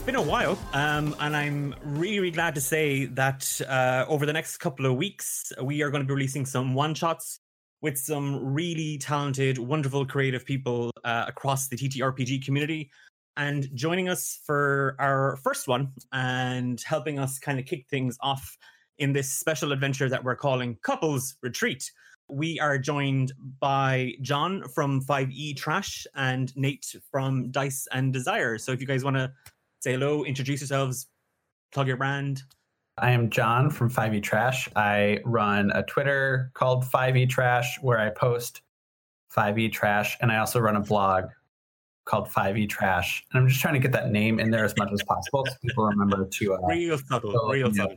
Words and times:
It's 0.00 0.06
been 0.06 0.14
a 0.14 0.22
while, 0.22 0.58
um, 0.72 1.14
and 1.20 1.36
I'm 1.36 1.74
really, 1.84 2.30
glad 2.30 2.54
to 2.54 2.60
say 2.62 3.04
that 3.04 3.60
uh, 3.68 4.06
over 4.08 4.24
the 4.24 4.32
next 4.32 4.56
couple 4.56 4.86
of 4.86 4.96
weeks, 4.96 5.52
we 5.62 5.82
are 5.82 5.90
going 5.90 6.02
to 6.02 6.06
be 6.06 6.14
releasing 6.14 6.46
some 6.46 6.72
one 6.72 6.94
shots 6.94 7.38
with 7.82 7.98
some 7.98 8.42
really 8.42 8.96
talented, 8.96 9.58
wonderful, 9.58 10.06
creative 10.06 10.46
people 10.46 10.90
uh, 11.04 11.26
across 11.28 11.68
the 11.68 11.76
TTRPG 11.76 12.42
community. 12.42 12.90
And 13.36 13.68
joining 13.74 14.08
us 14.08 14.40
for 14.46 14.96
our 14.98 15.36
first 15.44 15.68
one 15.68 15.92
and 16.12 16.80
helping 16.80 17.18
us 17.18 17.38
kind 17.38 17.58
of 17.58 17.66
kick 17.66 17.84
things 17.90 18.16
off 18.22 18.56
in 18.96 19.12
this 19.12 19.30
special 19.30 19.70
adventure 19.70 20.08
that 20.08 20.24
we're 20.24 20.34
calling 20.34 20.78
Couples 20.82 21.36
Retreat. 21.42 21.90
We 22.26 22.58
are 22.58 22.78
joined 22.78 23.32
by 23.60 24.14
John 24.22 24.66
from 24.74 25.02
5e 25.02 25.58
Trash 25.58 26.06
and 26.14 26.56
Nate 26.56 26.94
from 27.10 27.50
Dice 27.50 27.86
and 27.92 28.14
Desire. 28.14 28.56
So 28.56 28.72
if 28.72 28.80
you 28.80 28.86
guys 28.86 29.04
want 29.04 29.16
to 29.16 29.30
say 29.80 29.92
hello, 29.92 30.24
introduce 30.24 30.60
yourselves, 30.60 31.06
plug 31.72 31.88
your 31.88 31.96
brand. 31.96 32.42
I 32.98 33.12
am 33.12 33.30
John 33.30 33.70
from 33.70 33.90
5e 33.90 34.22
Trash. 34.22 34.68
I 34.76 35.20
run 35.24 35.70
a 35.70 35.82
Twitter 35.82 36.50
called 36.52 36.84
5e 36.84 37.30
Trash 37.30 37.78
where 37.80 37.98
I 37.98 38.10
post 38.10 38.60
5e 39.34 39.72
Trash, 39.72 40.18
and 40.20 40.30
I 40.30 40.38
also 40.38 40.60
run 40.60 40.76
a 40.76 40.80
blog 40.80 41.24
called 42.04 42.28
5e 42.28 42.68
Trash. 42.68 43.24
And 43.32 43.40
I'm 43.40 43.48
just 43.48 43.62
trying 43.62 43.72
to 43.72 43.80
get 43.80 43.92
that 43.92 44.10
name 44.10 44.38
in 44.38 44.50
there 44.50 44.66
as 44.66 44.74
much 44.76 44.90
as 44.92 45.02
possible 45.04 45.46
so 45.46 45.52
people 45.62 45.86
remember 45.86 46.26
to. 46.26 46.54
Uh, 46.54 46.58
real 46.66 46.98
subtle, 46.98 47.32
so, 47.32 47.48
real 47.48 47.72
subtle. 47.72 47.96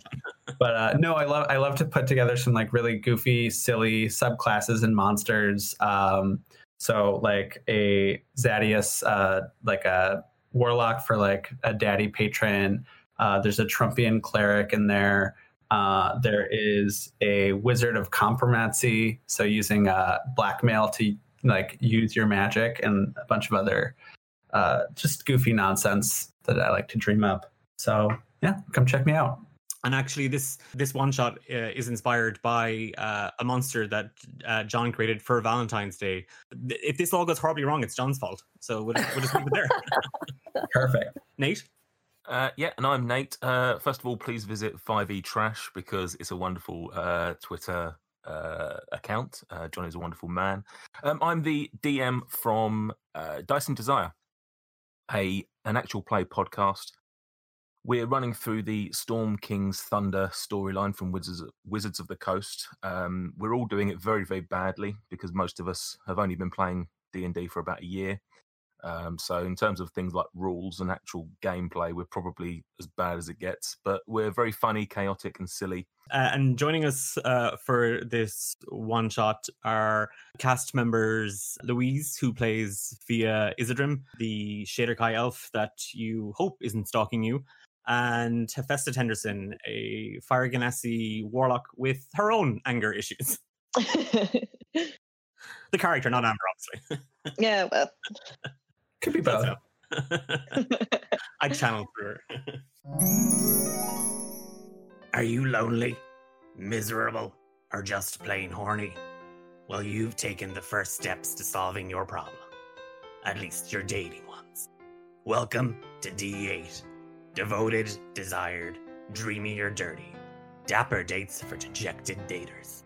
but 0.59 0.75
uh, 0.75 0.93
no, 0.99 1.15
I 1.15 1.25
love 1.25 1.47
I 1.49 1.57
love 1.57 1.75
to 1.77 1.85
put 1.85 2.07
together 2.07 2.37
some 2.37 2.53
like 2.53 2.71
really 2.71 2.97
goofy, 2.97 3.49
silly 3.49 4.05
subclasses 4.05 4.83
and 4.83 4.95
monsters. 4.95 5.75
Um, 5.81 6.39
so 6.77 7.19
like 7.21 7.61
a 7.67 8.23
Zadius, 8.37 9.03
uh, 9.05 9.47
like 9.65 9.83
a 9.83 10.23
warlock 10.53 11.05
for 11.05 11.17
like 11.17 11.51
a 11.63 11.73
daddy 11.73 12.07
patron. 12.07 12.85
Uh, 13.19 13.39
there's 13.39 13.59
a 13.59 13.65
Trumpian 13.65 14.21
cleric 14.21 14.73
in 14.73 14.87
there. 14.87 15.35
Uh, 15.71 16.19
there 16.19 16.47
is 16.51 17.11
a 17.21 17.53
wizard 17.53 17.97
of 17.97 18.11
compromancy, 18.11 19.19
so 19.25 19.43
using 19.43 19.87
uh, 19.87 20.19
blackmail 20.35 20.87
to 20.89 21.15
like 21.43 21.77
use 21.81 22.15
your 22.15 22.27
magic, 22.27 22.79
and 22.83 23.13
a 23.21 23.25
bunch 23.25 23.49
of 23.49 23.53
other 23.53 23.95
uh, 24.53 24.83
just 24.93 25.25
goofy 25.25 25.51
nonsense 25.51 26.31
that 26.43 26.59
I 26.59 26.69
like 26.69 26.87
to 26.89 26.97
dream 26.97 27.23
up. 27.23 27.51
So 27.77 28.09
yeah, 28.41 28.59
come 28.71 28.85
check 28.85 29.05
me 29.05 29.13
out. 29.13 29.39
And 29.85 29.93
actually, 29.93 30.27
this 30.27 30.59
this 30.73 30.93
one 30.93 31.11
shot 31.11 31.39
uh, 31.51 31.71
is 31.75 31.89
inspired 31.89 32.39
by 32.41 32.91
uh, 32.97 33.31
a 33.39 33.43
monster 33.43 33.85
that 33.87 34.11
uh, 34.47 34.63
John 34.63 34.93
created 34.93 35.21
for 35.21 35.41
Valentine's 35.41 35.97
Day. 35.97 36.25
If 36.69 36.97
this 36.97 37.13
all 37.13 37.25
goes 37.25 37.37
horribly 37.37 37.65
wrong, 37.65 37.83
it's 37.83 37.95
John's 37.95 38.17
fault. 38.17 38.43
So 38.61 38.81
we'll, 38.81 38.95
we'll 38.95 39.21
just 39.21 39.35
leave 39.35 39.47
it 39.47 39.53
there. 39.53 39.67
Perfect. 40.71 41.17
Nate, 41.37 41.63
Uh, 42.27 42.49
yeah, 42.57 42.71
and 42.77 42.85
I'm 42.85 43.05
Nate. 43.07 43.37
Uh, 43.41 43.79
first 43.79 43.99
of 43.99 44.05
all, 44.05 44.15
please 44.17 44.45
visit 44.45 44.77
5e 44.77 45.23
Trash 45.23 45.69
because 45.75 46.15
it's 46.19 46.31
a 46.31 46.35
wonderful 46.35 46.91
uh, 46.93 47.33
Twitter 47.41 47.95
uh, 48.25 48.77
account. 48.91 49.43
Uh, 49.49 49.67
John 49.67 49.85
is 49.85 49.95
a 49.95 49.99
wonderful 49.99 50.29
man. 50.29 50.63
Um, 51.03 51.19
I'm 51.21 51.41
the 51.41 51.69
DM 51.81 52.21
from 52.29 52.93
uh, 53.15 53.41
Dice 53.45 53.67
and 53.67 53.77
Desire, 53.77 54.13
a 55.13 55.45
an 55.65 55.77
actual 55.77 56.01
play 56.01 56.23
podcast. 56.23 56.91
We're 57.85 58.05
running 58.05 58.33
through 58.33 58.63
the 58.63 58.89
Storm 58.93 59.37
King's 59.37 59.81
Thunder 59.81 60.29
storyline 60.31 60.95
from 60.95 61.11
Wizards 61.11 61.43
Wizards 61.67 61.99
of 61.99 62.07
the 62.07 62.15
Coast. 62.15 62.69
Um, 62.81 63.33
we're 63.37 63.53
all 63.53 63.65
doing 63.65 63.89
it 63.89 63.99
very, 63.99 64.23
very 64.23 64.41
badly 64.41 64.95
because 65.09 65.33
most 65.33 65.59
of 65.59 65.67
us 65.67 65.97
have 66.07 66.19
only 66.19 66.35
been 66.35 66.51
playing 66.51 66.87
D 67.11 67.25
and 67.25 67.33
D 67.33 67.47
for 67.47 67.59
about 67.59 67.81
a 67.81 67.85
year. 67.85 68.21
Um, 68.83 69.17
so 69.17 69.37
in 69.37 69.55
terms 69.55 69.79
of 69.79 69.91
things 69.91 70.13
like 70.13 70.25
rules 70.33 70.79
and 70.79 70.91
actual 70.91 71.27
gameplay, 71.41 71.93
we're 71.93 72.05
probably 72.05 72.63
as 72.79 72.87
bad 72.87 73.17
as 73.17 73.29
it 73.29 73.39
gets. 73.39 73.77
But 73.83 74.01
we're 74.07 74.31
very 74.31 74.51
funny, 74.51 74.85
chaotic, 74.85 75.39
and 75.39 75.49
silly. 75.49 75.87
uh, 76.11 76.31
and 76.33 76.57
joining 76.57 76.85
us 76.85 77.17
uh, 77.23 77.55
for 77.57 78.01
this 78.03 78.55
one 78.69 79.09
shot 79.09 79.47
are 79.63 80.09
cast 80.37 80.75
members 80.75 81.57
Louise, 81.63 82.17
who 82.17 82.33
plays 82.33 82.97
via 83.07 83.53
Isidrim, 83.59 84.01
the 84.19 84.65
Shadar-kai 84.65 85.13
elf 85.13 85.49
that 85.53 85.79
you 85.93 86.33
hope 86.35 86.57
isn't 86.61 86.87
stalking 86.87 87.23
you, 87.23 87.43
and 87.87 88.51
Hephaestus 88.51 88.95
Henderson, 88.95 89.55
a 89.65 90.19
Fire 90.23 90.49
Genasi 90.49 91.25
warlock 91.29 91.63
with 91.77 92.05
her 92.15 92.31
own 92.31 92.59
anger 92.65 92.91
issues. 92.91 93.39
The 95.73 95.79
character, 95.79 96.09
not 96.11 96.23
Amber, 96.23 96.37
obviously. 96.53 97.05
yeah, 97.39 97.67
well, 97.71 97.89
Could 99.03 99.13
be 99.13 99.19
both. 99.19 99.43
how. 99.43 99.57
I 101.41 101.49
channeled 101.49 101.87
through 101.93 102.15
her. 102.29 102.39
Are 105.13 105.23
you 105.23 105.45
lonely, 105.45 105.97
miserable, 106.57 107.35
or 107.73 107.83
just 107.83 108.23
plain 108.23 108.49
horny? 108.49 108.93
Well, 109.67 109.83
you've 109.83 110.15
taken 110.15 110.53
the 110.53 110.61
first 110.61 110.95
steps 110.95 111.33
to 111.35 111.43
solving 111.43 111.89
your 111.89 112.05
problem. 112.05 112.37
At 113.25 113.41
least 113.41 113.73
your 113.73 113.83
dating 113.83 114.25
ones. 114.25 114.69
Welcome 115.25 115.75
to 115.99 116.09
D8. 116.09 116.83
Devoted, 117.35 117.91
desired, 118.13 118.79
dreamy 119.11 119.59
or 119.59 119.69
dirty. 119.69 120.13
Dapper 120.65 121.03
dates 121.03 121.41
for 121.41 121.57
dejected 121.57 122.19
daters. 122.29 122.83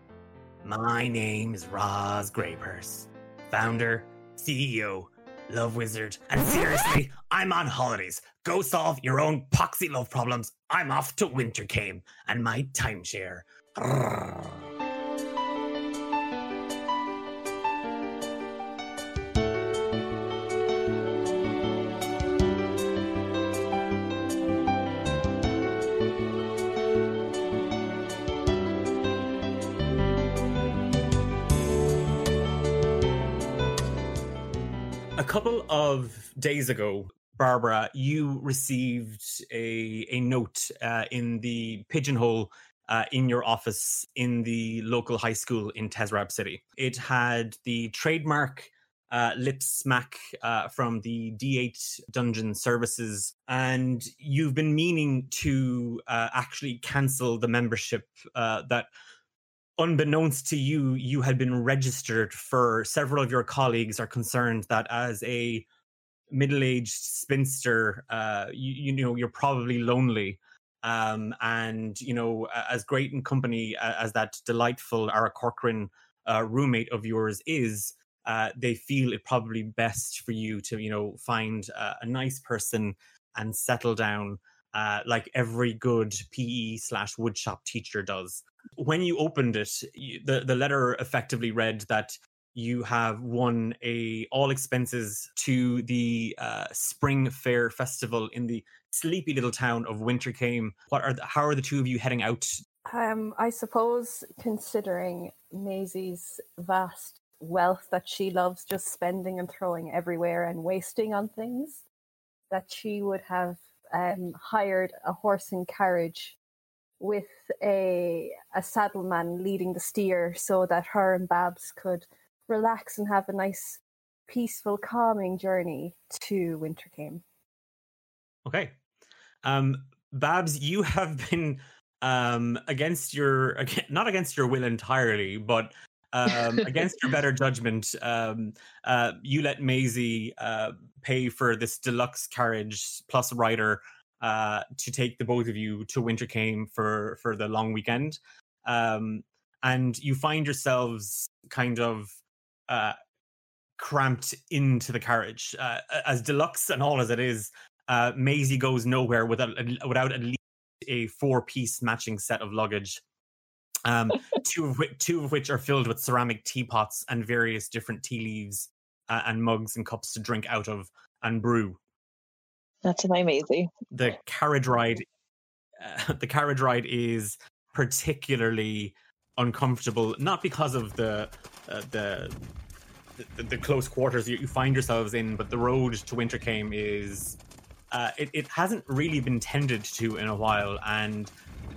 My 0.64 1.06
name 1.06 1.54
is 1.54 1.68
Roz 1.68 2.32
Graypurse, 2.32 3.06
founder, 3.52 4.02
CEO, 4.34 5.06
love 5.50 5.76
wizard, 5.76 6.16
and 6.30 6.40
seriously, 6.46 7.10
I'm 7.30 7.52
on 7.52 7.66
holidays. 7.66 8.20
Go 8.44 8.62
solve 8.62 8.98
your 9.02 9.20
own 9.20 9.46
poxy 9.50 9.90
love 9.90 10.10
problems. 10.10 10.52
I'm 10.70 10.90
off 10.90 11.16
to 11.16 11.26
Wintercame 11.26 12.02
and 12.26 12.42
my 12.42 12.68
timeshare. 12.72 13.40
Couple 35.28 35.62
of 35.68 36.32
days 36.38 36.70
ago, 36.70 37.06
Barbara, 37.36 37.90
you 37.92 38.40
received 38.42 39.22
a 39.52 40.06
a 40.10 40.20
note 40.20 40.70
uh, 40.80 41.04
in 41.10 41.38
the 41.40 41.84
pigeonhole 41.90 42.50
uh, 42.88 43.04
in 43.12 43.28
your 43.28 43.44
office 43.44 44.06
in 44.16 44.42
the 44.42 44.80
local 44.82 45.18
high 45.18 45.34
school 45.34 45.68
in 45.70 45.90
Tezrab 45.90 46.32
City. 46.32 46.62
It 46.78 46.96
had 46.96 47.58
the 47.64 47.90
trademark 47.90 48.70
uh, 49.12 49.32
lip 49.36 49.62
smack 49.62 50.16
uh, 50.42 50.68
from 50.68 51.02
the 51.02 51.34
D8 51.36 52.00
Dungeon 52.10 52.54
Services, 52.54 53.34
and 53.48 54.02
you've 54.18 54.54
been 54.54 54.74
meaning 54.74 55.28
to 55.42 56.00
uh, 56.06 56.28
actually 56.32 56.76
cancel 56.76 57.38
the 57.38 57.48
membership 57.48 58.08
uh, 58.34 58.62
that 58.70 58.86
unbeknownst 59.78 60.48
to 60.48 60.56
you, 60.56 60.94
you 60.94 61.22
had 61.22 61.38
been 61.38 61.62
registered 61.62 62.32
for 62.32 62.84
several 62.84 63.22
of 63.22 63.30
your 63.30 63.44
colleagues 63.44 64.00
are 64.00 64.06
concerned 64.06 64.66
that 64.68 64.86
as 64.90 65.22
a 65.22 65.64
middle-aged 66.30 66.92
spinster, 66.92 68.04
uh, 68.10 68.46
you, 68.52 68.92
you 68.92 69.04
know, 69.04 69.14
you're 69.16 69.28
probably 69.28 69.78
lonely. 69.78 70.38
Um, 70.84 71.34
and 71.40 72.00
you 72.00 72.14
know, 72.14 72.46
as 72.70 72.84
great 72.84 73.12
in 73.12 73.22
company 73.22 73.76
as 73.80 74.12
that 74.12 74.36
delightful 74.46 75.10
Aarakocra 75.10 75.88
uh, 76.30 76.44
roommate 76.44 76.90
of 76.92 77.04
yours 77.04 77.42
is, 77.46 77.94
uh, 78.26 78.50
they 78.56 78.74
feel 78.74 79.12
it 79.12 79.24
probably 79.24 79.64
best 79.64 80.20
for 80.20 80.32
you 80.32 80.60
to, 80.60 80.78
you 80.78 80.90
know, 80.90 81.16
find 81.18 81.66
uh, 81.76 81.94
a 82.02 82.06
nice 82.06 82.38
person 82.38 82.94
and 83.36 83.56
settle 83.56 83.94
down, 83.94 84.38
uh, 84.74 85.00
like 85.06 85.30
every 85.34 85.74
good 85.74 86.14
PE 86.32 86.76
slash 86.76 87.16
woodshop 87.16 87.58
teacher 87.64 88.02
does 88.02 88.42
when 88.76 89.02
you 89.02 89.18
opened 89.18 89.56
it, 89.56 89.70
you, 89.94 90.20
the 90.24 90.40
the 90.40 90.54
letter 90.54 90.94
effectively 90.94 91.50
read 91.50 91.82
that 91.88 92.16
you 92.54 92.82
have 92.82 93.22
won 93.22 93.74
a 93.84 94.26
all 94.32 94.50
expenses 94.50 95.30
to 95.36 95.82
the 95.82 96.34
uh, 96.38 96.66
spring 96.72 97.30
fair 97.30 97.70
festival 97.70 98.28
in 98.32 98.46
the 98.46 98.64
sleepy 98.90 99.34
little 99.34 99.50
town 99.50 99.86
of 99.86 99.98
Wintercame. 99.98 100.70
What 100.88 101.02
are 101.02 101.12
the, 101.12 101.24
how 101.24 101.44
are 101.44 101.54
the 101.54 101.62
two 101.62 101.78
of 101.78 101.86
you 101.86 101.98
heading 101.98 102.22
out? 102.22 102.46
Um, 102.92 103.34
I 103.38 103.50
suppose 103.50 104.24
considering 104.40 105.30
Maisie's 105.52 106.40
vast 106.58 107.20
wealth 107.40 107.86
that 107.92 108.08
she 108.08 108.30
loves 108.30 108.64
just 108.64 108.92
spending 108.92 109.38
and 109.38 109.48
throwing 109.48 109.92
everywhere 109.92 110.48
and 110.48 110.64
wasting 110.64 111.14
on 111.14 111.28
things, 111.28 111.82
that 112.50 112.72
she 112.72 113.02
would 113.02 113.22
have 113.28 113.56
um, 113.92 114.32
hired 114.40 114.92
a 115.06 115.12
horse 115.12 115.52
and 115.52 115.66
carriage 115.66 116.36
with 117.00 117.26
a 117.62 118.30
a 118.54 118.62
saddleman 118.62 119.42
leading 119.42 119.72
the 119.72 119.80
steer 119.80 120.34
so 120.36 120.66
that 120.66 120.86
her 120.86 121.14
and 121.14 121.28
Babs 121.28 121.72
could 121.76 122.06
relax 122.48 122.98
and 122.98 123.08
have 123.08 123.28
a 123.28 123.32
nice 123.32 123.78
peaceful 124.26 124.76
calming 124.76 125.38
journey 125.38 125.94
to 126.10 126.58
Wintercame. 126.58 127.20
Okay. 128.46 128.70
Um, 129.44 129.84
Babs, 130.12 130.58
you 130.58 130.82
have 130.82 131.30
been 131.30 131.60
um, 132.02 132.58
against 132.68 133.14
your 133.14 133.64
not 133.88 134.08
against 134.08 134.36
your 134.36 134.46
will 134.46 134.64
entirely, 134.64 135.36
but 135.36 135.72
um, 136.12 136.58
against 136.66 137.02
your 137.02 137.12
better 137.12 137.32
judgment, 137.32 137.94
um, 138.02 138.52
uh, 138.84 139.12
you 139.22 139.42
let 139.42 139.62
Maisie 139.62 140.32
uh, 140.38 140.72
pay 141.02 141.28
for 141.28 141.56
this 141.56 141.78
deluxe 141.78 142.26
carriage 142.26 143.02
plus 143.08 143.32
rider 143.32 143.80
uh, 144.20 144.62
to 144.76 144.90
take 144.90 145.18
the 145.18 145.24
both 145.24 145.48
of 145.48 145.56
you 145.56 145.84
to 145.86 146.02
Wintercame 146.02 146.66
for 146.72 147.18
for 147.22 147.36
the 147.36 147.48
long 147.48 147.72
weekend, 147.72 148.18
um, 148.66 149.22
and 149.62 149.98
you 149.98 150.14
find 150.14 150.46
yourselves 150.46 151.28
kind 151.50 151.78
of 151.78 152.10
uh, 152.68 152.92
cramped 153.78 154.34
into 154.50 154.92
the 154.92 155.00
carriage, 155.00 155.54
uh, 155.58 155.78
as 156.06 156.20
deluxe 156.20 156.70
and 156.70 156.82
all 156.82 157.00
as 157.00 157.10
it 157.10 157.20
is. 157.20 157.50
Uh, 157.86 158.12
Maisie 158.16 158.58
goes 158.58 158.84
nowhere 158.84 159.24
without 159.24 159.50
without 159.86 160.12
at 160.12 160.20
least 160.20 160.38
a 160.88 161.06
four 161.06 161.42
piece 161.42 161.80
matching 161.80 162.18
set 162.18 162.42
of 162.42 162.52
luggage. 162.52 163.00
Um, 163.84 164.10
two 164.44 164.66
of 164.66 164.78
which, 164.78 164.98
two 164.98 165.24
of 165.24 165.32
which 165.32 165.50
are 165.50 165.58
filled 165.58 165.86
with 165.86 166.00
ceramic 166.00 166.44
teapots 166.44 167.04
and 167.08 167.24
various 167.24 167.68
different 167.68 168.02
tea 168.02 168.20
leaves 168.20 168.70
uh, 169.08 169.22
and 169.26 169.42
mugs 169.42 169.76
and 169.76 169.86
cups 169.86 170.12
to 170.14 170.20
drink 170.20 170.46
out 170.48 170.68
of 170.68 170.90
and 171.22 171.42
brew. 171.42 171.76
That's 172.82 173.08
Maisie. 173.08 173.68
The 173.90 174.16
carriage 174.26 174.66
ride, 174.66 174.98
uh, 175.82 176.12
the 176.20 176.26
carriage 176.26 176.60
ride 176.60 176.86
is 176.86 177.36
particularly 177.74 178.94
uncomfortable, 179.36 180.14
not 180.18 180.42
because 180.42 180.74
of 180.74 180.94
the 180.94 181.28
uh, 181.68 181.82
the, 181.90 182.34
the, 183.36 183.42
the 183.42 183.58
close 183.58 183.88
quarters 183.88 184.28
you, 184.28 184.36
you, 184.36 184.46
find 184.46 184.74
yourselves 184.74 185.14
in, 185.14 185.36
but 185.36 185.50
the 185.50 185.58
road 185.58 185.94
to 185.94 186.14
Wintercame 186.14 186.70
is 186.72 187.36
uh, 187.92 188.10
it, 188.16 188.30
it 188.32 188.48
hasn't 188.48 188.84
really 188.86 189.20
been 189.20 189.40
tended 189.40 189.82
to 189.84 190.16
in 190.16 190.28
a 190.28 190.34
while, 190.34 190.78
and 190.86 191.30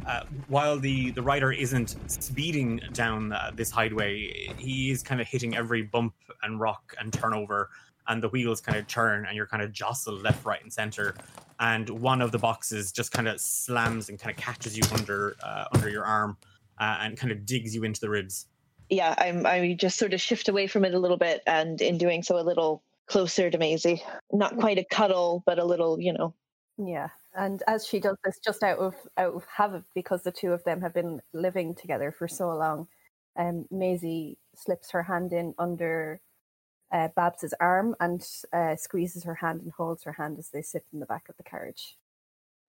uh, 0.05 0.23
while 0.47 0.79
the 0.79 1.11
the 1.11 1.21
rider 1.21 1.51
isn't 1.51 1.95
speeding 2.09 2.81
down 2.93 3.33
uh, 3.33 3.51
this 3.53 3.71
highway, 3.71 4.51
he 4.57 4.91
is 4.91 5.03
kind 5.03 5.21
of 5.21 5.27
hitting 5.27 5.55
every 5.55 5.81
bump 5.81 6.13
and 6.43 6.59
rock 6.59 6.95
and 6.99 7.13
turnover, 7.13 7.69
and 8.07 8.21
the 8.21 8.29
wheels 8.29 8.61
kind 8.61 8.77
of 8.77 8.87
turn, 8.87 9.25
and 9.25 9.35
you're 9.35 9.47
kind 9.47 9.63
of 9.63 9.71
jostled 9.71 10.21
left, 10.21 10.45
right, 10.45 10.61
and 10.61 10.71
center. 10.71 11.15
And 11.59 11.89
one 11.89 12.21
of 12.21 12.31
the 12.31 12.39
boxes 12.39 12.91
just 12.91 13.11
kind 13.11 13.27
of 13.27 13.39
slams 13.39 14.09
and 14.09 14.19
kind 14.19 14.35
of 14.35 14.41
catches 14.41 14.75
you 14.75 14.83
under 14.93 15.35
uh, 15.43 15.65
under 15.73 15.89
your 15.89 16.05
arm, 16.05 16.37
uh, 16.79 16.97
and 17.01 17.17
kind 17.17 17.31
of 17.31 17.45
digs 17.45 17.75
you 17.75 17.83
into 17.83 18.01
the 18.01 18.09
ribs. 18.09 18.47
Yeah, 18.89 19.15
I'm. 19.17 19.45
I 19.45 19.73
just 19.73 19.97
sort 19.97 20.13
of 20.13 20.21
shift 20.21 20.49
away 20.49 20.67
from 20.67 20.83
it 20.85 20.93
a 20.93 20.99
little 20.99 21.17
bit, 21.17 21.41
and 21.47 21.79
in 21.81 21.97
doing 21.97 22.23
so, 22.23 22.39
a 22.39 22.41
little 22.41 22.83
closer 23.07 23.49
to 23.49 23.57
Maisie. 23.57 24.03
Not 24.31 24.57
quite 24.57 24.77
a 24.77 24.83
cuddle, 24.83 25.43
but 25.45 25.59
a 25.59 25.65
little, 25.65 25.99
you 25.99 26.13
know. 26.13 26.33
Yeah. 26.83 27.09
And 27.33 27.63
as 27.67 27.85
she 27.85 27.99
does 27.99 28.17
this 28.23 28.39
just 28.39 28.63
out 28.63 28.79
of 28.79 28.95
out 29.17 29.33
of 29.33 29.45
habit 29.45 29.83
because 29.95 30.23
the 30.23 30.31
two 30.31 30.51
of 30.51 30.63
them 30.63 30.81
have 30.81 30.93
been 30.93 31.21
living 31.33 31.75
together 31.75 32.11
for 32.11 32.27
so 32.27 32.49
long, 32.49 32.87
um, 33.37 33.65
Maisie 33.71 34.37
slips 34.55 34.91
her 34.91 35.03
hand 35.03 35.31
in 35.31 35.53
under 35.57 36.19
uh, 36.91 37.07
Babs's 37.15 37.53
arm 37.59 37.95
and 37.99 38.25
uh, 38.51 38.75
squeezes 38.75 39.23
her 39.23 39.35
hand 39.35 39.61
and 39.61 39.71
holds 39.71 40.03
her 40.03 40.11
hand 40.11 40.39
as 40.39 40.49
they 40.49 40.61
sit 40.61 40.83
in 40.91 40.99
the 40.99 41.05
back 41.05 41.29
of 41.29 41.37
the 41.37 41.43
carriage. 41.43 41.97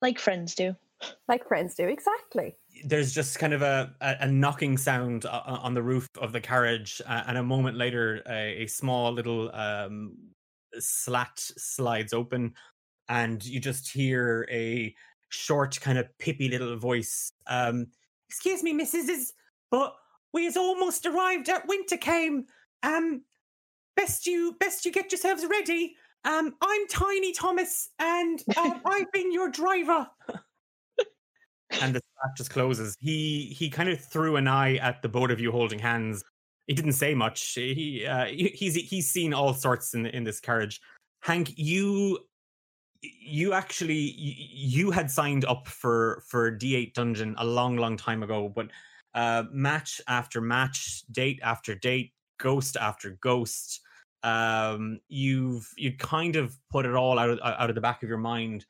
Like 0.00 0.18
friends 0.18 0.54
do. 0.54 0.76
Like 1.26 1.46
friends 1.48 1.74
do, 1.74 1.88
exactly. 1.88 2.54
There's 2.84 3.12
just 3.12 3.38
kind 3.40 3.52
of 3.52 3.62
a, 3.62 3.92
a, 4.00 4.16
a 4.20 4.26
knocking 4.28 4.76
sound 4.76 5.26
on 5.26 5.74
the 5.74 5.82
roof 5.82 6.08
of 6.20 6.32
the 6.32 6.40
carriage, 6.40 7.02
uh, 7.06 7.24
and 7.26 7.38
a 7.38 7.42
moment 7.42 7.76
later, 7.76 8.22
a, 8.28 8.62
a 8.62 8.66
small 8.68 9.10
little 9.10 9.52
um, 9.52 10.16
slat 10.78 11.32
slides 11.36 12.12
open, 12.12 12.54
and 13.12 13.44
you 13.44 13.60
just 13.60 13.90
hear 13.90 14.48
a 14.50 14.94
short, 15.28 15.78
kind 15.82 15.98
of 15.98 16.08
pippy 16.18 16.50
little 16.50 16.76
voice. 16.78 17.30
Um, 17.46 17.88
Excuse 18.30 18.62
me, 18.62 18.72
Mrs. 18.72 19.32
But 19.70 19.94
we 20.32 20.46
has 20.46 20.56
almost 20.56 21.04
arrived 21.04 21.50
at 21.50 21.68
Wintercame. 21.68 22.44
Um, 22.82 23.22
best 23.96 24.26
you 24.26 24.56
best 24.58 24.86
you 24.86 24.92
get 24.92 25.12
yourselves 25.12 25.44
ready. 25.44 25.94
Um, 26.24 26.54
I'm 26.62 26.88
Tiny 26.88 27.32
Thomas, 27.32 27.90
and 27.98 28.42
uh, 28.56 28.78
I've 28.86 29.12
been 29.12 29.30
your 29.30 29.50
driver. 29.50 30.06
and 31.82 31.94
the 31.94 32.00
slap 32.00 32.36
just 32.36 32.50
closes. 32.50 32.96
He 32.98 33.54
he 33.58 33.68
kind 33.68 33.90
of 33.90 34.02
threw 34.02 34.36
an 34.36 34.48
eye 34.48 34.76
at 34.76 35.02
the 35.02 35.08
both 35.10 35.30
of 35.30 35.38
you 35.38 35.52
holding 35.52 35.78
hands, 35.78 36.24
he 36.66 36.72
didn't 36.72 36.92
say 36.92 37.14
much. 37.14 37.42
He 37.52 38.06
uh, 38.06 38.24
he's 38.24 38.74
he's 38.74 39.10
seen 39.10 39.34
all 39.34 39.52
sorts 39.52 39.92
in 39.92 40.06
in 40.06 40.24
this 40.24 40.40
carriage. 40.40 40.80
Hank, 41.20 41.52
you 41.56 42.18
you 43.02 43.52
actually 43.52 44.14
you 44.16 44.90
had 44.90 45.10
signed 45.10 45.44
up 45.44 45.66
for 45.66 46.22
for 46.26 46.56
D8 46.56 46.94
dungeon 46.94 47.34
a 47.38 47.44
long 47.44 47.76
long 47.76 47.96
time 47.96 48.22
ago, 48.22 48.48
but 48.48 48.68
uh, 49.14 49.44
match 49.52 50.00
after 50.08 50.40
match, 50.40 51.02
date 51.10 51.40
after 51.42 51.74
date, 51.74 52.12
ghost 52.38 52.76
after 52.76 53.18
ghost, 53.20 53.80
um, 54.22 55.00
you've 55.08 55.68
you 55.76 55.96
kind 55.96 56.36
of 56.36 56.56
put 56.70 56.86
it 56.86 56.94
all 56.94 57.18
out 57.18 57.30
of 57.30 57.38
out 57.42 57.68
of 57.68 57.74
the 57.74 57.80
back 57.80 58.02
of 58.02 58.08
your 58.08 58.18
mind. 58.18 58.64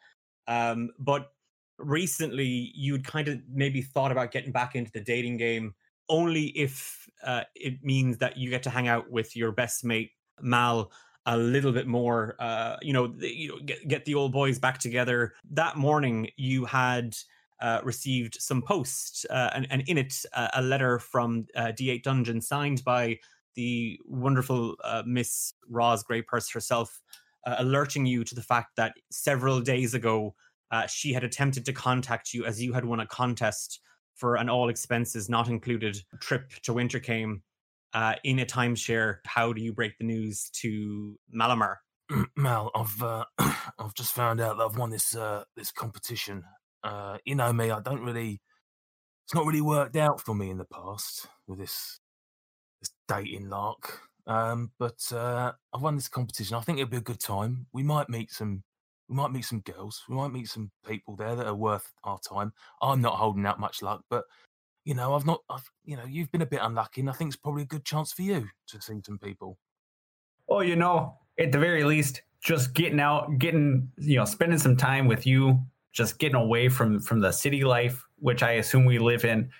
Um, 0.48 0.90
but 0.98 1.32
recently, 1.78 2.72
you'd 2.74 3.04
kind 3.04 3.28
of 3.28 3.40
maybe 3.52 3.82
thought 3.82 4.12
about 4.12 4.32
getting 4.32 4.52
back 4.52 4.74
into 4.74 4.90
the 4.92 5.00
dating 5.00 5.36
game 5.36 5.74
only 6.08 6.46
if 6.48 7.08
uh, 7.24 7.42
it 7.54 7.82
means 7.84 8.18
that 8.18 8.36
you 8.36 8.50
get 8.50 8.62
to 8.64 8.70
hang 8.70 8.88
out 8.88 9.10
with 9.10 9.36
your 9.36 9.52
best 9.52 9.84
mate 9.84 10.10
Mal 10.40 10.90
a 11.26 11.36
little 11.36 11.72
bit 11.72 11.86
more. 11.86 12.36
Uh, 12.38 12.76
you 12.82 12.92
know, 12.92 13.06
the, 13.06 13.28
you 13.28 13.48
know, 13.48 13.58
get, 13.64 13.86
get 13.88 14.04
the 14.04 14.14
old 14.14 14.32
boys 14.32 14.58
back 14.58 14.78
together. 14.78 15.34
That 15.50 15.76
morning, 15.76 16.30
you 16.36 16.64
had 16.64 17.16
uh, 17.60 17.80
received 17.84 18.36
some 18.40 18.62
posts, 18.62 19.24
uh, 19.30 19.50
and, 19.54 19.66
and, 19.70 19.82
in 19.86 19.98
it, 19.98 20.14
uh, 20.32 20.48
a 20.54 20.62
letter 20.62 20.98
from 20.98 21.46
uh, 21.54 21.66
D8 21.66 22.02
Dungeon 22.02 22.40
signed 22.40 22.82
by 22.84 23.18
the 23.54 24.00
wonderful 24.04 24.76
uh, 24.82 25.02
Miss 25.06 25.54
Roz 25.68 26.02
Greypurse 26.02 26.52
herself, 26.52 27.00
alerting 27.44 28.06
you 28.06 28.24
to 28.24 28.34
the 28.34 28.42
fact 28.42 28.76
that 28.76 28.94
several 29.10 29.60
days 29.60 29.94
ago 29.94 30.34
she 30.88 31.12
had 31.12 31.22
attempted 31.22 31.66
to 31.66 31.72
contact 31.72 32.32
you 32.32 32.46
as 32.46 32.62
you 32.62 32.72
had 32.72 32.84
won 32.84 33.00
a 33.00 33.06
contest 33.06 33.80
for 34.14 34.36
an 34.36 34.48
all 34.48 34.68
expenses 34.68 35.28
not 35.28 35.48
included 35.48 35.98
trip 36.20 36.50
to 36.62 36.72
Wintercame 36.72 37.42
uh, 37.94 38.14
in 38.24 38.38
a 38.38 38.46
timeshare. 38.46 39.16
How 39.26 39.52
do 39.52 39.60
you 39.62 39.72
break 39.72 39.98
the 39.98 40.04
news 40.04 40.50
to 40.60 41.18
Malamar? 41.34 41.76
Mal, 42.36 42.70
I've 42.74 43.02
uh, 43.02 43.24
I've 43.38 43.94
just 43.94 44.12
found 44.12 44.40
out 44.40 44.58
that 44.58 44.64
I've 44.64 44.76
won 44.76 44.90
this 44.90 45.16
uh, 45.16 45.44
this 45.56 45.72
competition. 45.72 46.44
Uh, 46.84 47.18
you 47.24 47.34
know 47.34 47.52
me, 47.52 47.70
I 47.70 47.80
don't 47.80 48.02
really. 48.02 48.40
It's 49.24 49.34
not 49.34 49.46
really 49.46 49.60
worked 49.60 49.96
out 49.96 50.20
for 50.20 50.34
me 50.34 50.50
in 50.50 50.58
the 50.58 50.64
past 50.64 51.26
with 51.46 51.58
this 51.58 52.00
this 52.80 52.90
dating 53.08 53.48
lark. 53.48 54.00
Um, 54.26 54.70
but 54.78 55.00
uh, 55.12 55.52
I've 55.72 55.82
won 55.82 55.96
this 55.96 56.08
competition. 56.08 56.56
I 56.56 56.60
think 56.60 56.78
it'll 56.78 56.90
be 56.90 56.96
a 56.96 57.00
good 57.00 57.20
time. 57.20 57.66
We 57.72 57.82
might 57.82 58.08
meet 58.08 58.30
some 58.30 58.64
we 59.08 59.16
might 59.16 59.32
meet 59.32 59.44
some 59.44 59.60
girls. 59.60 60.02
We 60.08 60.16
might 60.16 60.32
meet 60.32 60.48
some 60.48 60.70
people 60.86 61.16
there 61.16 61.36
that 61.36 61.46
are 61.46 61.54
worth 61.54 61.92
our 62.02 62.18
time. 62.18 62.52
I'm 62.80 63.02
not 63.02 63.16
holding 63.16 63.44
out 63.44 63.60
much 63.60 63.82
luck, 63.82 64.04
but 64.08 64.24
you 64.84 64.94
know, 64.94 65.14
I've 65.14 65.26
not, 65.26 65.40
I've, 65.48 65.70
you 65.84 65.96
know, 65.96 66.04
you've 66.04 66.30
been 66.32 66.42
a 66.42 66.46
bit 66.46 66.60
unlucky, 66.62 67.00
and 67.00 67.10
I 67.10 67.12
think 67.12 67.28
it's 67.28 67.36
probably 67.36 67.62
a 67.62 67.66
good 67.66 67.84
chance 67.84 68.12
for 68.12 68.22
you 68.22 68.48
to 68.68 68.80
see 68.80 69.00
some 69.04 69.18
people. 69.18 69.58
Oh, 70.48 70.60
you 70.60 70.76
know, 70.76 71.18
at 71.38 71.52
the 71.52 71.58
very 71.58 71.84
least, 71.84 72.22
just 72.42 72.74
getting 72.74 73.00
out, 73.00 73.38
getting, 73.38 73.90
you 73.98 74.16
know, 74.16 74.24
spending 74.24 74.58
some 74.58 74.76
time 74.76 75.06
with 75.06 75.26
you, 75.26 75.60
just 75.92 76.18
getting 76.18 76.36
away 76.36 76.68
from 76.68 77.00
from 77.00 77.20
the 77.20 77.32
city 77.32 77.64
life, 77.64 78.04
which 78.18 78.42
I 78.42 78.52
assume 78.52 78.84
we 78.84 78.98
live 78.98 79.24
in, 79.24 79.50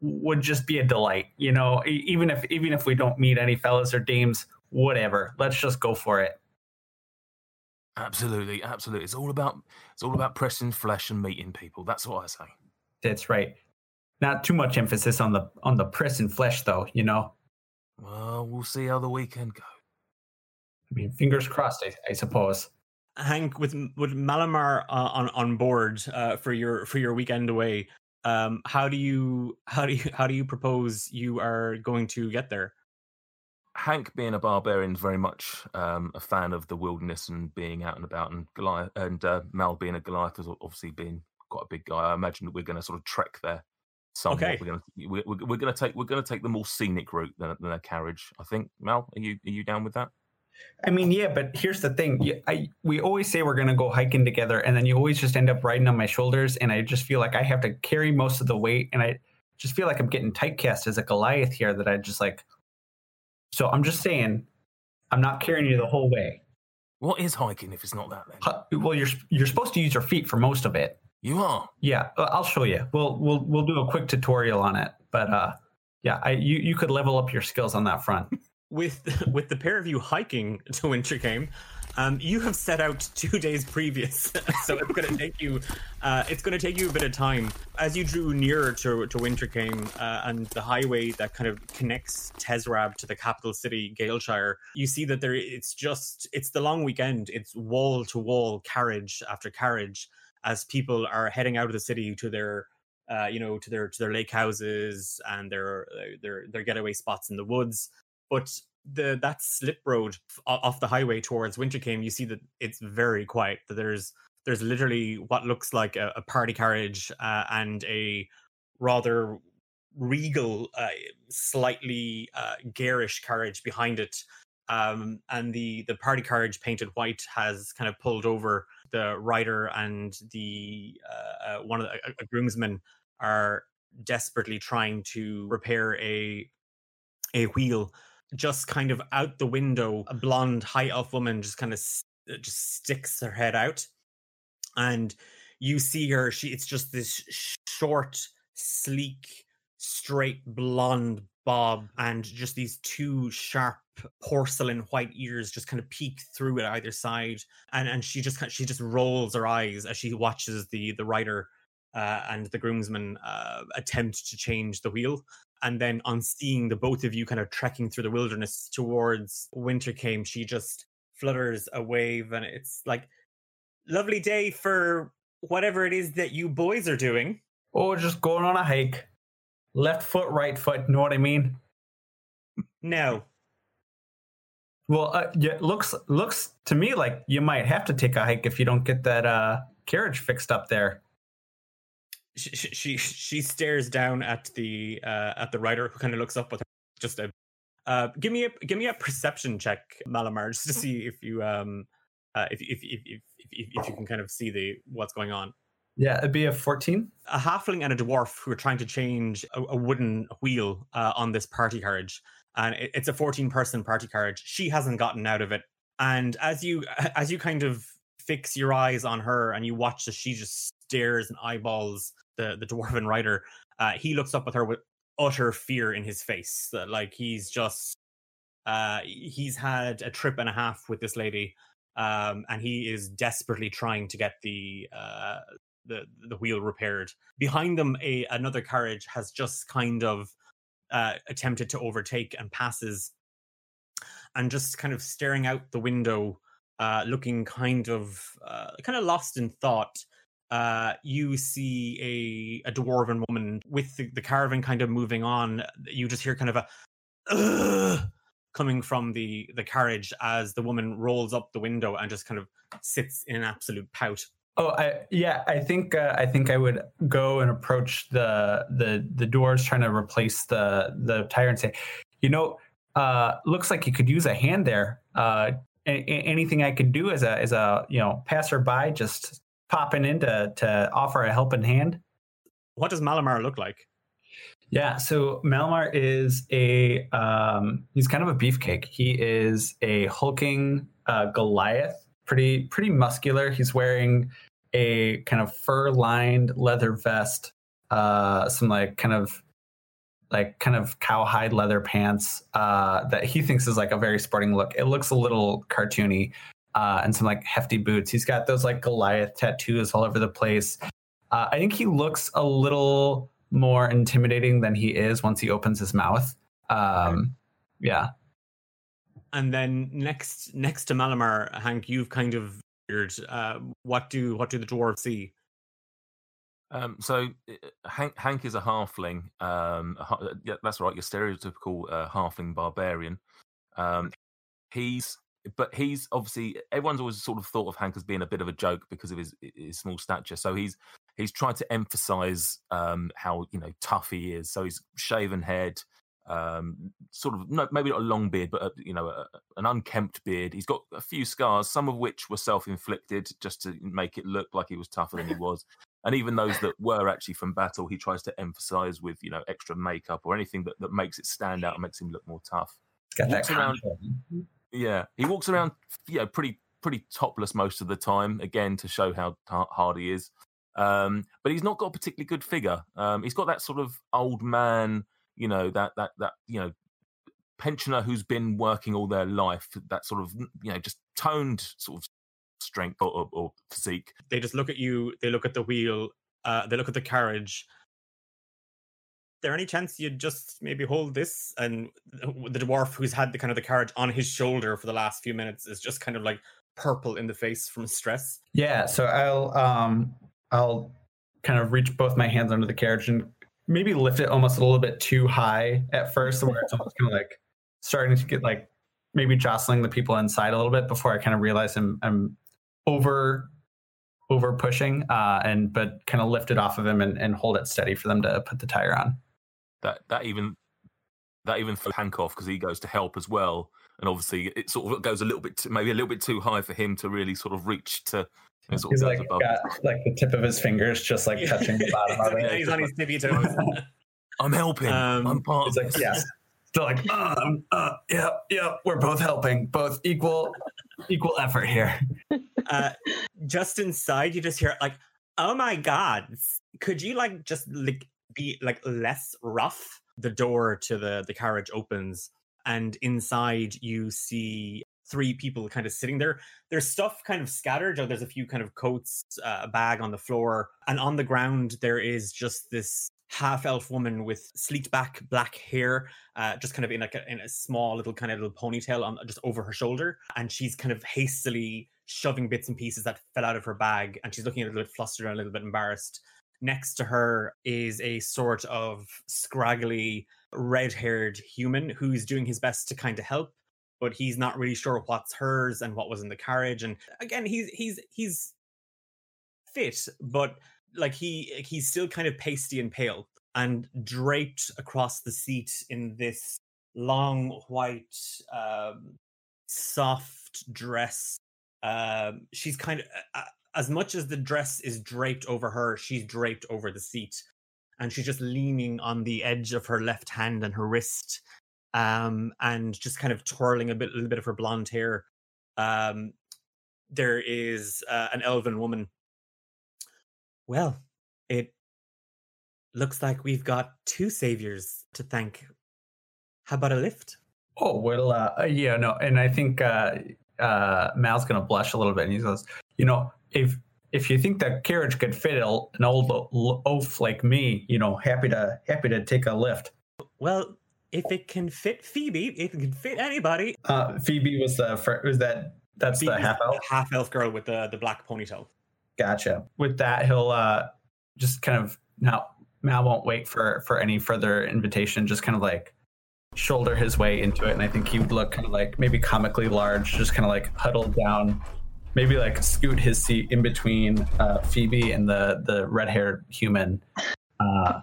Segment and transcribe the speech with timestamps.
[0.00, 1.26] would just be a delight.
[1.36, 5.58] You know, even if even if we don't meet any fellas or dames, whatever, let's
[5.58, 6.38] just go for it.
[7.96, 9.04] Absolutely, absolutely.
[9.04, 9.56] It's all about
[9.92, 11.84] it's all about pressing flesh and meeting people.
[11.84, 12.44] That's what I say.
[13.02, 13.54] That's right.
[14.20, 16.86] Not too much emphasis on the on the pressing flesh, though.
[16.92, 17.34] You know.
[18.00, 19.64] Well, we'll see how the weekend goes.
[20.90, 21.84] I mean, fingers crossed.
[21.84, 22.70] I, I suppose.
[23.16, 27.88] Hank, with with Malamar uh, on on board uh, for your for your weekend away,
[28.24, 32.30] um, how do you how do you how do you propose you are going to
[32.30, 32.74] get there?
[33.76, 37.82] Hank, being a barbarian, is very much um, a fan of the wilderness and being
[37.82, 41.64] out and about, and Goliath and uh, Mal being a Goliath is obviously being quite
[41.64, 42.10] a big guy.
[42.10, 43.64] I imagine that we're going to sort of trek there.
[44.14, 44.42] Somewhat.
[44.42, 44.58] Okay.
[44.60, 47.12] We're going to we're, we're going to take we're going to take the more scenic
[47.12, 48.30] route than, than a carriage.
[48.38, 48.70] I think.
[48.80, 50.08] Mel, are you are you down with that?
[50.86, 52.22] I mean, yeah, but here's the thing.
[52.22, 55.36] You- I we always say we're gonna go hiking together, and then you always just
[55.36, 58.12] end up riding on my shoulders, and I just feel like I have to carry
[58.12, 59.18] most of the weight, and I
[59.58, 61.74] just feel like I'm getting typecast as a Goliath here.
[61.74, 62.44] That I just like.
[63.52, 64.46] So I'm just saying,
[65.10, 66.42] I'm not carrying you the whole way.
[67.00, 68.24] What is hiking if it's not that
[68.70, 68.80] then?
[68.80, 70.98] Well, you're you're supposed to use your feet for most of it.
[71.24, 71.70] You are.
[71.80, 72.86] Yeah, uh, I'll show you.
[72.92, 75.52] We'll we'll we'll do a quick tutorial on it, but uh,
[76.02, 78.28] yeah, I you you could level up your skills on that front.
[78.70, 81.48] with with the pair of you hiking to Wintercame,
[81.96, 85.60] um, you have set out two days previous, so it's going to take you
[86.02, 89.06] uh, it's going to take you a bit of time as you drew nearer to
[89.06, 93.94] to Wintercame uh, and the highway that kind of connects Tesrab to the capital city
[93.96, 94.58] Galeshire.
[94.74, 97.30] You see that there it's just it's the long weekend.
[97.30, 100.10] It's wall to wall carriage after carriage
[100.44, 102.66] as people are heading out of the city to their
[103.10, 105.86] uh, you know to their to their lake houses and their
[106.22, 107.90] their their getaway spots in the woods
[108.30, 108.50] but
[108.92, 113.60] the that slip road off the highway towards Wintercame, you see that it's very quiet.
[113.68, 114.12] That there's
[114.44, 118.28] there's literally what looks like a, a party carriage uh, and a
[118.78, 119.38] rather
[119.96, 120.88] regal, uh,
[121.30, 124.16] slightly uh, garish carriage behind it.
[124.68, 128.66] Um, and the the party carriage painted white has kind of pulled over.
[128.94, 132.80] The rider and the uh, uh, one of the a, a groomsman
[133.20, 133.64] are
[134.04, 136.48] desperately trying to repair a
[137.34, 137.92] a wheel
[138.36, 140.04] just kind of out the window.
[140.06, 141.80] A blonde high elf woman just kind of
[142.30, 143.84] uh, just sticks her head out
[144.76, 145.14] and
[145.60, 147.22] you see her she it's just this
[147.66, 148.18] short
[148.54, 149.44] sleek
[149.78, 153.76] straight blonde bob and just these two sharp
[154.20, 157.40] porcelain white ears just kind of peek through at either side
[157.72, 161.04] and and she just kind she just rolls her eyes as she watches the the
[161.04, 161.48] rider
[161.94, 165.22] uh, and the groomsman uh, attempt to change the wheel
[165.62, 169.48] and then on seeing the both of you kind of trekking through the wilderness towards
[169.54, 173.08] Wintercame she just flutters a wave and it's like
[173.88, 177.40] lovely day for whatever it is that you boys are doing
[177.74, 179.08] Oh, just going on a hike.
[179.74, 180.88] Left foot, right foot.
[180.88, 181.56] Know what I mean?
[182.82, 183.24] no
[184.88, 188.44] Well, uh, yeah, looks looks to me like you might have to take a hike
[188.46, 191.02] if you don't get that uh, carriage fixed up there.
[192.36, 196.36] she she she, stares down at the uh at the writer who kind of looks
[196.36, 196.66] up with her
[197.00, 197.30] just a
[197.86, 201.42] uh give me a give me a perception check malamar just to see if you
[201.44, 201.84] um
[202.34, 203.20] uh if if if if,
[203.52, 205.52] if, if you can kind of see the what's going on
[205.96, 207.12] Yeah, it'd be a fourteen.
[207.32, 211.12] a halfling and a dwarf who are trying to change a, a wooden wheel uh,
[211.14, 212.20] on this party carriage
[212.56, 215.62] and it, it's a 14 person party carriage she hasn't gotten out of it
[215.98, 216.82] and as you
[217.16, 217.84] as you kind of
[218.20, 222.56] fix your eyes on her and you watch as she just stares and eyeballs the
[222.58, 223.42] the dwarven rider
[223.78, 224.78] uh, he looks up at her with
[225.18, 227.96] utter fear in his face that like he's just
[228.66, 231.54] uh he's had a trip and a half with this lady
[231.96, 235.38] um and he is desperately trying to get the uh
[235.86, 237.10] the the wheel repaired.
[237.38, 240.28] Behind them, a another carriage has just kind of
[240.94, 243.10] uh, attempted to overtake and passes,
[244.36, 246.38] and just kind of staring out the window,
[246.78, 249.98] uh, looking kind of uh, kind of lost in thought.
[250.50, 255.64] Uh, you see a a dwarven woman with the, the caravan kind of moving on.
[255.84, 256.64] You just hear kind of
[257.28, 258.10] a
[258.54, 262.38] coming from the the carriage as the woman rolls up the window and just kind
[262.38, 262.46] of
[262.82, 264.24] sits in an absolute pout.
[264.56, 265.42] Oh, I, yeah.
[265.48, 269.80] I think uh, I think I would go and approach the the the doors, trying
[269.80, 271.72] to replace the the tire, and say,
[272.20, 272.58] you know,
[272.94, 275.00] uh, looks like you could use a hand there.
[275.14, 275.52] Uh,
[275.86, 280.20] a- anything I could do as a as a you know passerby, just popping in
[280.20, 281.98] to to offer a helping hand.
[282.76, 283.88] What does Malamar look like?
[284.70, 288.84] Yeah, so Malamar is a um, he's kind of a beefcake.
[288.86, 293.50] He is a hulking uh, Goliath, pretty pretty muscular.
[293.50, 294.30] He's wearing
[294.72, 297.52] a kind of fur lined leather vest,
[297.90, 299.42] uh, some like kind of
[300.30, 304.54] like kind of cowhide leather pants uh, that he thinks is like a very sporting
[304.54, 304.74] look.
[304.76, 306.32] It looks a little cartoony,
[306.74, 308.10] uh, and some like hefty boots.
[308.10, 310.78] He's got those like Goliath tattoos all over the place.
[311.30, 315.78] Uh, I think he looks a little more intimidating than he is once he opens
[315.78, 316.34] his mouth.
[316.70, 317.34] Um,
[317.80, 318.08] yeah.
[319.34, 323.12] And then next next to Malamar, Hank, you've kind of weird.
[323.28, 325.32] Uh, what do what do the dwarves see?
[326.70, 329.24] Um, so uh, Hank, Hank is a halfling.
[329.40, 330.94] Um, uh, yeah, that's right.
[330.94, 333.18] Your stereotypical uh, halfling barbarian.
[333.76, 334.12] Um,
[334.72, 335.18] he's,
[335.56, 338.48] but he's obviously everyone's always sort of thought of Hank as being a bit of
[338.48, 340.36] a joke because of his, his small stature.
[340.36, 340.76] So he's
[341.16, 344.50] he's tried to emphasize um, how you know tough he is.
[344.50, 345.82] So he's shaven head,
[346.26, 349.26] um, sort of no, maybe not a long beard, but a, you know, a,
[349.56, 350.54] an unkempt beard.
[350.54, 354.48] He's got a few scars, some of which were self-inflicted, just to make it look
[354.54, 355.64] like he was tougher than he was.
[356.04, 359.42] And even those that were actually from battle, he tries to emphasize with you know
[359.48, 362.40] extra makeup or anything that, that makes it stand out and makes him look more
[362.48, 362.78] tough.
[363.16, 363.80] Got Walks around-.
[364.72, 365.72] Yeah, he walks around,
[366.08, 368.40] you know, pretty pretty topless most of the time.
[368.40, 370.30] Again, to show how ha- hard he is.
[370.76, 372.82] Um, but he's not got a particularly good figure.
[372.96, 375.04] Um, he's got that sort of old man,
[375.36, 376.72] you know, that that that you know,
[377.58, 379.68] pensioner who's been working all their life.
[379.88, 382.08] That sort of you know, just toned sort of
[382.60, 384.12] strength or, or, or physique.
[384.30, 385.14] They just look at you.
[385.20, 386.08] They look at the wheel.
[386.44, 387.66] Uh, they look at the carriage.
[389.42, 391.52] There any chance you'd just maybe hold this?
[391.58, 394.92] And the dwarf who's had the kind of the carriage on his shoulder for the
[394.92, 396.40] last few minutes is just kind of like
[396.76, 398.40] purple in the face from stress.
[398.52, 400.14] Yeah, so I'll um
[400.50, 400.92] I'll
[401.42, 403.24] kind of reach both my hands under the carriage and
[403.66, 407.12] maybe lift it almost a little bit too high at first, where it's almost kind
[407.12, 407.40] of like
[407.80, 408.68] starting to get like
[409.14, 412.36] maybe jostling the people inside a little bit before I kind of realize I'm I'm
[412.86, 413.50] over
[414.30, 417.56] over pushing uh and but kind of lift it off of him and, and hold
[417.56, 419.16] it steady for them to put the tire on.
[419.82, 420.56] That that even
[421.44, 423.70] that even throws Hank off because he goes to help as well.
[424.00, 426.40] And obviously, it sort of goes a little bit, too, maybe a little bit too
[426.40, 428.26] high for him to really sort of reach to.
[428.68, 429.40] You know, sort of He's goes like above.
[429.40, 432.58] got like the tip of his fingers just like touching the bottom of he's, it.
[432.58, 433.46] he's on his tippy toes.
[434.40, 434.88] I'm helping.
[434.88, 435.68] Um, I'm part.
[435.68, 436.24] He's of like, this." yes.
[436.74, 440.52] Still like, uh, um, uh, yeah, yeah, we're both helping, both equal,
[441.08, 442.00] equal effort here.
[442.66, 442.90] uh,
[443.46, 444.94] just inside, you just hear like,
[445.38, 446.34] "Oh my god!
[446.80, 451.70] Could you like just like be like less rough?" The door to the the carriage
[451.72, 452.30] opens,
[452.66, 456.40] and inside you see three people kind of sitting there.
[456.70, 457.96] There's stuff kind of scattered.
[457.96, 461.24] There's a few kind of coats, uh, a bag on the floor, and on the
[461.24, 466.74] ground there is just this half elf woman with sleeked back black hair uh, just
[466.74, 469.40] kind of in like a, in a small little kind of little ponytail on just
[469.42, 473.56] over her shoulder and she's kind of hastily shoving bits and pieces that fell out
[473.56, 476.20] of her bag and she's looking a little bit flustered and a little bit embarrassed
[476.60, 482.94] next to her is a sort of scraggly red-haired human who's doing his best to
[482.94, 483.52] kind of help
[484.00, 487.46] but he's not really sure what's hers and what was in the carriage and again
[487.46, 488.54] he's he's he's
[489.66, 490.56] fit but
[490.96, 496.16] like he he's still kind of pasty and pale and draped across the seat in
[496.16, 496.58] this
[496.94, 498.16] long white
[498.52, 499.18] um
[499.66, 501.38] soft dress.
[501.82, 503.42] Um she's kind of uh,
[503.74, 507.42] as much as the dress is draped over her she's draped over the seat
[507.98, 511.40] and she's just leaning on the edge of her left hand and her wrist
[511.94, 515.24] um and just kind of twirling a bit a little bit of her blonde hair
[515.78, 516.32] um
[517.10, 519.08] there is uh, an elven woman
[520.66, 520.98] well,
[521.48, 521.74] it
[522.94, 525.66] looks like we've got two saviors to thank.
[526.64, 527.36] How about a lift?
[527.76, 530.16] Oh well, uh, uh, yeah, no, and I think uh,
[530.58, 532.64] uh, Mal's gonna blush a little bit, and he says,
[532.96, 533.76] you know, if
[534.12, 538.48] if you think that carriage could fit an old oaf like me, you know, happy
[538.48, 539.90] to happy to take a lift.
[540.38, 540.76] Well,
[541.14, 543.76] if it can fit Phoebe, if it can fit anybody.
[543.84, 546.78] Uh, Phoebe was the fir- was that that's the half elf.
[546.90, 548.66] half elf girl with the, the black ponytail.
[549.16, 549.64] Gotcha.
[549.78, 550.88] With that, he'll uh,
[551.38, 552.48] just kind of now
[552.82, 555.26] Mal won't wait for for any further invitation.
[555.26, 555.94] Just kind of like
[556.56, 559.18] shoulder his way into it, and I think he would look kind of like maybe
[559.18, 561.62] comically large, just kind of like huddled down,
[562.16, 567.00] maybe like scoot his seat in between uh, Phoebe and the the red haired human,
[567.60, 568.00] uh,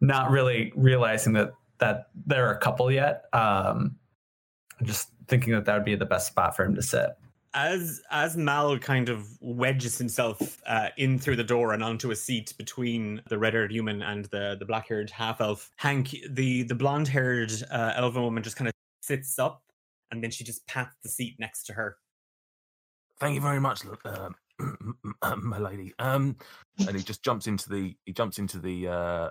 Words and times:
not 0.00 0.30
really 0.30 0.72
realizing 0.74 1.34
that 1.34 1.52
that 1.80 2.08
they're 2.26 2.50
a 2.50 2.58
couple 2.58 2.90
yet. 2.90 3.24
Um, 3.32 3.96
just 4.82 5.08
thinking 5.28 5.52
that 5.52 5.64
that 5.66 5.74
would 5.74 5.84
be 5.84 5.94
the 5.94 6.06
best 6.06 6.28
spot 6.28 6.56
for 6.56 6.64
him 6.64 6.74
to 6.74 6.82
sit. 6.82 7.10
As 7.52 8.00
as 8.12 8.36
Mal 8.36 8.78
kind 8.78 9.08
of 9.08 9.26
wedges 9.40 9.98
himself 9.98 10.62
uh, 10.66 10.90
in 10.96 11.18
through 11.18 11.36
the 11.36 11.44
door 11.44 11.72
and 11.72 11.82
onto 11.82 12.12
a 12.12 12.16
seat 12.16 12.54
between 12.56 13.20
the 13.28 13.38
red-haired 13.38 13.72
human 13.72 14.02
and 14.02 14.26
the 14.26 14.56
the 14.58 14.64
black-haired 14.64 15.10
half 15.10 15.40
elf, 15.40 15.70
Hank, 15.76 16.14
the 16.30 16.62
the 16.62 16.76
blonde-haired 16.76 17.52
uh, 17.72 17.92
elven 17.96 18.22
woman, 18.22 18.44
just 18.44 18.56
kind 18.56 18.68
of 18.68 18.74
sits 19.02 19.38
up, 19.38 19.64
and 20.12 20.22
then 20.22 20.30
she 20.30 20.44
just 20.44 20.64
pats 20.68 20.94
the 21.02 21.08
seat 21.08 21.36
next 21.40 21.64
to 21.64 21.72
her. 21.72 21.96
Thank 23.18 23.34
you 23.34 23.40
very 23.40 23.60
much, 23.60 23.82
uh, 24.04 24.28
my 25.36 25.58
lady. 25.58 25.92
Um, 25.98 26.36
and 26.86 26.96
he 26.96 27.02
just 27.02 27.24
jumps 27.24 27.48
into 27.48 27.68
the 27.68 27.96
he 28.04 28.12
jumps 28.12 28.38
into 28.38 28.58
the 28.58 28.88
uh, 28.88 29.30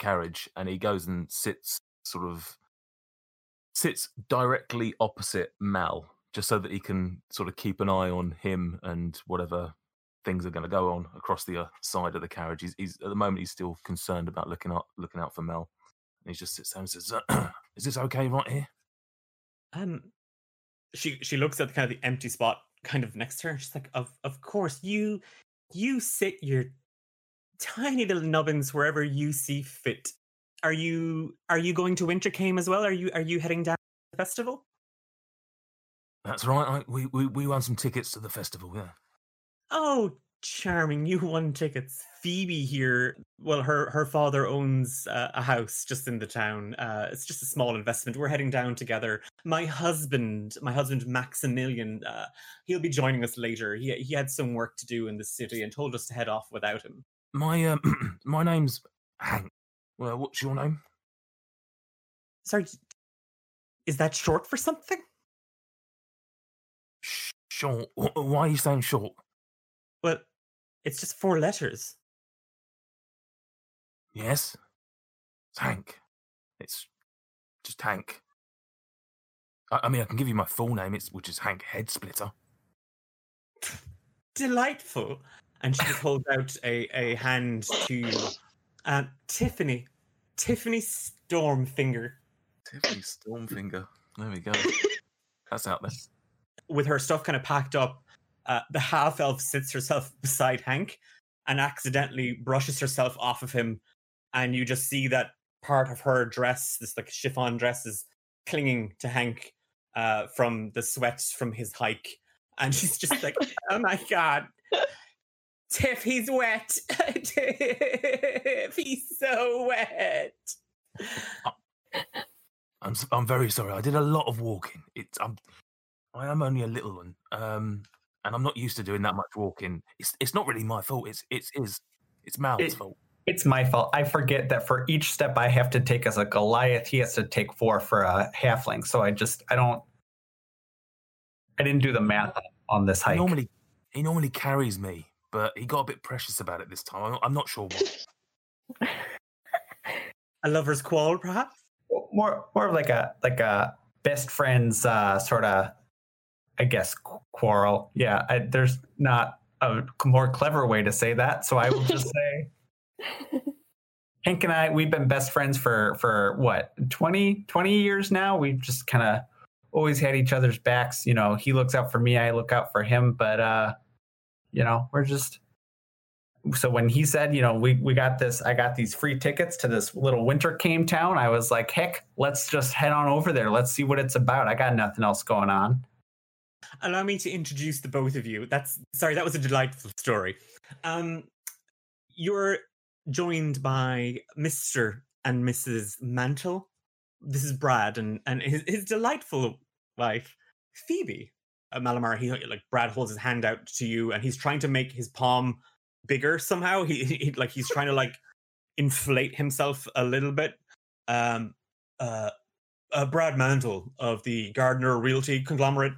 carriage 0.00 0.48
and 0.56 0.68
he 0.68 0.78
goes 0.78 1.06
and 1.06 1.30
sits 1.30 1.78
sort 2.02 2.26
of 2.26 2.56
sits 3.72 4.08
directly 4.28 4.94
opposite 4.98 5.52
Mal, 5.60 6.06
just 6.32 6.48
so 6.48 6.58
that 6.58 6.72
he 6.72 6.80
can 6.80 7.22
sort 7.30 7.48
of 7.48 7.56
keep 7.56 7.80
an 7.80 7.88
eye 7.88 8.10
on 8.10 8.34
him 8.42 8.80
and 8.82 9.20
whatever 9.26 9.74
things 10.24 10.44
are 10.44 10.50
going 10.50 10.64
to 10.64 10.68
go 10.68 10.92
on 10.92 11.06
across 11.16 11.44
the 11.44 11.56
uh, 11.56 11.66
side 11.80 12.14
of 12.14 12.20
the 12.20 12.28
carriage. 12.28 12.60
He's, 12.60 12.74
he's 12.76 12.98
at 13.02 13.08
the 13.08 13.14
moment 13.14 13.38
he's 13.38 13.50
still 13.50 13.78
concerned 13.84 14.28
about 14.28 14.48
looking 14.48 14.72
out 14.72 14.86
looking 14.98 15.20
out 15.20 15.34
for 15.34 15.42
Mel. 15.42 15.68
And 16.24 16.34
he 16.34 16.38
just 16.38 16.54
sits 16.54 16.72
there 16.72 16.80
and 16.80 16.90
says, 16.90 17.12
uh, 17.12 17.48
"Is 17.76 17.84
this 17.84 17.96
okay 17.96 18.28
right 18.28 18.48
here?" 18.48 18.68
Um, 19.72 20.02
she 20.94 21.18
she 21.22 21.36
looks 21.36 21.60
at 21.60 21.68
the 21.68 21.74
kind 21.74 21.90
of 21.90 21.98
the 21.98 22.06
empty 22.06 22.28
spot 22.28 22.58
kind 22.84 23.04
of 23.04 23.16
next 23.16 23.40
to 23.40 23.48
her. 23.48 23.58
She's 23.58 23.74
like, 23.74 23.88
"Of 23.94 24.10
of 24.24 24.40
course, 24.40 24.82
you 24.82 25.20
you 25.72 26.00
sit 26.00 26.36
your 26.42 26.64
tiny 27.60 28.04
little 28.04 28.22
nubbins 28.22 28.74
wherever 28.74 29.02
you 29.02 29.32
see 29.32 29.62
fit. 29.62 30.12
Are 30.62 30.72
you 30.72 31.36
are 31.48 31.58
you 31.58 31.72
going 31.72 31.94
to 31.96 32.06
Wintercame 32.06 32.58
as 32.58 32.68
well? 32.68 32.84
Are 32.84 32.92
you 32.92 33.10
are 33.14 33.20
you 33.20 33.40
heading 33.40 33.62
down 33.62 33.76
to 33.76 34.10
the 34.12 34.16
festival? 34.16 34.64
That's 36.24 36.44
right. 36.44 36.66
I, 36.66 36.84
we, 36.86 37.06
we 37.06 37.26
we 37.26 37.46
won 37.46 37.62
some 37.62 37.76
tickets 37.76 38.10
to 38.12 38.20
the 38.20 38.28
festival. 38.28 38.72
Yeah. 38.74 38.88
Oh, 39.70 40.12
charming. 40.42 41.06
You 41.06 41.18
won 41.18 41.52
tickets. 41.52 42.04
Phoebe 42.22 42.64
here. 42.66 43.16
Well, 43.38 43.62
her 43.62 43.88
her 43.90 44.04
father 44.04 44.46
owns 44.46 45.06
uh, 45.06 45.30
a 45.32 45.40
house 45.40 45.86
just 45.86 46.08
in 46.08 46.18
the 46.18 46.26
town. 46.26 46.74
Uh, 46.74 47.08
it's 47.10 47.24
just 47.24 47.42
a 47.42 47.46
small 47.46 47.74
investment. 47.74 48.18
We're 48.18 48.28
heading 48.28 48.50
down 48.50 48.74
together. 48.74 49.22
My 49.44 49.64
husband, 49.64 50.56
my 50.60 50.72
husband 50.72 51.06
Maximilian, 51.06 52.04
uh, 52.04 52.26
he'll 52.66 52.80
be 52.80 52.90
joining 52.90 53.24
us 53.24 53.38
later. 53.38 53.76
He 53.76 53.92
he 53.94 54.14
had 54.14 54.30
some 54.30 54.52
work 54.52 54.76
to 54.76 54.86
do 54.86 55.08
in 55.08 55.16
the 55.16 55.24
city 55.24 55.62
and 55.62 55.72
told 55.72 55.94
us 55.94 56.06
to 56.08 56.14
head 56.14 56.28
off 56.28 56.48
without 56.52 56.82
him. 56.82 57.02
My 57.32 57.64
um, 57.66 58.18
my 58.24 58.42
name's 58.42 58.80
Hank. 59.20 59.50
Well, 59.98 60.16
what's 60.18 60.42
your 60.42 60.54
name? 60.54 60.80
Sorry, 62.44 62.64
is 63.86 63.96
that 63.98 64.14
short 64.14 64.46
for 64.46 64.56
something? 64.56 64.98
Short. 67.48 67.86
Why 67.94 68.40
are 68.40 68.48
you 68.48 68.56
saying 68.56 68.80
short? 68.82 69.12
Well, 70.02 70.18
it's 70.84 71.00
just 71.00 71.16
four 71.16 71.38
letters. 71.38 71.96
Yes. 74.12 74.56
It's 75.52 75.58
Hank. 75.58 76.00
It's 76.58 76.86
just 77.64 77.80
Hank. 77.82 78.22
I, 79.70 79.80
I 79.84 79.88
mean, 79.88 80.00
I 80.00 80.04
can 80.04 80.16
give 80.16 80.28
you 80.28 80.34
my 80.34 80.44
full 80.44 80.74
name, 80.74 80.94
it's 80.94 81.12
which 81.12 81.28
is 81.28 81.38
Hank 81.38 81.64
Headsplitter. 81.72 82.32
Delightful. 84.34 85.18
And 85.62 85.76
she 85.76 85.84
just 85.84 85.98
holds 86.00 86.24
out 86.32 86.56
a, 86.64 86.88
a 86.94 87.14
hand 87.16 87.66
to 87.86 88.10
uh, 88.84 89.04
Tiffany. 89.28 89.86
Tiffany 90.36 90.80
Stormfinger. 90.80 92.12
Tiffany 92.70 93.02
Stormfinger. 93.02 93.86
There 94.16 94.30
we 94.30 94.40
go. 94.40 94.52
That's 95.50 95.66
out 95.66 95.82
there. 95.82 95.90
with 96.68 96.86
her 96.86 96.98
stuff 96.98 97.24
kind 97.24 97.36
of 97.36 97.42
packed 97.42 97.74
up, 97.74 98.02
uh, 98.46 98.60
the 98.70 98.80
half 98.80 99.20
elf 99.20 99.40
sits 99.40 99.72
herself 99.72 100.12
beside 100.22 100.60
Hank 100.62 100.98
and 101.46 101.60
accidentally 101.60 102.32
brushes 102.32 102.80
herself 102.80 103.16
off 103.18 103.42
of 103.42 103.52
him. 103.52 103.80
And 104.32 104.54
you 104.54 104.64
just 104.64 104.88
see 104.88 105.08
that 105.08 105.32
part 105.62 105.90
of 105.90 106.00
her 106.00 106.24
dress, 106.24 106.78
this 106.80 106.96
like 106.96 107.10
chiffon 107.10 107.56
dress, 107.56 107.84
is 107.84 108.04
clinging 108.46 108.94
to 109.00 109.08
Hank 109.08 109.52
uh, 109.96 110.28
from 110.36 110.70
the 110.74 110.82
sweat 110.82 111.20
from 111.20 111.52
his 111.52 111.72
hike. 111.72 112.08
And 112.58 112.74
she's 112.74 112.96
just 112.98 113.22
like, 113.22 113.36
oh 113.70 113.78
my 113.78 113.98
God. 114.08 114.46
Tiff, 115.70 116.02
he's 116.02 116.30
wet. 116.30 116.76
Tiff, 117.24 118.74
he's 118.76 119.18
so 119.18 119.66
wet. 119.66 120.34
I'm 122.82 122.92
s- 122.92 123.06
I'm 123.12 123.26
very 123.26 123.50
sorry. 123.50 123.72
I 123.72 123.80
did 123.80 123.94
a 123.94 124.00
lot 124.00 124.26
of 124.26 124.40
walking. 124.40 124.82
It's 124.94 125.18
I'm 125.20 125.36
I 126.14 126.26
am 126.26 126.42
only 126.42 126.62
a 126.62 126.66
little 126.66 126.96
one. 126.96 127.14
Um 127.32 127.82
and 128.24 128.34
I'm 128.34 128.42
not 128.42 128.56
used 128.56 128.76
to 128.78 128.82
doing 128.82 129.02
that 129.02 129.14
much 129.14 129.26
walking. 129.36 129.82
It's 129.98 130.14
it's 130.20 130.34
not 130.34 130.46
really 130.46 130.64
my 130.64 130.82
fault. 130.82 131.08
It's 131.08 131.22
it's 131.30 131.50
his 131.54 131.80
it's 132.24 132.38
Mal's 132.38 132.60
It- 132.62 132.72
fault. 132.74 132.96
It's 133.26 133.44
my 133.44 133.64
fault. 133.64 133.90
I 133.92 134.02
forget 134.02 134.48
that 134.48 134.66
for 134.66 134.84
each 134.88 135.12
step 135.12 135.36
I 135.36 135.46
have 135.46 135.70
to 135.70 135.78
take 135.78 136.06
as 136.06 136.16
a 136.16 136.24
Goliath, 136.24 136.88
he 136.88 136.98
has 136.98 137.14
to 137.14 137.22
take 137.22 137.52
four 137.52 137.78
for 137.78 138.02
a 138.02 138.28
halfling. 138.34 138.84
So 138.84 139.02
I 139.02 139.10
just 139.12 139.42
I 139.50 139.54
don't 139.56 139.82
I 141.58 141.62
didn't 141.62 141.82
do 141.82 141.92
the 141.92 142.00
math 142.00 142.32
on 142.70 142.86
this 142.86 143.02
hike. 143.02 143.12
He 143.14 143.18
normally 143.18 143.48
he 143.90 144.02
normally 144.02 144.30
carries 144.30 144.78
me, 144.78 145.06
but 145.32 145.52
he 145.56 145.66
got 145.66 145.80
a 145.80 145.84
bit 145.84 146.02
precious 146.02 146.40
about 146.40 146.60
it 146.60 146.70
this 146.70 146.82
time. 146.82 147.14
I'm, 147.14 147.18
I'm 147.22 147.34
not 147.34 147.48
sure 147.48 147.68
what. 147.68 148.88
A 150.42 150.48
lover's 150.48 150.80
quarrel, 150.80 151.18
perhaps? 151.18 151.60
more 152.12 152.46
more 152.54 152.68
of 152.68 152.74
like 152.74 152.88
a 152.88 153.14
like 153.22 153.40
a 153.40 153.74
best 154.02 154.30
friends 154.30 154.86
uh 154.86 155.18
sort 155.18 155.44
of 155.44 155.70
I 156.58 156.64
guess 156.64 156.94
qu- 156.94 157.20
quarrel. 157.32 157.90
Yeah, 157.94 158.26
I, 158.28 158.40
there's 158.40 158.78
not 158.98 159.38
a 159.62 159.82
more 160.04 160.28
clever 160.28 160.66
way 160.66 160.82
to 160.82 160.92
say 160.92 161.14
that, 161.14 161.44
so 161.44 161.56
I 161.56 161.70
will 161.70 161.84
just 161.84 162.06
say 162.14 163.42
Hank 164.24 164.44
and 164.44 164.52
I 164.52 164.70
we've 164.70 164.90
been 164.90 165.08
best 165.08 165.32
friends 165.32 165.56
for 165.56 165.94
for 165.98 166.36
what 166.38 166.72
20 166.90 167.44
20 167.48 167.78
years 167.78 168.10
now. 168.10 168.36
We've 168.36 168.60
just 168.60 168.86
kind 168.86 169.04
of 169.04 169.22
always 169.72 170.00
had 170.00 170.16
each 170.16 170.32
other's 170.32 170.58
backs, 170.58 171.06
you 171.06 171.14
know, 171.14 171.34
he 171.34 171.52
looks 171.52 171.74
out 171.74 171.92
for 171.92 171.98
me, 172.00 172.18
I 172.18 172.32
look 172.32 172.52
out 172.52 172.72
for 172.72 172.82
him, 172.82 173.12
but 173.12 173.40
uh 173.40 173.74
you 174.52 174.64
know, 174.64 174.88
we're 174.92 175.04
just 175.04 175.40
so 176.54 176.70
when 176.70 176.88
he 176.88 177.04
said, 177.04 177.34
you 177.34 177.42
know, 177.42 177.54
we 177.54 177.74
we 177.74 177.94
got 177.94 178.18
this, 178.18 178.40
I 178.42 178.54
got 178.54 178.74
these 178.74 178.94
free 178.94 179.18
tickets 179.18 179.56
to 179.58 179.68
this 179.68 179.94
little 179.94 180.24
Wintercame 180.24 180.86
town. 180.86 181.18
I 181.18 181.28
was 181.28 181.50
like, 181.50 181.70
heck, 181.70 182.06
let's 182.16 182.48
just 182.48 182.72
head 182.72 182.92
on 182.92 183.08
over 183.08 183.32
there. 183.32 183.50
Let's 183.50 183.72
see 183.72 183.84
what 183.84 183.98
it's 183.98 184.14
about. 184.14 184.48
I 184.48 184.54
got 184.54 184.74
nothing 184.74 185.04
else 185.04 185.22
going 185.22 185.50
on. 185.50 185.84
allow 186.82 187.02
me 187.02 187.18
to 187.18 187.30
introduce 187.30 187.80
the 187.80 187.88
both 187.88 188.16
of 188.16 188.26
you. 188.26 188.46
That's 188.46 188.78
sorry, 188.94 189.14
that 189.14 189.24
was 189.24 189.34
a 189.34 189.38
delightful 189.38 189.90
story. 189.98 190.36
Um, 190.82 191.24
you're 192.16 192.58
joined 193.10 193.62
by 193.62 194.20
Mr. 194.38 195.00
and 195.24 195.44
Mrs. 195.44 196.00
Mantle. 196.00 196.68
This 197.20 197.44
is 197.44 197.52
Brad 197.52 197.98
and 197.98 198.20
and 198.26 198.40
his, 198.42 198.62
his 198.66 198.84
delightful 198.84 199.58
wife, 199.98 200.34
Phoebe. 200.72 201.32
Malamar, 201.78 202.18
he 202.18 202.30
like 202.30 202.62
Brad 202.70 202.90
holds 202.90 203.10
his 203.10 203.18
hand 203.18 203.44
out 203.44 203.66
to 203.66 203.86
you, 203.86 204.12
and 204.12 204.22
he's 204.22 204.36
trying 204.36 204.58
to 204.60 204.68
make 204.68 204.92
his 204.92 205.08
palm 205.08 205.58
bigger 206.06 206.38
somehow. 206.38 206.84
He, 206.90 207.04
he 207.04 207.32
like 207.32 207.50
he's 207.50 207.68
trying 207.68 207.86
to 207.86 207.92
like 207.92 208.16
inflate 208.76 209.36
himself 209.36 209.86
a 209.94 210.04
little 210.04 210.32
bit. 210.32 210.54
Um, 211.06 211.54
uh, 211.98 212.30
uh, 212.92 213.06
Brad 213.06 213.36
Mantle 213.36 213.92
of 213.98 214.22
the 214.24 214.52
Gardner 214.52 214.98
Realty 214.98 215.42
conglomerate. 215.42 215.92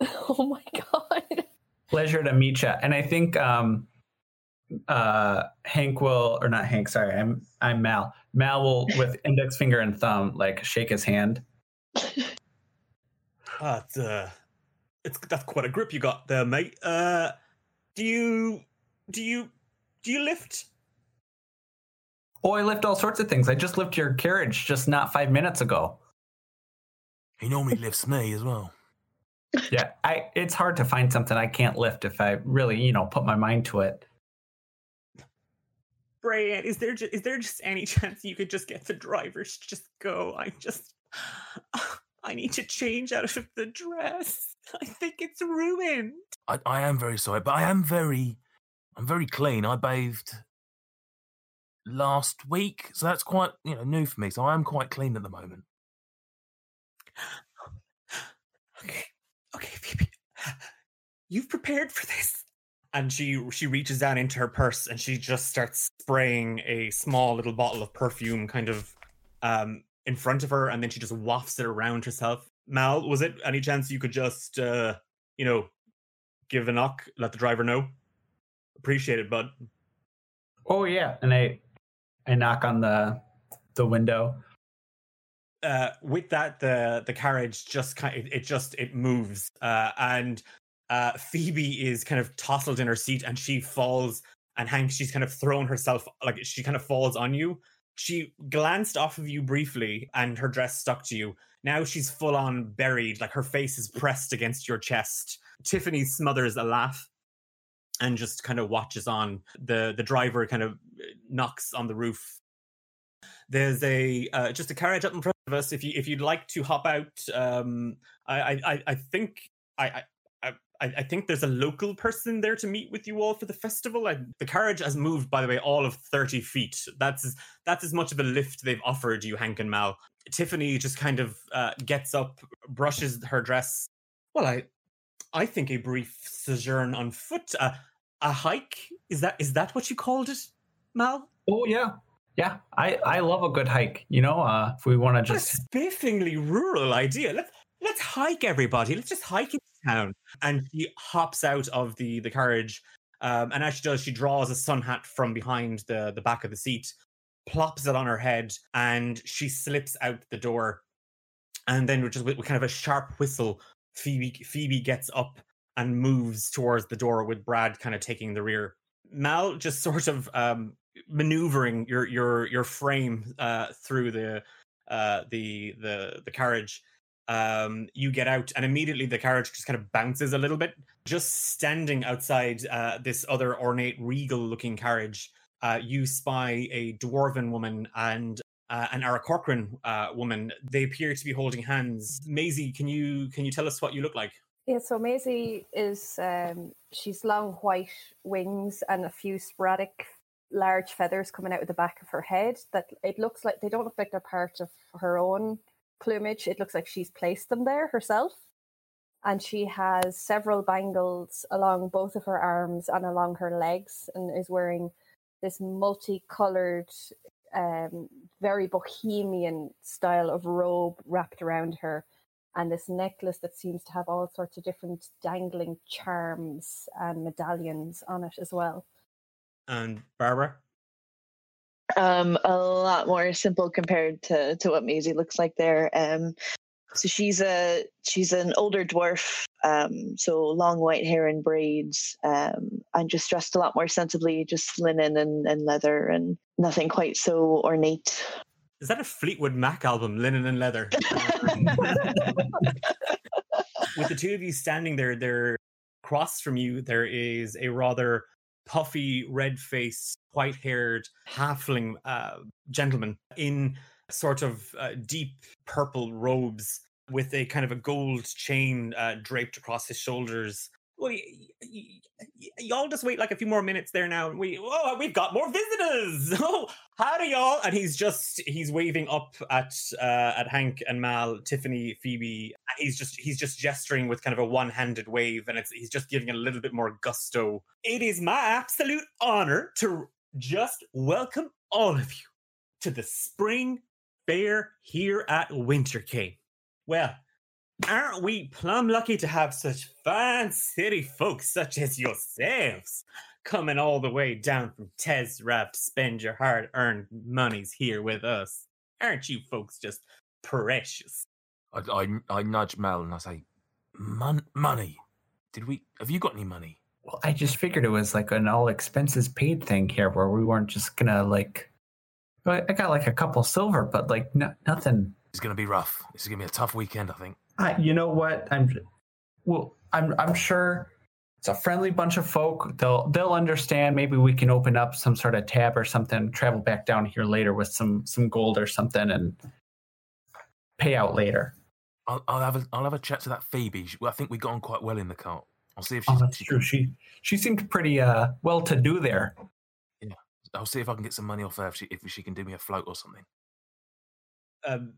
oh 0.00 0.46
my 0.46 0.62
god. 0.92 1.44
Pleasure 1.88 2.22
to 2.22 2.32
meet 2.32 2.62
you. 2.62 2.68
And 2.68 2.92
I 2.92 3.02
think 3.02 3.36
um 3.36 3.86
uh 4.88 5.44
Hank 5.64 6.00
will 6.00 6.38
or 6.42 6.48
not 6.48 6.66
Hank, 6.66 6.88
sorry, 6.88 7.14
I'm 7.14 7.42
I'm 7.60 7.82
Mal. 7.82 8.12
Mal 8.34 8.62
will 8.62 8.86
with 8.96 9.16
index 9.24 9.56
finger 9.56 9.80
and 9.80 9.98
thumb 9.98 10.32
like 10.34 10.64
shake 10.64 10.90
his 10.90 11.04
hand. 11.04 11.42
Ah, 13.60 13.82
it's, 13.84 13.96
uh, 13.96 14.30
it's 15.04 15.18
that's 15.28 15.44
quite 15.44 15.64
a 15.64 15.68
grip 15.68 15.92
you 15.92 15.98
got 15.98 16.28
there, 16.28 16.44
mate. 16.44 16.78
Uh, 16.82 17.32
do 17.94 18.04
you 18.04 18.60
do 19.10 19.22
you 19.22 19.48
do 20.02 20.12
you 20.12 20.20
lift? 20.20 20.66
Oh, 22.44 22.52
I 22.52 22.62
lift 22.62 22.84
all 22.84 22.94
sorts 22.94 23.18
of 23.18 23.28
things. 23.28 23.48
I 23.48 23.54
just 23.54 23.78
lift 23.78 23.96
your 23.96 24.14
carriage 24.14 24.66
just 24.66 24.88
not 24.88 25.12
five 25.12 25.30
minutes 25.30 25.60
ago. 25.60 25.98
He 27.40 27.48
normally 27.48 27.76
lifts 27.76 28.06
me 28.06 28.32
as 28.32 28.44
well. 28.44 28.72
Yeah, 29.70 29.92
I 30.04 30.26
it's 30.34 30.54
hard 30.54 30.76
to 30.76 30.84
find 30.84 31.12
something 31.12 31.36
I 31.36 31.46
can't 31.46 31.76
lift 31.76 32.04
if 32.04 32.20
I 32.20 32.38
really, 32.44 32.80
you 32.80 32.92
know, 32.92 33.06
put 33.06 33.24
my 33.24 33.36
mind 33.36 33.64
to 33.66 33.80
it. 33.80 34.06
Brian, 36.20 36.64
is 36.64 36.76
there 36.78 36.94
just, 36.94 37.14
is 37.14 37.22
there 37.22 37.38
just 37.38 37.60
any 37.62 37.86
chance 37.86 38.24
you 38.24 38.34
could 38.34 38.50
just 38.50 38.68
get 38.68 38.84
the 38.84 38.94
drivers 38.94 39.58
to 39.58 39.68
just 39.68 39.88
go? 40.00 40.34
I 40.36 40.52
just 40.58 40.92
I 42.26 42.34
need 42.34 42.52
to 42.54 42.64
change 42.64 43.12
out 43.12 43.36
of 43.36 43.48
the 43.54 43.66
dress. 43.66 44.56
I 44.82 44.84
think 44.84 45.16
it's 45.20 45.40
ruined. 45.40 46.12
I, 46.48 46.58
I 46.66 46.80
am 46.82 46.98
very 46.98 47.18
sorry, 47.18 47.40
but 47.40 47.54
I 47.54 47.62
am 47.62 47.84
very 47.84 48.36
I'm 48.96 49.06
very 49.06 49.26
clean. 49.26 49.64
I 49.64 49.76
bathed 49.76 50.32
last 51.86 52.48
week, 52.48 52.90
so 52.94 53.06
that's 53.06 53.22
quite 53.22 53.50
you 53.64 53.76
know 53.76 53.84
new 53.84 54.06
for 54.06 54.20
me. 54.20 54.30
So 54.30 54.42
I 54.42 54.54
am 54.54 54.64
quite 54.64 54.90
clean 54.90 55.16
at 55.16 55.22
the 55.22 55.30
moment. 55.30 55.62
Okay, 58.84 59.04
okay, 59.54 59.72
Phoebe, 59.80 60.10
you've 61.30 61.48
prepared 61.48 61.90
for 61.90 62.04
this. 62.06 62.44
And 62.92 63.10
she 63.10 63.42
she 63.50 63.66
reaches 63.66 63.98
down 63.98 64.18
into 64.18 64.38
her 64.38 64.48
purse 64.48 64.86
and 64.86 65.00
she 65.00 65.16
just 65.16 65.46
starts 65.46 65.90
spraying 65.98 66.60
a 66.66 66.90
small 66.90 67.34
little 67.34 67.54
bottle 67.54 67.82
of 67.82 67.94
perfume, 67.94 68.46
kind 68.46 68.68
of 68.68 68.94
um, 69.42 69.82
in 70.06 70.16
front 70.16 70.42
of 70.44 70.50
her, 70.50 70.68
and 70.68 70.82
then 70.82 70.90
she 70.90 71.00
just 71.00 71.12
wafts 71.12 71.58
it 71.58 71.66
around 71.66 72.04
herself. 72.04 72.48
Mal, 72.66 73.08
was 73.08 73.22
it 73.22 73.34
any 73.44 73.60
chance 73.60 73.90
you 73.90 73.98
could 73.98 74.12
just 74.12 74.58
uh, 74.58 74.94
you 75.36 75.44
know 75.44 75.68
give 76.48 76.68
a 76.68 76.72
knock, 76.72 77.06
let 77.18 77.32
the 77.32 77.38
driver 77.38 77.64
know? 77.64 77.86
Appreciate 78.78 79.18
it, 79.18 79.28
bud. 79.28 79.50
Oh 80.66 80.84
yeah, 80.84 81.16
and 81.22 81.32
I 81.34 81.60
I 82.26 82.34
knock 82.34 82.64
on 82.64 82.80
the 82.80 83.20
the 83.74 83.86
window. 83.86 84.34
uh, 85.62 85.90
with 86.02 86.28
that, 86.30 86.60
the 86.60 87.02
the 87.06 87.12
carriage 87.12 87.64
just 87.66 87.96
kind 87.96 88.14
it, 88.16 88.32
it 88.32 88.40
just 88.40 88.74
it 88.78 88.94
moves, 88.94 89.50
uh, 89.62 89.90
and 89.98 90.42
uh, 90.90 91.12
Phoebe 91.12 91.86
is 91.86 92.04
kind 92.04 92.20
of 92.20 92.34
tousled 92.36 92.80
in 92.80 92.86
her 92.86 92.96
seat, 92.96 93.22
and 93.24 93.38
she 93.38 93.60
falls. 93.60 94.22
And 94.58 94.68
Hank, 94.68 94.90
she's 94.90 95.10
kind 95.10 95.22
of 95.22 95.30
thrown 95.30 95.66
herself 95.66 96.08
like 96.24 96.42
she 96.42 96.62
kind 96.62 96.76
of 96.76 96.82
falls 96.82 97.14
on 97.14 97.34
you. 97.34 97.60
She 97.96 98.32
glanced 98.50 98.96
off 98.96 99.18
of 99.18 99.28
you 99.28 99.42
briefly, 99.42 100.08
and 100.14 100.38
her 100.38 100.48
dress 100.48 100.78
stuck 100.80 101.02
to 101.06 101.16
you. 101.16 101.36
Now 101.64 101.82
she's 101.84 102.08
full 102.10 102.36
on 102.36 102.72
buried, 102.72 103.20
like 103.20 103.32
her 103.32 103.42
face 103.42 103.78
is 103.78 103.88
pressed 103.88 104.32
against 104.32 104.68
your 104.68 104.78
chest. 104.78 105.38
Tiffany 105.64 106.04
smothers 106.04 106.56
a 106.56 106.62
laugh 106.62 107.08
and 108.00 108.16
just 108.16 108.44
kind 108.44 108.58
of 108.60 108.68
watches 108.70 109.08
on. 109.08 109.42
The 109.64 109.94
the 109.96 110.02
driver 110.02 110.46
kind 110.46 110.62
of 110.62 110.72
uh, 110.72 111.04
knocks 111.28 111.72
on 111.74 111.88
the 111.88 111.94
roof 111.94 112.40
there's 113.48 113.82
a 113.84 114.28
uh, 114.32 114.52
just 114.52 114.70
a 114.70 114.74
carriage 114.74 115.04
up 115.04 115.14
in 115.14 115.22
front 115.22 115.36
of 115.46 115.52
us. 115.52 115.72
If 115.72 115.84
you 115.84 115.92
if 115.94 116.08
you'd 116.08 116.20
like 116.20 116.46
to 116.48 116.62
hop 116.62 116.84
out, 116.86 117.06
um, 117.32 117.96
I 118.26 118.40
I 118.40 118.60
I- 118.72 118.82
I 118.88 118.94
think 118.94 119.38
I 119.78 120.02
I, 120.80 120.86
I 120.86 120.88
I, 120.88 120.94
I, 120.98 121.02
think 121.02 121.26
there's 121.26 121.42
a 121.42 121.48
local 121.48 121.94
person 121.94 122.40
there 122.40 122.56
to 122.56 122.66
meet 122.66 122.90
with 122.90 123.06
you 123.06 123.20
all 123.20 123.34
for 123.34 123.46
the 123.46 123.52
festival. 123.52 124.06
And 124.06 124.34
the 124.38 124.46
carriage 124.46 124.80
has 124.80 124.96
moved, 124.96 125.30
by 125.30 125.42
the 125.42 125.48
way, 125.48 125.58
all 125.58 125.84
of 125.84 125.94
30 125.94 126.40
feet. 126.40 126.80
That's 126.98 127.34
that's 127.64 127.84
as 127.84 127.92
much 127.92 128.12
of 128.12 128.20
a 128.20 128.22
lift 128.22 128.64
they've 128.64 128.80
offered 128.84 129.24
you, 129.24 129.36
Hank 129.36 129.60
and 129.60 129.70
Mal. 129.70 129.96
Tiffany 130.30 130.78
just 130.78 130.96
kind 130.96 131.20
of 131.20 131.36
uh, 131.52 131.72
gets 131.84 132.14
up, 132.14 132.40
brushes 132.68 133.24
her 133.24 133.40
dress. 133.40 133.86
Well, 134.34 134.46
I 134.46 134.64
I 135.32 135.46
think 135.46 135.70
a 135.70 135.76
brief 135.76 136.16
sojourn 136.22 136.94
on 136.94 137.10
foot, 137.10 137.54
uh, 137.60 137.72
a 138.22 138.32
hike. 138.32 138.88
Is 139.10 139.20
that 139.20 139.36
is 139.38 139.52
that 139.54 139.74
what 139.74 139.90
you 139.90 139.96
called 139.96 140.28
it, 140.28 140.38
Mal? 140.94 141.28
Oh 141.48 141.66
yeah, 141.66 141.92
yeah. 142.36 142.58
I 142.76 142.98
I 143.04 143.20
love 143.20 143.42
a 143.42 143.50
good 143.50 143.68
hike. 143.68 144.06
You 144.08 144.22
know, 144.22 144.40
uh, 144.40 144.74
if 144.78 144.86
we 144.86 144.96
want 144.96 145.16
to 145.16 145.22
just 145.22 145.54
a 145.54 145.58
spiffingly 145.58 146.36
rural 146.36 146.94
idea. 146.94 147.32
Let's 147.32 147.50
let's 147.82 148.00
hike, 148.00 148.44
everybody. 148.44 148.94
Let's 148.94 149.08
just 149.08 149.22
hike 149.22 149.54
into 149.54 149.65
town. 149.86 150.14
And 150.42 150.66
she 150.72 150.88
hops 150.98 151.44
out 151.44 151.68
of 151.68 151.96
the 151.96 152.20
the 152.20 152.30
carriage. 152.30 152.82
Um, 153.20 153.50
and 153.52 153.64
as 153.64 153.74
she 153.74 153.82
does, 153.82 154.02
she 154.02 154.10
draws 154.10 154.50
a 154.50 154.54
sun 154.54 154.82
hat 154.82 155.06
from 155.06 155.32
behind 155.32 155.84
the 155.88 156.12
the 156.14 156.22
back 156.22 156.44
of 156.44 156.50
the 156.50 156.56
seat, 156.56 156.92
plops 157.48 157.86
it 157.86 157.96
on 157.96 158.06
her 158.06 158.18
head, 158.18 158.52
and 158.74 159.20
she 159.24 159.48
slips 159.48 159.96
out 160.02 160.20
the 160.30 160.36
door. 160.36 160.82
And 161.68 161.88
then, 161.88 162.08
just 162.10 162.24
with, 162.24 162.36
with 162.36 162.46
kind 162.46 162.56
of 162.56 162.62
a 162.62 162.68
sharp 162.68 163.18
whistle, 163.18 163.60
Phoebe 163.94 164.42
Phoebe 164.44 164.80
gets 164.80 165.10
up 165.14 165.40
and 165.76 165.98
moves 165.98 166.50
towards 166.50 166.86
the 166.86 166.96
door 166.96 167.24
with 167.24 167.44
Brad 167.44 167.78
kind 167.78 167.94
of 167.94 168.00
taking 168.00 168.34
the 168.34 168.42
rear. 168.42 168.76
Mal 169.10 169.56
just 169.56 169.82
sort 169.82 170.08
of 170.08 170.28
um, 170.34 170.74
maneuvering 171.08 171.86
your 171.88 172.06
your 172.06 172.46
your 172.46 172.64
frame 172.64 173.34
uh, 173.38 173.68
through 173.84 174.10
the 174.10 174.42
uh, 174.88 175.22
the 175.30 175.74
the 175.80 176.22
the 176.24 176.30
carriage. 176.30 176.82
Um, 177.28 177.88
you 177.94 178.12
get 178.12 178.28
out, 178.28 178.52
and 178.54 178.64
immediately 178.64 179.06
the 179.06 179.18
carriage 179.18 179.52
just 179.52 179.66
kind 179.66 179.76
of 179.76 179.90
bounces 179.92 180.32
a 180.32 180.38
little 180.38 180.56
bit. 180.56 180.74
Just 181.04 181.50
standing 181.50 182.04
outside 182.04 182.64
uh, 182.66 182.98
this 183.02 183.24
other 183.28 183.58
ornate, 183.58 183.96
regal-looking 184.00 184.76
carriage, 184.76 185.32
uh, 185.62 185.80
you 185.82 186.06
spy 186.06 186.68
a 186.70 186.92
dwarven 186.98 187.50
woman 187.50 187.88
and 187.96 188.40
uh, 188.70 188.86
an 188.92 189.02
Aarakocra 189.02 189.68
uh, 189.84 190.08
woman. 190.14 190.52
They 190.70 190.84
appear 190.84 191.14
to 191.14 191.24
be 191.24 191.32
holding 191.32 191.62
hands. 191.62 192.20
Maisie, 192.26 192.72
can 192.72 192.88
you 192.88 193.28
can 193.28 193.44
you 193.44 193.52
tell 193.52 193.66
us 193.66 193.80
what 193.80 193.94
you 193.94 194.02
look 194.02 194.14
like? 194.14 194.32
Yeah, 194.66 194.78
so 194.78 194.98
Maisie 194.98 195.66
is 195.72 196.18
um, 196.18 196.72
she's 196.92 197.24
long 197.24 197.52
white 197.62 197.90
wings 198.24 198.82
and 198.88 199.04
a 199.04 199.10
few 199.10 199.38
sporadic 199.38 200.06
large 200.52 200.92
feathers 200.92 201.30
coming 201.30 201.52
out 201.52 201.62
of 201.62 201.68
the 201.68 201.74
back 201.74 201.98
of 202.02 202.08
her 202.08 202.22
head. 202.22 202.58
That 202.72 202.86
it 203.02 203.18
looks 203.18 203.44
like 203.44 203.60
they 203.60 203.68
don't 203.68 203.84
look 203.84 203.94
like 203.96 204.10
they're 204.10 204.20
part 204.20 204.60
of 204.60 204.68
her 205.00 205.18
own 205.18 205.58
plumage. 206.00 206.48
It 206.48 206.58
looks 206.58 206.74
like 206.74 206.86
she's 206.86 207.10
placed 207.10 207.48
them 207.48 207.64
there 207.64 207.88
herself. 207.88 208.32
And 209.24 209.42
she 209.42 209.64
has 209.66 210.18
several 210.20 210.62
bangles 210.62 211.44
along 211.50 211.88
both 211.88 212.14
of 212.14 212.24
her 212.24 212.38
arms 212.38 212.88
and 212.88 213.04
along 213.04 213.36
her 213.36 213.58
legs, 213.58 214.08
and 214.14 214.36
is 214.36 214.48
wearing 214.48 214.90
this 215.42 215.60
multicolored 215.60 216.90
um, 217.54 218.08
very 218.40 218.66
bohemian 218.66 219.70
style 219.82 220.30
of 220.30 220.44
robe 220.44 221.00
wrapped 221.06 221.42
around 221.42 221.78
her 221.80 222.04
and 222.56 222.72
this 222.72 222.88
necklace 222.88 223.38
that 223.38 223.54
seems 223.54 223.84
to 223.84 223.92
have 223.92 224.08
all 224.08 224.30
sorts 224.34 224.56
of 224.56 224.64
different 224.64 225.08
dangling 225.22 225.76
charms 225.86 226.88
and 226.98 227.22
medallions 227.22 228.02
on 228.08 228.24
it 228.24 228.34
as 228.40 228.50
well. 228.50 228.86
And 229.68 230.02
Barbara? 230.18 230.56
Um, 231.96 232.38
a 232.44 232.56
lot 232.56 233.06
more 233.06 233.32
simple 233.32 233.70
compared 233.70 234.22
to, 234.22 234.56
to 234.56 234.70
what 234.70 234.84
Maisie 234.84 235.14
looks 235.14 235.38
like 235.38 235.54
there. 235.56 235.90
Um, 235.94 236.34
so 236.94 237.08
she's 237.08 237.40
a 237.40 237.84
she's 238.02 238.32
an 238.32 238.52
older 238.56 238.84
dwarf, 238.84 239.44
um, 239.64 240.16
so 240.16 240.44
long 240.46 240.78
white 240.78 241.06
hair 241.06 241.26
and 241.26 241.44
braids, 241.44 242.16
um, 242.24 242.82
and 242.94 243.10
just 243.10 243.28
dressed 243.28 243.54
a 243.54 243.58
lot 243.58 243.74
more 243.74 243.88
sensibly, 243.88 244.44
just 244.44 244.80
linen 244.80 245.16
and, 245.16 245.46
and 245.46 245.62
leather, 245.62 246.06
and 246.06 246.38
nothing 246.58 246.88
quite 246.88 247.16
so 247.16 247.60
ornate. 247.64 248.24
Is 248.80 248.88
that 248.88 249.00
a 249.00 249.04
Fleetwood 249.04 249.54
Mac 249.54 249.84
album, 249.84 250.18
Linen 250.18 250.46
and 250.46 250.58
Leather? 250.58 250.90
With 253.96 254.08
the 254.08 254.14
two 254.14 254.34
of 254.34 254.42
you 254.42 254.52
standing 254.52 254.96
there, 254.96 255.16
there 255.16 255.56
across 256.04 256.42
from 256.42 256.58
you, 256.58 256.82
there 256.82 257.06
is 257.06 257.56
a 257.60 257.68
rather 257.68 258.24
puffy, 258.66 259.24
red 259.28 259.58
faced, 259.58 260.18
white 260.32 260.56
haired 260.56 261.08
halfling 261.28 261.94
uh, 262.04 262.36
gentleman 262.70 263.16
in 263.36 263.76
sort 264.10 264.42
of 264.42 264.62
uh, 264.78 264.90
deep 265.06 265.30
purple 265.66 266.12
robes 266.12 266.80
with 267.10 267.32
a 267.34 267.44
kind 267.46 267.64
of 267.64 267.72
a 267.72 267.76
gold 267.76 268.24
chain 268.24 268.92
uh, 268.96 269.16
draped 269.22 269.56
across 269.56 269.86
his 269.86 269.98
shoulders. 269.98 270.70
Well, 270.98 271.12
y- 271.12 271.22
y- 271.62 272.00
y- 272.40 272.48
y'all 272.58 272.88
just 272.88 273.04
wait 273.04 273.18
like 273.18 273.30
a 273.30 273.36
few 273.36 273.46
more 273.46 273.62
minutes 273.62 273.90
there 273.92 274.08
now. 274.08 274.30
We 274.30 274.58
oh, 274.60 274.96
we've 274.98 275.12
got 275.12 275.34
more 275.34 275.50
visitors. 275.52 276.34
Oh, 276.42 276.68
howdy, 276.98 277.30
y'all! 277.30 277.60
And 277.64 277.74
he's 277.74 277.96
just 277.96 278.40
he's 278.46 278.72
waving 278.72 279.08
up 279.08 279.36
at 279.50 279.74
uh, 280.00 280.32
at 280.36 280.48
Hank 280.48 280.82
and 280.88 281.00
Mal, 281.00 281.38
Tiffany, 281.42 281.98
Phoebe. 282.02 282.54
And 282.68 282.84
he's 282.86 282.96
just 282.98 283.18
he's 283.20 283.38
just 283.38 283.58
gesturing 283.58 284.08
with 284.08 284.22
kind 284.22 284.32
of 284.32 284.38
a 284.38 284.44
one 284.44 284.70
handed 284.70 285.06
wave, 285.08 285.44
and 285.48 285.58
it's 285.58 285.70
he's 285.70 285.90
just 285.90 286.08
giving 286.08 286.30
a 286.30 286.34
little 286.34 286.60
bit 286.60 286.72
more 286.72 286.98
gusto. 287.02 287.62
It 287.84 288.02
is 288.02 288.20
my 288.20 288.40
absolute 288.40 289.04
honor 289.20 289.72
to 289.78 290.08
just 290.38 290.84
welcome 290.92 291.50
all 291.70 291.94
of 291.96 292.12
you 292.12 292.24
to 292.82 292.90
the 292.90 293.02
spring 293.02 293.80
fair 294.26 294.72
here 294.82 295.24
at 295.28 295.48
Wintercame. 295.50 296.36
Well, 296.86 297.14
aren't 297.88 298.22
we 298.22 298.48
plumb 298.48 298.88
lucky 298.88 299.16
to 299.18 299.26
have 299.26 299.52
such 299.52 299.90
fine 300.04 300.50
city 300.52 301.02
folks 301.02 301.52
such 301.52 301.78
as 301.78 301.98
yourselves 301.98 303.04
coming 303.44 303.78
all 303.78 304.00
the 304.00 304.10
way 304.10 304.34
down 304.34 304.72
from 304.74 304.90
Tezrab 304.98 305.72
to 305.72 305.78
spend 305.78 306.22
your 306.22 306.34
hard 306.34 306.68
earned 306.74 307.06
monies 307.26 307.72
here 307.72 308.02
with 308.02 308.24
us? 308.24 308.66
Aren't 309.00 309.28
you 309.28 309.40
folks 309.50 309.78
just 309.78 310.00
precious? 310.42 311.26
I, 311.72 311.80
I, 311.92 312.06
I 312.30 312.42
nudge 312.42 312.76
Mel 312.76 313.02
and 313.02 313.12
I 313.12 313.18
say, 313.18 313.44
Mon- 313.98 314.46
money. 314.54 314.98
Did 315.52 315.66
we? 315.66 315.82
Have 316.00 316.10
you 316.10 316.18
got 316.18 316.34
any 316.34 316.44
money? 316.44 316.80
Well, 317.02 317.20
I 317.24 317.32
just 317.32 317.56
figured 317.56 317.84
it 317.84 317.90
was 317.90 318.14
like 318.14 318.30
an 318.30 318.48
all 318.48 318.68
expenses 318.68 319.28
paid 319.28 319.64
thing 319.64 319.88
here, 319.88 320.10
where 320.10 320.28
we 320.28 320.44
weren't 320.44 320.68
just 320.68 320.96
gonna 320.96 321.22
like. 321.22 321.70
I 322.44 322.60
got 322.60 322.90
like 322.90 323.06
a 323.06 323.12
couple 323.12 323.42
silver, 323.42 323.82
but 323.82 324.08
like 324.08 324.34
no, 324.34 324.54
nothing 324.66 325.14
it's 325.36 325.40
going 325.42 325.54
to 325.54 325.54
be 325.54 325.66
rough. 325.66 326.02
This 326.14 326.22
is 326.22 326.28
going 326.28 326.38
to 326.38 326.44
be 326.44 326.48
a 326.48 326.50
tough 326.50 326.74
weekend, 326.74 327.10
I 327.10 327.12
think. 327.12 327.36
Uh, 327.58 327.74
you 327.78 327.94
know 327.94 328.08
what? 328.08 328.48
I'm 328.50 328.70
well. 329.44 329.76
I'm 329.92 330.14
I'm 330.18 330.34
sure 330.34 330.90
it's 331.38 331.48
a 331.48 331.54
friendly 331.54 331.90
bunch 331.90 332.16
of 332.16 332.26
folk. 332.26 332.76
They'll 332.78 333.08
they'll 333.10 333.32
understand. 333.32 333.94
Maybe 333.94 334.16
we 334.16 334.34
can 334.34 334.50
open 334.50 334.76
up 334.76 334.94
some 334.94 335.16
sort 335.16 335.34
of 335.34 335.46
tab 335.46 335.76
or 335.76 335.84
something. 335.84 336.32
Travel 336.32 336.60
back 336.60 336.86
down 336.86 337.06
here 337.06 337.24
later 337.24 337.54
with 337.54 337.68
some 337.68 338.04
some 338.04 338.28
gold 338.28 338.58
or 338.58 338.66
something 338.66 339.10
and 339.10 339.34
pay 340.78 340.96
out 340.96 341.14
later. 341.14 341.54
I'll, 342.06 342.22
I'll 342.28 342.40
have 342.40 342.56
a 342.56 342.66
I'll 342.72 342.84
have 342.84 342.94
a 342.94 342.98
chat 342.98 343.20
to 343.20 343.28
that 343.30 343.44
Phoebe. 343.44 343.86
I 344.04 344.10
think 344.10 344.30
we 344.30 344.38
got 344.38 344.52
on 344.52 344.60
quite 344.60 344.82
well 344.82 344.98
in 344.98 345.08
the 345.08 345.14
cart. 345.14 345.44
I'll 345.76 345.82
see 345.82 345.96
if 345.96 346.04
she's. 346.04 346.16
Oh, 346.16 346.18
that's 346.18 346.38
true. 346.38 346.60
She 346.60 346.92
she 347.22 347.36
seemed 347.36 347.68
pretty 347.70 348.00
uh 348.00 348.28
well 348.42 348.60
to 348.62 348.76
do 348.76 349.00
there. 349.00 349.34
Yeah, 350.00 350.14
I'll 350.54 350.66
see 350.66 350.80
if 350.80 350.88
I 350.88 350.94
can 350.94 351.02
get 351.02 351.12
some 351.12 351.26
money 351.26 351.42
off 351.42 351.56
her 351.56 351.68
if 351.68 351.76
she 351.76 351.86
if 351.90 352.00
she 352.06 352.22
can 352.22 352.34
do 352.34 352.44
me 352.44 352.54
a 352.54 352.58
float 352.58 352.84
or 352.86 352.94
something. 352.94 353.24
Um, 354.66 354.94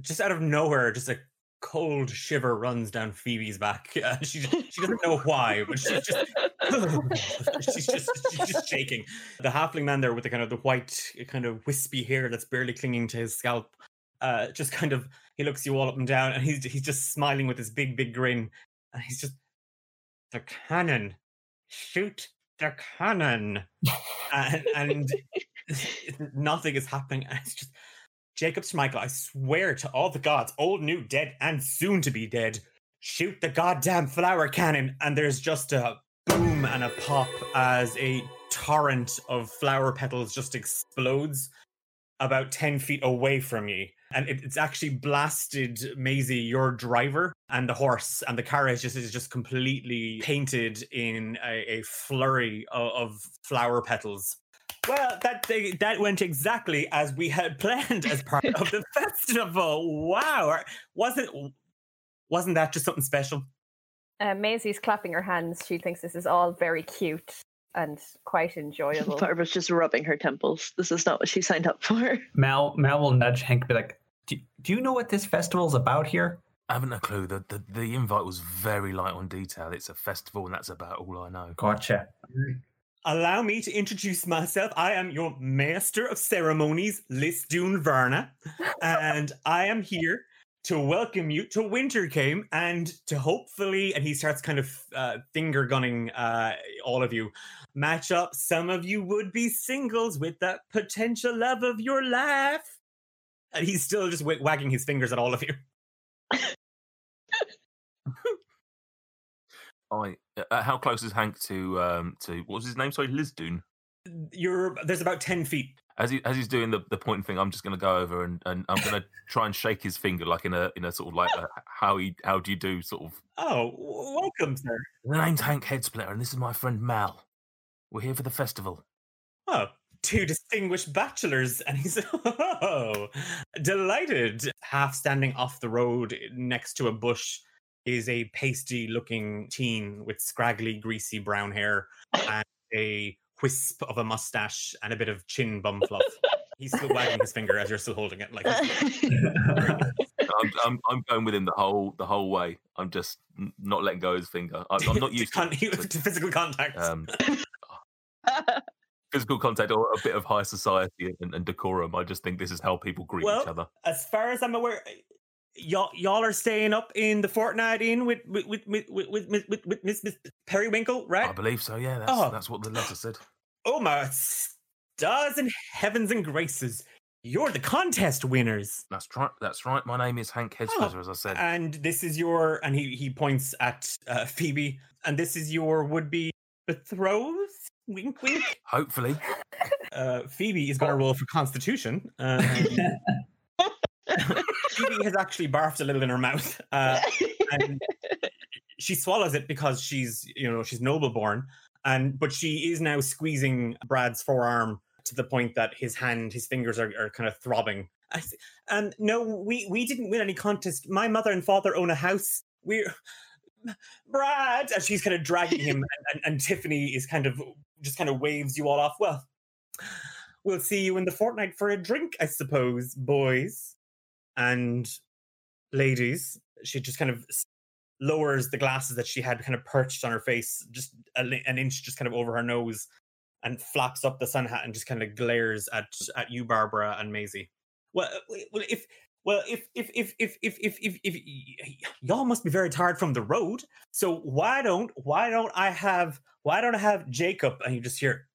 just 0.00 0.20
out 0.20 0.30
of 0.30 0.42
nowhere, 0.42 0.92
just 0.92 1.08
a 1.08 1.18
cold 1.60 2.10
shiver 2.10 2.56
runs 2.56 2.90
down 2.90 3.12
Phoebe's 3.12 3.58
back. 3.58 3.88
Uh, 4.04 4.16
she 4.22 4.40
she 4.40 4.80
doesn't 4.80 5.00
know 5.04 5.18
why, 5.18 5.64
but 5.68 5.78
she's 5.78 6.06
just 6.06 6.10
she's 7.74 7.86
just 7.86 8.10
she's 8.30 8.48
just 8.48 8.68
shaking. 8.68 9.04
The 9.40 9.50
halfling 9.50 9.84
man 9.84 10.00
there 10.00 10.14
with 10.14 10.24
the 10.24 10.30
kind 10.30 10.42
of 10.42 10.48
the 10.48 10.56
white 10.56 10.98
kind 11.28 11.44
of 11.44 11.64
wispy 11.66 12.02
hair 12.02 12.28
that's 12.28 12.46
barely 12.46 12.72
clinging 12.72 13.08
to 13.08 13.18
his 13.18 13.36
scalp, 13.36 13.76
uh, 14.20 14.48
just 14.48 14.72
kind 14.72 14.92
of 14.92 15.08
he 15.36 15.44
looks 15.44 15.66
you 15.66 15.76
all 15.76 15.88
up 15.88 15.98
and 15.98 16.06
down, 16.06 16.32
and 16.32 16.42
he's 16.42 16.64
he's 16.64 16.82
just 16.82 17.12
smiling 17.12 17.46
with 17.46 17.58
his 17.58 17.70
big 17.70 17.96
big 17.96 18.14
grin, 18.14 18.50
and 18.94 19.02
he's 19.02 19.20
just 19.20 19.34
the 20.32 20.40
cannon, 20.68 21.14
shoot 21.68 22.28
the 22.58 22.74
cannon, 22.98 23.62
and, 24.32 24.64
and 24.76 25.12
nothing 26.34 26.76
is 26.76 26.86
happening. 26.86 27.26
And 27.28 27.38
it's 27.42 27.54
just 27.54 27.70
Jacob 28.40 28.64
Schmeichel, 28.64 28.96
I 28.96 29.08
swear 29.08 29.74
to 29.74 29.88
all 29.90 30.08
the 30.08 30.18
gods, 30.18 30.54
old, 30.56 30.80
new, 30.80 31.02
dead, 31.02 31.34
and 31.42 31.62
soon 31.62 32.00
to 32.00 32.10
be 32.10 32.26
dead, 32.26 32.58
shoot 33.00 33.38
the 33.42 33.50
goddamn 33.50 34.06
flower 34.06 34.48
cannon. 34.48 34.96
And 35.02 35.14
there's 35.14 35.40
just 35.40 35.74
a 35.74 35.98
boom 36.24 36.64
and 36.64 36.82
a 36.82 36.88
pop 36.88 37.28
as 37.54 37.94
a 37.98 38.24
torrent 38.50 39.20
of 39.28 39.50
flower 39.50 39.92
petals 39.92 40.34
just 40.34 40.54
explodes 40.54 41.50
about 42.18 42.50
10 42.50 42.78
feet 42.78 43.00
away 43.02 43.40
from 43.40 43.68
you. 43.68 43.86
And 44.14 44.26
it, 44.26 44.40
it's 44.42 44.56
actually 44.56 44.96
blasted 44.96 45.78
Maisie, 45.98 46.36
your 46.36 46.70
driver, 46.70 47.34
and 47.50 47.68
the 47.68 47.74
horse, 47.74 48.22
and 48.26 48.38
the 48.38 48.42
carriage 48.42 48.80
just 48.80 48.96
is 48.96 49.12
just 49.12 49.30
completely 49.30 50.18
painted 50.22 50.82
in 50.92 51.36
a, 51.46 51.80
a 51.80 51.82
flurry 51.82 52.64
of, 52.72 52.90
of 52.92 53.20
flower 53.44 53.82
petals. 53.82 54.38
Well, 54.88 55.18
that 55.22 55.44
thing, 55.44 55.76
that 55.80 56.00
went 56.00 56.22
exactly 56.22 56.88
as 56.90 57.12
we 57.14 57.28
had 57.28 57.58
planned 57.58 58.06
as 58.06 58.22
part 58.22 58.44
of 58.44 58.70
the 58.70 58.82
festival. 58.94 60.08
Wow, 60.08 60.60
wasn't 60.94 61.52
wasn't 62.28 62.54
that 62.54 62.72
just 62.72 62.84
something 62.84 63.02
special? 63.02 63.42
Uh, 64.20 64.34
Maisie's 64.34 64.78
clapping 64.78 65.12
her 65.12 65.22
hands. 65.22 65.64
She 65.66 65.78
thinks 65.78 66.00
this 66.00 66.14
is 66.14 66.26
all 66.26 66.52
very 66.52 66.82
cute 66.82 67.42
and 67.74 67.98
quite 68.24 68.56
enjoyable. 68.56 69.16
Barbara's 69.20 69.50
just 69.50 69.70
rubbing 69.70 70.04
her 70.04 70.16
temples. 70.16 70.72
This 70.76 70.92
is 70.92 71.06
not 71.06 71.20
what 71.20 71.28
she 71.28 71.42
signed 71.42 71.66
up 71.66 71.82
for. 71.82 72.18
Mal 72.34 72.74
Mal 72.76 73.00
will 73.00 73.12
nudge 73.12 73.42
Hank, 73.42 73.68
be 73.68 73.74
like, 73.74 74.00
do, 74.26 74.36
"Do 74.62 74.72
you 74.72 74.80
know 74.80 74.92
what 74.92 75.08
this 75.08 75.26
festival's 75.26 75.74
about 75.74 76.06
here?" 76.06 76.38
I 76.68 76.74
haven't 76.74 76.92
a 76.92 77.00
clue. 77.00 77.26
The, 77.26 77.44
the 77.48 77.62
the 77.68 77.94
invite 77.94 78.24
was 78.24 78.38
very 78.38 78.92
light 78.92 79.14
on 79.14 79.28
detail. 79.28 79.70
It's 79.72 79.88
a 79.88 79.94
festival, 79.94 80.46
and 80.46 80.54
that's 80.54 80.68
about 80.68 80.98
all 80.98 81.18
I 81.18 81.28
know. 81.28 81.52
Gotcha. 81.56 82.08
Allow 83.06 83.40
me 83.42 83.62
to 83.62 83.72
introduce 83.72 84.26
myself. 84.26 84.72
I 84.76 84.92
am 84.92 85.10
your 85.10 85.34
master 85.40 86.04
of 86.04 86.18
ceremonies, 86.18 87.02
Lisdune 87.10 87.80
Verna, 87.80 88.32
and 88.82 89.32
I 89.46 89.66
am 89.66 89.80
here 89.80 90.26
to 90.64 90.78
welcome 90.78 91.30
you 91.30 91.46
to 91.46 91.60
Wintercame 91.60 92.42
and 92.52 92.88
to 93.06 93.18
hopefully, 93.18 93.94
and 93.94 94.04
he 94.04 94.12
starts 94.12 94.42
kind 94.42 94.58
of 94.58 94.70
uh, 94.94 95.16
finger 95.32 95.64
gunning 95.64 96.10
uh, 96.10 96.56
all 96.84 97.02
of 97.02 97.14
you, 97.14 97.30
match 97.74 98.12
up 98.12 98.34
some 98.34 98.68
of 98.68 98.84
you 98.84 99.02
would 99.02 99.32
be 99.32 99.48
singles 99.48 100.18
with 100.18 100.38
that 100.40 100.60
potential 100.70 101.34
love 101.34 101.62
of 101.62 101.80
your 101.80 102.04
life. 102.04 102.76
And 103.54 103.66
he's 103.66 103.82
still 103.82 104.10
just 104.10 104.22
w- 104.22 104.42
wagging 104.42 104.68
his 104.68 104.84
fingers 104.84 105.10
at 105.10 105.18
all 105.18 105.32
of 105.32 105.42
you. 105.42 105.54
I. 109.90 110.16
Uh, 110.50 110.62
how 110.62 110.78
close 110.78 111.02
is 111.02 111.12
Hank 111.12 111.38
to 111.40 111.80
um 111.80 112.16
to 112.20 112.38
what 112.46 112.56
was 112.56 112.66
his 112.66 112.76
name? 112.76 112.92
Sorry, 112.92 113.08
Lisdoon. 113.08 113.62
You're 114.32 114.76
there's 114.84 115.00
about 115.00 115.20
ten 115.20 115.44
feet. 115.44 115.80
As 115.98 116.10
he 116.10 116.24
as 116.24 116.36
he's 116.36 116.48
doing 116.48 116.70
the, 116.70 116.80
the 116.90 116.96
pointing 116.96 117.24
thing, 117.24 117.38
I'm 117.38 117.50
just 117.50 117.62
going 117.62 117.78
to 117.78 117.80
go 117.80 117.98
over 117.98 118.24
and, 118.24 118.42
and 118.46 118.64
I'm 118.68 118.82
going 118.82 119.00
to 119.00 119.04
try 119.28 119.44
and 119.44 119.54
shake 119.54 119.82
his 119.82 119.96
finger 119.96 120.24
like 120.24 120.44
in 120.44 120.54
a 120.54 120.70
in 120.76 120.84
a 120.84 120.92
sort 120.92 121.08
of 121.08 121.14
like 121.14 121.30
a, 121.36 121.46
how 121.66 121.98
he 121.98 122.14
how 122.24 122.38
do 122.40 122.50
you 122.50 122.56
do 122.56 122.80
sort 122.80 123.02
of. 123.02 123.20
Oh, 123.36 123.74
welcome, 123.78 124.56
sir. 124.56 124.78
The 125.04 125.18
name's 125.18 125.40
Hank 125.42 125.64
Headsplitter, 125.64 126.10
and 126.10 126.20
this 126.20 126.32
is 126.32 126.38
my 126.38 126.52
friend 126.52 126.80
Mal. 126.80 127.22
We're 127.90 128.02
here 128.02 128.14
for 128.14 128.22
the 128.22 128.30
festival. 128.30 128.84
Oh, 129.48 129.66
two 130.02 130.26
distinguished 130.26 130.92
bachelors. 130.92 131.60
And 131.62 131.76
he's, 131.76 131.98
oh, 132.24 133.08
delighted. 133.62 134.50
Half 134.62 134.94
standing 134.94 135.34
off 135.34 135.60
the 135.60 135.68
road 135.68 136.16
next 136.34 136.74
to 136.74 136.88
a 136.88 136.92
bush 136.92 137.40
is 137.84 138.08
a 138.08 138.24
pasty 138.34 138.88
looking 138.88 139.48
teen 139.50 140.04
with 140.04 140.20
scraggly, 140.20 140.74
greasy 140.74 141.18
brown 141.18 141.50
hair 141.52 141.86
and 142.28 142.44
a 142.74 143.16
wisp 143.42 143.82
of 143.84 143.98
a 143.98 144.04
mustache 144.04 144.74
and 144.82 144.92
a 144.92 144.96
bit 144.96 145.08
of 145.08 145.26
chin 145.26 145.60
bum 145.60 145.82
fluff. 145.88 146.02
He's 146.58 146.76
still 146.76 146.90
wagging 146.90 147.20
his 147.20 147.32
finger 147.32 147.58
as 147.58 147.70
you're 147.70 147.78
still 147.78 147.94
holding 147.94 148.20
it. 148.20 148.32
Like, 148.34 148.44
I'm, 148.50 150.50
I'm 150.64 150.78
I'm 150.90 151.02
going 151.08 151.24
with 151.24 151.34
him 151.34 151.46
the 151.46 151.54
whole 151.56 151.94
the 151.96 152.04
whole 152.04 152.30
way. 152.30 152.58
I'm 152.76 152.90
just 152.90 153.18
not 153.58 153.82
letting 153.82 154.00
go 154.00 154.12
of 154.12 154.18
his 154.20 154.28
finger. 154.28 154.62
I'm, 154.70 154.86
I'm 154.88 154.98
not 154.98 155.12
to 155.12 155.16
used 155.16 155.32
con- 155.32 155.48
to, 155.50 155.70
to 155.70 155.98
physical 155.98 156.30
contact. 156.30 156.76
um, 156.78 157.06
physical 159.12 159.38
contact 159.38 159.72
or 159.72 159.90
a 159.92 159.96
bit 160.04 160.14
of 160.14 160.24
high 160.24 160.42
society 160.42 161.14
and, 161.20 161.34
and 161.34 161.44
decorum. 161.46 161.94
I 161.94 162.04
just 162.04 162.22
think 162.22 162.38
this 162.38 162.50
is 162.50 162.60
how 162.60 162.76
people 162.76 163.04
greet 163.06 163.24
Well, 163.24 163.40
each 163.42 163.48
other. 163.48 163.66
as 163.84 164.04
far 164.06 164.30
as 164.30 164.42
I'm 164.42 164.54
aware, 164.54 164.82
y'all 165.56 165.90
y'all 165.94 166.22
are 166.24 166.32
staying 166.32 166.72
up 166.72 166.92
in 166.94 167.20
the 167.20 167.28
Fortnight 167.28 167.82
Inn 167.82 168.06
with 168.06 168.20
with 168.26 168.46
with 168.46 168.62
with 168.66 168.86
with, 168.88 169.08
with, 169.28 169.44
with, 169.48 169.66
with 169.66 169.84
Miss 169.84 170.02
Miss 170.04 170.16
Periwinkle, 170.46 171.06
right? 171.08 171.28
I 171.28 171.32
believe 171.32 171.62
so. 171.62 171.76
Yeah, 171.76 171.98
that's 171.98 172.12
Oh. 172.12 172.30
that's 172.30 172.48
what 172.50 172.62
the 172.62 172.70
letter 172.70 172.94
said. 172.94 173.16
Oh 173.64 173.80
my 173.80 174.08
stars 174.10 175.38
and 175.38 175.50
heavens 175.72 176.10
and 176.10 176.24
graces! 176.24 176.82
You're 177.22 177.50
the 177.50 177.58
contest 177.58 178.24
winners, 178.24 178.86
That's 178.90 179.06
right. 179.14 179.28
That's 179.42 179.66
right. 179.66 179.84
My 179.84 179.98
name 179.98 180.16
is 180.16 180.30
Hank 180.30 180.56
Headsplitter, 180.56 180.98
as 181.00 181.08
I 181.08 181.12
said. 181.12 181.36
and 181.36 181.74
this 181.74 182.02
is 182.02 182.16
your. 182.18 182.60
And 182.64 182.74
he 182.74 182.96
he 182.96 183.10
points 183.10 183.54
at 183.60 183.94
uh, 184.08 184.24
Phoebe, 184.24 184.78
and 185.04 185.18
this 185.18 185.36
is 185.36 185.52
your 185.52 185.84
would 185.84 186.10
be 186.10 186.30
betrothed. 186.66 187.50
Wink, 187.88 188.22
wink. 188.22 188.42
Hopefully, 188.64 189.16
Uh, 189.92 190.22
Phoebe 190.28 190.70
is 190.70 190.78
going 190.78 190.92
to 190.92 190.96
roll 190.96 191.12
for 191.12 191.26
Constitution. 191.26 192.08
Um, 192.20 192.40
Phoebe 194.80 195.04
has 195.04 195.16
actually 195.16 195.48
barfed 195.48 195.80
a 195.80 195.84
little 195.84 196.02
in 196.02 196.08
her 196.08 196.18
mouth, 196.18 196.60
uh, 196.72 197.00
and 197.52 197.80
she 198.78 198.94
swallows 198.94 199.34
it 199.34 199.48
because 199.48 199.80
she's 199.80 200.30
you 200.36 200.50
know 200.50 200.62
she's 200.62 200.80
noble 200.80 201.10
born, 201.10 201.46
and 201.84 202.18
but 202.18 202.32
she 202.32 202.70
is 202.70 202.80
now 202.80 203.00
squeezing 203.00 203.76
Brad's 203.86 204.22
forearm 204.22 204.80
to 205.04 205.14
the 205.14 205.24
point 205.24 205.54
that 205.54 205.74
his 205.74 205.94
hand, 205.94 206.32
his 206.32 206.46
fingers 206.46 206.78
are, 206.78 206.92
are 206.98 207.10
kind 207.10 207.28
of 207.28 207.36
throbbing. 207.38 207.88
And 208.68 208.94
no, 208.98 209.22
we 209.22 209.66
we 209.70 209.86
didn't 209.86 210.10
win 210.10 210.20
any 210.20 210.34
contest. 210.34 210.88
My 210.88 211.08
mother 211.08 211.30
and 211.30 211.44
father 211.44 211.76
own 211.76 211.90
a 211.90 211.94
house. 211.94 212.42
We're 212.62 212.94
Brad, 214.10 214.72
and 214.72 214.82
she's 214.82 215.02
kind 215.02 215.14
of 215.14 215.22
dragging 215.22 215.60
him, 215.60 215.76
and, 215.76 215.84
and, 216.14 216.22
and 216.24 216.40
Tiffany 216.40 216.86
is 216.86 217.06
kind 217.06 217.26
of 217.26 217.40
just 217.80 217.96
kind 217.96 218.10
of 218.10 218.20
waves 218.20 218.56
you 218.56 218.68
all 218.68 218.80
off. 218.80 218.96
Well, 218.98 219.24
we'll 220.44 220.60
see 220.60 220.82
you 220.82 220.96
in 220.96 221.04
the 221.04 221.12
fortnight 221.12 221.56
for 221.56 221.70
a 221.70 221.76
drink, 221.76 222.16
I 222.20 222.26
suppose, 222.26 222.94
boys 222.94 223.76
and 224.36 224.88
ladies. 225.72 226.38
She 226.64 226.80
just 226.80 226.98
kind 226.98 227.10
of 227.10 227.24
lowers 228.00 228.48
the 228.48 228.58
glasses 228.58 228.96
that 228.96 229.06
she 229.06 229.20
had 229.20 229.42
kind 229.42 229.54
of 229.54 229.64
perched 229.64 230.04
on 230.04 230.12
her 230.12 230.20
face, 230.20 230.66
just 230.70 230.94
an 231.16 231.58
inch, 231.58 231.82
just 231.82 231.98
kind 231.98 232.06
of 232.06 232.14
over 232.14 232.34
her 232.34 232.42
nose, 232.42 232.86
and 233.42 233.60
flaps 233.60 234.04
up 234.04 234.18
the 234.18 234.26
sun 234.26 234.46
hat 234.46 234.62
and 234.64 234.74
just 234.74 234.86
kind 234.86 235.02
of 235.02 235.14
glares 235.16 235.68
at 235.72 235.86
at 236.16 236.30
you, 236.30 236.44
Barbara 236.44 236.96
and 236.98 237.12
Maisie. 237.12 237.50
Well, 237.92 238.08
uh, 238.12 238.36
well, 238.52 238.64
if 238.68 238.84
well, 239.24 239.42
if 239.48 239.66
if 239.74 239.90
if 239.94 240.14
if 240.18 240.36
if 240.42 240.58
if 240.60 240.78
if, 240.82 240.98
if 241.04 241.14
y'all 242.00 242.24
must 242.24 242.44
be 242.44 242.50
very 242.50 242.70
tired 242.70 242.98
from 242.98 243.12
the 243.12 243.22
road, 243.22 243.62
so 243.90 244.16
why 244.16 244.62
don't 244.62 244.90
why 244.94 245.30
don't 245.30 245.52
I 245.54 245.70
have 245.70 246.20
why 246.42 246.60
don't 246.60 246.74
I 246.74 246.78
have 246.78 247.08
Jacob 247.10 247.60
and 247.64 247.74
you 247.74 247.80
just 247.80 248.00
hear, 248.00 248.28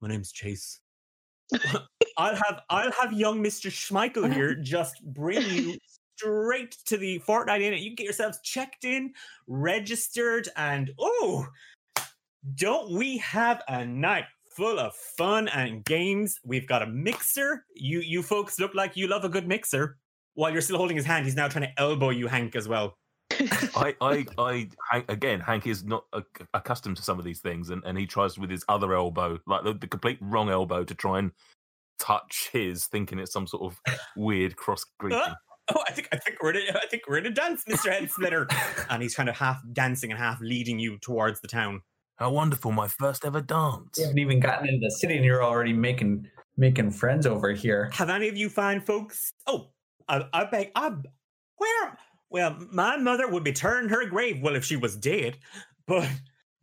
my 0.00 0.08
name's 0.08 0.32
Chase. 0.32 0.80
I'll 2.18 2.34
have 2.34 2.60
I'll 2.68 2.92
have 2.92 3.12
young 3.12 3.40
Mister 3.40 3.70
Schmeichel 3.70 4.32
here 4.34 4.54
just 4.54 5.02
bring 5.04 5.48
you 5.48 5.78
straight 6.16 6.76
to 6.86 6.96
the 6.96 7.18
Fortnight 7.20 7.62
Inn. 7.62 7.74
You 7.74 7.90
can 7.90 7.94
get 7.94 8.04
yourselves 8.04 8.40
checked 8.42 8.84
in, 8.84 9.14
registered, 9.46 10.48
and 10.56 10.90
oh, 10.98 11.46
don't 12.56 12.90
we 12.92 13.18
have 13.18 13.62
a 13.68 13.86
night 13.86 14.24
full 14.50 14.80
of 14.80 14.94
fun 15.16 15.46
and 15.48 15.84
games? 15.84 16.40
We've 16.44 16.66
got 16.66 16.82
a 16.82 16.86
mixer. 16.86 17.64
You 17.74 18.00
you 18.00 18.22
folks 18.22 18.58
look 18.58 18.74
like 18.74 18.96
you 18.96 19.06
love 19.06 19.24
a 19.24 19.28
good 19.28 19.46
mixer. 19.46 19.96
While 20.34 20.52
you're 20.52 20.62
still 20.62 20.76
holding 20.76 20.96
his 20.96 21.06
hand, 21.06 21.24
he's 21.24 21.34
now 21.34 21.48
trying 21.48 21.64
to 21.64 21.80
elbow 21.80 22.10
you, 22.10 22.28
Hank, 22.28 22.54
as 22.54 22.68
well. 22.68 22.94
I, 23.74 23.94
I, 24.00 24.26
I, 24.38 24.68
Hank, 24.90 25.04
again, 25.08 25.40
Hank 25.40 25.66
is 25.66 25.84
not 25.84 26.04
ac- 26.14 26.46
accustomed 26.54 26.96
to 26.96 27.02
some 27.02 27.18
of 27.18 27.24
these 27.24 27.40
things, 27.40 27.70
and, 27.70 27.82
and 27.84 27.98
he 27.98 28.06
tries 28.06 28.38
with 28.38 28.48
his 28.48 28.64
other 28.68 28.94
elbow, 28.94 29.38
like 29.48 29.64
the, 29.64 29.74
the 29.74 29.88
complete 29.88 30.18
wrong 30.20 30.48
elbow, 30.48 30.84
to 30.84 30.94
try 30.94 31.18
and 31.18 31.32
touch 31.98 32.48
his, 32.52 32.86
thinking 32.86 33.18
it's 33.18 33.32
some 33.32 33.46
sort 33.46 33.72
of 33.72 33.96
weird 34.16 34.56
cross 34.56 34.84
greeting. 34.98 35.20
Oh, 35.70 35.84
I 35.86 35.92
think 35.92 36.08
I 36.12 36.16
think 36.16 36.42
we're 36.42 36.52
in 36.52 36.66
a, 36.74 36.78
I 36.78 36.86
think 36.90 37.02
we're 37.06 37.18
in 37.18 37.26
a 37.26 37.30
dance, 37.30 37.62
Mister 37.68 37.90
Headsplitter. 37.90 38.50
and 38.90 39.02
he's 39.02 39.14
kind 39.14 39.28
of 39.28 39.36
half 39.36 39.60
dancing 39.74 40.10
and 40.10 40.18
half 40.18 40.40
leading 40.40 40.78
you 40.78 40.96
towards 40.98 41.42
the 41.42 41.48
town. 41.48 41.82
How 42.16 42.30
wonderful! 42.30 42.72
My 42.72 42.88
first 42.88 43.22
ever 43.26 43.42
dance. 43.42 43.98
You 43.98 44.04
haven't 44.04 44.18
even 44.18 44.40
gotten 44.40 44.66
into 44.66 44.86
the 44.86 44.90
city, 44.90 45.16
and 45.16 45.24
you're 45.26 45.44
already 45.44 45.74
making 45.74 46.26
making 46.56 46.92
friends 46.92 47.26
over 47.26 47.52
here. 47.52 47.90
Have 47.92 48.08
any 48.08 48.28
of 48.28 48.36
you 48.38 48.48
fine 48.48 48.80
folks? 48.80 49.30
Oh, 49.46 49.68
I, 50.08 50.24
I 50.32 50.44
beg. 50.46 50.70
I 50.74 50.90
where? 51.58 51.98
Well, 52.30 52.56
my 52.72 52.96
mother 52.96 53.28
would 53.28 53.44
be 53.44 53.52
turning 53.52 53.90
her 53.90 54.08
grave. 54.08 54.40
Well, 54.42 54.56
if 54.56 54.64
she 54.64 54.76
was 54.76 54.96
dead, 54.96 55.36
but 55.86 56.08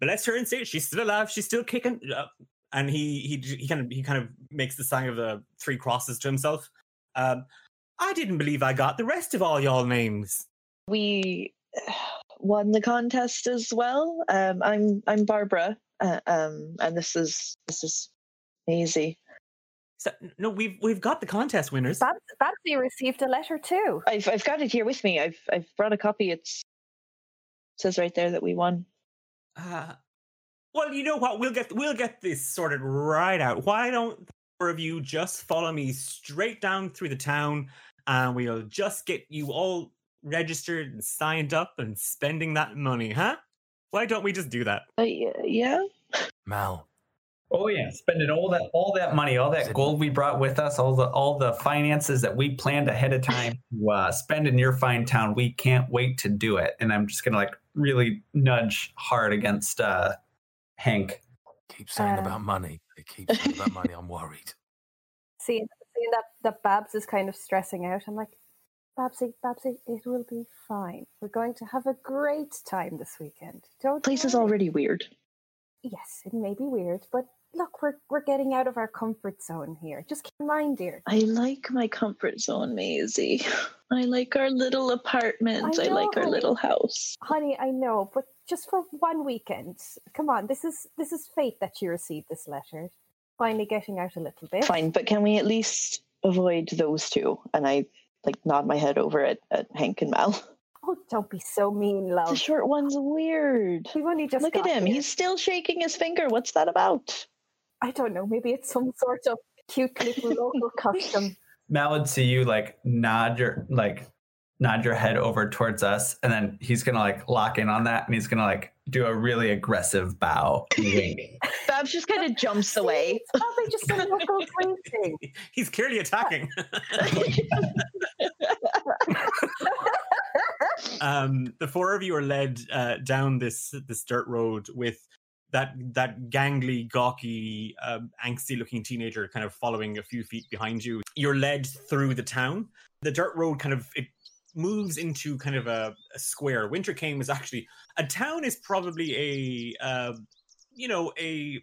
bless 0.01 0.25
her 0.25 0.35
and 0.35 0.47
say 0.47 0.63
she's 0.63 0.87
still 0.87 1.03
alive. 1.03 1.29
She's 1.29 1.45
still 1.45 1.63
kicking. 1.63 1.99
Uh, 2.15 2.25
and 2.75 2.89
he 2.89 3.19
he 3.21 3.55
he 3.55 3.67
kind 3.67 3.81
of 3.81 3.87
he 3.89 4.03
kind 4.03 4.21
of 4.21 4.27
makes 4.51 4.75
the 4.75 4.83
sign 4.83 5.07
of 5.07 5.15
the 5.15 5.41
three 5.59 5.77
crosses 5.77 6.19
to 6.19 6.27
himself. 6.27 6.69
Um, 7.15 7.45
I 7.99 8.13
didn't 8.13 8.37
believe 8.37 8.61
I 8.61 8.73
got 8.73 8.97
the 8.97 9.05
rest 9.05 9.33
of 9.33 9.41
all 9.41 9.59
y'all 9.59 9.85
names. 9.85 10.45
we 10.87 11.53
won 12.39 12.71
the 12.71 12.81
contest 12.81 13.47
as 13.47 13.69
well. 13.73 14.23
Um, 14.27 14.61
I'm 14.61 15.01
I'm 15.07 15.25
Barbara, 15.25 15.77
uh, 16.01 16.19
um, 16.27 16.75
and 16.81 16.95
this 16.95 17.15
is 17.15 17.57
this 17.67 17.83
is 17.83 18.09
Maisie. 18.67 19.17
So, 19.97 20.11
no, 20.37 20.49
we've 20.49 20.77
we've 20.83 21.01
got 21.01 21.21
the 21.21 21.27
contest 21.27 21.71
winners. 21.71 21.99
Bab- 21.99 22.15
Babsy 22.39 22.75
received 22.75 23.21
a 23.21 23.27
letter 23.27 23.57
too. 23.57 24.03
I've 24.05 24.27
I've 24.27 24.43
got 24.43 24.61
it 24.61 24.71
here 24.71 24.85
with 24.85 25.01
me. 25.05 25.21
I've 25.21 25.39
I've 25.51 25.67
brought 25.77 25.93
a 25.93 25.97
copy. 25.97 26.29
It's 26.29 26.61
it 27.77 27.81
says 27.81 27.97
right 27.97 28.13
there 28.13 28.31
that 28.31 28.43
we 28.43 28.53
won. 28.53 28.85
Uh, 29.55 29.93
well, 30.75 30.93
you 30.93 31.03
know 31.03 31.15
what? 31.15 31.39
We'll 31.39 31.53
get 31.53 31.73
we'll 31.73 31.93
get 31.93 32.21
this 32.21 32.47
sorted 32.47 32.81
right 32.81 33.39
out. 33.39 33.65
Why 33.65 33.89
don't 33.89 34.27
the 34.27 34.33
four 34.59 34.69
of 34.69 34.77
you 34.77 34.99
just 35.01 35.43
follow 35.43 35.71
me 35.71 35.93
straight 35.93 36.59
down 36.59 36.89
through 36.89 37.09
the 37.09 37.15
town, 37.15 37.69
and 38.07 38.35
we'll 38.35 38.63
just 38.63 39.05
get 39.05 39.25
you 39.29 39.51
all 39.51 39.93
registered 40.21 40.91
and 40.91 41.01
signed 41.01 41.53
up 41.53 41.75
and 41.77 41.97
spending 41.97 42.53
that 42.55 42.75
money, 42.75 43.11
huh? 43.13 43.37
Why 43.91 44.05
don't 44.05 44.23
we 44.23 44.33
just 44.33 44.49
do 44.49 44.65
that? 44.65 44.81
Uh, 44.97 45.03
yeah. 45.03 45.81
Mal, 46.45 46.89
Oh 47.51 47.67
yeah, 47.67 47.91
spending 47.91 48.31
all 48.31 48.49
that 48.49 48.63
all 48.73 48.91
that 48.97 49.15
money, 49.15 49.37
all 49.37 49.51
that 49.51 49.71
gold 49.73 49.99
we 49.99 50.09
brought 50.09 50.39
with 50.39 50.57
us, 50.57 50.79
all 50.79 50.95
the 50.95 51.07
all 51.09 51.37
the 51.37 51.53
finances 51.53 52.19
that 52.21 52.35
we 52.35 52.55
planned 52.55 52.89
ahead 52.89 53.13
of 53.13 53.21
time 53.21 53.53
to 53.79 53.91
uh, 53.91 54.11
spend 54.11 54.47
in 54.47 54.57
your 54.57 54.73
fine 54.73 55.05
town. 55.05 55.35
We 55.35 55.51
can't 55.51 55.89
wait 55.89 56.17
to 56.19 56.29
do 56.29 56.57
it. 56.57 56.75
And 56.79 56.91
I'm 56.91 57.07
just 57.07 57.23
gonna 57.23 57.37
like 57.37 57.55
really 57.75 58.23
nudge 58.33 58.93
hard 58.95 59.31
against 59.31 59.79
uh, 59.79 60.13
Hank. 60.77 61.21
Keep 61.69 61.89
saying 61.89 62.17
Uh, 62.17 62.21
about 62.21 62.41
money. 62.41 62.81
They 62.95 63.03
keep 63.03 63.31
saying 63.31 63.55
about 63.55 63.73
money. 63.73 63.93
I'm 63.97 64.07
worried. 64.07 64.53
Seeing, 65.39 65.67
seeing 65.95 66.11
that, 66.11 66.25
that 66.43 66.63
Babs 66.63 66.95
is 66.95 67.05
kind 67.05 67.29
of 67.29 67.35
stressing 67.35 67.85
out, 67.85 68.03
I'm 68.07 68.15
like, 68.15 68.37
Babsy, 68.97 69.33
Babsy, 69.43 69.77
it 69.87 70.05
will 70.05 70.25
be 70.29 70.45
fine. 70.67 71.05
We're 71.21 71.27
going 71.27 71.53
to 71.55 71.65
have 71.65 71.85
a 71.85 71.95
great 72.01 72.55
time 72.65 72.97
this 72.97 73.17
weekend. 73.19 73.65
Don't 73.81 74.03
Place 74.03 74.23
is 74.23 74.35
already 74.35 74.69
weird. 74.69 75.03
Yes, 75.83 76.21
it 76.25 76.33
may 76.33 76.53
be 76.53 76.63
weird, 76.63 77.05
but 77.11 77.25
look, 77.53 77.81
we're 77.81 77.95
we're 78.09 78.23
getting 78.23 78.53
out 78.53 78.67
of 78.67 78.77
our 78.77 78.87
comfort 78.87 79.41
zone 79.43 79.77
here. 79.81 80.05
Just 80.07 80.23
keep 80.23 80.33
in 80.39 80.47
mind, 80.47 80.77
dear. 80.77 81.03
I 81.07 81.19
like 81.19 81.69
my 81.71 81.87
comfort 81.87 82.39
zone, 82.39 82.73
Maisie. 82.73 83.45
I 83.91 84.03
like 84.05 84.35
our 84.35 84.49
little 84.49 84.91
apartment. 84.91 85.77
I, 85.79 85.87
like 85.87 86.17
our 86.17 86.27
little 86.27 86.55
house. 86.55 87.15
Honey, 87.21 87.57
I 87.59 87.69
know, 87.69 88.09
but 88.13 88.25
just 88.47 88.69
for 88.69 88.83
one 88.91 89.25
weekend. 89.25 89.77
Come 90.13 90.29
on, 90.29 90.47
this 90.47 90.63
is 90.63 90.87
this 90.97 91.11
is 91.11 91.29
fate 91.35 91.59
that 91.61 91.81
you 91.81 91.89
received 91.89 92.27
this 92.29 92.47
letter. 92.47 92.89
Finally 93.37 93.65
getting 93.65 93.99
out 93.99 94.15
a 94.15 94.19
little 94.19 94.47
bit. 94.49 94.63
Fine, 94.65 94.91
but 94.91 95.05
can 95.05 95.21
we 95.21 95.37
at 95.37 95.45
least 95.45 96.03
avoid 96.23 96.69
those 96.69 97.09
two? 97.09 97.37
And 97.53 97.67
I 97.67 97.85
like 98.25 98.37
nod 98.45 98.65
my 98.65 98.77
head 98.77 98.97
over 98.97 99.23
at, 99.25 99.39
at 99.51 99.67
Hank 99.75 100.01
and 100.01 100.11
Mal. 100.11 100.39
Oh, 100.87 100.95
don't 101.09 101.27
be 101.27 101.39
so 101.39 101.71
mean, 101.71 102.09
love. 102.09 102.29
The 102.29 102.35
short 102.35 102.67
one's 102.67 102.93
weird. 102.95 103.89
We've 103.95 104.05
only 104.05 104.27
just 104.27 104.43
Look 104.43 104.55
at 104.55 104.67
him. 104.67 104.85
here. 104.85 104.93
He's 104.93 105.07
still 105.07 105.35
shaking 105.35 105.81
his 105.81 105.95
finger. 105.95 106.27
What's 106.27 106.51
that 106.51 106.67
about? 106.67 107.25
I 107.81 107.89
don't 107.89 108.13
know. 108.13 108.27
Maybe 108.27 108.51
it's 108.51 108.71
some 108.71 108.91
sort 108.95 109.25
of 109.25 109.39
cute 109.67 109.99
little 110.05 110.51
local 110.53 110.69
custom. 110.77 111.35
Mal 111.69 111.89
would 111.89 112.07
see 112.07 112.25
you 112.25 112.43
like 112.45 112.77
nod 112.83 113.39
your 113.39 113.65
like 113.71 114.07
nod 114.59 114.85
your 114.85 114.93
head 114.95 115.17
over 115.17 115.49
towards 115.49 115.83
us, 115.83 116.17
and 116.23 116.31
then 116.31 116.57
he's 116.61 116.83
gonna 116.83 116.99
like 116.99 117.27
lock 117.27 117.57
in 117.57 117.69
on 117.69 117.83
that, 117.85 118.05
and 118.07 118.13
he's 118.13 118.27
gonna 118.27 118.43
like 118.45 118.71
do 118.89 119.05
a 119.05 119.13
really 119.13 119.49
aggressive 119.51 120.19
bow 120.19 120.65
and 120.77 120.85
wink. 120.93 121.19
Babs 121.67 121.91
just 121.91 122.07
kind 122.07 122.29
of 122.29 122.37
jumps 122.37 122.77
away. 122.81 123.13
See, 123.13 123.19
It's 123.33 123.43
probably 123.43 123.71
just 123.71 123.91
a 123.91 123.95
local 124.09 124.45
greeting. 124.55 125.17
He's 125.53 125.69
clearly 125.69 125.99
attacking. 125.99 126.49
um, 131.01 131.53
the 131.59 131.67
four 131.67 131.93
of 131.95 132.03
you 132.03 132.15
are 132.15 132.21
led 132.21 132.59
uh, 132.71 132.97
down 133.03 133.39
this 133.39 133.73
this 133.87 134.03
dirt 134.03 134.27
road 134.27 134.67
with 134.73 135.07
that 135.51 135.73
that 135.93 136.29
gangly, 136.29 136.89
gawky, 136.89 137.75
um, 137.85 138.11
angsty-looking 138.25 138.83
teenager 138.83 139.27
kind 139.27 139.45
of 139.45 139.53
following 139.53 139.97
a 139.97 140.03
few 140.03 140.23
feet 140.23 140.45
behind 140.49 140.83
you. 140.83 141.01
You're 141.15 141.35
led 141.35 141.67
through 141.89 142.13
the 142.15 142.23
town. 142.23 142.67
The 143.01 143.11
dirt 143.11 143.35
road 143.35 143.59
kind 143.59 143.73
of 143.73 143.87
it 143.95 144.07
moves 144.55 144.97
into 144.97 145.37
kind 145.37 145.55
of 145.55 145.67
a, 145.67 145.95
a 146.13 146.19
square. 146.19 146.69
Wintercame 146.69 147.21
is 147.21 147.29
actually 147.29 147.67
a 147.97 148.05
town. 148.05 148.43
Is 148.43 148.55
probably 148.57 149.15
a 149.15 149.85
uh, 149.85 150.13
you 150.73 150.87
know 150.87 151.11
a 151.19 151.61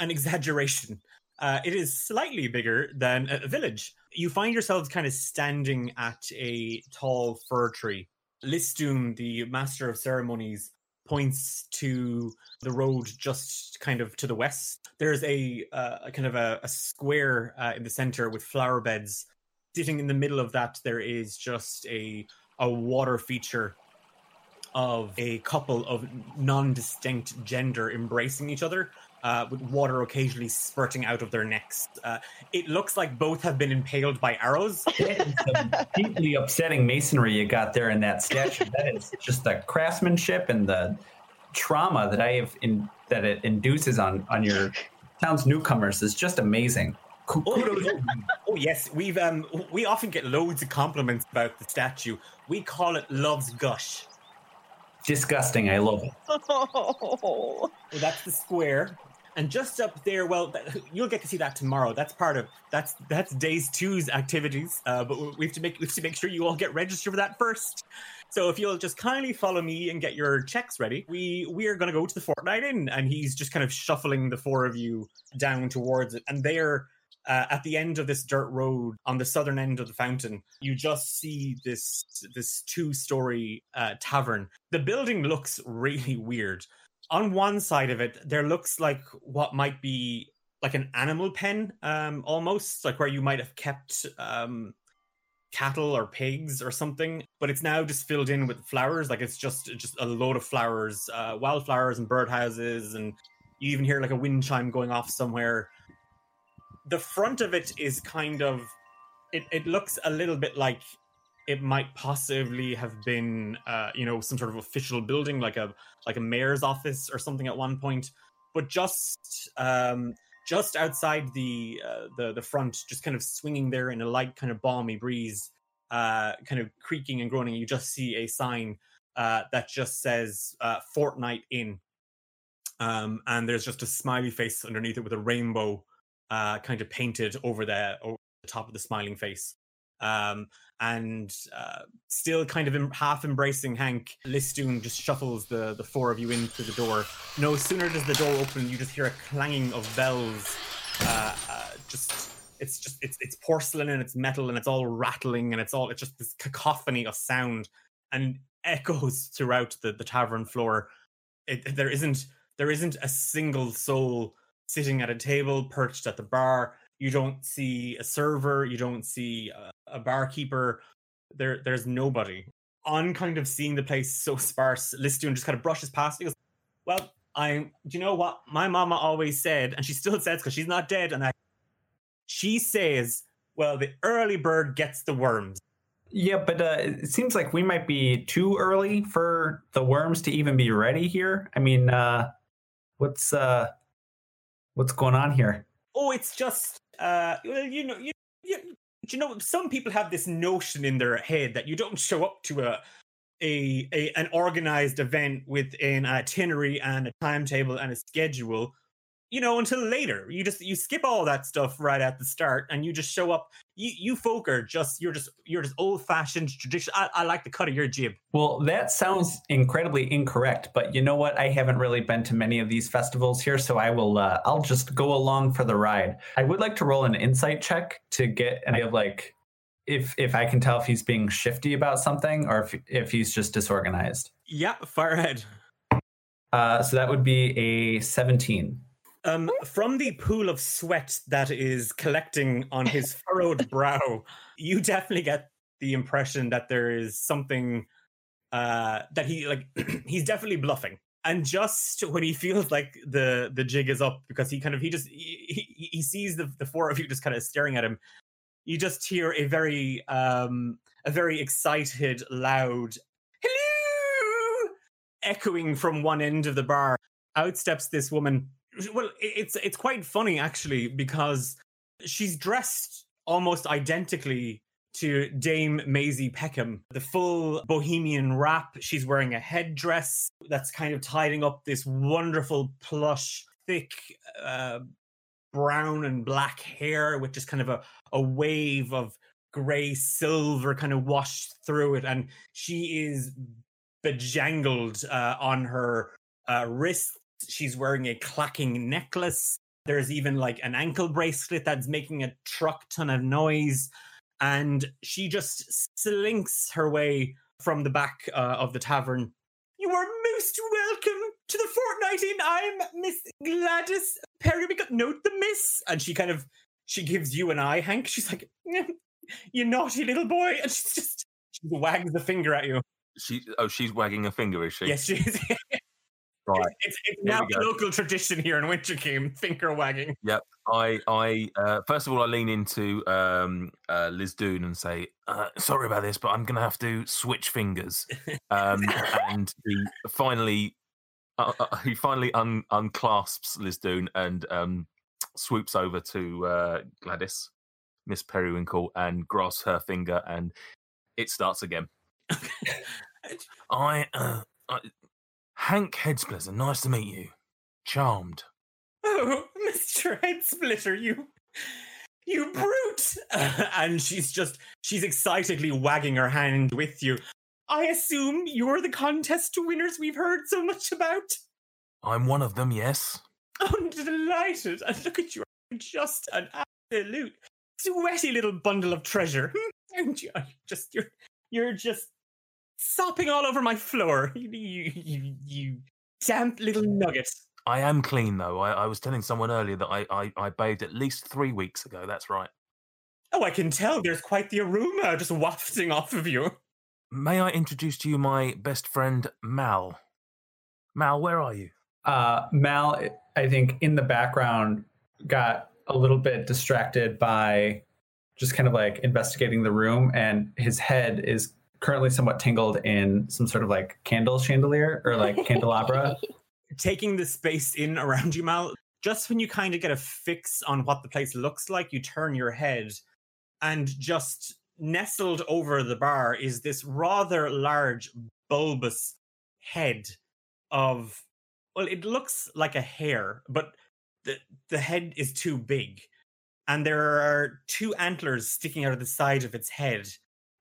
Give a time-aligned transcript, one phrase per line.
[0.00, 1.00] an exaggeration.
[1.40, 3.94] Uh, it is slightly bigger than a village.
[4.12, 8.08] You find yourselves kind of standing at a tall fir tree.
[8.42, 10.70] Listoon, the master of ceremonies,
[11.06, 12.32] points to
[12.62, 14.88] the road just kind of to the west.
[14.98, 18.80] There's a, uh, a kind of a, a square uh, in the center with flower
[18.80, 19.26] beds.
[19.74, 22.26] Sitting in the middle of that, there is just a
[22.58, 23.76] a water feature
[24.74, 26.06] of a couple of
[26.36, 28.90] non-distinct gender embracing each other
[29.22, 31.88] uh, with water occasionally spurting out of their necks.
[32.02, 32.18] Uh,
[32.52, 34.84] it looks like both have been impaled by arrows.
[35.96, 38.66] Deeply upsetting masonry you got there in that statue.
[38.76, 40.96] That is just the craftsmanship and the
[41.54, 44.72] trauma that I have in that it induces on on your
[45.22, 46.96] town's newcomers is just amazing.
[47.26, 48.02] Ku- Oh, Kudos.
[48.48, 52.16] oh yes, we've um we often get loads of compliments about the statue.
[52.48, 54.06] We call it Love's Gush.
[55.06, 55.70] Disgusting.
[55.70, 56.12] I love it.
[56.48, 58.98] Oh, Well, that's the square.
[59.36, 61.92] And just up there, well, th- you'll get to see that tomorrow.
[61.92, 64.80] That's part of that's that's days two's activities.
[64.86, 67.12] Uh, but we have to make we have to make sure you all get registered
[67.12, 67.84] for that first.
[68.30, 71.74] So if you'll just kindly follow me and get your checks ready, we we are
[71.74, 74.64] going to go to the Fortnight Inn, and he's just kind of shuffling the four
[74.66, 75.08] of you
[75.38, 76.86] down towards it, and they're.
[77.26, 80.42] Uh, at the end of this dirt road, on the southern end of the fountain,
[80.60, 82.04] you just see this
[82.34, 84.48] this two-story uh, tavern.
[84.70, 86.66] The building looks really weird.
[87.10, 90.30] On one side of it there looks like what might be
[90.62, 94.72] like an animal pen um almost like where you might have kept um
[95.52, 99.10] cattle or pigs or something but it's now just filled in with flowers.
[99.10, 103.12] Like it's just just a load of flowers uh wildflowers and birdhouses and
[103.60, 105.68] you even hear like a wind chime going off somewhere
[106.86, 108.62] the front of it is kind of
[109.32, 110.80] it, it looks a little bit like
[111.46, 115.74] it might possibly have been uh you know some sort of official building like a
[116.06, 118.10] like a mayor's office or something at one point.
[118.54, 120.14] But just um
[120.46, 124.36] just outside the uh, the the front just kind of swinging there in a light
[124.36, 125.50] kind of balmy breeze
[125.90, 128.76] uh kind of creaking and groaning you just see a sign
[129.16, 131.78] uh that just says uh fortnight in
[132.80, 135.82] um and there's just a smiley face underneath it with a rainbow
[136.34, 139.54] uh kind of painted over the over the top of the smiling face
[140.00, 140.46] um
[140.80, 146.10] and uh, still kind of em- half embracing Hank, Listoon just shuffles the, the four
[146.10, 147.04] of you in through the door.
[147.38, 150.56] No sooner does the door open, you just hear a clanging of bells.
[151.00, 155.52] Uh, uh, just it's just it's it's porcelain and it's metal and it's all rattling
[155.52, 157.68] and it's all it's just this cacophony of sound
[158.12, 160.88] and echoes throughout the, the tavern floor.
[161.46, 162.26] It, there isn't
[162.58, 164.34] there isn't a single soul
[164.66, 166.74] sitting at a table perched at the bar.
[166.98, 168.64] You don't see a server.
[168.64, 170.80] You don't see a, a barkeeper.
[171.36, 172.46] There, there's nobody.
[172.86, 176.18] On kind of seeing the place so sparse, Listoon just kind of brushes past.
[176.18, 176.34] He goes,
[176.86, 180.52] "Well, I, do you know what my mama always said, and she still says because
[180.52, 181.32] she's not dead, and I,
[182.26, 183.24] she says,
[183.56, 185.60] well, the early bird gets the worms.
[186.10, 190.30] Yeah, but uh, it seems like we might be too early for the worms to
[190.30, 191.50] even be ready here.
[191.56, 192.30] I mean, uh,
[192.98, 193.68] what's uh,
[194.74, 195.66] What's going on here?
[195.94, 198.12] Oh, it's just uh, well, you know, you,
[198.42, 198.58] you,
[199.08, 202.42] you know, some people have this notion in their head that you don't show up
[202.44, 202.78] to a
[203.40, 208.72] a, a an organized event with an itinerary and a timetable and a schedule
[209.30, 212.66] you know until later you just you skip all that stuff right at the start
[212.70, 216.04] and you just show up you you folk are just you're just you're just old
[216.06, 220.68] fashioned tradition I, I like the cut of your jib Well, that sounds incredibly incorrect,
[220.74, 221.38] but you know what?
[221.38, 224.18] I haven't really been to many of these festivals here, so I will.
[224.18, 226.16] Uh, I'll just go along for the ride.
[226.36, 229.34] I would like to roll an insight check to get an idea of like
[229.86, 233.34] if if I can tell if he's being shifty about something or if if he's
[233.34, 234.30] just disorganized.
[234.46, 235.44] yeah fire ahead
[236.52, 238.80] Uh, so that would be a seventeen.
[239.24, 244.24] Um, from the pool of sweat that is collecting on his furrowed brow,
[244.58, 245.50] you definitely get
[245.80, 247.86] the impression that there is something
[248.52, 249.66] uh, that he like.
[250.06, 254.50] he's definitely bluffing, and just when he feels like the the jig is up, because
[254.50, 257.34] he kind of he just he, he, sees the the four of you just kind
[257.34, 257.98] of staring at him.
[258.66, 262.94] You just hear a very um a very excited, loud
[263.42, 264.70] hello
[265.22, 266.98] echoing from one end of the bar.
[267.36, 268.48] Out steps this woman
[268.92, 271.56] well it's it's quite funny actually because
[272.04, 274.60] she's dressed almost identically
[274.94, 278.76] to Dame Maisie Peckham, the full bohemian wrap.
[278.80, 283.92] She's wearing a headdress that's kind of tidying up this wonderful plush, thick,
[284.40, 284.80] uh,
[285.52, 289.16] brown and black hair with just kind of a, a wave of
[289.52, 292.04] gray silver kind of washed through it.
[292.04, 293.32] And she is
[294.04, 296.12] bejangled uh, on her
[296.48, 297.18] uh, wrist
[297.48, 299.58] she's wearing a clacking necklace.
[299.86, 303.90] There's even like an ankle bracelet that's making a truck ton of noise.
[304.40, 309.32] And she just slinks her way from the back uh, of the tavern.
[309.78, 312.36] You are most welcome to the fortnight inn.
[312.42, 314.66] I'm Miss Gladys Perry.
[314.66, 315.82] We got note the miss.
[315.88, 316.46] And she kind of
[316.86, 318.06] she gives you an eye, Hank.
[318.06, 318.48] She's like,
[319.52, 320.54] you naughty little boy.
[320.62, 322.80] And she's just she wags the finger at you.
[323.18, 324.86] She oh, she's wagging a finger, is she?
[324.86, 325.38] Yes, she is.
[326.46, 326.74] Right.
[326.80, 327.60] It's, it's now go.
[327.60, 330.14] local tradition here in Wintercame, finger wagging.
[330.24, 330.42] Yep.
[330.66, 335.08] I, I, uh, first of all, I lean into um, uh, Liz Doon and say,
[335.26, 338.06] uh, "Sorry about this, but I'm going to have to switch fingers."
[338.50, 338.84] Um,
[339.28, 340.76] and he finally,
[341.38, 344.86] uh, uh, he finally un- unclasps Liz Doon and um,
[345.36, 347.50] swoops over to uh, Gladys,
[348.06, 350.52] Miss Periwinkle, and grasps her finger, and
[351.16, 351.88] it starts again.
[353.70, 354.78] I, uh, I
[355.64, 357.28] Hank Headsplitter, nice to meet you.
[357.86, 358.44] Charmed.
[359.06, 360.20] Oh, Mr.
[360.20, 361.28] Headsplitter, you,
[362.26, 363.14] you brute!
[363.76, 367.18] and she's just, she's excitedly wagging her hand with you.
[367.68, 371.38] I assume you're the contest winners we've heard so much about.
[372.02, 373.20] I'm one of them, yes.
[373.60, 374.82] I'm delighted.
[374.86, 376.48] And look at you, you're just an
[376.92, 377.34] absolute
[377.80, 379.52] sweaty little bundle of treasure.
[379.96, 380.32] And you're
[380.68, 381.08] just, you're,
[381.50, 382.08] you're just
[382.76, 384.32] sopping all over my floor.
[384.36, 385.78] You, you, you, you
[386.26, 387.28] damp little nugget.
[387.66, 388.60] I am clean though.
[388.60, 391.86] I, I was telling someone earlier that I, I, I bathed at least three weeks
[391.86, 392.04] ago.
[392.06, 392.50] That's right.
[393.32, 394.02] Oh, I can tell.
[394.02, 396.50] There's quite the aroma just wafting off of you.
[397.10, 399.98] May I introduce to you my best friend Mal?
[400.94, 401.70] Mal, where are you?
[402.04, 403.00] Uh, Mal,
[403.34, 404.84] I think in the background,
[405.26, 407.82] got a little bit distracted by
[408.36, 411.53] just kind of like investigating the room, and his head is
[411.84, 416.16] currently somewhat tangled in some sort of like candle chandelier or like candelabra.
[416.78, 418.72] Taking the space in around you, Mal,
[419.02, 422.00] just when you kind of get a fix on what the place looks like, you
[422.00, 422.90] turn your head
[423.60, 428.10] and just nestled over the bar is this rather large,
[428.48, 429.16] bulbous
[429.60, 430.08] head
[430.70, 431.22] of,
[431.76, 433.74] well, it looks like a hare, but
[434.24, 434.36] the,
[434.70, 436.00] the head is too big.
[436.66, 440.08] And there are two antlers sticking out of the side of its head.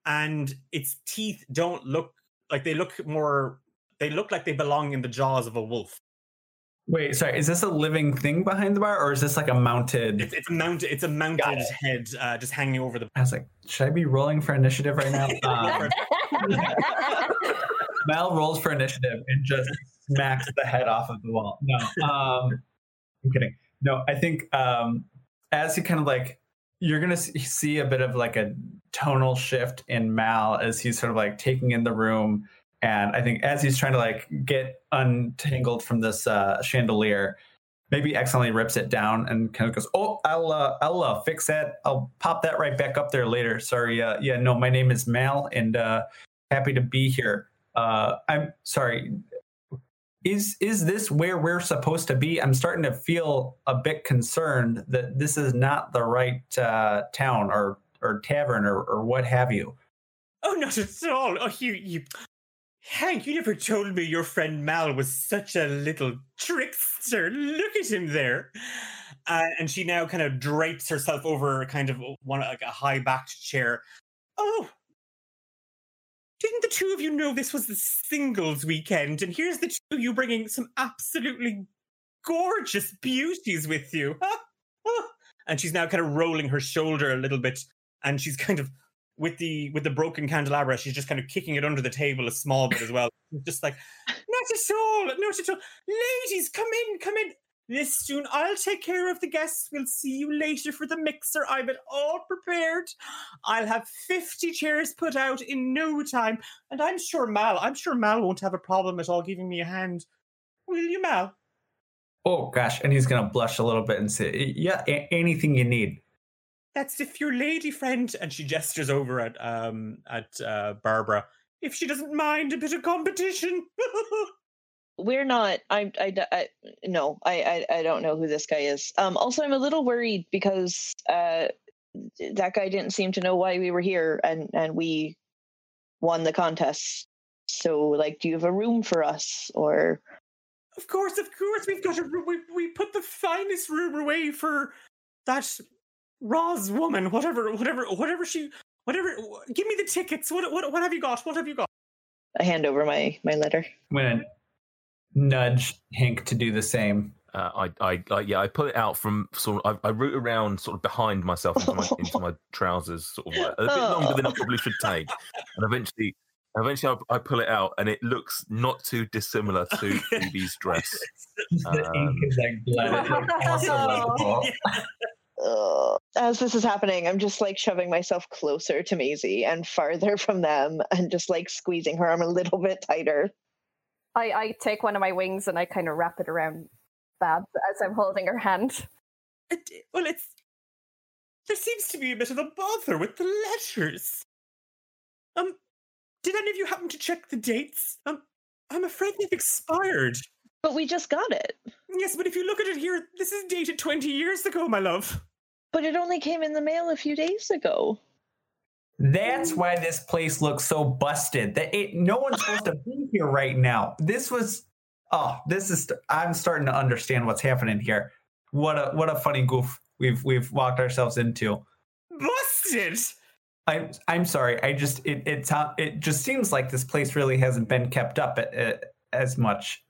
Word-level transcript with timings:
And 0.05 0.53
its 0.71 0.97
teeth 1.05 1.43
don't 1.51 1.85
look 1.85 2.13
like 2.51 2.63
they 2.63 2.73
look 2.73 3.05
more, 3.05 3.59
they 3.99 4.09
look 4.09 4.31
like 4.31 4.45
they 4.45 4.53
belong 4.53 4.93
in 4.93 5.01
the 5.01 5.07
jaws 5.07 5.47
of 5.47 5.55
a 5.55 5.63
wolf. 5.63 5.99
Wait, 6.87 7.15
sorry, 7.15 7.39
is 7.39 7.47
this 7.47 7.63
a 7.63 7.67
living 7.67 8.15
thing 8.15 8.43
behind 8.43 8.75
the 8.75 8.81
bar, 8.81 8.99
or 9.01 9.13
is 9.13 9.21
this 9.21 9.37
like 9.37 9.47
a 9.47 9.53
mounted? 9.53 10.19
It's, 10.19 10.33
it's 10.33 10.49
a 10.49 10.53
mounted, 10.53 10.91
it's 10.91 11.03
a 11.03 11.07
mounted 11.07 11.63
head 11.81 12.07
uh, 12.19 12.37
just 12.37 12.51
hanging 12.51 12.81
over 12.81 12.99
the 12.99 13.09
I 13.15 13.21
was 13.21 13.31
like, 13.31 13.47
should 13.65 13.87
I 13.87 13.89
be 13.89 14.03
rolling 14.03 14.41
for 14.41 14.53
initiative 14.53 14.97
right 14.97 15.11
now? 15.11 15.27
Um, 16.43 17.53
Mal 18.07 18.35
rolls 18.35 18.59
for 18.59 18.71
initiative 18.71 19.23
and 19.27 19.45
just 19.45 19.69
smacks 20.09 20.45
the 20.57 20.65
head 20.65 20.87
off 20.87 21.09
of 21.09 21.21
the 21.21 21.31
wall. 21.31 21.59
No, 21.61 21.77
um, 22.05 22.61
I'm 23.23 23.31
kidding. 23.31 23.55
No, 23.81 24.03
I 24.07 24.15
think 24.15 24.53
um, 24.53 25.05
as 25.51 25.75
he 25.75 25.81
kind 25.81 25.99
of 25.99 26.05
like, 26.05 26.39
you're 26.83 26.99
gonna 26.99 27.15
see 27.15 27.77
a 27.77 27.85
bit 27.85 28.01
of 28.01 28.13
like 28.13 28.35
a 28.35 28.53
tonal 28.91 29.35
shift 29.35 29.85
in 29.87 30.13
Mal 30.13 30.57
as 30.57 30.81
he's 30.81 30.99
sort 30.99 31.11
of 31.11 31.15
like 31.15 31.37
taking 31.37 31.71
in 31.71 31.85
the 31.85 31.93
room, 31.93 32.45
and 32.81 33.15
I 33.15 33.21
think 33.21 33.41
as 33.41 33.61
he's 33.61 33.77
trying 33.77 33.93
to 33.93 33.97
like 33.97 34.27
get 34.43 34.81
untangled 34.91 35.81
from 35.81 36.01
this 36.01 36.27
uh, 36.27 36.61
chandelier, 36.61 37.37
maybe 37.89 38.17
accidentally 38.17 38.51
rips 38.51 38.75
it 38.75 38.89
down 38.89 39.29
and 39.29 39.53
kind 39.53 39.69
of 39.69 39.75
goes, 39.75 39.87
"Oh, 39.93 40.19
I'll 40.25 40.51
uh, 40.51 40.75
I'll 40.81 41.03
uh, 41.03 41.21
fix 41.21 41.47
that. 41.47 41.75
I'll 41.85 42.11
pop 42.19 42.41
that 42.43 42.59
right 42.59 42.77
back 42.77 42.97
up 42.97 43.11
there 43.11 43.27
later." 43.27 43.61
Sorry. 43.61 44.01
Uh, 44.01 44.19
yeah, 44.19 44.35
no, 44.35 44.53
my 44.53 44.69
name 44.69 44.91
is 44.91 45.07
Mal, 45.07 45.47
and 45.53 45.77
uh, 45.77 46.03
happy 46.51 46.73
to 46.73 46.81
be 46.81 47.09
here. 47.09 47.47
Uh, 47.75 48.17
I'm 48.27 48.51
sorry. 48.63 49.13
Is 50.25 50.57
is 50.59 50.85
this 50.85 51.11
where 51.11 51.37
we're 51.37 51.59
supposed 51.59 52.07
to 52.07 52.15
be? 52.15 52.41
I'm 52.41 52.53
starting 52.53 52.83
to 52.83 52.93
feel 52.93 53.57
a 53.67 53.75
bit 53.75 54.03
concerned 54.03 54.83
that 54.87 55.17
this 55.17 55.37
is 55.37 55.53
not 55.53 55.93
the 55.93 56.03
right 56.03 56.57
uh, 56.57 57.03
town 57.13 57.51
or 57.51 57.79
or 58.01 58.19
tavern 58.19 58.65
or, 58.65 58.81
or 58.83 59.03
what 59.03 59.25
have 59.25 59.51
you. 59.51 59.75
Oh, 60.43 60.53
not 60.53 60.77
at 60.77 61.03
all. 61.09 61.37
Oh, 61.39 61.49
you, 61.59 61.73
you, 61.73 62.03
Hank, 62.81 63.25
you 63.25 63.35
never 63.35 63.55
told 63.55 63.95
me 63.95 64.03
your 64.03 64.25
friend 64.25 64.65
Mal 64.65 64.93
was 64.93 65.11
such 65.11 65.55
a 65.55 65.67
little 65.67 66.17
trickster. 66.37 67.29
Look 67.29 67.75
at 67.77 67.89
him 67.89 68.07
there. 68.07 68.51
Uh, 69.25 69.45
and 69.57 69.71
she 69.71 69.85
now 69.85 70.05
kind 70.05 70.21
of 70.21 70.39
drapes 70.39 70.89
herself 70.89 71.25
over 71.25 71.65
kind 71.65 71.89
of 71.89 71.97
one 72.23 72.41
like 72.41 72.61
a 72.61 72.65
high 72.65 72.99
backed 72.99 73.41
chair. 73.41 73.81
Oh, 74.37 74.67
didn't 76.43 76.61
the 76.61 76.67
two 76.67 76.91
of 76.93 76.99
you 76.99 77.09
know 77.09 77.33
this 77.33 77.53
was 77.53 77.67
the 77.67 77.75
singles 77.75 78.65
weekend? 78.65 79.21
And 79.21 79.33
here's 79.33 79.59
the 79.59 79.69
two 79.69 79.79
of 79.93 79.99
you 79.99 80.13
bringing 80.13 80.49
some 80.49 80.67
absolutely 80.75 81.65
gorgeous 82.25 82.93
beauties 83.01 83.65
with 83.65 83.93
you. 83.93 84.15
and 85.47 85.59
she's 85.59 85.71
now 85.71 85.87
kind 85.87 86.03
of 86.03 86.11
rolling 86.11 86.49
her 86.49 86.59
shoulder 86.59 87.13
a 87.13 87.17
little 87.17 87.37
bit, 87.37 87.59
and 88.03 88.19
she's 88.19 88.35
kind 88.35 88.59
of 88.59 88.69
with 89.17 89.37
the 89.37 89.69
with 89.71 89.83
the 89.83 89.89
broken 89.89 90.27
candelabra, 90.27 90.77
she's 90.77 90.93
just 90.93 91.07
kind 91.07 91.19
of 91.19 91.27
kicking 91.27 91.55
it 91.55 91.63
under 91.63 91.81
the 91.81 91.89
table 91.89 92.27
a 92.27 92.31
small 92.31 92.67
bit 92.67 92.81
as 92.81 92.91
well. 92.91 93.09
just 93.45 93.63
like, 93.63 93.75
not 94.07 94.17
at 94.17 94.75
all, 94.75 95.05
not 95.05 95.39
at 95.39 95.49
all. 95.49 95.57
Ladies, 96.27 96.49
come 96.49 96.67
in, 96.89 96.99
come 96.99 97.15
in. 97.15 97.31
Listen, 97.69 98.25
I'll 98.31 98.57
take 98.57 98.83
care 98.83 99.09
of 99.09 99.19
the 99.21 99.29
guests. 99.29 99.69
We'll 99.71 99.85
see 99.85 100.17
you 100.17 100.37
later 100.37 100.71
for 100.71 100.85
the 100.85 100.97
mixer. 100.97 101.45
I've 101.49 101.69
it 101.69 101.77
all 101.89 102.19
prepared. 102.27 102.85
I'll 103.45 103.65
have 103.65 103.87
50 104.07 104.51
chairs 104.51 104.93
put 104.93 105.15
out 105.15 105.41
in 105.41 105.73
no 105.73 106.03
time. 106.03 106.39
And 106.71 106.81
I'm 106.81 106.99
sure 106.99 107.25
Mal, 107.25 107.57
I'm 107.59 107.73
sure 107.73 107.95
Mal 107.95 108.21
won't 108.21 108.41
have 108.41 108.53
a 108.53 108.59
problem 108.59 108.99
at 108.99 109.07
all 109.07 109.21
giving 109.21 109.47
me 109.47 109.61
a 109.61 109.65
hand. 109.65 110.05
Will 110.67 110.83
you, 110.83 111.01
Mal? 111.01 111.33
Oh, 112.25 112.49
gosh. 112.49 112.81
And 112.83 112.91
he's 112.91 113.05
going 113.05 113.23
to 113.23 113.29
blush 113.29 113.59
a 113.59 113.63
little 113.63 113.85
bit 113.85 113.99
and 113.99 114.11
say, 114.11 114.53
Yeah, 114.55 114.83
a- 114.87 115.07
anything 115.11 115.55
you 115.55 115.63
need. 115.63 116.01
That's 116.75 116.99
if 116.99 117.19
your 117.21 117.33
lady 117.33 117.69
friend, 117.69 118.13
and 118.19 118.33
she 118.33 118.43
gestures 118.43 118.89
over 118.89 119.19
at 119.19 119.37
um 119.39 119.99
at 120.09 120.41
uh, 120.41 120.73
Barbara, 120.83 121.25
if 121.61 121.75
she 121.75 121.85
doesn't 121.85 122.15
mind 122.15 122.51
a 122.51 122.57
bit 122.57 122.73
of 122.73 122.81
competition. 122.81 123.67
we're 124.97 125.25
not 125.25 125.59
I, 125.69 125.91
I 125.99 126.13
i 126.31 126.47
no 126.85 127.17
I, 127.25 127.65
I 127.69 127.77
i 127.79 127.83
don't 127.83 128.03
know 128.03 128.15
who 128.15 128.27
this 128.27 128.45
guy 128.45 128.57
is. 128.57 128.91
Um 128.97 129.17
also 129.17 129.43
i'm 129.43 129.53
a 129.53 129.57
little 129.57 129.83
worried 129.83 130.25
because 130.31 130.93
uh 131.09 131.47
that 132.35 132.53
guy 132.53 132.69
didn't 132.69 132.91
seem 132.91 133.11
to 133.13 133.21
know 133.21 133.35
why 133.35 133.59
we 133.59 133.71
were 133.71 133.81
here 133.81 134.19
and 134.23 134.49
and 134.53 134.75
we 134.75 135.15
won 136.01 136.23
the 136.23 136.33
contest. 136.33 137.07
So 137.47 137.89
like 137.89 138.19
do 138.19 138.27
you 138.27 138.35
have 138.35 138.43
a 138.43 138.51
room 138.51 138.83
for 138.83 139.03
us 139.03 139.51
or 139.55 140.01
of 140.77 140.87
course 140.87 141.17
of 141.17 141.27
course 141.37 141.65
we've 141.67 141.83
got 141.83 141.97
a 141.97 142.03
room 142.03 142.25
we, 142.27 142.37
we 142.55 142.67
put 142.69 142.93
the 142.93 143.01
finest 143.01 143.69
room 143.69 143.95
away 143.95 144.31
for 144.31 144.73
that 145.25 145.59
Roz 146.21 146.71
woman 146.71 147.11
whatever 147.11 147.51
whatever 147.53 147.85
whatever 147.85 148.25
she 148.25 148.49
whatever 148.85 149.15
give 149.53 149.67
me 149.67 149.75
the 149.77 149.85
tickets 149.85 150.31
what 150.31 150.51
what 150.51 150.71
what 150.71 150.83
have 150.83 150.93
you 150.93 151.01
got 151.01 151.21
what 151.25 151.35
have 151.35 151.47
you 151.47 151.55
got? 151.55 151.69
I 152.39 152.43
hand 152.43 152.65
over 152.65 152.85
my 152.85 153.19
my 153.23 153.35
letter. 153.35 153.65
I'm 153.91 153.97
gonna 153.97 154.23
nudge 155.15 155.79
Hank 155.93 156.25
to 156.25 156.35
do 156.35 156.51
the 156.51 156.61
same. 156.61 157.13
Uh, 157.33 157.67
I, 157.81 157.93
I, 157.93 158.03
I, 158.11 158.19
yeah, 158.21 158.39
I 158.39 158.47
pull 158.47 158.67
it 158.67 158.75
out 158.75 158.95
from 158.95 159.27
sort 159.33 159.65
of. 159.65 159.79
I, 159.83 159.87
I 159.87 159.91
root 159.91 160.13
around 160.13 160.59
sort 160.59 160.75
of 160.75 160.81
behind 160.83 161.23
myself 161.23 161.57
into 161.57 161.73
my, 161.73 161.89
into 161.97 162.19
my 162.19 162.33
trousers, 162.51 163.07
sort 163.07 163.27
of 163.27 163.33
like, 163.35 163.55
a 163.57 163.61
bit 163.63 163.75
longer 163.75 164.13
than 164.13 164.25
I 164.27 164.31
probably 164.31 164.57
should 164.57 164.73
take, 164.83 165.07
and 165.57 165.65
eventually, 165.65 166.15
eventually, 166.55 166.95
I, 167.09 167.15
I, 167.15 167.17
pull 167.17 167.39
it 167.39 167.49
out, 167.49 167.73
and 167.79 167.89
it 167.89 168.03
looks 168.03 168.45
not 168.49 168.83
too 168.83 169.07
dissimilar 169.07 169.65
to 169.79 169.99
Phoebe's 170.09 170.55
dress. 170.57 170.95
Um, 175.43 175.97
as 176.15 176.39
this 176.39 176.55
is 176.55 176.63
happening, 176.63 177.07
I'm 177.07 177.19
just 177.19 177.41
like 177.41 177.57
shoving 177.57 177.89
myself 177.89 178.29
closer 178.29 178.81
to 178.83 178.95
Maisie 178.95 179.43
and 179.43 179.67
farther 179.67 180.15
from 180.15 180.41
them, 180.41 180.79
and 180.91 181.11
just 181.11 181.29
like 181.29 181.49
squeezing 181.49 181.97
her 181.97 182.07
arm 182.07 182.21
a 182.21 182.27
little 182.27 182.59
bit 182.59 182.85
tighter. 182.87 183.31
I, 184.15 184.31
I 184.31 184.55
take 184.61 184.83
one 184.83 184.95
of 184.95 184.99
my 184.99 185.11
wings 185.11 185.47
and 185.47 185.57
I 185.57 185.65
kind 185.65 185.89
of 185.89 185.97
wrap 185.97 186.19
it 186.19 186.29
around 186.29 186.69
Babs 187.19 187.47
as 187.71 187.81
I'm 187.81 187.95
holding 187.95 188.27
her 188.27 188.37
hand. 188.37 188.85
It, 189.49 189.69
well, 189.93 190.05
it's 190.05 190.27
there 191.47 191.57
seems 191.57 191.87
to 191.89 191.97
be 191.97 192.11
a 192.11 192.15
bit 192.15 192.31
of 192.31 192.37
a 192.37 192.49
bother 192.55 192.97
with 192.97 193.17
the 193.17 193.25
letters. 193.51 194.25
Um, 195.35 195.53
did 196.23 196.35
any 196.35 196.51
of 196.51 196.55
you 196.55 196.65
happen 196.65 196.87
to 196.89 196.97
check 196.97 197.29
the 197.29 197.35
dates? 197.35 197.97
Um, 198.05 198.21
I'm 198.69 198.83
afraid 198.83 199.13
they've 199.19 199.31
expired. 199.31 200.17
But 200.61 200.73
we 200.73 200.85
just 200.85 201.09
got 201.09 201.29
it. 201.31 201.57
Yes, 201.89 202.15
but 202.15 202.25
if 202.25 202.35
you 202.35 202.45
look 202.45 202.61
at 202.61 202.67
it 202.67 202.77
here, 202.77 203.03
this 203.17 203.31
is 203.31 203.43
dated 203.49 203.77
20 203.77 204.07
years 204.07 204.45
ago, 204.45 204.67
my 204.67 204.79
love. 204.79 205.21
But 205.73 205.83
it 205.83 205.95
only 205.95 206.19
came 206.19 206.43
in 206.43 206.53
the 206.53 206.61
mail 206.61 206.89
a 206.89 206.95
few 206.95 207.15
days 207.15 207.49
ago. 207.49 207.99
That's 208.99 209.53
why 209.53 209.77
this 209.77 210.01
place 210.01 210.41
looks 210.41 210.63
so 210.63 210.83
busted. 210.83 211.55
That 211.55 211.75
it, 211.75 211.95
no 211.95 212.17
one's 212.17 212.39
supposed 212.39 212.65
to 212.65 212.75
be 212.85 213.07
here 213.11 213.25
right 213.25 213.57
now. 213.57 213.95
This 213.99 214.29
was 214.29 214.65
oh, 215.11 215.39
this 215.47 215.69
is 215.69 215.91
I'm 216.09 216.33
starting 216.33 216.65
to 216.67 216.75
understand 216.75 217.25
what's 217.25 217.41
happening 217.41 217.79
here. 217.79 218.11
What 218.51 218.77
a 218.77 218.91
what 218.95 219.09
a 219.09 219.15
funny 219.15 219.45
goof 219.45 219.79
we've 219.99 220.23
we've 220.23 220.51
walked 220.51 220.79
ourselves 220.79 221.17
into. 221.17 221.63
Busted. 222.11 222.99
I'm 223.67 223.91
I'm 224.07 224.25
sorry. 224.25 224.61
I 224.61 224.73
just 224.73 225.05
it 225.05 225.23
it 225.27 225.49
it 225.77 225.99
just 225.99 226.23
seems 226.23 226.51
like 226.51 226.69
this 226.69 226.83
place 226.83 227.15
really 227.15 227.37
hasn't 227.37 227.69
been 227.69 227.89
kept 227.89 228.19
up 228.19 228.37
at, 228.37 228.53
at, 228.53 228.83
as 229.11 229.37
much. 229.37 229.83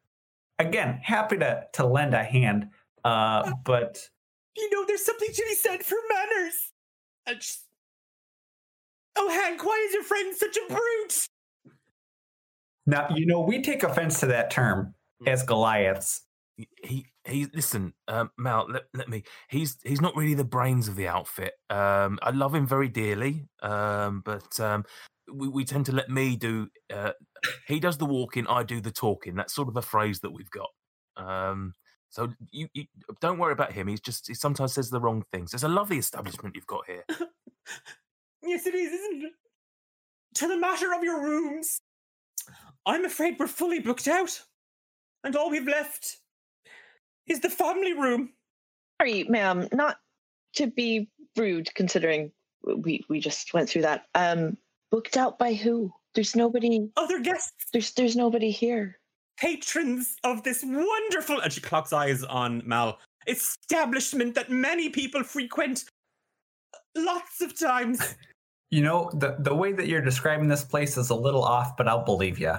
Again, 0.59 0.99
happy 1.01 1.37
to 1.39 1.65
to 1.73 1.85
lend 1.85 2.13
a 2.13 2.23
hand, 2.23 2.69
uh, 3.03 3.51
but 3.65 4.07
you 4.55 4.69
know, 4.69 4.85
there's 4.85 5.03
something 5.03 5.29
to 5.33 5.43
be 5.49 5.55
said 5.55 5.83
for 5.83 5.97
manners. 6.09 6.71
I 7.27 7.33
just 7.33 7.65
Oh, 9.15 9.29
Hank, 9.29 9.63
why 9.63 9.85
is 9.87 9.93
your 9.93 10.03
friend 10.03 10.35
such 10.35 10.57
a 10.57 10.73
brute? 10.73 11.27
Now, 12.85 13.07
you 13.15 13.25
know, 13.25 13.41
we 13.41 13.61
take 13.61 13.83
offense 13.83 14.19
to 14.21 14.25
that 14.27 14.51
term 14.51 14.93
hmm. 15.21 15.27
as 15.27 15.43
Goliaths. 15.43 16.21
He 16.83 17.07
he 17.25 17.47
listen, 17.53 17.93
um, 18.07 18.29
Mal, 18.37 18.67
let, 18.69 18.83
let 18.93 19.09
me 19.09 19.23
he's 19.49 19.77
he's 19.83 20.01
not 20.01 20.15
really 20.15 20.35
the 20.35 20.43
brains 20.43 20.87
of 20.87 20.95
the 20.95 21.07
outfit. 21.07 21.53
Um, 21.69 22.19
I 22.21 22.29
love 22.29 22.53
him 22.53 22.67
very 22.67 22.89
dearly. 22.89 23.47
Um, 23.61 24.21
but 24.23 24.59
um 24.59 24.85
we, 25.33 25.47
we 25.47 25.65
tend 25.65 25.87
to 25.87 25.93
let 25.93 26.09
me 26.09 26.35
do 26.35 26.67
uh, 26.93 27.13
he 27.67 27.79
does 27.79 27.97
the 27.97 28.05
walking, 28.05 28.45
I 28.47 28.63
do 28.63 28.81
the 28.81 28.91
talking. 28.91 29.35
That's 29.35 29.53
sort 29.53 29.67
of 29.67 29.77
a 29.77 29.81
phrase 29.81 30.19
that 30.19 30.31
we've 30.31 30.51
got. 30.51 30.69
Um 31.17 31.73
so 32.09 32.31
you, 32.51 32.67
you 32.73 32.85
don't 33.21 33.39
worry 33.39 33.53
about 33.53 33.71
him. 33.71 33.87
He's 33.87 34.01
just 34.01 34.27
he 34.27 34.35
sometimes 34.35 34.73
says 34.73 34.91
the 34.91 35.01
wrong 35.01 35.23
things. 35.31 35.55
It's 35.55 35.63
a 35.63 35.67
lovely 35.67 35.97
establishment 35.97 36.55
you've 36.55 36.67
got 36.67 36.85
here. 36.85 37.03
Yes, 38.43 38.65
it 38.65 38.75
is, 38.75 38.91
isn't 38.91 39.23
it? 39.23 39.33
To 40.35 40.47
the 40.47 40.57
matter 40.57 40.93
of 40.93 41.03
your 41.03 41.21
rooms, 41.21 41.79
I'm 42.85 43.05
afraid 43.05 43.37
we're 43.39 43.47
fully 43.47 43.79
booked 43.79 44.07
out, 44.07 44.41
and 45.23 45.35
all 45.35 45.49
we've 45.49 45.67
left 45.67 46.17
is 47.27 47.39
the 47.39 47.49
family 47.49 47.93
room. 47.93 48.33
Sorry, 48.99 49.23
ma'am, 49.25 49.67
not 49.71 49.97
to 50.55 50.67
be 50.67 51.09
rude, 51.37 51.73
considering 51.75 52.31
we 52.63 53.05
we 53.09 53.19
just 53.19 53.53
went 53.53 53.69
through 53.69 53.83
that. 53.83 54.05
Um, 54.15 54.57
booked 54.91 55.17
out 55.17 55.37
by 55.37 55.53
who? 55.53 55.93
There's 56.15 56.35
nobody. 56.35 56.89
Other 56.97 57.19
guests. 57.19 57.65
There's 57.71 57.91
there's 57.91 58.15
nobody 58.15 58.51
here. 58.51 58.99
Patrons 59.39 60.15
of 60.23 60.43
this 60.43 60.63
wonderful, 60.63 61.39
and 61.39 61.51
she 61.51 61.61
clocks 61.61 61.91
eyes 61.93 62.23
on 62.23 62.61
Mal, 62.65 62.99
establishment 63.27 64.35
that 64.35 64.49
many 64.49 64.89
people 64.89 65.23
frequent 65.23 65.85
lots 66.95 67.41
of 67.41 67.57
times. 67.57 68.15
You 68.73 68.81
know, 68.81 69.11
the 69.13 69.35
the 69.37 69.53
way 69.53 69.71
that 69.71 69.85
you're 69.85 70.01
describing 70.01 70.47
this 70.47 70.63
place 70.63 70.97
is 70.97 71.11
a 71.11 71.15
little 71.15 71.43
off, 71.43 71.77
but 71.77 71.87
I'll 71.87 72.03
believe 72.03 72.39
you. 72.39 72.55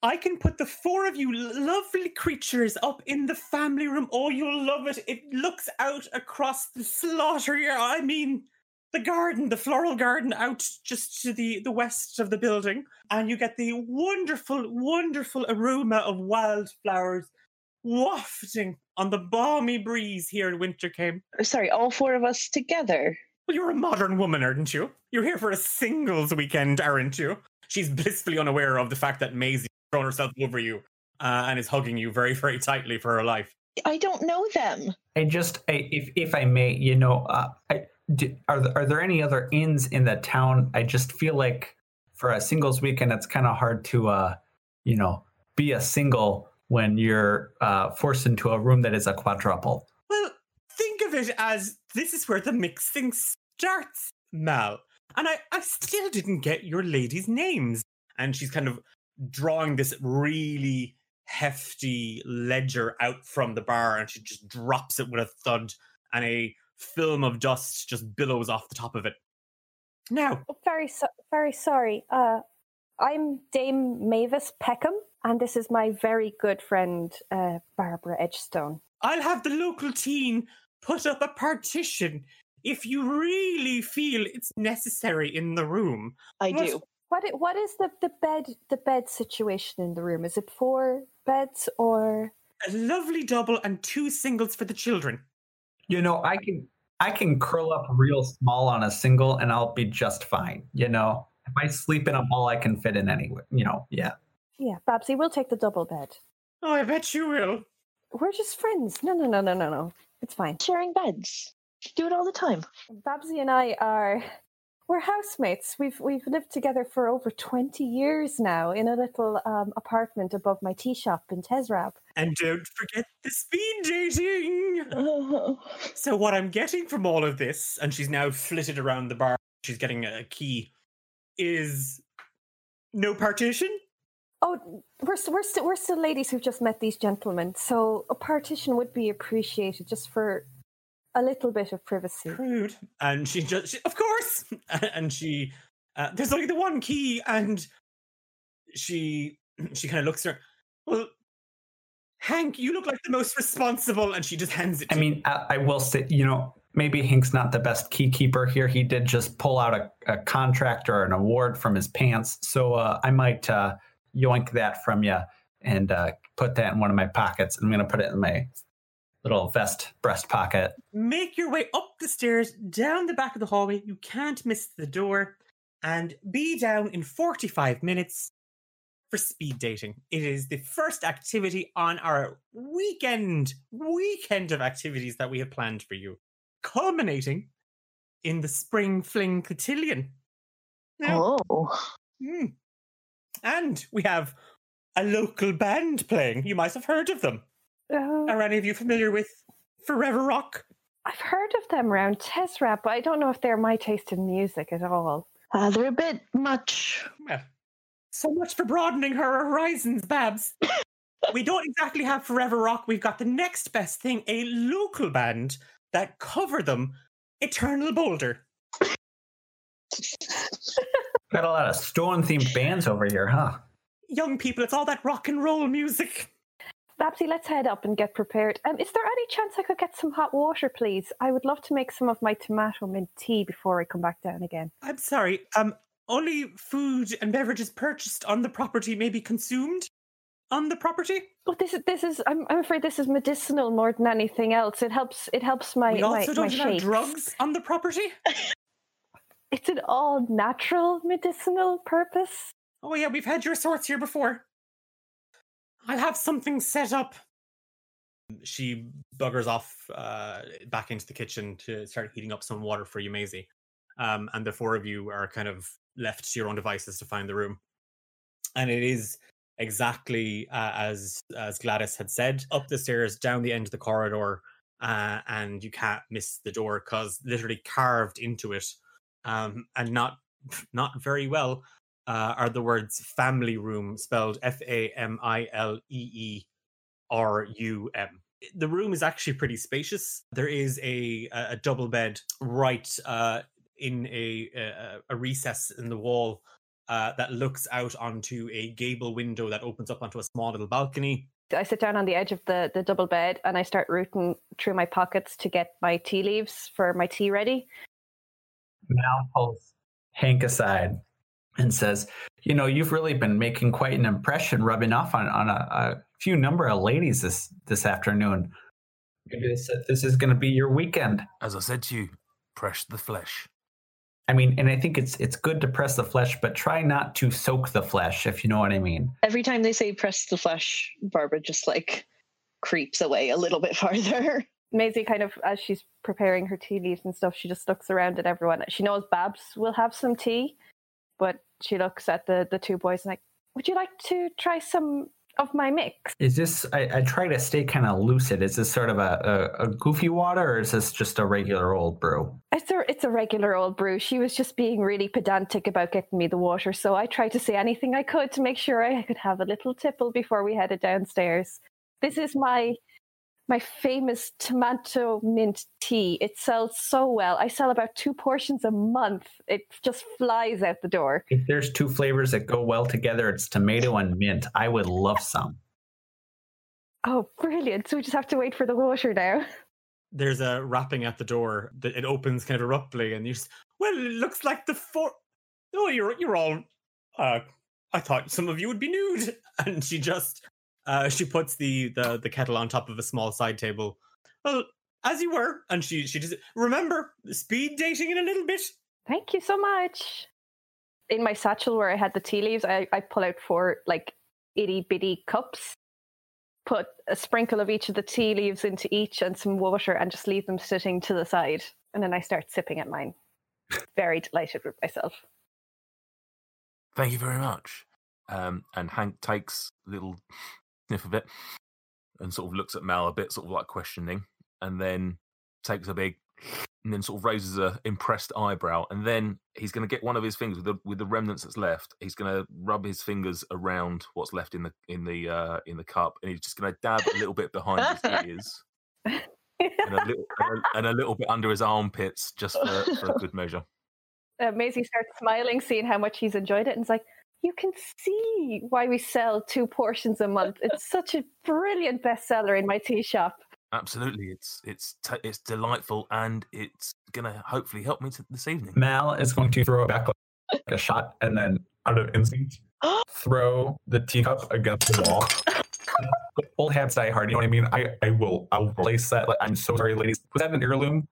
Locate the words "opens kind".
382.04-382.60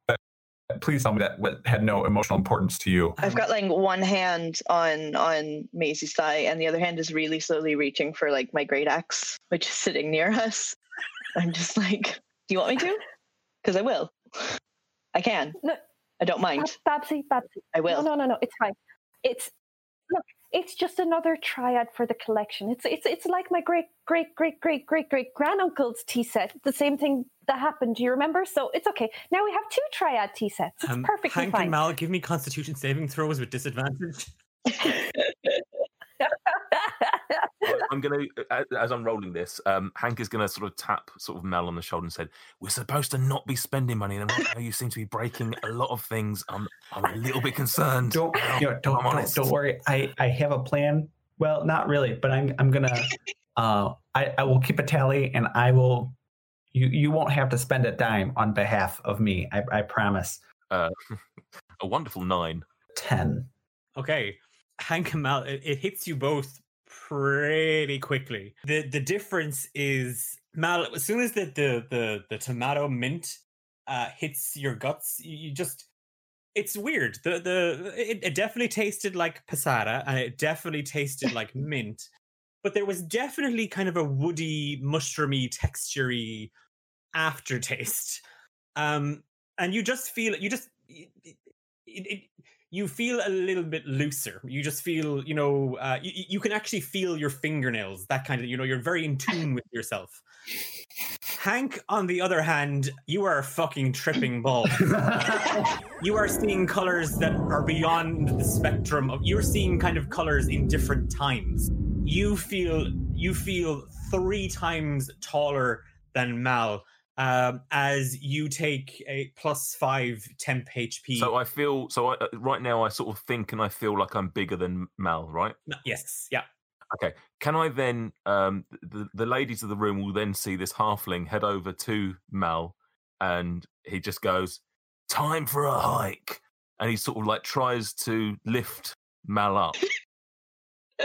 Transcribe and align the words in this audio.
Please 0.81 1.03
tell 1.03 1.12
me 1.12 1.21
that 1.21 1.39
had 1.67 1.83
no 1.83 2.05
emotional 2.05 2.39
importance 2.39 2.79
to 2.79 2.91
you. 2.91 3.15
I've 3.19 3.35
got 3.35 3.51
like 3.51 3.67
one 3.67 4.03
hand 4.03 4.61
on 4.69 5.15
on 5.15 5.69
Maisie's 5.73 6.15
thigh, 6.15 6.39
and 6.39 6.61
the 6.61 6.67
other 6.67 6.79
hand 6.79 6.99
is 6.99 7.12
really 7.12 7.41
slowly 7.41 7.75
reaching 7.75 8.15
for 8.15 8.31
like 8.31 8.53
my 8.53 8.65
great 8.65 8.89
axe, 8.89 9.37
which 9.49 9.67
is 9.67 9.73
sitting 9.73 10.11
near 10.11 10.31
us. 10.33 10.75
I'm 11.37 11.53
just 11.53 11.77
like, 11.77 12.21
do 12.49 12.55
you 12.55 12.59
want 12.59 12.71
me 12.71 12.77
to? 12.89 12.99
Because 13.62 13.77
I 13.77 13.83
will. 13.83 14.11
I 15.15 15.21
can. 15.21 15.53
No, 15.62 15.75
I 16.21 16.25
don't 16.25 16.41
mind. 16.41 16.77
Babsy, 16.85 17.25
Babsy. 17.31 17.61
I 17.75 17.81
will. 17.81 18.03
No, 18.03 18.15
no, 18.15 18.25
no, 18.25 18.27
no. 18.27 18.39
It's 18.41 18.55
fine. 18.59 18.75
It's 19.23 19.51
look. 20.11 20.25
It's 20.55 20.76
just 20.76 21.00
another 21.00 21.36
triad 21.36 21.88
for 21.92 22.07
the 22.07 22.14
collection. 22.14 22.70
It's 22.70 22.84
it's 22.86 23.05
it's 23.05 23.26
like 23.26 23.46
my 23.50 23.61
great 23.61 23.86
great 24.07 24.34
great 24.36 24.61
great 24.61 24.86
great 24.86 25.09
great 25.09 25.34
granduncle's 25.34 26.05
tea 26.07 26.22
set. 26.22 26.52
The 26.62 26.72
same 26.72 26.96
thing 26.96 27.24
that 27.48 27.59
happened. 27.59 27.96
Do 27.96 28.05
you 28.05 28.12
remember? 28.12 28.44
So 28.44 28.70
it's 28.72 28.86
okay. 28.86 29.11
Now 29.32 29.44
we 29.44 29.50
have 29.50 29.68
two 29.68 29.82
triad 29.92 30.30
tea 30.36 30.48
sets. 30.48 30.84
It's 30.84 30.92
um, 30.92 31.02
perfectly 31.02 31.42
Hank 31.42 31.52
fine. 31.52 31.62
and 31.62 31.70
Mal, 31.72 31.92
give 31.92 32.09
me 32.09 32.20
Constitution 32.20 32.76
saving 32.76 33.09
throws 33.09 33.40
with 33.40 33.50
disadvantage. 33.50 34.28
I'm 37.90 38.01
gonna, 38.01 38.24
as 38.78 38.92
I'm 38.92 39.05
rolling 39.05 39.32
this, 39.32 39.61
um, 39.66 39.92
Hank 39.97 40.20
is 40.20 40.28
gonna 40.28 40.49
sort 40.49 40.70
of 40.70 40.76
tap 40.76 41.11
sort 41.18 41.38
of 41.38 41.45
Mel 41.45 41.66
on 41.66 41.74
the 41.74 41.82
shoulder 41.82 42.05
and 42.05 42.12
said, 42.12 42.28
"We're 42.61 42.68
supposed 42.70 43.11
to 43.12 43.18
not 43.18 43.47
be 43.47 43.57
spending 43.57 43.99
money, 43.99 44.16
and 44.16 44.30
right 44.30 44.47
now 44.55 44.61
you 44.61 44.72
seem 44.72 44.90
to 44.90 44.97
be 44.97 45.05
breaking 45.05 45.55
a 45.62 45.68
lot 45.68 45.90
of 45.90 46.03
things. 46.03 46.45
I'm, 46.49 46.68
I'm 46.92 47.05
a 47.05 47.16
little 47.16 47.40
bit 47.40 47.55
concerned. 47.55 48.12
Don't, 48.12 48.34
you 48.61 48.66
know, 48.66 48.78
don't, 48.82 49.03
don't, 49.03 49.34
don't, 49.34 49.51
worry. 49.51 49.80
I, 49.86 50.12
I 50.18 50.28
have 50.28 50.53
a 50.53 50.59
plan. 50.59 51.09
Well, 51.38 51.64
not 51.64 51.88
really, 51.88 52.14
but 52.14 52.30
I'm, 52.30 52.55
I'm 52.59 52.70
gonna, 52.70 52.95
uh, 53.57 53.95
I, 54.14 54.32
I 54.38 54.45
will 54.45 54.61
keep 54.61 54.78
a 54.78 54.82
tally, 54.82 55.34
and 55.34 55.49
I 55.55 55.72
will. 55.72 56.12
You, 56.72 56.88
you 56.88 57.11
won't 57.12 57.30
have 57.30 57.49
to 57.51 57.59
spend 57.59 57.86
a 57.86 57.92
dime 57.92 58.32
on 58.36 58.53
behalf 58.53 59.01
of 59.05 59.20
me. 59.20 59.49
I, 59.53 59.62
I 59.70 59.82
promise. 59.82 60.40
Uh, 60.70 60.90
a 61.82 61.86
wonderful 61.86 62.24
nine. 62.24 62.64
Ten. 62.97 63.47
Okay, 63.97 64.36
Hank 64.80 65.12
and 65.12 65.22
Mal, 65.22 65.45
it, 65.45 65.61
it 65.64 65.78
hits 65.78 66.07
you 66.07 66.16
both 66.16 66.61
pretty 67.09 67.98
quickly. 67.98 68.55
The 68.64 68.88
the 68.88 69.00
difference 69.00 69.68
is 69.74 70.38
Mal, 70.55 70.86
as 70.94 71.05
soon 71.05 71.20
as 71.20 71.32
the 71.32 71.44
the 71.44 71.86
the, 71.90 72.24
the 72.30 72.38
tomato 72.38 72.88
mint 72.88 73.38
uh, 73.86 74.09
hits 74.16 74.57
your 74.57 74.74
guts, 74.74 75.20
you, 75.22 75.52
just 75.52 75.86
it's 76.55 76.76
weird. 76.76 77.18
The 77.24 77.40
the 77.40 77.92
it, 77.96 78.20
it, 78.22 78.34
definitely 78.34 78.68
tasted 78.68 79.16
like 79.16 79.46
passata 79.46 80.02
and 80.07 80.18
it 80.18 80.38
definitely 80.38 80.82
tasted 80.82 81.32
like 81.32 81.55
mint, 81.55 82.09
but 82.62 82.74
there 82.74 82.86
was 82.86 83.02
definitely 83.02 83.68
kind 83.68 83.88
of 83.88 83.96
a 83.96 84.05
woody, 84.05 84.80
mushroomy, 84.82 85.50
textury 85.50 86.50
aftertaste. 87.14 88.22
Um, 88.76 89.22
and 89.59 89.74
you 89.74 89.82
just 89.82 90.11
feel 90.11 90.36
you 90.36 90.48
just 90.48 90.68
it, 90.88 91.11
it, 91.86 92.22
you 92.75 92.89
feel 92.89 93.20
a 93.25 93.31
little 93.31 93.62
bit 93.62 93.87
looser. 93.87 94.41
You 94.45 94.61
just 94.61 94.83
feel, 94.83 95.22
you 95.22 95.35
know, 95.35 95.77
uh, 95.77 96.01
you, 96.03 96.25
you 96.29 96.41
can 96.41 96.51
actually 96.51 96.81
feel 96.81 97.16
your 97.16 97.31
fingernails. 97.31 98.05
That 98.07 98.25
kind 98.25 98.41
of, 98.41 98.49
you 98.49 98.57
know, 98.57 98.64
you're 98.64 98.83
very 98.83 99.05
in 99.05 99.16
tune 99.16 99.55
with 99.55 99.64
yourself. 99.70 100.20
Hank, 101.39 101.79
on 101.89 102.09
the 102.09 102.20
other 102.20 102.43
hand, 102.43 102.91
you 103.07 103.25
are 103.25 103.39
a 103.39 103.45
fucking 103.45 103.93
tripping 103.93 104.43
ball. 104.43 104.66
you 106.03 106.16
are 106.16 106.27
seeing 106.27 106.66
colors 106.66 107.16
that 107.18 107.37
are 107.37 107.62
beyond 107.62 108.41
the 108.41 108.45
spectrum 108.45 109.09
of. 109.09 109.20
You're 109.22 109.43
seeing 109.43 109.79
kind 109.79 109.97
of 109.97 110.11
colors 110.11 110.49
in 110.49 110.66
different 110.66 111.14
times. 111.14 111.70
You 112.03 112.37
feel 112.37 112.89
you 113.12 113.35
feel 113.35 113.85
three 114.11 114.49
times 114.49 115.12
taller 115.20 115.85
than 116.12 116.43
Mal 116.43 116.85
um, 117.17 117.61
as 117.71 118.21
you 118.23 118.49
take 118.49 119.03
a 119.09 119.33
plus 119.37 119.75
five 119.75 120.27
temp 120.39 120.69
HP. 120.69 121.19
So 121.19 121.35
I 121.35 121.45
feel 121.45 121.89
so. 121.91 122.09
I, 122.09 122.15
uh, 122.15 122.29
right 122.35 122.61
now, 122.61 122.83
I 122.85 122.89
sort 122.89 123.15
of 123.15 123.23
think 123.25 123.53
and 123.53 123.61
I 123.61 123.69
feel 123.69 123.99
like 123.99 124.15
I'm 124.15 124.29
bigger 124.29 124.57
than 124.57 124.89
Mal, 124.99 125.29
right? 125.29 125.55
Yes. 125.85 126.29
Yeah. 126.31 126.43
Okay. 126.95 127.15
Can 127.41 127.57
I 127.57 127.69
then? 127.69 128.12
Um, 128.27 128.65
the 128.83 129.09
the 129.15 129.27
ladies 129.27 129.62
of 129.62 129.69
the 129.69 129.77
room 129.77 130.03
will 130.03 130.12
then 130.12 130.35
see 130.35 130.57
this 130.57 130.73
halfling 130.73 131.27
head 131.27 131.45
over 131.45 131.73
to 131.73 132.15
Mal, 132.31 132.75
and 133.21 133.65
he 133.85 134.01
just 134.01 134.21
goes, 134.21 134.61
"Time 135.09 135.47
for 135.47 135.65
a 135.67 135.79
hike," 135.79 136.41
and 136.81 136.91
he 136.91 136.97
sort 136.97 137.19
of 137.19 137.27
like 137.27 137.43
tries 137.43 137.93
to 137.95 138.37
lift 138.45 138.97
Mal 139.27 139.57
up 139.57 139.77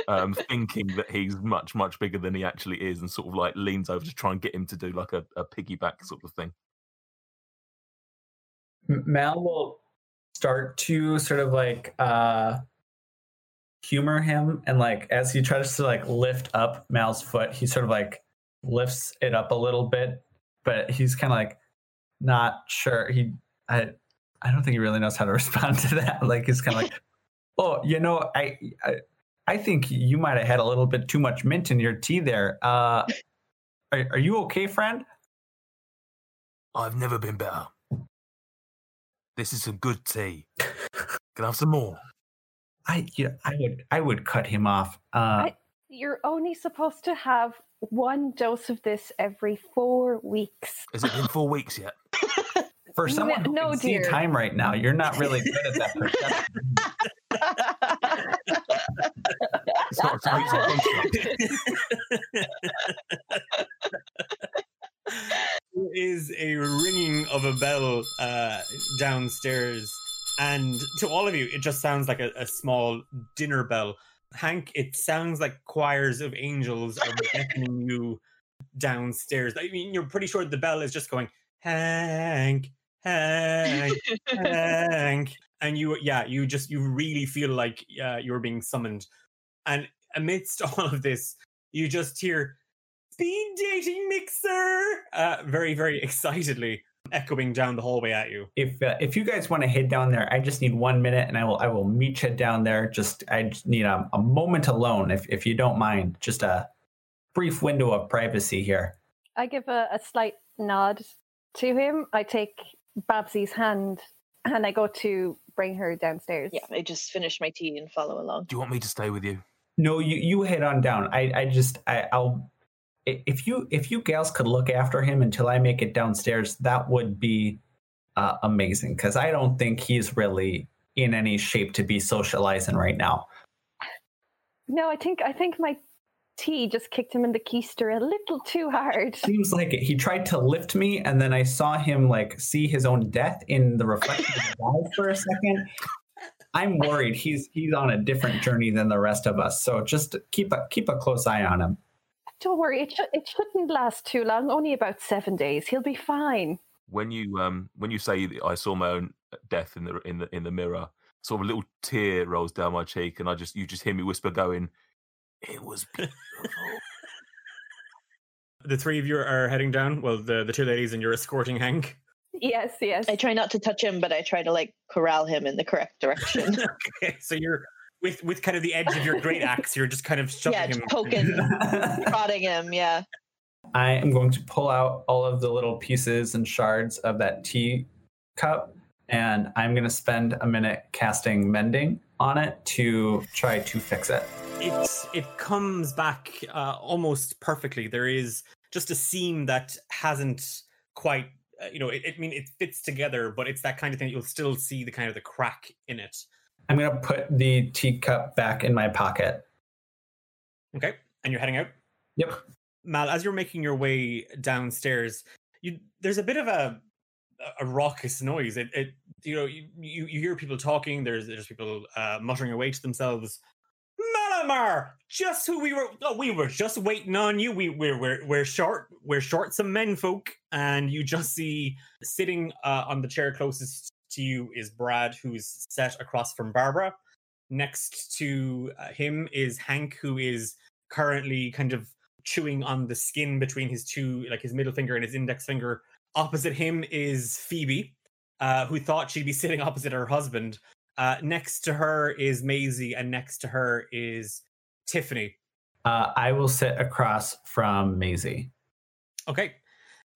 um, 0.08 0.34
thinking 0.34 0.88
that 0.96 1.10
he's 1.10 1.36
much 1.38 1.76
much 1.76 2.00
bigger 2.00 2.18
than 2.18 2.36
he 2.36 2.44
actually 2.44 2.78
is, 2.78 3.00
and 3.00 3.10
sort 3.10 3.28
of 3.28 3.36
like 3.36 3.54
leans 3.56 3.90
over 3.90 4.06
to 4.06 4.14
try 4.14 4.32
and 4.32 4.42
get 4.42 4.54
him 4.54 4.66
to 4.68 4.78
do 4.78 4.92
like 4.92 5.14
a, 5.14 5.26
a 5.36 5.44
piggyback 5.44 6.04
sort 6.04 6.24
of 6.24 6.32
thing. 6.34 6.52
Mal 8.88 9.42
will 9.42 9.80
start 10.34 10.78
to 10.78 11.20
sort 11.20 11.40
of 11.40 11.52
like 11.52 11.94
uh 12.00 12.60
humor 13.86 14.20
him 14.20 14.62
and 14.68 14.80
like 14.80 15.08
as 15.10 15.32
he 15.32 15.42
tries 15.42 15.76
to 15.78 15.84
like 15.84 16.08
lift 16.08 16.50
up 16.54 16.86
Mal's 16.90 17.22
foot, 17.22 17.54
he 17.54 17.66
sort 17.68 17.86
of 17.86 17.90
like 17.90 18.22
lifts 18.64 19.14
it 19.22 19.34
up 19.34 19.52
a 19.52 19.56
little 19.56 19.88
bit, 19.88 20.22
but 20.64 20.92
he's 20.92 21.16
kind 21.16 21.32
of 21.32 21.38
like 21.38 21.58
not 22.22 22.62
sure. 22.68 23.10
He 23.10 23.34
I 23.68 23.92
I 24.42 24.52
don't 24.52 24.64
think 24.64 24.74
he 24.74 24.80
really 24.80 25.00
knows 25.00 25.18
how 25.18 25.26
to 25.26 25.32
respond 25.42 25.80
to 25.80 25.96
that. 25.96 26.26
Like 26.26 26.46
he's 26.46 26.62
kind 26.62 26.78
of 26.78 26.84
like, 26.84 26.94
oh, 27.58 27.84
you 27.84 28.00
know, 28.00 28.30
I, 28.36 28.58
I 28.84 28.96
I 29.50 29.58
think 29.58 29.90
you 29.90 30.20
might 30.20 30.38
have 30.38 30.46
had 30.46 30.60
a 30.60 30.64
little 30.64 30.86
bit 30.86 31.08
too 31.08 31.18
much 31.18 31.44
mint 31.44 31.72
in 31.72 31.80
your 31.80 31.94
tea 31.94 32.20
there. 32.20 32.60
Uh, 32.62 33.04
are, 33.92 34.08
are 34.12 34.20
you 34.20 34.38
okay, 34.42 34.68
friend? 34.68 35.04
I've 36.76 36.96
never 36.96 37.18
been 37.18 37.36
better. 37.36 37.66
This 39.38 39.52
is 39.52 39.64
some 39.64 39.78
good 39.78 40.06
tea. 40.06 40.46
Can 40.60 41.46
I 41.46 41.48
have 41.48 41.56
some 41.56 41.70
more? 41.70 41.98
I 42.88 43.08
yeah, 43.16 43.30
I 43.44 43.56
would 43.60 43.84
I 43.90 44.02
would 44.02 44.24
cut 44.24 44.46
him 44.46 44.68
off. 44.68 45.00
Uh, 45.16 45.18
I- 45.50 45.56
You're 45.90 46.20
only 46.24 46.54
supposed 46.54 47.04
to 47.06 47.16
have 47.16 47.54
one 47.80 48.34
dose 48.38 48.70
of 48.70 48.80
this 48.84 49.12
every 49.18 49.58
four 49.74 50.20
weeks. 50.22 50.86
Has 50.94 51.04
it 51.04 51.12
been 51.14 51.28
four 51.28 51.50
weeks 51.50 51.80
yet? 51.80 51.94
for 52.96 53.08
no- 53.08 53.14
someone 53.14 53.46
who 53.46 53.54
no, 53.54 53.70
can 53.72 53.80
see 53.80 53.94
dear. 53.94 54.04
time 54.04 54.36
right 54.36 54.56
now, 54.56 54.74
you're 54.74 54.94
not 54.94 55.18
really 55.18 55.42
good 55.42 55.66
at 55.66 55.74
that. 57.40 58.36
perception. 59.00 59.80
It's 59.92 60.04
not 60.04 60.14
a 60.14 60.20
it's 60.26 60.88
a. 62.36 62.48
There 65.74 65.90
is 65.96 66.32
a 66.38 66.56
ringing 66.56 67.26
of 67.28 67.46
a 67.46 67.54
bell 67.54 68.04
uh, 68.20 68.62
downstairs, 69.00 69.90
and 70.40 70.80
to 71.00 71.08
all 71.08 71.28
of 71.28 71.36
you, 71.36 71.48
it 71.52 71.62
just 71.62 71.82
sounds 71.82 72.08
like 72.08 72.20
a, 72.20 72.32
a 72.36 72.46
small 72.46 73.02
dinner 73.36 73.64
bell. 73.64 73.96
Hank, 74.34 74.72
it 74.76 74.96
sounds 74.96 75.40
like 75.40 75.64
choirs 75.66 76.22
of 76.22 76.34
angels 76.36 76.98
are 77.00 77.14
beckoning 77.34 77.90
you 77.90 78.20
downstairs. 78.78 79.56
I 79.58 79.70
mean, 79.70 79.94
you're 79.94 80.04
pretty 80.04 80.28
sure 80.28 80.46
the 80.46 80.58
bell 80.58 80.82
is 80.82 80.94
just 80.94 81.10
going, 81.10 81.30
Hank, 81.60 82.72
Hank, 83.04 83.98
Hank, 84.28 85.34
and 85.62 85.78
you, 85.78 85.98
yeah, 86.02 86.26
you 86.26 86.46
just 86.46 86.70
you 86.70 86.82
really 86.82 87.26
feel 87.26 87.50
like 87.50 87.86
uh, 88.04 88.18
you're 88.18 88.40
being 88.40 88.62
summoned, 88.62 89.06
and 89.66 89.88
amidst 90.16 90.62
all 90.78 90.86
of 90.86 91.02
this, 91.02 91.36
you 91.72 91.88
just 91.88 92.20
hear 92.20 92.58
speed 93.12 93.56
dating 93.58 94.08
mixer 94.08 95.04
uh, 95.14 95.38
very 95.46 95.74
very 95.74 96.00
excitedly 96.04 96.82
echoing 97.12 97.52
down 97.52 97.76
the 97.76 97.82
hallway 97.82 98.12
at 98.12 98.30
you 98.30 98.46
if 98.56 98.82
uh, 98.82 98.96
if 99.00 99.16
you 99.16 99.24
guys 99.24 99.50
want 99.50 99.64
to 99.64 99.68
head 99.68 99.90
down 99.90 100.12
there, 100.12 100.32
I 100.32 100.40
just 100.40 100.62
need 100.62 100.74
one 100.74 101.02
minute, 101.02 101.28
and 101.28 101.38
I 101.38 101.44
will 101.44 101.58
I 101.58 101.68
will 101.68 101.86
meet 101.88 102.24
you 102.24 102.30
down 102.30 102.64
there. 102.64 102.90
Just 102.90 103.24
I 103.30 103.44
just 103.44 103.68
need 103.68 103.84
a, 103.84 104.08
a 104.14 104.20
moment 104.20 104.68
alone, 104.68 105.12
if 105.12 105.28
if 105.30 105.46
you 105.46 105.54
don't 105.54 105.78
mind. 105.78 106.18
Just 106.20 106.44
a 106.44 106.68
brief 107.34 107.62
window 107.62 107.92
of 107.92 108.10
privacy 108.10 108.64
here. 108.64 108.96
I 109.38 109.46
give 109.46 109.68
a, 109.68 109.88
a 109.92 110.00
slight 110.00 110.34
nod 110.58 111.02
to 111.58 111.76
him. 111.76 112.06
I 112.14 112.24
take 112.24 112.60
Babsy's 113.08 113.54
hand 113.54 114.00
and 114.46 114.66
I 114.66 114.72
go 114.72 114.88
to 114.88 115.38
bring 115.60 115.76
her 115.76 115.94
downstairs. 115.98 116.52
yeah, 116.54 116.62
I 116.72 116.82
just 116.82 117.12
finished 117.12 117.42
my 117.42 117.50
tea 117.50 117.78
and 117.78 117.92
follow 117.92 118.22
along. 118.22 118.46
Do 118.46 118.56
you 118.56 118.60
want 118.60 118.72
me 118.72 118.80
to 118.80 118.88
stay 118.88 119.10
with 119.10 119.26
you? 119.26 119.44
No, 119.78 120.00
you 120.00 120.16
you 120.16 120.44
head 120.44 120.64
on 120.64 120.80
down. 120.80 121.10
I 121.12 121.32
I 121.36 121.46
just 121.48 121.80
I, 121.86 122.06
I'll 122.14 122.50
if 123.06 123.46
you 123.46 123.68
if 123.70 123.92
you 123.92 124.02
gals 124.02 124.32
could 124.32 124.48
look 124.48 124.70
after 124.70 125.02
him 125.02 125.22
until 125.22 125.50
I 125.50 125.60
make 125.60 125.82
it 125.82 125.94
downstairs, 125.94 126.56
that 126.58 126.90
would 126.90 127.20
be 127.20 127.60
uh, 128.16 128.36
amazing. 128.42 128.96
Because 128.96 129.18
I 129.18 129.32
don't 129.32 129.60
think 129.60 129.82
he's 129.82 130.16
really 130.16 130.70
in 130.96 131.14
any 131.14 131.38
shape 131.38 131.74
to 131.74 131.84
be 131.84 132.00
socializing 132.00 132.78
right 132.78 132.96
now. 132.96 133.26
No, 134.70 134.90
I 134.90 134.96
think 134.96 135.22
I 135.22 135.34
think 135.34 135.60
my 135.60 135.76
tea 136.40 136.68
just 136.68 136.90
kicked 136.90 137.14
him 137.14 137.26
in 137.26 137.34
the 137.34 137.40
keister 137.40 137.96
a 137.96 138.04
little 138.04 138.40
too 138.40 138.70
hard. 138.70 139.16
Seems 139.16 139.52
like 139.52 139.74
it. 139.74 139.84
He 139.84 139.96
tried 139.96 140.26
to 140.28 140.40
lift 140.40 140.74
me, 140.74 141.00
and 141.00 141.22
then 141.22 141.34
I 141.34 141.44
saw 141.44 141.78
him 141.78 142.08
like 142.08 142.40
see 142.40 142.68
his 142.68 142.86
own 142.86 143.10
death 143.10 143.44
in 143.48 143.78
the 143.78 143.86
reflection 143.86 144.34
of 144.36 144.44
his 144.44 144.56
eyes 144.66 144.92
for 144.96 145.10
a 145.10 145.16
second. 145.16 145.68
I'm 146.54 146.80
worried 146.80 147.16
he's 147.16 147.50
he's 147.52 147.74
on 147.74 147.92
a 147.92 147.98
different 147.98 148.42
journey 148.42 148.72
than 148.72 148.88
the 148.88 149.00
rest 149.00 149.28
of 149.28 149.40
us. 149.40 149.62
So 149.62 149.84
just 149.84 150.16
keep 150.32 150.52
a 150.54 150.66
keep 150.72 150.90
a 150.90 150.96
close 150.96 151.28
eye 151.28 151.44
on 151.44 151.62
him. 151.62 151.78
Don't 152.42 152.58
worry, 152.58 152.84
it, 152.84 152.94
sh- 152.94 153.12
it 153.12 153.28
shouldn't 153.28 153.70
last 153.70 154.06
too 154.06 154.24
long. 154.24 154.50
Only 154.50 154.72
about 154.72 155.02
seven 155.02 155.36
days. 155.36 155.68
He'll 155.68 155.82
be 155.82 155.96
fine. 155.96 156.58
When 156.90 157.12
you 157.12 157.38
um 157.38 157.70
when 157.78 157.92
you 157.92 158.00
say 158.00 158.30
I 158.44 158.56
saw 158.56 158.76
my 158.76 158.90
own 158.90 159.14
death 159.50 159.76
in 159.76 159.84
the 159.84 160.00
in 160.06 160.18
the 160.20 160.36
in 160.36 160.44
the 160.44 160.52
mirror, 160.52 160.90
sort 161.22 161.42
of 161.42 161.46
a 161.46 161.48
little 161.48 161.66
tear 161.84 162.26
rolls 162.26 162.54
down 162.54 162.74
my 162.74 162.86
cheek, 162.86 163.20
and 163.20 163.30
I 163.30 163.36
just 163.36 163.56
you 163.56 163.68
just 163.68 163.84
hear 163.84 163.94
me 163.94 164.04
whisper, 164.04 164.32
going, 164.32 164.70
"It 165.42 165.64
was 165.64 165.86
beautiful." 165.96 166.20
the 168.66 168.78
three 168.78 169.00
of 169.00 169.08
you 169.08 169.18
are 169.18 169.48
heading 169.48 169.72
down 169.72 170.02
well 170.02 170.22
the, 170.22 170.44
the 170.44 170.52
two 170.52 170.66
ladies 170.66 170.92
and 170.92 171.02
you're 171.02 171.14
escorting 171.14 171.58
hank 171.58 171.98
Yes, 172.42 172.76
yes. 172.82 173.06
I 173.10 173.16
try 173.16 173.34
not 173.34 173.52
to 173.52 173.60
touch 173.60 173.84
him, 173.84 174.00
but 174.00 174.14
I 174.14 174.22
try 174.22 174.44
to 174.44 174.52
like 174.52 174.74
corral 174.90 175.26
him 175.26 175.46
in 175.46 175.58
the 175.58 175.64
correct 175.64 176.00
direction. 176.00 176.58
okay 177.04 177.18
so 177.20 177.36
you're 177.36 177.64
with 178.02 178.24
with 178.24 178.42
kind 178.42 178.56
of 178.56 178.64
the 178.64 178.74
edge 178.74 178.96
of 178.96 179.04
your 179.04 179.20
great 179.20 179.42
axe 179.42 179.76
you're 179.76 179.88
just 179.88 180.06
kind 180.06 180.22
of 180.22 180.32
shoving 180.32 180.60
yeah, 180.60 180.68
him 180.68 180.84
poking, 180.90 181.38
prodding 182.08 182.42
him. 182.42 182.74
Yeah. 182.74 183.04
I 183.74 183.92
am 183.92 184.12
going 184.12 184.32
to 184.32 184.42
pull 184.44 184.70
out 184.70 185.04
all 185.08 185.26
of 185.26 185.42
the 185.42 185.50
little 185.50 185.78
pieces 185.78 186.34
and 186.34 186.48
shards 186.48 186.98
of 187.00 187.18
that 187.20 187.44
tea 187.44 187.86
cup, 188.38 188.74
and 189.10 189.52
I'm 189.58 189.74
going 189.74 189.84
to 189.84 189.90
spend 189.90 190.38
a 190.42 190.48
minute 190.48 190.86
casting 190.94 191.52
mending 191.52 192.00
on 192.20 192.38
it 192.38 192.64
to 192.66 193.24
try 193.34 193.60
to 193.60 193.80
fix 193.80 194.10
it. 194.10 194.24
It 194.62 195.08
it 195.14 195.38
comes 195.38 195.94
back 195.94 196.44
uh, 196.54 196.76
almost 196.82 197.40
perfectly. 197.40 197.88
There 197.88 198.08
is 198.08 198.44
just 198.72 198.92
a 198.92 198.96
seam 198.96 199.46
that 199.48 199.76
hasn't 199.90 200.62
quite, 200.96 201.28
uh, 201.62 201.68
you 201.72 201.80
know, 201.80 201.90
it, 201.90 202.04
it 202.06 202.16
I 202.18 202.20
mean 202.20 202.34
it 202.34 202.50
fits 202.60 202.82
together, 202.82 203.34
but 203.36 203.48
it's 203.48 203.62
that 203.62 203.78
kind 203.78 203.94
of 203.94 204.00
thing. 204.00 204.10
You'll 204.10 204.22
still 204.22 204.56
see 204.56 204.84
the 204.84 204.92
kind 204.92 205.08
of 205.08 205.16
the 205.16 205.22
crack 205.22 205.72
in 205.88 206.00
it. 206.00 206.16
I'm 206.68 206.78
going 206.78 206.92
to 206.92 206.98
put 206.98 207.26
the 207.36 207.72
teacup 207.72 208.36
back 208.36 208.64
in 208.64 208.74
my 208.74 208.88
pocket. 208.88 209.42
Okay, 210.76 210.96
and 211.24 211.32
you're 211.32 211.40
heading 211.40 211.58
out. 211.58 211.68
Yep. 212.18 212.34
Mal, 212.84 213.10
as 213.10 213.24
you're 213.24 213.34
making 213.34 213.64
your 213.64 213.76
way 213.76 214.28
downstairs, 214.42 215.24
you 215.62 215.80
there's 216.02 216.18
a 216.18 216.24
bit 216.24 216.38
of 216.38 216.48
a 216.48 216.80
a 217.60 217.66
raucous 217.66 218.22
noise. 218.22 218.58
It, 218.58 218.68
it 218.74 218.90
you 219.24 219.36
know 219.36 219.46
you, 219.46 219.68
you 219.80 220.06
you 220.06 220.20
hear 220.20 220.36
people 220.36 220.58
talking. 220.58 221.04
There's 221.04 221.28
there's 221.28 221.48
people 221.48 221.86
uh, 221.96 222.20
muttering 222.22 222.52
away 222.52 222.72
to 222.72 222.82
themselves. 222.82 223.40
Just 225.10 225.48
who 225.48 225.60
we 225.62 225.74
were. 225.74 225.88
Oh, 226.02 226.16
we 226.16 226.32
were 226.32 226.48
just 226.48 226.78
waiting 226.78 227.16
on 227.16 227.40
you. 227.40 227.52
We 227.52 227.70
we're 227.70 228.00
we're 228.00 228.26
we're 228.26 228.46
short. 228.46 228.88
We're 229.04 229.22
short 229.22 229.54
some 229.54 229.72
men 229.74 229.96
folk, 229.96 230.32
and 230.52 230.92
you 230.92 231.04
just 231.04 231.34
see 231.34 231.76
sitting 232.04 232.52
uh, 232.64 232.86
on 232.88 233.02
the 233.02 233.08
chair 233.08 233.34
closest 233.34 233.92
to 234.12 234.22
you 234.22 234.50
is 234.56 234.70
Brad, 234.70 235.16
who's 235.16 235.66
set 235.70 236.00
across 236.00 236.34
from 236.34 236.52
Barbara. 236.52 236.96
Next 237.50 238.16
to 238.18 238.72
uh, 238.80 238.90
him 238.90 239.28
is 239.32 239.58
Hank, 239.58 239.98
who 240.02 240.18
is 240.20 240.56
currently 240.90 241.52
kind 241.52 241.74
of 241.74 241.88
chewing 242.24 242.64
on 242.64 242.88
the 242.88 242.96
skin 242.96 243.40
between 243.40 243.70
his 243.70 243.84
two, 243.86 244.26
like 244.30 244.42
his 244.42 244.54
middle 244.54 244.74
finger 244.74 244.96
and 244.96 245.04
his 245.04 245.16
index 245.16 245.46
finger. 245.46 245.82
Opposite 246.16 246.54
him 246.54 246.84
is 246.92 247.38
Phoebe, 247.38 247.96
uh, 248.40 248.66
who 248.68 248.80
thought 248.80 249.10
she'd 249.10 249.26
be 249.26 249.34
sitting 249.44 249.62
opposite 249.62 249.92
her 249.92 250.06
husband. 250.06 250.60
Uh, 251.00 251.16
next 251.24 251.62
to 251.62 251.74
her 251.74 252.12
is 252.12 252.44
Maisie, 252.44 252.94
and 252.94 253.10
next 253.10 253.38
to 253.38 253.48
her 253.48 253.88
is 253.94 254.42
Tiffany. 254.86 255.34
Uh, 255.86 256.12
I 256.18 256.34
will 256.34 256.50
sit 256.50 256.78
across 256.78 257.38
from 257.46 257.98
Maisie. 257.98 258.52
Okay. 259.26 259.54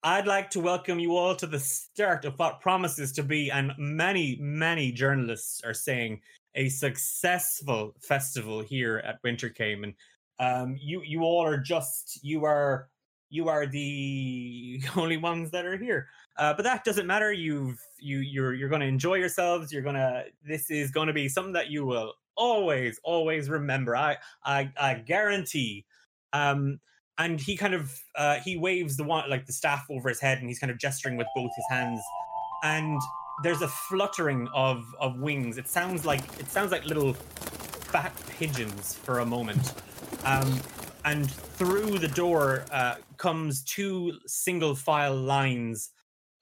I'd 0.02 0.26
like 0.26 0.50
to 0.50 0.60
welcome 0.60 0.98
you 0.98 1.16
all 1.16 1.34
to 1.36 1.46
the 1.46 1.58
start 1.58 2.26
of 2.26 2.38
what 2.38 2.60
promises 2.60 3.12
to 3.12 3.22
be, 3.22 3.50
and 3.50 3.72
many, 3.78 4.36
many 4.38 4.92
journalists 4.92 5.62
are 5.64 5.72
saying, 5.72 6.20
a 6.54 6.68
successful 6.68 7.94
festival 8.02 8.60
here 8.60 8.98
at 9.06 9.22
Wintercame. 9.22 9.84
And 9.84 9.94
um, 10.38 10.76
you, 10.78 11.00
you 11.02 11.22
all 11.22 11.42
are 11.42 11.56
just, 11.56 12.22
you 12.22 12.44
are, 12.44 12.90
you 13.30 13.48
are 13.48 13.64
the 13.64 14.82
only 14.96 15.16
ones 15.16 15.50
that 15.52 15.64
are 15.64 15.78
here. 15.78 16.08
Uh, 16.36 16.52
but 16.54 16.62
that 16.64 16.84
doesn't 16.84 17.06
matter. 17.06 17.32
You've, 17.32 17.80
you, 17.98 18.18
you're, 18.18 18.54
you're 18.54 18.68
going 18.68 18.80
to 18.80 18.86
enjoy 18.86 19.14
yourselves. 19.16 19.72
You're 19.72 19.82
to, 19.82 20.24
this 20.46 20.70
is 20.70 20.90
going 20.90 21.06
to 21.06 21.12
be 21.12 21.28
something 21.28 21.52
that 21.52 21.70
you 21.70 21.86
will 21.86 22.14
always, 22.36 23.00
always 23.04 23.48
remember. 23.48 23.96
I, 23.96 24.16
I, 24.44 24.72
I 24.76 24.94
guarantee. 24.94 25.84
Um, 26.32 26.80
and 27.18 27.40
he 27.40 27.56
kind 27.56 27.74
of 27.74 27.92
uh, 28.16 28.36
he 28.36 28.56
waves 28.56 28.96
the 28.96 29.04
one 29.04 29.28
like 29.30 29.46
the 29.46 29.52
staff 29.52 29.86
over 29.90 30.08
his 30.08 30.20
head 30.20 30.38
and 30.38 30.48
he's 30.48 30.58
kind 30.58 30.70
of 30.70 30.78
gesturing 30.78 31.16
with 31.16 31.26
both 31.34 31.50
his 31.54 31.64
hands 31.70 32.00
and 32.62 33.00
there's 33.42 33.62
a 33.62 33.68
fluttering 33.68 34.48
of 34.54 34.84
of 35.00 35.18
wings 35.20 35.58
it 35.58 35.68
sounds 35.68 36.04
like 36.04 36.22
it 36.38 36.48
sounds 36.48 36.72
like 36.72 36.84
little 36.84 37.12
fat 37.12 38.12
pigeons 38.38 38.94
for 38.94 39.20
a 39.20 39.26
moment 39.26 39.74
um, 40.24 40.60
and 41.04 41.30
through 41.30 41.98
the 41.98 42.08
door 42.08 42.64
uh, 42.72 42.96
comes 43.16 43.62
two 43.62 44.12
single 44.26 44.74
file 44.74 45.16
lines 45.16 45.90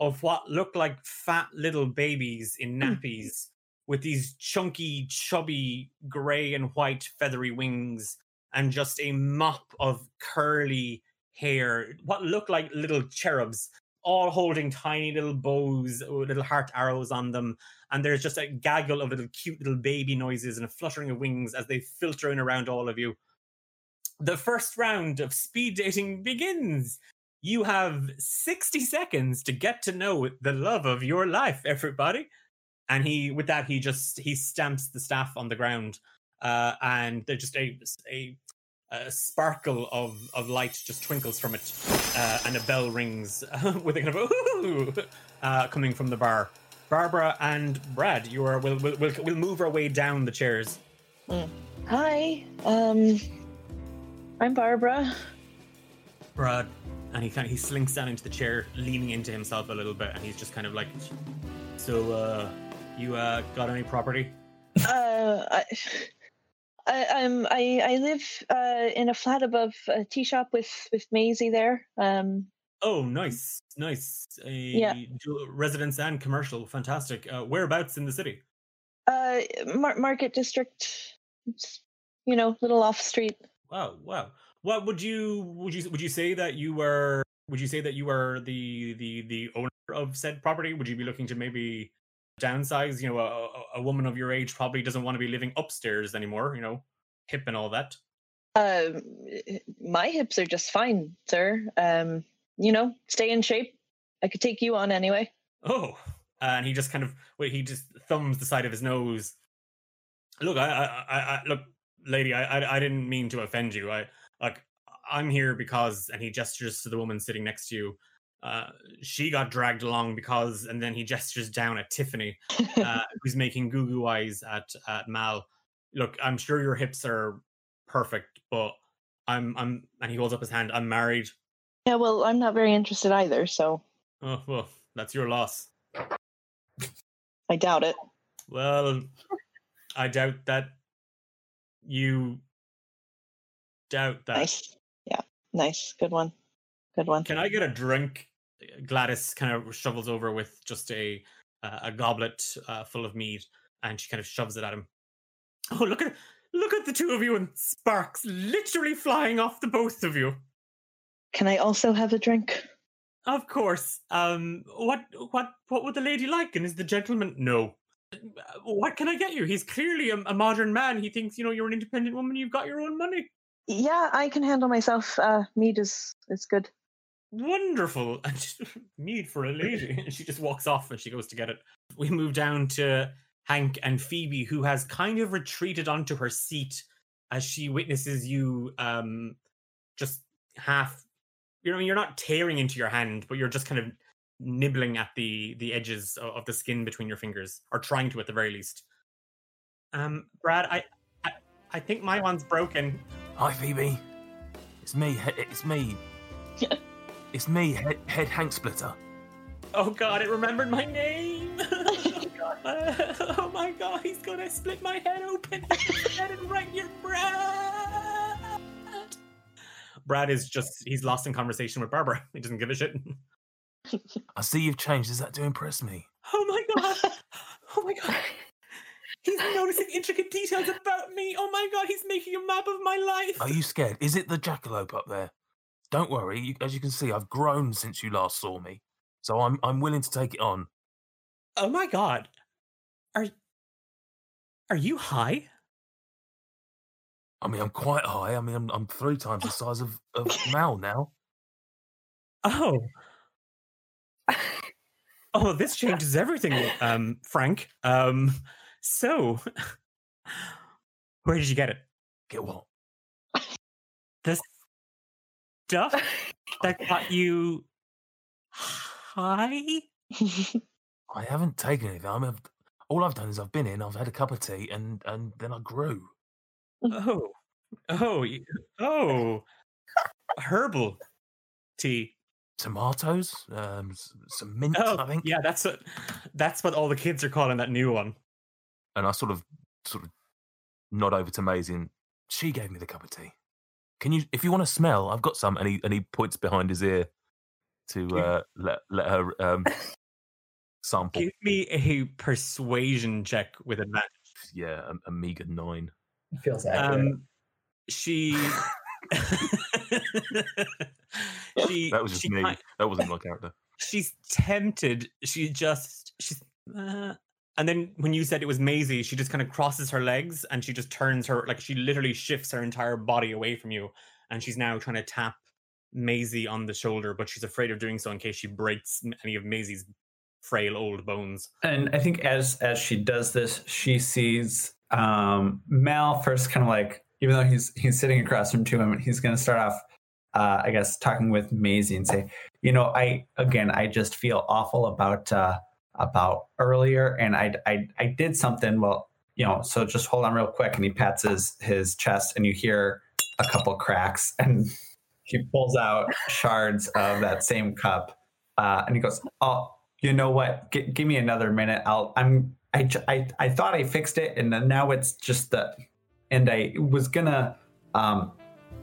of 0.03 0.21
what 0.21 0.51
look 0.51 0.75
like 0.75 0.97
fat 1.05 1.47
little 1.55 1.87
babies 1.87 2.57
in 2.59 2.77
mm-hmm. 2.77 2.95
nappies 2.95 3.47
with 3.87 4.03
these 4.03 4.35
chunky 4.35 5.07
chubby 5.09 5.91
gray 6.09 6.55
and 6.55 6.75
white 6.75 7.09
feathery 7.21 7.53
wings 7.53 8.19
and 8.53 8.73
just 8.73 9.01
a 9.01 9.13
mop 9.13 9.65
of 9.79 10.05
curly 10.21 11.05
hair, 11.35 11.95
what 12.05 12.23
look 12.23 12.49
like 12.49 12.69
little 12.75 13.03
cherubs 13.05 13.71
all 14.03 14.29
holding 14.29 14.71
tiny 14.71 15.13
little 15.13 15.35
bows 15.35 16.03
with 16.09 16.29
little 16.29 16.43
heart 16.43 16.73
arrows 16.75 17.13
on 17.13 17.31
them. 17.31 17.57
And 17.93 18.05
there's 18.05 18.25
just 18.25 18.39
a 18.39 18.49
gaggle 18.49 19.03
of 19.03 19.11
little 19.11 19.29
cute 19.33 19.61
little 19.61 19.77
baby 19.77 20.17
noises 20.17 20.57
and 20.57 20.67
a 20.67 20.69
fluttering 20.69 21.13
of 21.13 21.19
wings 21.19 21.55
as 21.55 21.69
they 21.69 21.79
filter 21.79 22.33
in 22.33 22.41
around 22.41 22.69
all 22.69 22.89
of 22.89 22.99
you. 22.99 23.15
The 24.19 24.37
first 24.37 24.77
round 24.77 25.21
of 25.21 25.33
speed 25.33 25.77
dating 25.77 26.25
begins. 26.25 26.99
You 27.43 27.65
have 27.65 28.09
60 28.19 28.81
seconds 28.81 29.43
to 29.43 29.53
get 29.53 29.83
to 29.83 29.93
know 29.93 30.31
the 30.41 30.53
love 30.53 30.87
of 30.87 31.03
your 31.03 31.27
life, 31.27 31.61
everybody. 31.67 32.29
And 32.89 33.05
he, 33.05 33.33
with 33.33 33.49
that, 33.49 33.67
he 33.67 33.81
just 33.81 34.21
he 34.21 34.37
stamps 34.37 34.89
the 34.89 35.01
staff 35.01 35.33
on 35.37 35.49
the 35.49 35.57
ground, 35.57 35.99
uh, 36.41 36.75
and 36.81 37.25
there's 37.27 37.41
just 37.41 37.57
a 37.57 37.79
a 38.11 38.37
a 38.93 39.11
sparkle 39.11 39.89
of, 39.91 40.19
of 40.35 40.51
light 40.51 40.79
just 40.85 41.03
twinkles 41.03 41.41
from 41.41 41.55
it, 41.55 41.73
uh, 42.17 42.39
and 42.45 42.57
a 42.57 42.61
bell 42.61 42.91
rings 42.91 43.43
with 43.83 43.97
a 43.97 44.03
kind 44.03 44.15
of 44.15 44.17
ooh 44.17 44.93
uh, 45.43 45.67
coming 45.69 45.95
from 45.95 46.09
the 46.09 46.17
bar. 46.17 46.51
Barbara 46.91 47.37
and 47.41 47.81
Brad, 47.95 48.27
you 48.27 48.45
are 48.45 48.59
we'll, 48.59 48.77
we'll, 48.77 48.97
we'll, 48.99 49.15
we'll 49.23 49.35
move 49.35 49.63
our 49.63 49.71
way 49.71 49.89
down 49.89 50.27
the 50.27 50.31
chairs. 50.31 50.79
Hi, 51.89 52.45
um, 52.67 53.19
I'm 54.41 54.53
Barbara. 54.53 55.15
Brad, 56.35 56.67
and 57.13 57.23
he 57.23 57.31
kind 57.31 57.45
of 57.45 57.51
he 57.51 57.57
slinks 57.57 57.95
down 57.95 58.09
into 58.09 58.23
the 58.23 58.29
chair, 58.31 58.67
leaning 58.77 59.11
into 59.11 59.31
himself 59.33 59.69
a 59.69 59.73
little 59.73 59.95
bit, 59.95 60.11
and 60.15 60.25
he's 60.25 60.37
just 60.37 60.53
kind 60.53 60.67
of 60.67 60.73
like, 60.75 60.89
"So, 61.77 62.13
uh, 62.13 62.51
you 62.99 63.17
uh, 63.17 63.43
got 63.55 63.71
any 63.71 63.83
property?" 63.83 64.31
Uh, 64.89 65.45
I, 65.51 65.65
I, 66.87 67.07
I'm 67.25 67.47
I 67.47 67.81
I 67.85 67.97
live 67.99 68.23
uh 68.51 68.89
in 68.97 69.09
a 69.11 69.15
flat 69.15 69.43
above 69.43 69.75
a 69.89 70.05
tea 70.05 70.25
shop 70.25 70.49
with 70.53 70.89
with 70.93 71.05
Maisie 71.13 71.51
there. 71.51 71.87
Um, 71.99 72.47
Oh, 72.85 73.05
nice, 73.05 73.61
nice. 73.77 74.27
A 74.45 74.51
Yeah. 74.51 74.95
dual 75.25 75.47
residence 75.53 76.01
and 76.01 76.21
commercial, 76.21 76.67
fantastic. 76.67 77.33
Uh, 77.33 77.45
whereabouts 77.45 77.97
in 77.97 78.05
the 78.07 78.11
city? 78.13 78.43
uh, 79.07 79.41
Mar- 79.77 79.99
Market 79.99 80.33
District. 80.35 81.15
It's, 81.47 81.83
you 82.27 82.35
know, 82.35 82.57
little 82.61 82.83
off 82.83 83.01
street. 83.01 83.37
Wow, 83.71 83.99
wow. 84.03 84.33
What 84.63 84.87
would 84.87 85.03
you 85.03 85.43
would 85.57 85.75
you 85.75 85.91
would 85.91 86.01
you 86.01 86.09
say 86.09 86.35
that 86.35 86.55
you 86.55 86.75
were 86.75 87.23
would 87.49 87.61
you 87.61 87.67
say 87.67 87.81
that 87.81 87.95
you 87.95 88.07
were 88.07 88.41
the 88.41 88.95
the 88.95 89.23
the 89.23 89.51
owner 89.57 89.69
of 89.93 90.17
said 90.17 90.43
property? 90.43 90.73
Would 90.75 90.87
you 90.89 90.97
be 90.97 91.05
looking 91.05 91.27
to 91.29 91.35
maybe 91.35 91.93
downsize? 92.41 93.03
You 93.03 93.09
know, 93.09 93.19
a, 93.19 93.79
a- 93.79 93.83
woman 93.83 94.07
of 94.07 94.17
your 94.17 94.33
age 94.33 94.55
probably 94.55 94.81
doesn't 94.83 95.03
want 95.03 95.17
to 95.17 95.19
be 95.19 95.29
living 95.29 95.53
upstairs 95.57 96.15
anymore. 96.15 96.55
You 96.55 96.63
know, 96.63 96.83
hip 97.29 97.43
and 97.47 97.57
all 97.57 97.69
that. 97.71 97.97
Um, 98.55 99.03
my 99.81 100.09
hips 100.09 100.39
are 100.39 100.47
just 100.47 100.71
fine, 100.71 101.17
sir. 101.29 101.67
Um, 101.77 102.25
you 102.57 102.71
know, 102.71 102.95
stay 103.09 103.31
in 103.31 103.43
shape. 103.43 103.75
I 104.23 104.29
could 104.29 104.41
take 104.41 104.63
you 104.63 104.77
on 104.77 104.93
anyway. 104.93 105.31
Oh, 105.65 105.99
and 106.41 106.65
he 106.67 106.73
just 106.73 106.93
kind 106.93 107.03
of 107.03 107.15
wait. 107.39 107.51
He 107.51 107.63
just 107.63 107.85
thumbs 108.09 108.39
the 108.39 108.45
side 108.47 108.65
of 108.65 108.71
his 108.71 108.83
nose. 108.83 109.35
Look, 110.41 110.57
I, 110.57 110.69
I, 110.69 111.05
I, 111.09 111.21
I 111.21 111.43
look, 111.47 111.61
lady. 112.07 112.33
I, 112.35 112.61
I, 112.61 112.77
I 112.77 112.81
didn't 112.81 113.09
mean 113.09 113.29
to 113.31 113.41
offend 113.41 113.75
you. 113.75 113.91
I 113.91 114.07
like, 114.43 114.63
I'm 115.11 115.31
here 115.31 115.55
because, 115.55 116.11
and 116.13 116.21
he 116.21 116.31
gestures 116.31 116.83
to 116.83 116.89
the 116.89 116.99
woman 116.99 117.19
sitting 117.19 117.45
next 117.45 117.69
to 117.69 117.77
you. 117.77 117.99
Uh, 118.43 118.67
she 119.01 119.31
got 119.31 119.51
dragged 119.51 119.85
along 119.85 120.17
because, 120.17 120.67
and 120.67 120.83
then 120.83 120.95
he 120.95 121.05
gestures 121.05 121.49
down 121.49 121.79
at 121.79 121.91
Tiffany, 121.91 122.37
uh, 122.77 123.01
who's 123.23 123.37
making 123.37 123.71
goo 123.71 123.87
goo 123.87 124.07
eyes 124.07 124.43
at 124.43 124.69
at 124.89 125.09
Mal. 125.09 125.47
Look, 125.95 126.17
I'm 126.23 126.37
sure 126.37 126.61
your 126.61 126.75
hips 126.75 127.05
are 127.05 127.41
perfect, 127.87 128.41
but 128.51 128.73
I'm, 129.29 129.55
I'm, 129.57 129.85
and 130.01 130.11
he 130.11 130.17
holds 130.17 130.35
up 130.35 130.41
his 130.41 130.51
hand. 130.51 130.73
I'm 130.73 130.89
married. 130.89 131.29
yeah, 131.87 131.95
well, 131.95 132.25
I'm 132.25 132.41
not 132.41 132.55
very 132.55 132.75
interested 132.75 133.13
either, 133.13 133.47
so 133.47 133.83
Oh 134.23 134.41
well, 134.47 134.69
that's 134.95 135.15
your 135.15 135.29
loss. 135.29 135.69
I 137.49 137.57
doubt 137.57 137.83
it. 137.83 137.97
Well, 138.49 139.03
I 139.97 140.09
doubt 140.09 140.35
that 140.47 140.69
you 141.85 142.39
doubt 143.93 144.27
that. 144.27 144.39
Nice. 144.39 144.77
Yeah, 145.07 145.21
nice. 145.53 145.95
Good 146.01 146.11
one. 146.11 146.33
Good 146.97 147.07
one. 147.07 147.23
Can 147.23 147.39
I 147.39 147.49
get 147.49 147.63
a 147.63 147.69
drink? 147.69 148.29
Gladys 148.87 149.35
kind 149.35 149.53
of 149.53 149.75
shovels 149.75 150.09
over 150.09 150.33
with 150.33 150.61
just 150.65 150.91
a 150.91 151.23
uh, 151.63 151.79
a 151.83 151.93
goblet 151.93 152.43
uh, 152.67 152.85
full 152.85 153.05
of 153.05 153.15
mead, 153.15 153.43
and 153.83 154.01
she 154.01 154.09
kind 154.09 154.19
of 154.21 154.27
shoves 154.27 154.57
it 154.57 154.65
at 154.65 154.73
him. 154.73 154.87
Oh, 155.71 155.85
look 155.85 156.03
at 156.03 156.15
look 156.53 156.75
at 156.75 156.85
the 156.85 156.93
two 156.93 157.11
of 157.11 157.23
you 157.23 157.37
and 157.37 157.49
sparks 157.55 158.25
literally 158.25 158.95
flying 158.95 159.39
off 159.39 159.61
the 159.61 159.69
both 159.69 160.03
of 160.03 160.17
you. 160.17 160.35
Can 161.33 161.47
I 161.47 161.59
also 161.59 161.93
have 161.93 162.13
a 162.13 162.19
drink? 162.19 162.67
Of 163.27 163.47
course. 163.47 164.01
Um, 164.11 164.65
what 164.77 165.05
what 165.31 165.51
what 165.69 165.85
would 165.85 165.95
the 165.95 166.01
lady 166.01 166.27
like? 166.27 166.57
And 166.57 166.67
is 166.67 166.75
the 166.75 166.85
gentleman 166.85 167.35
no? 167.39 167.75
Uh, 168.13 168.17
What 168.65 168.97
can 168.97 169.09
I 169.09 169.17
get 169.17 169.33
you? 169.33 169.45
He's 169.45 169.65
clearly 169.65 170.11
a, 170.11 170.17
a 170.27 170.35
modern 170.35 170.73
man. 170.73 171.03
He 171.03 171.09
thinks 171.11 171.39
you 171.39 171.45
know 171.45 171.53
you're 171.53 171.69
an 171.69 171.73
independent 171.73 172.15
woman. 172.15 172.37
You've 172.37 172.51
got 172.51 172.67
your 172.67 172.81
own 172.81 172.99
money. 172.99 173.29
Yeah, 173.67 174.11
I 174.13 174.29
can 174.29 174.43
handle 174.43 174.69
myself. 174.69 175.19
Uh, 175.19 175.45
mead 175.57 175.79
is 175.79 176.15
is 176.29 176.47
good. 176.47 176.69
Wonderful. 177.31 178.21
And 178.25 178.55
mead 178.99 179.29
for 179.29 179.47
a 179.47 179.53
lady. 179.53 180.03
And 180.05 180.13
she 180.15 180.25
just 180.25 180.41
walks 180.41 180.67
off 180.67 180.91
and 180.91 181.01
she 181.01 181.11
goes 181.11 181.27
to 181.29 181.37
get 181.37 181.51
it. 181.51 181.59
We 181.97 182.11
move 182.11 182.33
down 182.33 182.69
to 182.69 183.11
Hank 183.45 183.79
and 183.83 184.01
Phoebe, 184.01 184.45
who 184.45 184.63
has 184.63 184.85
kind 184.85 185.19
of 185.19 185.33
retreated 185.33 185.89
onto 185.89 186.17
her 186.17 186.31
seat 186.31 186.83
as 187.31 187.43
she 187.43 187.71
witnesses 187.71 188.29
you 188.29 188.75
um 188.79 189.35
just 189.97 190.21
half 190.59 191.03
you 191.63 191.73
know 191.73 191.79
you're 191.79 191.95
not 191.95 192.19
tearing 192.19 192.59
into 192.59 192.79
your 192.79 192.89
hand, 192.89 193.27
but 193.29 193.39
you're 193.39 193.49
just 193.49 193.67
kind 193.67 193.79
of 193.79 193.87
nibbling 194.41 194.99
at 194.99 195.11
the 195.17 195.55
the 195.59 195.73
edges 195.73 196.19
of, 196.21 196.35
of 196.37 196.45
the 196.45 196.53
skin 196.53 196.85
between 196.85 197.09
your 197.09 197.17
fingers, 197.17 197.63
or 197.71 197.79
trying 197.79 198.11
to 198.11 198.21
at 198.21 198.27
the 198.27 198.33
very 198.33 198.51
least. 198.51 198.83
Um, 199.93 200.27
Brad, 200.43 200.67
I 200.71 200.85
I, 201.25 201.31
I 201.73 201.81
think 201.81 202.03
my 202.03 202.21
one's 202.21 202.45
broken. 202.45 203.01
Hi, 203.37 203.53
Phoebe. 203.53 203.99
It's 204.83 204.95
me. 204.95 205.19
It's 205.37 205.65
me. 205.65 205.97
it's 207.33 207.49
me, 207.49 207.73
head, 207.73 207.99
head 208.07 208.29
Hank 208.29 208.53
Splitter. 208.53 208.93
Oh 209.75 209.91
god, 209.91 210.23
it 210.23 210.29
remembered 210.29 210.71
my 210.71 210.85
name. 210.85 211.59
oh, 211.61 212.27
god. 212.39 213.17
oh 213.39 213.51
my 213.53 213.73
god, 213.73 214.01
he's 214.03 214.19
gonna 214.19 214.51
split 214.51 214.83
my 214.83 214.99
head 214.99 215.23
open 215.23 215.67
and 216.21 216.51
right 216.51 216.73
your 216.75 216.89
Brad. 217.01 218.61
Brad 220.07 220.31
is 220.31 220.49
just 220.49 220.83
he's 220.85 221.03
lost 221.03 221.27
in 221.27 221.33
conversation 221.33 221.81
with 221.81 221.91
Barbara. 221.91 222.23
He 222.35 222.41
doesn't 222.41 222.59
give 222.59 222.71
a 222.71 222.75
shit. 222.75 222.95
I 224.37 224.43
see 224.43 224.61
you've 224.61 224.77
changed. 224.77 225.11
Is 225.11 225.19
that 225.19 225.33
to 225.35 225.43
impress 225.43 225.83
me? 225.83 226.07
Oh 226.35 226.45
my 226.47 226.83
god. 226.83 227.13
Oh 227.77 227.83
my 227.83 227.95
god. 227.95 228.15
He's 229.23 229.39
noticing 229.39 229.87
intricate 229.95 230.31
details 230.31 230.69
about 230.69 231.13
me. 231.15 231.37
Oh 231.39 231.49
my 231.51 231.69
god, 231.73 231.87
he's 231.87 232.03
making 232.07 232.35
a 232.35 232.45
map 232.45 232.67
of 232.67 232.81
my 232.83 232.97
life. 232.97 233.41
Are 233.41 233.49
you 233.49 233.63
scared? 233.63 233.97
Is 234.01 234.17
it 234.17 234.29
the 234.29 234.39
jackalope 234.39 234.95
up 234.95 235.07
there? 235.09 235.31
Don't 235.91 236.11
worry. 236.11 236.41
You, 236.41 236.55
as 236.61 236.75
you 236.75 236.81
can 236.81 236.91
see, 236.91 237.13
I've 237.13 237.29
grown 237.29 237.73
since 237.73 238.03
you 238.03 238.11
last 238.11 238.41
saw 238.41 238.59
me, 238.59 238.83
so 239.21 239.41
I'm 239.41 239.59
I'm 239.63 239.81
willing 239.81 240.01
to 240.01 240.11
take 240.11 240.35
it 240.35 240.41
on. 240.41 240.67
Oh 241.57 241.69
my 241.69 241.87
god. 241.87 242.29
Are 243.15 243.27
Are 244.71 244.77
you 244.77 244.97
high? 244.97 245.49
I 247.43 247.49
mean, 247.49 247.61
I'm 247.61 247.71
quite 247.71 248.07
high. 248.07 248.37
I 248.37 248.41
mean, 248.41 248.55
I'm, 248.55 248.71
I'm 248.71 248.87
three 248.87 249.17
times 249.17 249.43
the 249.43 249.51
size 249.51 249.81
of, 249.81 250.01
of 250.15 250.29
Mal 250.53 250.79
now. 250.79 251.11
Oh. 252.45 252.81
Oh, 255.35 255.55
this 255.55 255.77
changes 255.77 256.15
everything, 256.15 256.53
um, 256.83 257.17
Frank. 257.23 257.71
Um, 257.85 258.35
so, 258.83 259.39
where 261.25 261.39
did 261.39 261.49
you 261.49 261.55
get 261.55 261.71
it? 261.71 261.79
Get 262.29 262.45
what? 262.45 262.65
The 264.25 264.39
stuff 265.69 265.95
that 266.63 266.79
got 266.89 267.11
you 267.11 267.65
high? 268.51 269.81
I 271.15 271.25
haven't 271.25 271.57
taken 271.57 271.89
anything. 271.89 272.09
I 272.09 272.19
mean, 272.19 272.31
I've, 272.31 272.41
all 272.89 273.05
I've 273.05 273.15
done 273.15 273.29
is 273.29 273.39
I've 273.39 273.53
been 273.53 273.67
in, 273.67 273.83
I've 273.83 273.95
had 273.95 274.09
a 274.09 274.13
cup 274.13 274.31
of 274.31 274.41
tea, 274.41 274.69
and 274.71 275.03
and 275.07 275.33
then 275.39 275.53
I 275.53 275.59
grew. 275.63 276.09
Oh, 276.85 277.31
oh, 277.89 278.27
oh, 278.81 279.45
herbal 280.39 280.99
tea. 281.79 282.15
Tomatoes, 282.59 283.35
um, 283.51 283.93
some 284.29 284.59
mint, 284.59 284.77
Oh, 284.79 284.97
I 284.99 285.07
think. 285.07 285.23
yeah, 285.25 285.39
that's 285.43 285.65
what 285.65 285.81
that's 286.35 286.63
what 286.63 286.75
all 286.75 286.89
the 286.89 286.95
kids 286.97 287.25
are 287.25 287.29
calling 287.29 287.57
that 287.57 287.71
new 287.71 287.93
one. 287.93 288.15
And 288.97 289.07
I 289.07 289.13
sort 289.13 289.31
of 289.31 289.43
sort 289.85 290.05
of 290.05 290.11
nod 290.91 291.15
over 291.15 291.31
to 291.31 291.43
Maisie, 291.43 291.75
and 291.75 291.91
she 292.29 292.53
gave 292.53 292.71
me 292.71 292.79
the 292.79 292.87
cup 292.87 293.03
of 293.03 293.11
tea. 293.11 293.33
Can 294.01 294.13
you, 294.13 294.23
if 294.33 294.43
you 294.45 294.51
want 294.51 294.63
to 294.63 294.67
smell, 294.67 295.09
I've 295.11 295.23
got 295.23 295.37
some. 295.37 295.57
And 295.57 295.69
he 295.69 295.81
and 295.85 295.93
he 295.93 296.01
points 296.13 296.37
behind 296.37 296.69
his 296.71 296.83
ear 296.83 297.07
to 297.91 298.19
uh, 298.19 298.43
let 298.57 298.81
let 298.91 299.09
her 299.09 299.31
um, 299.43 299.65
sample. 300.83 301.23
Give 301.23 301.33
me 301.43 301.63
a 301.71 302.05
persuasion 302.17 303.25
check 303.25 303.55
with 303.65 303.81
advantage. 303.81 304.11
Yeah, 304.55 304.83
a, 304.89 304.95
a 305.07 305.11
meager 305.11 305.45
nine. 305.47 305.91
Feels 306.43 306.67
accurate. 306.67 307.01
Um, 307.13 307.23
she. 307.89 308.37
she 311.67 311.91
That 311.91 312.03
was 312.03 312.13
just 312.13 312.23
she 312.23 312.29
me. 312.29 312.43
ki- 312.45 312.57
That 312.79 312.89
wasn't 312.89 313.09
my 313.09 313.19
character. 313.19 313.53
she's 313.79 314.15
tempted. 314.31 315.09
She 315.25 315.49
just 315.51 316.13
she's 316.21 316.43
uh, 316.77 317.15
and 317.59 317.69
then 317.69 317.93
when 317.99 318.15
you 318.15 318.25
said 318.25 318.43
it 318.43 318.47
was 318.47 318.59
Maisie, 318.59 319.03
she 319.03 319.17
just 319.17 319.31
kind 319.31 319.43
of 319.43 319.51
crosses 319.51 319.91
her 319.91 320.01
legs 320.01 320.45
and 320.51 320.65
she 320.65 320.73
just 320.73 320.91
turns 320.91 321.27
her 321.27 321.45
like 321.47 321.61
she 321.61 321.75
literally 321.75 322.13
shifts 322.13 322.51
her 322.53 322.63
entire 322.63 322.97
body 322.97 323.33
away 323.33 323.57
from 323.57 323.71
you, 323.71 323.91
and 324.31 324.43
she's 324.43 324.57
now 324.57 324.79
trying 324.79 324.97
to 324.97 325.03
tap 325.03 325.35
Maisie 325.93 326.47
on 326.47 326.67
the 326.67 326.75
shoulder, 326.75 327.15
but 327.15 327.29
she's 327.29 327.45
afraid 327.45 327.71
of 327.71 327.79
doing 327.79 327.99
so 327.99 328.11
in 328.11 328.19
case 328.19 328.37
she 328.37 328.47
breaks 328.47 329.03
any 329.25 329.35
of 329.35 329.45
Maisie's 329.45 329.85
frail 330.41 330.77
old 330.77 331.07
bones. 331.07 331.51
And 331.63 331.91
I 331.95 331.99
think 331.99 332.21
as 332.21 332.59
as 332.59 332.79
she 332.79 332.97
does 332.97 333.33
this, 333.33 333.63
she 333.67 333.99
sees 333.99 334.75
um, 334.91 335.63
Mal 335.69 336.21
first, 336.23 336.51
kind 336.51 336.65
of 336.65 336.69
like 336.69 337.03
even 337.21 337.37
though 337.37 337.45
he's 337.45 337.73
he's 337.77 337.99
sitting 337.99 338.21
across 338.21 338.51
from 338.51 338.65
to 338.65 338.81
him, 338.81 338.99
he's 338.99 339.21
going 339.21 339.35
to 339.35 339.41
start 339.41 339.59
off, 339.59 339.81
uh, 340.35 340.63
I 340.65 340.71
guess, 340.71 340.99
talking 340.99 341.31
with 341.31 341.53
Maisie 341.53 341.97
and 341.97 342.07
say, 342.07 342.31
you 342.63 342.73
know, 342.73 342.85
I 342.85 343.27
again, 343.37 343.71
I 343.71 343.87
just 343.87 344.17
feel 344.17 344.45
awful 344.49 344.87
about 344.87 345.31
uh, 345.33 345.59
about 345.97 346.47
earlier, 346.59 347.15
and 347.15 347.37
I 347.37 347.55
I 347.67 347.89
I 347.99 348.07
did 348.07 348.37
something. 348.37 348.81
Well, 348.81 349.09
you 349.37 349.47
know, 349.47 349.63
so 349.63 349.85
just 349.85 350.07
hold 350.07 350.25
on 350.25 350.35
real 350.35 350.47
quick, 350.47 350.77
and 350.77 350.85
he 350.85 350.91
pats 350.91 351.23
his 351.23 351.57
his 351.61 351.95
chest, 351.95 352.35
and 352.37 352.47
you 352.47 352.53
hear 352.53 353.03
a 353.39 353.45
couple 353.45 353.75
cracks, 353.77 354.35
and 354.39 354.67
he 355.25 355.43
pulls 355.51 355.77
out 355.77 356.13
shards 356.29 356.89
of 356.89 357.21
that 357.21 357.45
same 357.45 357.75
cup, 357.75 358.19
uh, 358.59 358.83
and 358.87 358.97
he 358.97 359.03
goes, 359.03 359.21
"Oh, 359.41 359.71
you 360.03 360.13
know 360.13 360.31
what? 360.31 360.71
G- 360.73 360.91
give 360.93 361.07
me 361.07 361.17
another 361.17 361.53
minute. 361.53 361.83
I'll. 361.87 362.13
I'm. 362.17 362.57
I, 362.75 362.89
I. 363.09 363.27
I 363.39 363.49
thought 363.49 363.75
I 363.75 363.85
fixed 363.85 364.19
it, 364.19 364.37
and 364.37 364.51
now 364.69 364.91
it's 364.91 365.13
just 365.13 365.51
the. 365.51 365.75
And 366.31 366.51
I 366.51 366.75
was 366.79 367.09
gonna. 367.09 367.57
Um. 367.95 368.33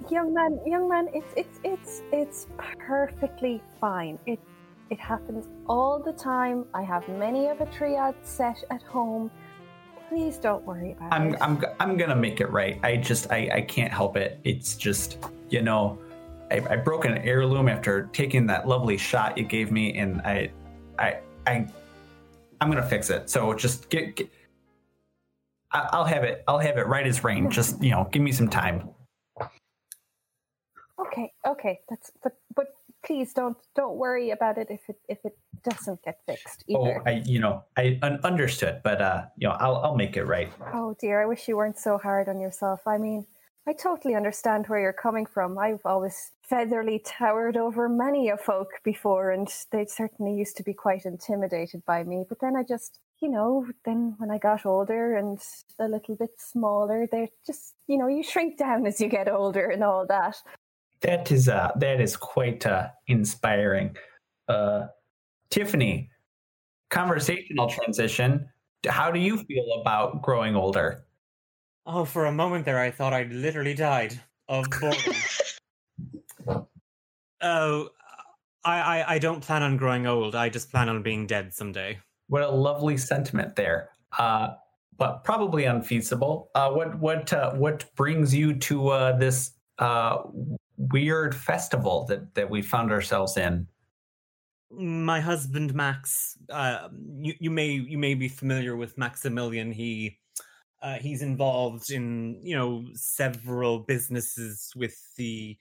Young 0.10 0.34
man, 0.34 0.60
young 0.66 0.88
man, 0.88 1.10
it's 1.14 1.34
it's 1.36 1.60
it's 1.64 2.02
it's 2.14 2.48
perfectly 2.80 3.62
fine. 3.82 4.18
It 4.26 4.40
it 4.90 5.00
happens 5.00 5.48
all 5.68 6.00
the 6.00 6.14
time. 6.14 6.66
I 6.74 6.82
have 6.82 7.08
many 7.08 7.48
of 7.48 7.62
a 7.62 7.66
triad 7.68 8.16
set 8.24 8.64
at 8.72 8.82
home. 8.84 9.30
Please 10.08 10.38
don't 10.38 10.66
worry 10.66 10.94
about 10.94 11.14
I'm. 11.14 11.34
it. 11.36 11.42
I'm. 11.42 11.64
I'm 11.80 11.98
gonna 11.98 12.16
make 12.16 12.42
it 12.42 12.50
right. 12.50 12.80
I 12.84 12.98
just. 12.98 13.32
I. 13.32 13.50
I 13.54 13.62
can't 13.62 13.94
help 13.94 14.18
it. 14.18 14.40
It's 14.44 14.76
just. 14.76 15.18
You 15.50 15.62
know. 15.62 16.00
I, 16.52 16.62
I 16.68 16.76
broke 16.78 17.06
an 17.06 17.20
heirloom 17.20 17.70
after 17.70 18.10
taking 18.12 18.48
that 18.48 18.68
lovely 18.68 18.98
shot 18.98 19.38
you 19.38 19.44
gave 19.44 19.72
me, 19.72 19.96
and 19.98 20.22
I. 20.22 20.52
I. 20.98 21.20
I. 21.46 21.68
I'm 22.60 22.70
gonna 22.70 22.88
fix 22.88 23.12
it. 23.12 23.30
So 23.30 23.54
just 23.54 23.90
get. 23.90 24.16
get 24.16 24.32
I- 25.72 25.90
I'll 25.92 26.06
have 26.06 26.24
it. 26.24 26.44
I'll 26.48 26.58
have 26.58 26.80
it 26.80 26.88
right 26.88 27.06
as 27.06 27.24
rain. 27.24 27.52
Just 27.52 27.82
you 27.84 27.92
know, 27.92 28.10
give 28.12 28.24
me 28.24 28.32
some 28.32 28.48
time. 28.48 28.90
Okay, 31.00 31.32
okay, 31.48 31.80
that's 31.88 32.12
but 32.24 32.34
please 33.10 33.34
don't 33.34 33.58
don't 33.76 33.98
worry 33.98 34.30
about 34.30 34.60
it 34.60 34.68
if 34.70 34.82
it 34.88 35.00
if 35.10 35.18
it 35.26 35.36
doesn't 35.64 36.00
get 36.04 36.20
fixed 36.28 36.64
either. 36.68 36.80
Oh, 36.80 36.86
either. 36.86 37.04
I 37.08 37.12
you 37.26 37.40
know 37.40 37.64
I 37.76 37.98
un- 38.04 38.20
understood, 38.24 38.82
but 38.84 39.02
uh, 39.02 39.24
you 39.36 39.48
know 39.48 39.56
I'll 39.60 39.78
I'll 39.78 39.96
make 39.96 40.16
it 40.16 40.26
right. 40.26 40.52
Oh 40.74 40.96
dear, 41.02 41.22
I 41.24 41.26
wish 41.26 41.48
you 41.48 41.58
weren't 41.58 41.80
so 41.80 41.98
hard 41.98 42.30
on 42.30 42.40
yourself. 42.40 42.82
I 42.86 43.00
mean, 43.00 43.26
I 43.68 43.74
totally 43.74 44.14
understand 44.14 44.68
where 44.68 44.80
you're 44.80 44.94
coming 44.94 45.26
from. 45.26 45.58
I've 45.58 45.86
always 45.86 46.32
featherly 46.48 47.02
towered 47.04 47.58
over 47.58 47.90
many 47.90 48.30
a 48.30 48.38
folk 48.38 48.70
before, 48.84 49.32
and 49.32 49.48
they 49.72 49.86
certainly 49.86 50.34
used 50.34 50.56
to 50.58 50.64
be 50.64 50.74
quite 50.74 51.06
intimidated 51.06 51.84
by 51.86 52.04
me. 52.04 52.26
But 52.30 52.40
then 52.42 52.56
I 52.56 52.64
just, 52.64 53.00
you 53.22 53.30
know, 53.30 53.66
then 53.86 54.16
when 54.18 54.30
I 54.30 54.38
got 54.38 54.68
older 54.68 55.16
and 55.16 55.40
a 55.80 55.88
little 55.88 56.16
bit 56.16 56.32
smaller, 56.38 57.08
they're 57.12 57.30
just, 57.46 57.74
you 57.88 57.98
know, 57.98 58.08
you 58.08 58.22
shrink 58.24 58.58
down 58.58 58.86
as 58.86 59.02
you 59.02 59.08
get 59.08 59.28
older 59.28 59.66
and 59.70 59.84
all 59.84 60.06
that. 60.08 60.36
That 61.02 61.32
is 61.32 61.48
uh 61.48 61.72
that 61.78 62.02
is 62.02 62.18
quite 62.18 62.66
uh 62.66 62.90
inspiring. 63.08 63.96
Uh, 64.48 64.88
Tiffany, 65.50 66.10
conversational 66.90 67.70
transition. 67.70 68.50
How 68.88 69.12
do 69.12 69.20
you 69.20 69.38
feel 69.38 69.82
about 69.82 70.22
growing 70.22 70.56
older? 70.56 71.06
Oh, 71.86 72.06
for 72.06 72.26
a 72.26 72.32
moment 72.32 72.66
there, 72.66 72.80
I 72.80 72.92
thought 72.92 73.14
I'd 73.14 73.32
literally 73.32 73.74
died 73.74 74.20
of 74.48 74.66
boredom. 74.80 75.14
oh, 77.42 77.90
I, 78.64 78.80
I 78.80 79.14
I 79.16 79.20
don't 79.20 79.42
plan 79.42 79.64
on 79.64 79.78
growing 79.78 80.06
old. 80.06 80.36
I 80.36 80.50
just 80.50 80.72
plan 80.72 80.90
on 80.90 81.02
being 81.02 81.26
dead 81.26 81.54
someday. 81.54 82.00
What 82.28 82.44
a 82.44 82.50
lovely 82.50 82.98
sentiment 82.98 83.56
there. 83.56 83.90
Uh, 84.18 84.50
but 84.98 85.24
probably 85.24 85.64
unfeasible. 85.66 86.52
Uh, 86.54 86.70
what 86.72 87.00
what 87.00 87.34
uh, 87.34 87.54
what 87.54 87.86
brings 87.96 88.36
you 88.36 88.54
to 88.54 88.90
uh, 88.90 89.18
this 89.18 89.52
uh, 89.80 90.18
weird 90.80 91.36
festival 91.36 92.06
that 92.06 92.34
that 92.34 92.50
we 92.50 92.64
found 92.64 92.92
ourselves 92.92 93.38
in? 93.38 93.68
my 94.72 95.20
husband 95.20 95.74
Max, 95.74 96.38
uh, 96.50 96.90
you 97.20 97.34
you 97.40 97.50
may 97.50 97.70
you 97.72 97.98
may 97.98 98.14
be 98.14 98.28
familiar 98.28 98.76
with 98.76 98.98
Maximilian. 98.98 99.72
He 99.72 100.18
uh, 100.82 100.96
he's 100.96 101.22
involved 101.22 101.92
in 101.92 102.40
you 102.44 102.56
know 102.56 102.86
several 102.94 103.80
businesses 103.80 104.72
with 104.76 104.96
the 105.18 105.58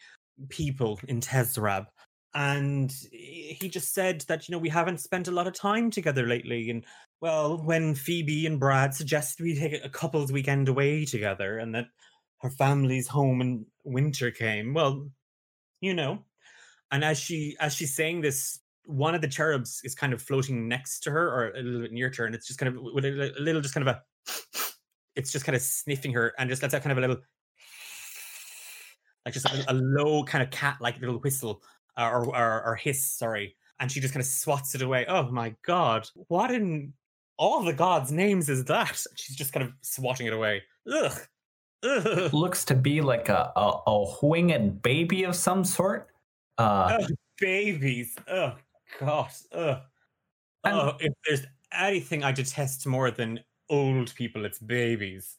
people 0.49 1.01
in 1.09 1.21
Tezrab, 1.21 1.87
and 2.35 2.95
he 3.11 3.69
just 3.71 3.95
said 3.95 4.23
that 4.29 4.49
you 4.49 4.53
know 4.53 4.59
we 4.59 4.69
haven't 4.69 5.01
spent 5.01 5.29
a 5.29 5.33
lot 5.33 5.47
of 5.47 5.55
time 5.55 5.91
together 5.91 6.27
lately, 6.27 6.71
and 6.71 6.85
well, 7.21 7.59
when 7.65 7.95
Phoebe 7.95 8.47
and 8.47 8.61
Brad 8.61 8.95
suggested 8.95 9.43
we 9.43 9.59
take 9.59 9.85
a 9.85 9.89
couple's 9.89 10.33
weekend 10.33 10.69
away 10.69 11.05
together, 11.05 11.59
and 11.59 11.75
that 11.75 11.87
her 12.39 12.51
family's 12.51 13.09
home 13.09 13.41
and 13.41 13.67
Wintercame, 13.87 14.75
well, 14.75 15.09
you 15.81 15.95
know. 15.95 16.25
And 16.91 17.05
as 17.05 17.19
she 17.19 17.57
as 17.61 17.75
she's 17.75 17.95
saying 17.95 18.21
this, 18.21 18.61
one 18.87 19.15
of 19.15 19.21
the 19.21 19.29
cherubs 19.29 19.83
is 19.85 19.95
kind 19.95 20.13
of 20.13 20.23
floating 20.23 20.69
next 20.69 21.01
to 21.01 21.11
her 21.11 21.29
or 21.29 21.51
a 21.51 21.63
little 21.63 21.83
bit 21.83 21.93
near 21.93 22.09
to 22.11 22.23
her, 22.23 22.27
and 22.27 22.35
it's 22.35 22.47
just 22.47 22.59
kind 22.59 22.75
of 22.75 22.83
with 22.95 23.05
a, 23.05 23.35
a 23.37 23.41
little, 23.41 23.61
just 23.61 23.75
kind 23.75 23.87
of 23.87 23.95
a, 23.95 24.03
it's 25.15 25.31
just 25.31 25.45
kind 25.45 25.57
of 25.57 25.61
sniffing 25.61 26.13
her 26.13 26.33
and 26.39 26.49
just 26.49 26.63
lets 26.63 26.73
out 26.73 26.83
kind 26.83 26.93
of 26.93 26.99
a 26.99 27.01
little, 27.03 27.23
like 29.27 29.35
just 29.35 29.47
a, 29.47 29.65
a 29.71 29.75
low 29.75 30.25
kind 30.25 30.43
of 30.43 30.51
cat 30.51 30.79
like 30.81 30.99
little 31.01 31.19
whistle 31.19 31.63
uh, 31.99 32.09
or, 32.09 32.35
or 32.35 32.65
or 32.65 32.77
hiss, 32.77 33.05
sorry, 33.05 33.55
and 33.81 33.93
she 33.93 34.01
just 34.01 34.15
kind 34.15 34.23
of 34.23 34.27
swats 34.27 34.75
it 34.75 34.81
away. 34.81 35.05
Oh 35.09 35.31
my 35.31 35.55
god, 35.67 36.09
what 36.29 36.51
in 36.51 36.95
all 37.37 37.63
the 37.63 37.75
gods' 37.75 38.11
names 38.11 38.49
is 38.49 38.65
that? 38.65 39.05
She's 39.17 39.37
just 39.37 39.53
kind 39.53 39.67
of 39.67 39.73
swatting 39.83 40.27
it 40.27 40.33
away. 40.33 40.63
Ugh. 40.91 41.13
Ugh. 41.83 42.33
Looks 42.33 42.65
to 42.67 42.75
be 42.75 43.01
like 43.01 43.29
a 43.29 43.53
a, 43.57 43.81
a 43.87 44.17
winged 44.23 44.83
baby 44.83 45.25
of 45.25 45.37
some 45.37 45.65
sort. 45.65 46.09
Uh, 46.59 46.99
Oh, 47.01 47.07
babies. 47.41 48.17
Oh 48.29 48.55
gosh. 49.01 49.43
Ugh. 49.53 49.81
Oh, 50.65 50.93
if 51.01 51.13
there's 51.27 51.47
anything 51.73 52.25
I 52.25 52.33
detest 52.33 52.87
more 52.87 53.11
than 53.11 53.41
old 53.71 54.15
people, 54.15 54.45
it's 54.45 54.59
babies. 54.59 55.37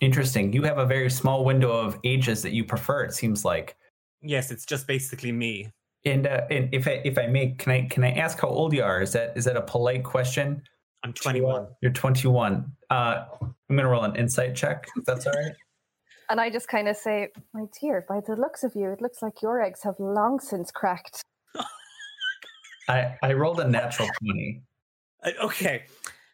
Interesting. 0.00 0.52
You 0.52 0.62
have 0.62 0.78
a 0.78 0.86
very 0.86 1.10
small 1.10 1.44
window 1.44 1.72
of 1.72 1.98
ages 2.04 2.42
that 2.42 2.52
you 2.52 2.64
prefer. 2.64 3.04
It 3.04 3.14
seems 3.14 3.44
like. 3.44 3.76
Yes, 4.20 4.50
it's 4.50 4.64
just 4.64 4.86
basically 4.86 5.32
me. 5.32 5.70
And, 6.04 6.26
uh, 6.26 6.42
and 6.50 6.68
if 6.72 6.88
I 6.88 7.00
if 7.04 7.18
I 7.18 7.26
may, 7.26 7.50
can 7.52 7.72
I 7.72 7.86
can 7.88 8.02
I 8.02 8.12
ask 8.12 8.40
how 8.40 8.48
old 8.48 8.72
you 8.72 8.82
are? 8.82 9.00
Is 9.02 9.12
that 9.12 9.36
is 9.36 9.44
that 9.44 9.56
a 9.56 9.62
polite 9.62 10.04
question? 10.04 10.62
I'm 11.04 11.10
uh, 11.10 11.14
21. 11.14 11.66
You're 11.80 11.92
21. 11.92 12.72
Uh, 12.90 13.24
I'm 13.40 13.54
gonna 13.76 13.88
roll 13.88 14.04
an 14.04 14.16
insight 14.16 14.54
check. 14.54 14.88
If 14.96 15.04
that's 15.04 15.26
all 15.26 15.32
right. 15.32 15.52
And 16.32 16.40
I 16.40 16.48
just 16.48 16.66
kind 16.66 16.88
of 16.88 16.96
say, 16.96 17.28
my 17.52 17.64
dear, 17.78 18.06
by 18.08 18.20
the 18.26 18.36
looks 18.36 18.64
of 18.64 18.74
you, 18.74 18.90
it 18.90 19.02
looks 19.02 19.20
like 19.20 19.42
your 19.42 19.60
eggs 19.60 19.82
have 19.82 19.96
long 19.98 20.40
since 20.40 20.70
cracked. 20.70 21.20
I 22.88 23.18
I 23.22 23.34
rolled 23.34 23.60
a 23.60 23.68
natural 23.68 24.08
20. 24.24 24.62
Uh, 25.24 25.30
okay, 25.44 25.84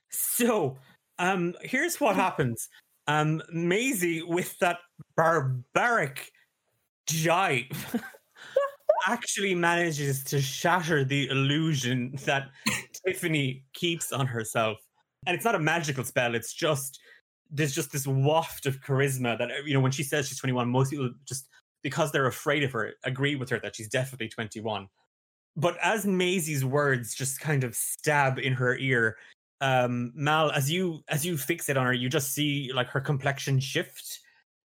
so 0.09 0.77
um, 1.19 1.53
here's 1.63 2.01
what 2.01 2.15
happens. 2.15 2.69
Um, 3.09 3.43
Maisie 3.53 4.23
with 4.23 4.57
that 4.61 4.79
barbaric 5.17 6.31
jive 7.11 8.01
actually 9.09 9.57
manages 9.57 10.23
to 10.25 10.41
shatter 10.41 11.03
the 11.03 11.29
illusion 11.29 12.17
that 12.25 12.51
Tiffany 13.05 13.65
keeps 13.73 14.13
on 14.13 14.29
herself, 14.29 14.79
and 15.27 15.35
it's 15.35 15.45
not 15.45 15.57
a 15.57 15.59
magical 15.59 16.05
spell. 16.05 16.37
It's 16.37 16.55
just 16.55 17.01
there's 17.51 17.75
just 17.75 17.93
this 17.93 18.07
waft 18.07 18.67
of 18.67 18.81
charisma 18.81 19.39
that 19.39 19.51
you 19.65 19.75
know 19.75 19.81
when 19.81 19.93
she 19.93 20.03
says 20.03 20.29
she's 20.29 20.39
21, 20.39 20.69
most 20.69 20.91
people 20.91 21.11
just 21.25 21.49
because 21.83 22.13
they're 22.13 22.27
afraid 22.27 22.63
of 22.63 22.73
her 22.73 22.93
agree 23.05 23.37
with 23.37 23.49
her 23.51 23.61
that 23.61 23.77
she's 23.77 23.89
definitely 23.89 24.29
21 24.29 24.89
but 25.59 25.77
as 25.83 26.07
Maisie's 26.07 26.65
words 26.65 27.15
just 27.15 27.41
kind 27.41 27.65
of 27.65 27.75
stab 27.75 28.39
in 28.39 28.53
her 28.53 28.79
ear, 28.79 29.17
um, 29.61 30.13
Mal, 30.15 30.53
as 30.53 30.71
you 30.71 31.01
as 31.09 31.27
you 31.27 31.37
fix 31.37 31.69
it 31.69 31.77
on 31.77 31.85
her, 31.85 31.93
you 31.93 32.09
just 32.09 32.33
see 32.33 32.71
like 32.73 32.87
her 32.89 33.01
complexion 33.01 33.59
shift 33.59 34.21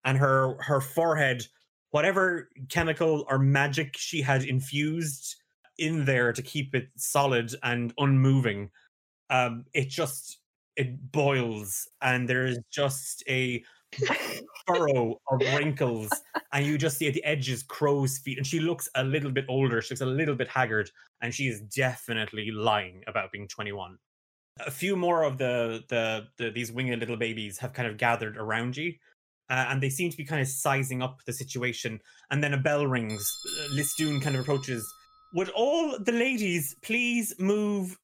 and 0.05 0.19
her 0.19 0.55
her 0.61 0.79
forehead, 0.79 1.47
whatever 1.89 2.47
chemical 2.69 3.25
or 3.27 3.39
magic 3.39 3.97
she 3.97 4.21
had 4.21 4.43
infused 4.43 5.35
in 5.79 6.05
there 6.05 6.31
to 6.31 6.43
keep 6.43 6.75
it 6.75 6.89
solid 6.95 7.51
and 7.63 7.91
unmoving, 7.97 8.69
um, 9.31 9.65
it 9.73 9.89
just 9.89 10.37
it 10.75 11.11
boils 11.11 11.87
and 12.01 12.27
there 12.27 12.45
is 12.45 12.59
just 12.71 13.23
a 13.27 13.63
furrow 14.67 15.19
of 15.29 15.39
wrinkles, 15.55 16.09
and 16.51 16.65
you 16.65 16.77
just 16.77 16.97
see 16.97 17.07
at 17.07 17.13
the 17.13 17.23
edges 17.23 17.63
crow's 17.63 18.17
feet. 18.17 18.37
And 18.37 18.47
she 18.47 18.59
looks 18.59 18.89
a 18.95 19.03
little 19.03 19.31
bit 19.31 19.45
older. 19.49 19.81
She 19.81 19.93
looks 19.93 20.01
a 20.01 20.05
little 20.05 20.35
bit 20.35 20.47
haggard, 20.47 20.89
and 21.21 21.33
she 21.33 21.47
is 21.47 21.61
definitely 21.61 22.51
lying 22.51 23.03
about 23.07 23.31
being 23.31 23.47
21. 23.47 23.97
A 24.65 24.71
few 24.71 24.95
more 24.95 25.23
of 25.23 25.37
the 25.37 25.83
the, 25.89 26.27
the 26.37 26.51
these 26.51 26.71
winged 26.71 26.99
little 26.99 27.17
babies 27.17 27.57
have 27.59 27.73
kind 27.73 27.87
of 27.87 27.97
gathered 27.97 28.37
around 28.37 28.77
you, 28.77 28.93
uh, 29.49 29.65
and 29.69 29.81
they 29.81 29.89
seem 29.89 30.09
to 30.09 30.17
be 30.17 30.25
kind 30.25 30.41
of 30.41 30.47
sizing 30.47 31.01
up 31.01 31.19
the 31.25 31.33
situation. 31.33 31.99
And 32.31 32.43
then 32.43 32.53
a 32.53 32.57
bell 32.57 32.85
rings. 32.87 33.23
Uh, 33.45 33.73
Listoon 33.73 34.19
kind 34.19 34.35
of 34.35 34.41
approaches. 34.41 34.91
Would 35.35 35.49
all 35.49 35.97
the 35.97 36.11
ladies 36.11 36.75
please 36.83 37.33
move 37.39 37.97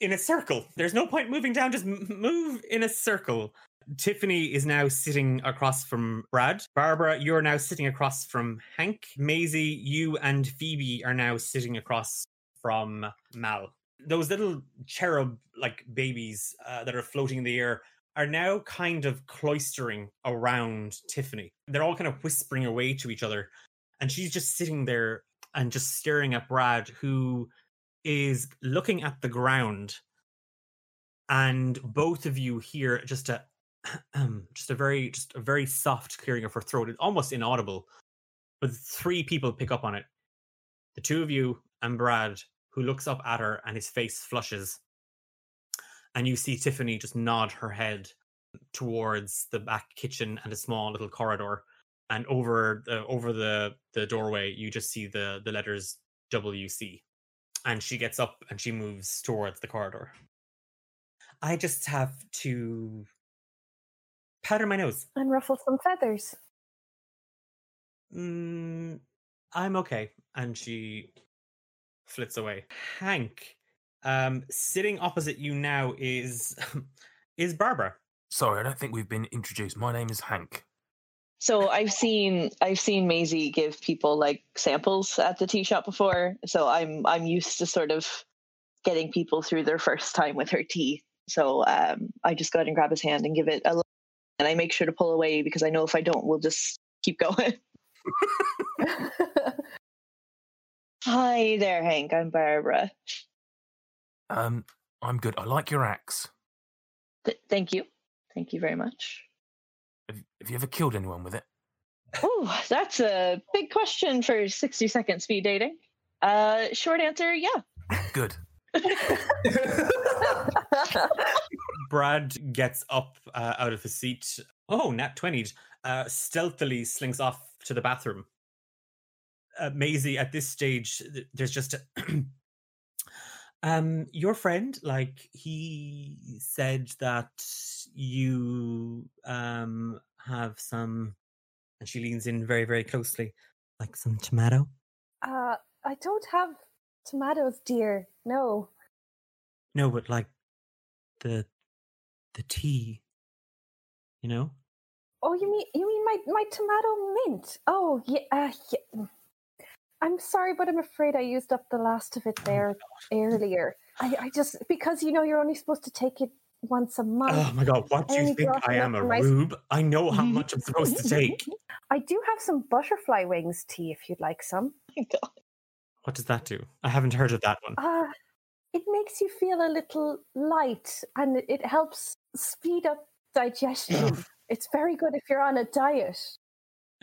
in 0.00 0.12
a 0.12 0.18
circle? 0.18 0.66
There's 0.76 0.94
no 0.94 1.06
point 1.06 1.30
moving 1.30 1.52
down. 1.52 1.72
Just 1.72 1.84
move 1.86 2.64
in 2.70 2.82
a 2.82 2.88
circle. 2.88 3.54
Tiffany 3.98 4.46
is 4.46 4.64
now 4.64 4.88
sitting 4.88 5.40
across 5.44 5.84
from 5.84 6.24
Brad. 6.30 6.62
Barbara, 6.74 7.18
you're 7.18 7.42
now 7.42 7.56
sitting 7.56 7.86
across 7.86 8.24
from 8.24 8.58
Hank. 8.76 9.06
Maisie, 9.18 9.80
you 9.82 10.16
and 10.18 10.46
Phoebe 10.46 11.04
are 11.04 11.14
now 11.14 11.36
sitting 11.36 11.76
across 11.76 12.24
from 12.62 13.06
Mal. 13.34 13.68
Those 14.06 14.30
little 14.30 14.62
cherub 14.86 15.36
like 15.58 15.84
babies 15.92 16.54
uh, 16.66 16.84
that 16.84 16.94
are 16.94 17.02
floating 17.02 17.38
in 17.38 17.44
the 17.44 17.58
air 17.58 17.82
are 18.16 18.26
now 18.26 18.60
kind 18.60 19.04
of 19.04 19.24
cloistering 19.26 20.08
around 20.24 20.96
Tiffany. 21.08 21.52
They're 21.68 21.82
all 21.82 21.96
kind 21.96 22.08
of 22.08 22.22
whispering 22.22 22.64
away 22.64 22.94
to 22.94 23.10
each 23.10 23.22
other. 23.22 23.50
And 24.00 24.10
she's 24.10 24.32
just 24.32 24.56
sitting 24.56 24.84
there 24.84 25.22
and 25.54 25.70
just 25.70 25.96
staring 25.96 26.34
at 26.34 26.48
Brad, 26.48 26.88
who 26.88 27.48
is 28.04 28.48
looking 28.62 29.02
at 29.02 29.20
the 29.20 29.28
ground. 29.28 29.96
And 31.28 31.80
both 31.82 32.26
of 32.26 32.38
you 32.38 32.58
hear 32.58 33.02
just 33.04 33.28
a 33.30 33.44
just 34.54 34.70
a 34.70 34.74
very 34.74 35.10
just 35.10 35.34
a 35.34 35.40
very 35.40 35.66
soft 35.66 36.18
clearing 36.18 36.44
of 36.44 36.52
her 36.52 36.60
throat. 36.60 36.88
It's 36.88 36.98
almost 37.00 37.32
inaudible. 37.32 37.86
But 38.60 38.72
three 38.72 39.22
people 39.22 39.52
pick 39.52 39.70
up 39.70 39.84
on 39.84 39.94
it. 39.94 40.04
The 40.94 41.00
two 41.00 41.22
of 41.22 41.30
you 41.30 41.60
and 41.82 41.98
Brad, 41.98 42.40
who 42.70 42.82
looks 42.82 43.06
up 43.06 43.20
at 43.26 43.40
her 43.40 43.60
and 43.66 43.76
his 43.76 43.88
face 43.88 44.20
flushes. 44.20 44.78
And 46.14 46.28
you 46.28 46.36
see 46.36 46.56
Tiffany 46.56 46.96
just 46.98 47.16
nod 47.16 47.50
her 47.52 47.68
head 47.68 48.08
towards 48.72 49.48
the 49.50 49.58
back 49.58 49.86
kitchen 49.96 50.40
and 50.44 50.52
a 50.52 50.56
small 50.56 50.92
little 50.92 51.08
corridor. 51.08 51.64
And 52.10 52.26
over 52.26 52.82
the 52.86 53.04
over 53.06 53.32
the 53.32 53.74
the 53.94 54.06
doorway, 54.06 54.52
you 54.52 54.70
just 54.70 54.90
see 54.90 55.06
the 55.06 55.40
the 55.44 55.52
letters 55.52 55.96
WC. 56.32 57.02
And 57.64 57.82
she 57.82 57.96
gets 57.96 58.18
up 58.18 58.44
and 58.50 58.60
she 58.60 58.72
moves 58.72 59.22
towards 59.22 59.60
the 59.60 59.66
corridor. 59.66 60.12
I 61.40 61.56
just 61.56 61.86
have 61.86 62.12
to 62.42 63.04
powder 64.42 64.66
my 64.66 64.76
nose. 64.76 65.06
And 65.16 65.30
ruffle 65.30 65.58
some 65.64 65.78
feathers. 65.82 66.34
Mm, 68.14 69.00
I'm 69.52 69.76
okay. 69.76 70.10
And 70.34 70.56
she 70.56 71.12
flits 72.06 72.36
away. 72.36 72.66
Hank, 72.98 73.56
um, 74.04 74.44
sitting 74.50 74.98
opposite 74.98 75.38
you 75.38 75.54
now 75.54 75.94
is 75.98 76.56
is 77.36 77.54
Barbara. 77.54 77.94
Sorry, 78.28 78.60
I 78.60 78.62
don't 78.62 78.78
think 78.78 78.94
we've 78.94 79.08
been 79.08 79.26
introduced. 79.32 79.76
My 79.76 79.92
name 79.92 80.10
is 80.10 80.20
Hank. 80.20 80.64
So 81.44 81.68
I've 81.68 81.92
seen 81.92 82.52
I've 82.62 82.80
seen 82.80 83.06
Maisie 83.06 83.50
give 83.50 83.78
people 83.82 84.18
like 84.18 84.42
samples 84.56 85.18
at 85.18 85.38
the 85.38 85.46
tea 85.46 85.62
shop 85.62 85.84
before. 85.84 86.36
So 86.46 86.66
I'm 86.66 87.04
I'm 87.04 87.26
used 87.26 87.58
to 87.58 87.66
sort 87.66 87.90
of 87.90 88.08
getting 88.82 89.12
people 89.12 89.42
through 89.42 89.64
their 89.64 89.78
first 89.78 90.14
time 90.14 90.36
with 90.36 90.48
her 90.52 90.62
tea. 90.62 91.02
So 91.28 91.62
um, 91.66 92.08
I 92.24 92.32
just 92.32 92.50
go 92.50 92.60
ahead 92.60 92.68
and 92.68 92.74
grab 92.74 92.88
his 92.88 93.02
hand 93.02 93.26
and 93.26 93.36
give 93.36 93.48
it 93.48 93.60
a 93.66 93.74
little, 93.74 93.84
and 94.38 94.48
I 94.48 94.54
make 94.54 94.72
sure 94.72 94.86
to 94.86 94.92
pull 94.92 95.12
away 95.12 95.42
because 95.42 95.62
I 95.62 95.68
know 95.68 95.84
if 95.84 95.94
I 95.94 96.00
don't, 96.00 96.24
we'll 96.24 96.38
just 96.38 96.78
keep 97.02 97.18
going. 97.18 97.52
Hi 101.04 101.58
there, 101.58 101.84
Hank. 101.84 102.14
I'm 102.14 102.30
Barbara. 102.30 102.90
Um, 104.30 104.64
I'm 105.02 105.18
good. 105.18 105.34
I 105.36 105.44
like 105.44 105.70
your 105.70 105.84
axe. 105.84 106.28
Th- 107.26 107.38
thank 107.50 107.74
you. 107.74 107.84
Thank 108.34 108.54
you 108.54 108.60
very 108.60 108.76
much. 108.76 109.24
Have, 110.44 110.48
have 110.48 110.50
you 110.50 110.56
ever 110.56 110.66
killed 110.66 110.94
anyone 110.94 111.24
with 111.24 111.34
it? 111.34 111.42
Oh, 112.22 112.62
that's 112.68 113.00
a 113.00 113.40
big 113.54 113.70
question 113.70 114.20
for 114.20 114.46
60 114.46 114.88
second 114.88 115.20
speed 115.20 115.44
dating. 115.44 115.78
Uh, 116.20 116.66
short 116.74 117.00
answer, 117.00 117.34
yeah. 117.34 117.62
Good. 118.12 118.36
Brad 121.90 122.52
gets 122.52 122.84
up 122.90 123.16
uh, 123.34 123.54
out 123.58 123.72
of 123.72 123.82
his 123.82 123.94
seat. 123.94 124.38
Oh, 124.68 124.90
nat 124.90 125.16
20 125.16 125.46
uh, 125.82 126.04
stealthily 126.08 126.84
slinks 126.84 127.20
off 127.20 127.40
to 127.64 127.72
the 127.72 127.80
bathroom. 127.80 128.26
Uh, 129.58 129.70
Maisie, 129.74 130.18
at 130.18 130.30
this 130.30 130.46
stage, 130.46 130.98
th- 130.98 131.26
there's 131.32 131.52
just 131.52 131.72
a 131.72 131.80
um 133.62 134.04
your 134.12 134.34
friend 134.34 134.78
like 134.82 135.26
he 135.32 136.18
said 136.38 136.90
that 137.00 137.30
you 137.94 139.08
um 139.24 139.98
have 140.26 140.58
some 140.58 141.14
and 141.80 141.88
she 141.88 142.00
leans 142.00 142.26
in 142.26 142.46
very 142.46 142.64
very 142.64 142.84
closely 142.84 143.34
like 143.80 143.96
some 143.96 144.16
tomato 144.16 144.68
uh, 145.22 145.56
I 145.86 145.94
don't 146.02 146.26
have 146.32 146.50
tomatoes, 147.06 147.60
dear. 147.64 148.08
No. 148.24 148.68
no 149.74 149.90
but 149.90 150.08
like 150.08 150.26
the 151.20 151.46
the 152.34 152.42
tea 152.42 153.02
you 154.22 154.28
know 154.28 154.50
Oh, 155.26 155.32
you 155.32 155.50
mean 155.50 155.64
you 155.74 155.86
mean 155.86 156.04
my 156.04 156.18
my 156.26 156.44
tomato 156.52 156.88
mint? 157.26 157.58
Oh, 157.66 158.02
yeah. 158.06 158.20
Uh, 158.30 158.52
yeah. 158.70 159.06
I'm 160.02 160.18
sorry, 160.18 160.52
but 160.52 160.68
I'm 160.68 160.78
afraid 160.78 161.16
I 161.16 161.20
used 161.20 161.50
up 161.50 161.64
the 161.70 161.78
last 161.78 162.18
of 162.18 162.26
it 162.26 162.38
there 162.44 162.76
earlier. 163.10 163.74
I, 164.00 164.16
I 164.20 164.30
just 164.34 164.56
because 164.68 165.02
you 165.02 165.12
know 165.12 165.22
you're 165.22 165.40
only 165.40 165.54
supposed 165.54 165.84
to 165.84 165.90
take 165.90 166.20
it 166.20 166.28
once 166.70 166.98
a 166.98 167.04
month. 167.04 167.32
oh 167.36 167.52
my 167.54 167.64
god 167.64 167.84
what 167.88 168.08
do 168.08 168.14
you 168.14 168.34
think 168.34 168.50
i 168.68 168.74
am 168.74 168.94
a 168.94 168.98
for 168.98 169.20
rube 169.20 169.54
i 169.70 169.80
know 169.82 170.10
how 170.10 170.24
much 170.24 170.52
i'm 170.52 170.60
supposed 170.60 170.96
to 170.96 171.08
take 171.08 171.44
I 171.90 171.98
do 171.98 172.20
have 172.26 172.40
some 172.40 172.64
butterfly 172.70 173.24
wings 173.24 173.64
tea 173.68 173.92
if 173.92 174.08
you'd 174.08 174.20
like 174.20 174.42
some. 174.42 174.72
my 174.96 175.04
God. 175.12 175.30
what 176.04 176.14
does 176.16 176.24
that 176.26 176.44
do 176.44 176.64
i 176.82 176.88
haven't 176.88 177.14
heard 177.14 177.32
of 177.32 177.40
that 177.42 177.58
one 177.66 177.74
Uh, 177.78 178.06
it 178.72 178.82
makes 178.88 179.20
you 179.20 179.28
feel 179.28 179.60
a 179.62 179.70
little 179.70 180.18
light 180.34 181.00
and 181.16 181.36
it- 181.36 181.44
it 181.48 181.64
helps 181.66 182.16
speed 182.34 182.86
up 182.86 183.06
digestion. 183.34 184.16
it's 184.48 184.68
very 184.72 184.96
good 184.96 185.14
if 185.14 185.22
you're 185.28 185.40
on 185.42 185.58
a 185.58 185.64
diet. 185.64 186.18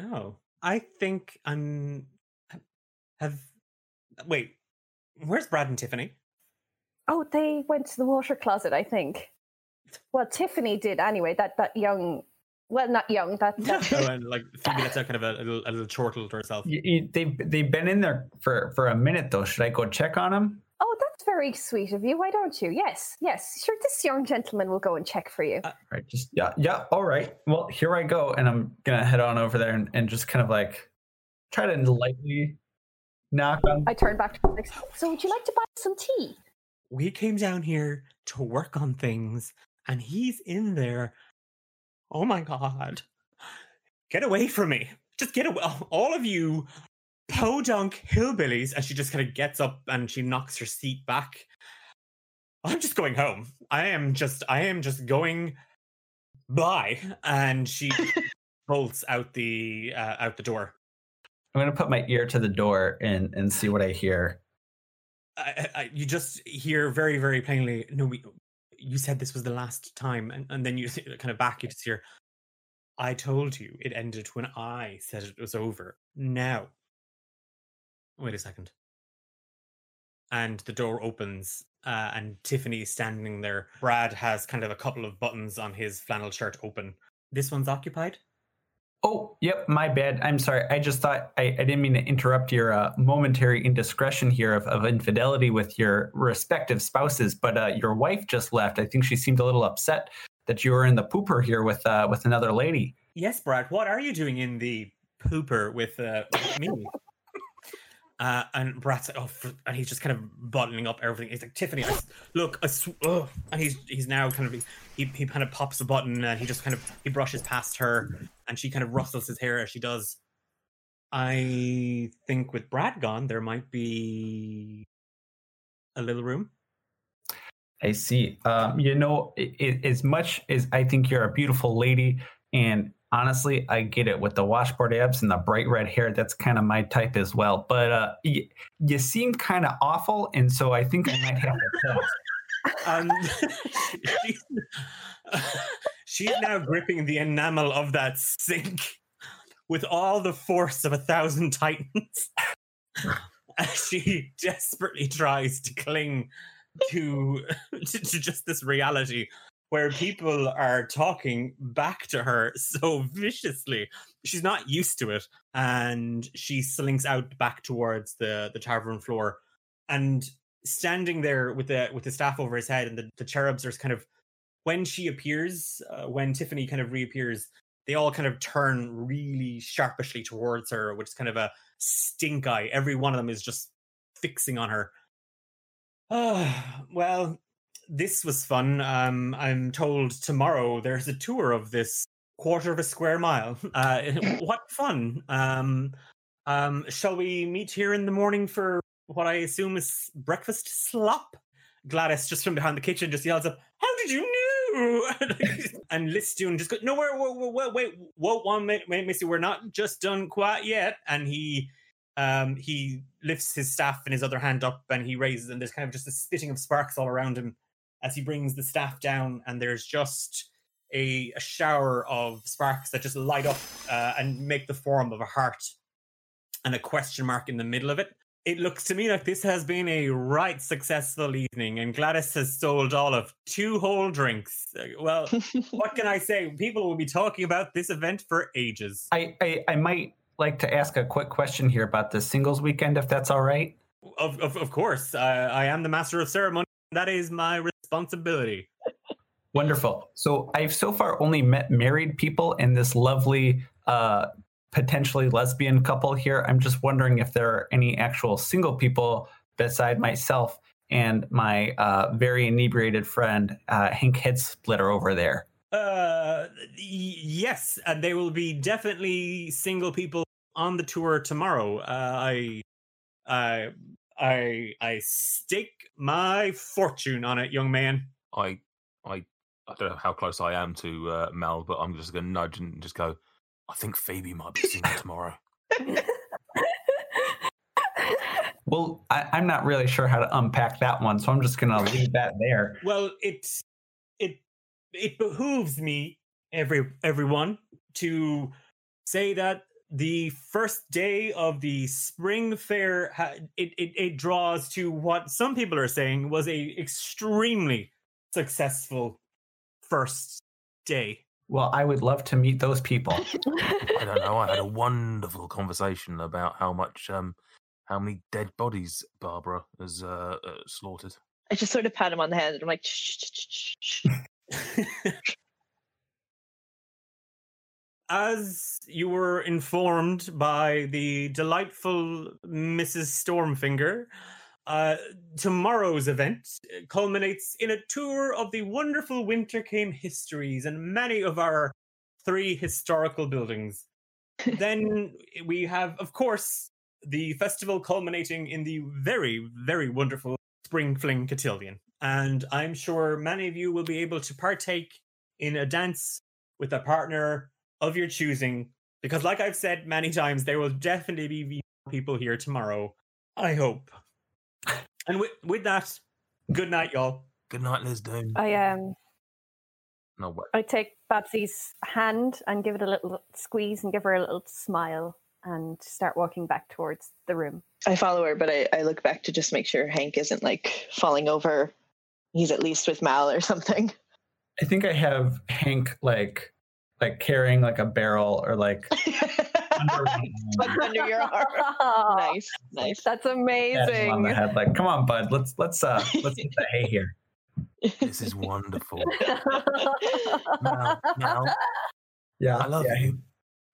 Oh, 0.01 0.35
I 0.61 0.79
think 0.99 1.39
I'm. 1.45 2.07
Have 3.19 3.39
wait, 4.25 4.55
where's 5.25 5.47
Brad 5.47 5.69
and 5.69 5.77
Tiffany? 5.77 6.13
Oh, 7.07 7.23
they 7.31 7.63
went 7.67 7.85
to 7.88 7.97
the 7.97 8.05
water 8.05 8.35
closet, 8.35 8.73
I 8.73 8.83
think. 8.83 9.29
Well, 10.13 10.26
Tiffany 10.26 10.77
did 10.77 10.99
anyway. 10.99 11.35
That 11.38 11.57
that 11.57 11.76
young, 11.76 12.23
well, 12.69 12.89
not 12.89 13.09
young. 13.09 13.38
That, 13.38 13.57
that 13.63 13.93
oh, 13.93 14.07
and 14.07 14.23
like 14.26 14.43
Phoebe 14.63 14.81
lets 14.81 14.97
out 14.97 15.07
kind 15.07 15.15
of 15.15 15.23
a, 15.23 15.31
a 15.31 15.43
little, 15.43 15.63
a 15.65 15.72
little 15.72 15.88
chortle 15.88 16.30
to 16.30 16.35
herself. 16.35 16.65
You, 16.65 16.81
you, 16.84 17.09
they've 17.11 17.38
they've 17.49 17.72
been 17.72 17.88
in 17.88 18.01
there 18.01 18.27
for 18.39 18.72
for 18.76 18.88
a 18.88 18.95
minute 18.95 19.31
though. 19.31 19.45
Should 19.45 19.63
I 19.63 19.69
go 19.69 19.85
check 19.85 20.18
on 20.18 20.31
them? 20.31 20.61
oh, 20.81 20.95
that's 20.99 21.23
very 21.23 21.53
sweet 21.53 21.93
of 21.93 22.03
you. 22.03 22.18
Why 22.18 22.31
don't 22.31 22.59
you? 22.61 22.72
Yes, 22.72 23.15
yes. 23.22 23.63
Sure, 23.63 23.76
this 23.81 24.03
young 24.03 24.26
gentleman 24.26 24.69
will 24.69 24.80
go 24.80 24.95
and 24.95 25.05
check 25.05 25.30
for 25.30 25.43
you. 25.43 25.61
Right, 25.91 26.05
just 26.07 26.30
yeah, 26.34 26.51
yeah. 26.57 26.85
All 26.91 27.03
right. 27.03 27.35
Well, 27.47 27.68
here 27.68 27.95
I 27.95 28.03
go, 28.03 28.34
and 28.38 28.49
I'm 28.49 28.72
gonna 28.84 29.05
head 29.05 29.19
on 29.19 29.38
over 29.38 29.57
there 29.57 29.73
and, 29.73 29.89
and 29.93 30.09
just 30.09 30.27
kind 30.27 30.43
of 30.43 30.49
like 30.49 30.89
try 31.51 31.68
to 31.68 31.91
lightly 31.91 32.57
knock 33.31 33.61
on. 33.69 33.84
I 33.88 33.93
turn 33.93 34.18
back 34.18 34.34
to 34.34 34.39
Alex. 34.45 34.72
So, 34.95 35.09
would 35.09 35.23
you 35.23 35.30
like 35.30 35.45
to 35.45 35.53
buy 35.55 35.63
some 35.77 35.95
tea? 35.95 36.35
We 36.89 37.11
came 37.11 37.38
down 37.38 37.61
here 37.61 38.03
to 38.27 38.43
work 38.43 38.76
on 38.80 38.95
things, 38.95 39.53
and 39.88 40.02
he's 40.02 40.41
in 40.45 40.76
there. 40.76 41.14
Oh 42.12 42.26
my 42.26 42.41
god! 42.41 43.02
Get 44.10 44.24
away 44.24 44.48
from 44.48 44.70
me! 44.70 44.90
Just 45.18 45.34
get 45.34 45.45
away! 45.45 45.64
All 45.90 46.14
of 46.14 46.26
you 46.26 46.68
podunk 47.30 48.03
hillbillies! 48.10 48.74
And 48.74 48.84
she 48.84 48.94
just 48.94 49.12
kind 49.12 49.28
of 49.28 49.34
gets 49.34 49.60
up 49.60 49.82
and 49.88 50.10
she 50.10 50.22
knocks 50.22 50.58
her 50.58 50.66
seat 50.66 51.06
back. 51.06 51.45
I'm 52.64 52.80
just 52.80 52.95
going 52.95 53.16
home. 53.16 53.48
I 53.72 53.88
am 53.88 54.14
just. 54.14 54.44
I 54.48 54.62
am 54.64 54.82
just 54.82 55.06
going. 55.06 55.56
Bye. 56.49 56.99
And 57.24 57.68
she 57.68 57.91
bolts 58.68 59.03
out 59.08 59.34
the 59.34 59.94
uh, 59.95 60.16
out 60.20 60.38
the 60.38 60.44
door. 60.44 60.76
I'm 61.53 61.62
gonna 61.62 61.72
put 61.72 61.90
my 61.90 62.06
ear 62.08 62.26
to 62.28 62.40
the 62.40 62.48
door 62.48 62.98
and 63.02 63.34
and 63.34 63.52
see 63.52 63.70
what 63.70 63.82
I 63.82 63.90
hear. 63.90 64.41
I, 65.38 65.68
I, 65.76 65.90
you 65.94 66.06
just 66.06 66.45
hear 66.48 66.91
very, 66.91 67.18
very 67.18 67.41
plainly. 67.41 67.86
No, 67.91 68.06
we. 68.06 68.24
You 68.82 68.98
said 68.98 69.20
this 69.20 69.34
was 69.34 69.44
the 69.44 69.52
last 69.52 69.95
time, 69.95 70.32
and, 70.32 70.45
and 70.49 70.66
then 70.66 70.78
you 70.78 70.90
kind 70.90 71.32
of 71.32 71.38
back. 71.38 71.64
You 71.64 71.70
just 71.70 71.84
hear. 71.84 72.02
I 72.98 73.14
told 73.14 73.60
you 73.60 73.78
it 73.80 73.94
ended 73.95 74.28
when 74.34 74.48
I 74.56 74.98
said 75.02 75.24
it 75.24 75.40
was 75.40 75.56
over. 75.56 75.98
Now. 76.16 76.68
Wait 78.18 78.34
a 78.34 78.40
second. 78.40 78.72
And 80.32 80.60
the 80.62 80.74
door 80.74 81.03
opens, 81.03 81.64
uh, 81.86 82.12
and 82.14 82.38
Tiffany 82.44 82.82
is 82.82 82.91
standing 82.91 83.41
there. 83.41 83.68
Brad 83.80 84.14
has 84.14 84.45
kind 84.45 84.64
of 84.64 84.72
a 84.72 84.76
couple 84.76 85.06
of 85.06 85.20
buttons 85.20 85.58
on 85.58 85.74
his 85.74 85.99
flannel 85.99 86.32
shirt 86.32 86.58
open, 86.64 86.94
This 87.32 87.52
one's 87.52 87.68
occupied. 87.68 88.18
Oh, 89.03 89.36
yep, 89.41 89.68
my 89.68 89.90
bad. 89.90 90.19
I'm 90.22 90.38
sorry. 90.38 90.64
I 90.69 90.78
just 90.78 90.99
thought 90.99 91.32
I, 91.36 91.56
I 91.57 91.64
didn't 91.64 91.82
mean 91.82 91.95
to 91.95 92.03
interrupt 92.03 92.52
your 92.52 92.72
uh, 92.72 92.91
momentary 92.98 93.65
indiscretion 93.65 94.30
here 94.30 94.53
of, 94.53 94.64
of 94.68 94.86
infidelity 94.86 95.49
with 95.49 95.80
your 95.80 96.11
respective 96.14 96.82
spouses, 96.84 97.34
but 97.34 97.57
uh, 97.57 97.72
your 97.76 97.95
wife 97.95 98.28
just 98.28 98.53
left. 98.53 98.78
I 98.78 98.86
think 98.86 99.03
she 99.03 99.15
seemed 99.15 99.40
a 99.40 99.45
little 99.45 99.64
upset 99.64 100.11
that 100.45 100.64
you 100.64 100.72
were 100.72 100.86
in 100.86 100.95
the 100.95 101.03
pooper 101.03 101.44
here 101.44 101.64
with 101.64 101.84
uh, 101.88 102.07
with 102.10 102.26
another 102.26 102.52
lady. 102.52 102.95
Yes, 103.15 103.40
Brad. 103.40 103.65
What 103.69 103.88
are 103.88 103.99
you 103.99 104.14
doing 104.14 104.38
in 104.38 104.60
the 104.60 104.91
pooper 105.23 105.73
with, 105.73 105.99
uh, 105.99 106.23
with 106.32 106.60
me? 106.60 106.69
Uh, 108.22 108.43
and 108.53 108.80
Brad's 108.80 109.10
like, 109.10 109.18
oh, 109.18 109.52
and 109.65 109.76
he's 109.76 109.89
just 109.89 109.99
kind 109.99 110.15
of 110.15 110.52
bottling 110.52 110.85
up 110.85 110.99
everything. 111.02 111.30
He's 111.30 111.41
like, 111.41 111.56
Tiffany, 111.56 111.84
I, 111.84 111.98
look, 112.35 112.60
I 112.61 112.68
sw- 112.68 112.89
oh. 113.03 113.27
and 113.52 113.60
he's 113.60 113.77
he's 113.88 114.07
now 114.07 114.30
kind 114.30 114.53
of 114.53 114.65
he 114.95 115.06
he 115.06 115.26
kind 115.26 115.41
of 115.41 115.49
pops 115.49 115.81
a 115.81 115.85
button 115.85 116.23
and 116.23 116.39
he 116.39 116.45
just 116.45 116.64
kind 116.64 116.76
of 116.76 116.91
he 117.03 117.10
brushes 117.10 117.41
past 117.41 117.77
her, 117.77 118.30
and 118.48 118.60
she 118.60 118.69
kind 118.69 118.84
of 118.84 118.91
rustles 118.91 119.26
his 119.26 119.39
hair 119.39 119.57
as 119.57 119.72
she 119.72 119.80
does. 119.80 120.18
I 121.11 122.11
think 122.27 122.53
with 122.53 122.69
Brad 122.69 123.02
gone, 123.02 123.26
there 123.26 123.41
might 123.41 123.72
be 123.72 124.88
a 125.95 126.03
little 126.03 126.23
room. 126.23 126.52
I 127.81 127.91
see. 127.91 128.38
Um, 128.45 128.80
you 128.80 128.93
know, 128.93 129.34
as 129.84 130.03
much 130.03 130.41
as 130.48 130.68
I 130.72 130.84
think 130.84 131.10
you're 131.10 131.23
a 131.23 131.34
beautiful 131.34 131.76
lady, 131.76 132.22
and 132.53 132.91
honestly, 133.11 133.65
I 133.69 133.81
get 133.81 134.07
it 134.07 134.19
with 134.19 134.35
the 134.35 134.45
washboard 134.45 134.93
abs 134.93 135.21
and 135.21 135.31
the 135.31 135.38
bright 135.38 135.67
red 135.67 135.88
hair. 135.88 136.13
That's 136.13 136.33
kind 136.33 136.57
of 136.57 136.63
my 136.63 136.83
type 136.83 137.15
as 137.15 137.35
well. 137.35 137.65
But 137.67 137.91
uh, 137.91 138.13
y- 138.23 138.47
you 138.79 138.99
seem 138.99 139.33
kind 139.33 139.65
of 139.65 139.73
awful, 139.81 140.29
and 140.33 140.51
so 140.51 140.71
I 140.71 140.83
think 140.83 141.09
I 141.09 141.17
might 141.21 141.38
have 141.38 141.55
to. 141.85 141.99
Um, 142.85 143.11
she's, 144.25 144.43
she's 146.05 146.31
now 146.41 146.59
gripping 146.59 147.05
the 147.05 147.17
enamel 147.17 147.71
of 147.71 147.91
that 147.93 148.17
sink 148.17 148.81
with 149.67 149.83
all 149.85 150.21
the 150.21 150.33
force 150.33 150.85
of 150.85 150.93
a 150.93 150.97
thousand 150.97 151.53
titans 151.53 152.29
as 153.57 153.88
she 153.88 154.31
desperately 154.41 155.07
tries 155.07 155.61
to 155.61 155.73
cling 155.73 156.29
to, 156.89 157.41
to, 157.85 157.99
to 157.99 158.19
just 158.19 158.45
this 158.45 158.63
reality 158.63 159.27
where 159.72 159.89
people 159.89 160.49
are 160.49 160.85
talking 160.85 161.53
back 161.57 162.06
to 162.06 162.22
her 162.22 162.52
so 162.57 163.06
viciously. 163.14 163.89
She's 164.26 164.43
not 164.43 164.69
used 164.69 164.99
to 164.99 165.11
it, 165.11 165.27
and 165.53 166.30
she 166.35 166.61
slinks 166.61 167.06
out 167.06 167.35
back 167.38 167.64
towards 167.64 168.15
the 168.15 168.52
the 168.53 168.60
tavern 168.60 168.99
floor, 168.99 169.39
and 169.89 170.23
standing 170.65 171.22
there 171.22 171.53
with 171.53 171.68
the 171.68 171.89
with 171.93 172.03
the 172.03 172.11
staff 172.11 172.39
over 172.39 172.56
his 172.56 172.68
head, 172.68 172.88
and 172.88 172.98
the, 172.98 173.10
the 173.18 173.26
cherubs 173.26 173.65
are 173.65 173.72
kind 173.72 173.93
of 173.93 174.06
when 174.64 174.85
she 174.85 175.07
appears, 175.07 175.81
uh, 175.89 176.07
when 176.07 176.34
Tiffany 176.34 176.68
kind 176.68 176.81
of 176.81 176.91
reappears, 176.91 177.48
they 177.88 177.95
all 177.95 178.11
kind 178.11 178.27
of 178.27 178.39
turn 178.39 179.07
really 179.07 179.60
sharpishly 179.60 180.22
towards 180.22 180.69
her, 180.69 180.93
which 180.95 181.10
is 181.10 181.14
kind 181.14 181.30
of 181.30 181.38
a 181.38 181.52
stink 181.77 182.45
eye. 182.45 182.69
Every 182.72 182.95
one 182.95 183.14
of 183.14 183.18
them 183.18 183.30
is 183.30 183.41
just 183.41 183.72
fixing 184.22 184.57
on 184.57 184.69
her. 184.69 184.91
Oh, 186.10 186.64
well, 186.93 187.39
this 187.93 188.23
was 188.23 188.45
fun. 188.45 188.80
Um, 188.80 189.35
I'm 189.38 189.69
told 189.69 190.11
tomorrow 190.11 190.80
there's 190.80 191.09
a 191.09 191.13
tour 191.13 191.51
of 191.51 191.72
this 191.72 192.05
quarter 192.38 192.72
of 192.72 192.80
a 192.80 192.84
square 192.84 193.19
mile. 193.19 193.57
Uh, 193.73 194.01
what 194.39 194.61
fun! 194.72 195.22
Um, 195.27 195.91
um, 196.47 196.85
shall 196.89 197.15
we 197.15 197.45
meet 197.45 197.69
here 197.69 197.93
in 197.93 198.05
the 198.05 198.11
morning 198.11 198.47
for 198.47 198.80
what 199.07 199.27
I 199.27 199.34
assume 199.45 199.77
is 199.77 200.09
breakfast 200.15 200.89
slop? 200.89 201.35
Gladys, 201.88 202.30
just 202.30 202.43
from 202.43 202.55
behind 202.55 202.77
the 202.77 202.81
kitchen, 202.81 203.11
just 203.11 203.26
yells 203.26 203.45
up, 203.45 203.59
"How 203.77 203.97
did 203.97 204.11
you 204.11 204.22
know?" 204.73 205.11
and 205.91 206.13
Listoon 206.13 206.57
just 206.57 206.69
goes, 206.69 206.81
"No, 206.81 206.95
wait, 206.95 207.09
wait, 207.13 207.53
wait, 207.53 207.73
wait, 207.73 207.99
whoa, 208.15 208.41
one 208.41 208.65
minute, 208.65 208.84
wait, 208.88 209.05
Missy, 209.05 209.26
we're 209.26 209.38
not 209.38 209.72
just 209.72 210.01
done 210.01 210.30
quite 210.30 210.63
yet." 210.63 210.97
And 211.07 211.27
he, 211.27 211.69
um, 212.18 212.55
he 212.55 213.03
lifts 213.23 213.53
his 213.53 213.73
staff 213.73 214.01
in 214.05 214.11
his 214.11 214.23
other 214.23 214.39
hand 214.39 214.63
up, 214.63 214.84
and 214.89 215.05
he 215.05 215.15
raises, 215.15 215.49
and 215.49 215.59
there's 215.59 215.72
kind 215.72 215.88
of 215.88 215.91
just 215.91 216.07
a 216.07 216.11
spitting 216.11 216.51
of 216.51 216.59
sparks 216.59 216.97
all 216.97 217.07
around 217.07 217.38
him 217.38 217.55
as 218.03 218.15
he 218.15 218.22
brings 218.22 218.56
the 218.56 218.64
staff 218.64 218.99
down, 218.99 219.41
and 219.48 219.61
there's 219.61 219.86
just 219.86 220.49
a, 220.94 221.32
a 221.36 221.40
shower 221.40 222.07
of 222.07 222.41
sparks 222.45 222.90
that 222.91 223.02
just 223.02 223.15
light 223.15 223.45
up 223.45 223.57
uh, 223.90 224.14
and 224.18 224.40
make 224.40 224.68
the 224.68 224.73
form 224.73 225.11
of 225.14 225.22
a 225.22 225.26
heart 225.26 225.64
and 226.65 226.76
a 226.76 226.80
question 226.80 227.26
mark 227.26 227.49
in 227.49 227.57
the 227.57 227.64
middle 227.64 227.90
of 227.90 227.99
it. 227.99 228.15
It 228.44 228.57
looks 228.57 228.84
to 228.86 228.95
me 228.95 229.10
like 229.10 229.23
this 229.23 229.44
has 229.44 229.64
been 229.64 229.88
a 229.88 230.10
right 230.10 230.60
successful 230.60 231.36
evening, 231.36 231.80
and 231.80 231.94
Gladys 231.94 232.34
has 232.34 232.57
sold 232.57 232.94
all 232.94 233.14
of 233.14 233.34
two 233.45 233.78
whole 233.78 234.10
drinks. 234.10 234.68
Uh, 234.78 234.86
Well, 234.99 235.28
what 235.72 235.95
can 235.95 236.07
I 236.07 236.18
say? 236.18 236.49
People 236.57 236.88
will 236.88 236.95
be 236.95 237.06
talking 237.06 237.45
about 237.45 237.76
this 237.76 237.91
event 237.91 238.26
for 238.28 238.49
ages. 238.56 239.07
I, 239.11 239.36
I 239.41 239.64
I 239.68 239.76
might 239.76 240.15
like 240.40 240.57
to 240.60 240.73
ask 240.73 240.98
a 240.98 241.06
quick 241.06 241.30
question 241.30 241.69
here 241.69 241.84
about 241.84 242.10
the 242.10 242.19
singles 242.19 242.61
weekend, 242.61 242.98
if 242.98 243.07
that's 243.07 243.30
all 243.30 243.44
right. 243.44 243.78
Of, 244.18 244.40
of, 244.40 244.57
of 244.57 244.72
course, 244.72 245.14
I, 245.14 245.45
I 245.45 245.65
am 245.65 245.84
the 245.84 245.90
master 245.90 246.19
of 246.19 246.28
ceremony. 246.28 246.65
That 246.94 247.10
is 247.10 247.30
my 247.30 247.57
responsibility. 247.91 248.69
Wonderful. 249.53 250.09
So 250.13 250.49
I've 250.55 250.73
so 250.73 250.93
far 250.93 251.22
only 251.22 251.41
met 251.41 251.69
married 251.69 252.18
people 252.18 252.53
in 252.53 252.73
this 252.73 252.95
lovely, 252.95 253.63
uh, 253.85 254.27
potentially 254.72 255.30
lesbian 255.30 255.84
couple 255.84 256.13
here. 256.13 256.45
I'm 256.47 256.59
just 256.59 256.81
wondering 256.81 257.19
if 257.19 257.34
there 257.34 257.49
are 257.49 257.68
any 257.72 257.97
actual 257.97 258.38
single 258.38 258.76
people 258.76 259.27
beside 259.57 259.99
myself 259.99 260.57
and 260.89 261.26
my 261.30 261.72
uh, 261.72 262.13
very 262.13 262.47
inebriated 262.47 263.05
friend 263.05 263.57
uh, 263.68 263.91
Hank 263.91 264.18
Headsplitter 264.18 264.93
over 264.93 265.13
there. 265.13 265.47
Uh, 265.73 266.47
yes, 266.77 267.77
and 267.85 268.01
there 268.01 268.15
will 268.15 268.31
be 268.31 268.53
definitely 268.53 269.51
single 269.51 269.91
people 269.91 270.23
on 270.55 270.77
the 270.77 270.84
tour 270.84 271.19
tomorrow. 271.19 271.80
Uh, 271.80 272.11
I, 272.15 272.61
I, 273.27 273.69
I, 274.22 274.73
I 274.80 274.99
stake 274.99 275.89
my 275.98 276.52
fortune 276.52 277.26
on 277.26 277.39
it, 277.39 277.52
young 277.52 277.72
man. 277.72 278.06
I, 278.35 278.60
I, 279.03 279.26
I 279.68 279.73
don't 279.80 279.89
know 279.89 279.95
how 279.95 280.14
close 280.14 280.39
I 280.39 280.53
am 280.53 280.76
to 280.76 281.10
uh, 281.10 281.30
Mel, 281.34 281.64
but 281.68 281.77
I'm 281.80 281.95
just 281.95 282.14
going 282.14 282.26
to 282.26 282.31
nudge 282.31 282.60
and 282.60 282.81
just 282.81 282.95
go. 282.95 283.18
I 283.68 283.73
think 283.73 283.98
Phoebe 283.98 284.34
might 284.34 284.53
be 284.53 284.61
singing 284.61 284.91
tomorrow. 284.98 285.34
Well, 288.72 289.03
I, 289.10 289.27
I'm 289.34 289.45
not 289.48 289.65
really 289.65 289.85
sure 289.85 290.07
how 290.07 290.19
to 290.19 290.38
unpack 290.38 290.80
that 290.80 291.02
one, 291.02 291.19
so 291.19 291.30
I'm 291.30 291.41
just 291.41 291.57
going 291.57 291.72
to 291.72 291.91
leave 291.91 292.11
that 292.14 292.34
there. 292.39 292.77
Well, 292.85 293.11
it's 293.22 293.61
it, 294.18 294.38
it 294.93 295.18
behooves 295.18 295.80
me, 295.80 296.18
every 296.53 296.85
everyone, 297.03 297.57
to 297.95 298.49
say 299.06 299.34
that 299.34 299.64
the 299.91 300.30
first 300.30 300.89
day 300.89 301.34
of 301.34 301.59
the 301.59 301.85
spring 301.88 302.55
fair 302.55 303.11
ha- 303.13 303.34
it, 303.57 303.73
it 303.77 303.91
it 303.95 304.18
draws 304.18 304.69
to 304.69 304.89
what 304.89 305.30
some 305.30 305.53
people 305.53 305.77
are 305.77 305.88
saying 305.88 306.30
was 306.30 306.47
a 306.47 306.76
extremely 306.77 307.91
successful 308.34 309.18
first 309.81 310.41
day 310.85 311.19
Well, 311.49 311.69
I 311.73 311.84
would 311.84 312.01
love 312.01 312.23
to 312.26 312.38
meet 312.38 312.59
those 312.59 312.80
people. 312.80 313.13
I 313.59 314.05
don't 314.05 314.19
know. 314.22 314.38
I 314.38 314.47
had 314.47 314.59
a 314.59 314.65
wonderful 314.65 315.49
conversation 315.49 316.22
about 316.22 316.55
how 316.57 316.72
much, 316.72 317.09
um, 317.09 317.35
how 317.85 317.99
many 317.99 318.22
dead 318.31 318.49
bodies 318.57 319.03
Barbara 319.19 319.65
has 319.80 320.01
uh, 320.01 320.38
uh, 320.41 320.55
slaughtered. 320.65 321.13
I 321.51 321.55
just 321.55 321.73
sort 321.73 321.85
of 321.85 321.93
pat 321.93 322.13
him 322.13 322.22
on 322.22 322.30
the 322.30 322.38
head 322.38 322.53
and 322.53 322.63
I'm 322.63 322.69
like, 322.69 322.85
shh, 322.85 323.18
shh, 323.19 323.31
shh, 323.49 323.76
shh, 323.81 324.05
shh. 324.53 325.35
as 328.11 328.77
you 328.88 329.07
were 329.07 329.39
informed 329.41 330.29
by 330.38 330.89
the 330.91 331.29
delightful 331.29 332.29
Mrs. 332.45 333.07
Stormfinger, 333.07 334.05
uh, 334.67 334.97
tomorrow's 335.38 336.09
event 336.09 336.45
culminates 336.89 337.55
in 337.61 337.71
a 337.71 337.77
tour 337.88 338.35
of 338.35 338.51
the 338.51 338.63
wonderful 338.63 339.25
Wintercame 339.25 339.93
histories 339.93 340.65
and 340.65 340.93
many 340.93 341.21
of 341.21 341.39
our 341.39 341.71
three 342.25 342.53
historical 342.53 343.27
buildings. 343.27 343.85
then 344.59 345.13
we 345.45 345.63
have, 345.63 345.95
of 345.97 346.11
course, 346.11 346.69
the 347.07 347.31
festival 347.33 347.79
culminating 347.79 348.47
in 348.47 348.65
the 348.65 348.83
very, 349.01 349.47
very 349.65 349.89
wonderful 349.89 350.35
Spring 350.65 350.97
Fling 350.97 351.27
Cotillion. 351.27 351.79
And 352.01 352.43
I'm 352.51 352.73
sure 352.73 353.15
many 353.15 353.47
of 353.47 353.55
you 353.55 353.71
will 353.71 353.83
be 353.83 353.99
able 353.99 354.19
to 354.19 354.35
partake 354.35 354.99
in 355.39 355.55
a 355.55 355.65
dance 355.65 356.21
with 356.59 356.73
a 356.73 356.79
partner 356.79 357.51
of 357.82 357.98
your 357.98 358.08
choosing. 358.08 358.70
Because, 359.02 359.24
like 359.24 359.41
I've 359.41 359.56
said 359.56 359.88
many 359.88 360.12
times, 360.12 360.44
there 360.44 360.60
will 360.60 360.70
definitely 360.70 361.44
be 361.44 361.62
people 361.90 362.16
here 362.16 362.38
tomorrow. 362.38 362.94
I 363.36 363.56
hope. 363.56 363.90
And 365.08 365.20
with, 365.20 365.32
with 365.44 365.64
that, 365.64 365.99
good 366.52 366.70
night, 366.70 366.94
y'all. 366.94 367.24
Good 367.49 367.64
night, 367.64 367.84
Liz 367.84 367.99
Doom. 368.02 368.34
I 368.36 368.53
um 368.53 368.94
No, 370.20 370.30
wait. 370.30 370.45
I 370.53 370.62
take 370.62 370.91
Babsy's 371.10 371.74
hand 371.84 372.40
and 372.48 372.64
give 372.64 372.76
it 372.76 372.82
a 372.82 372.86
little 372.86 373.24
squeeze 373.36 373.84
and 373.84 373.91
give 373.91 374.03
her 374.03 374.14
a 374.14 374.20
little 374.20 374.44
smile 374.45 375.18
and 375.44 375.82
start 375.82 376.16
walking 376.16 376.45
back 376.45 376.70
towards 376.70 377.10
the 377.28 377.36
room. 377.36 377.64
I 377.88 377.95
follow 377.95 378.24
her, 378.26 378.36
but 378.36 378.49
I, 378.49 378.68
I 378.72 378.84
look 378.84 379.02
back 379.02 379.24
to 379.24 379.32
just 379.32 379.52
make 379.52 379.66
sure 379.66 379.88
Hank 379.88 380.18
isn't 380.18 380.44
like 380.44 380.88
falling 380.91 381.28
over. 381.28 381.74
He's 382.34 382.52
at 382.52 382.62
least 382.62 382.88
with 382.88 383.02
Mal 383.02 383.32
or 383.32 383.41
something. 383.41 383.91
I 384.62 384.66
think 384.66 384.86
I 384.86 384.94
have 384.94 385.41
Hank 385.49 385.98
like 386.03 386.53
like 387.02 387.19
carrying 387.19 387.61
like 387.61 387.80
a 387.80 387.86
barrel 387.86 388.44
or 388.45 388.56
like 388.56 388.86
under 389.80 390.07
arm. 390.07 390.22
under 390.61 391.06
your 391.07 391.22
arm. 391.22 391.45
Nice. 392.18 392.49
Nice, 392.72 393.02
nice. 393.03 393.03
That's 393.03 393.23
Pat 393.23 393.32
him 393.32 393.40
on 393.40 393.44
amazing. 393.44 394.22
the 394.23 394.34
head, 394.34 394.56
like, 394.56 394.76
come 394.76 394.86
on, 394.88 395.06
bud, 395.06 395.32
let's 395.32 395.56
let's 395.57 395.84
uh 395.84 396.03
let's 396.23 396.36
get 396.36 396.52
the 396.56 396.65
hay 396.72 396.84
here. 396.84 397.15
This 397.99 398.22
is 398.22 398.36
wonderful. 398.36 399.03
Now, 400.61 400.99
now, 401.18 401.44
Yeah, 402.40 402.57
I 402.57 402.68
love 402.68 402.86
yeah. 402.88 402.99
you. 402.99 403.19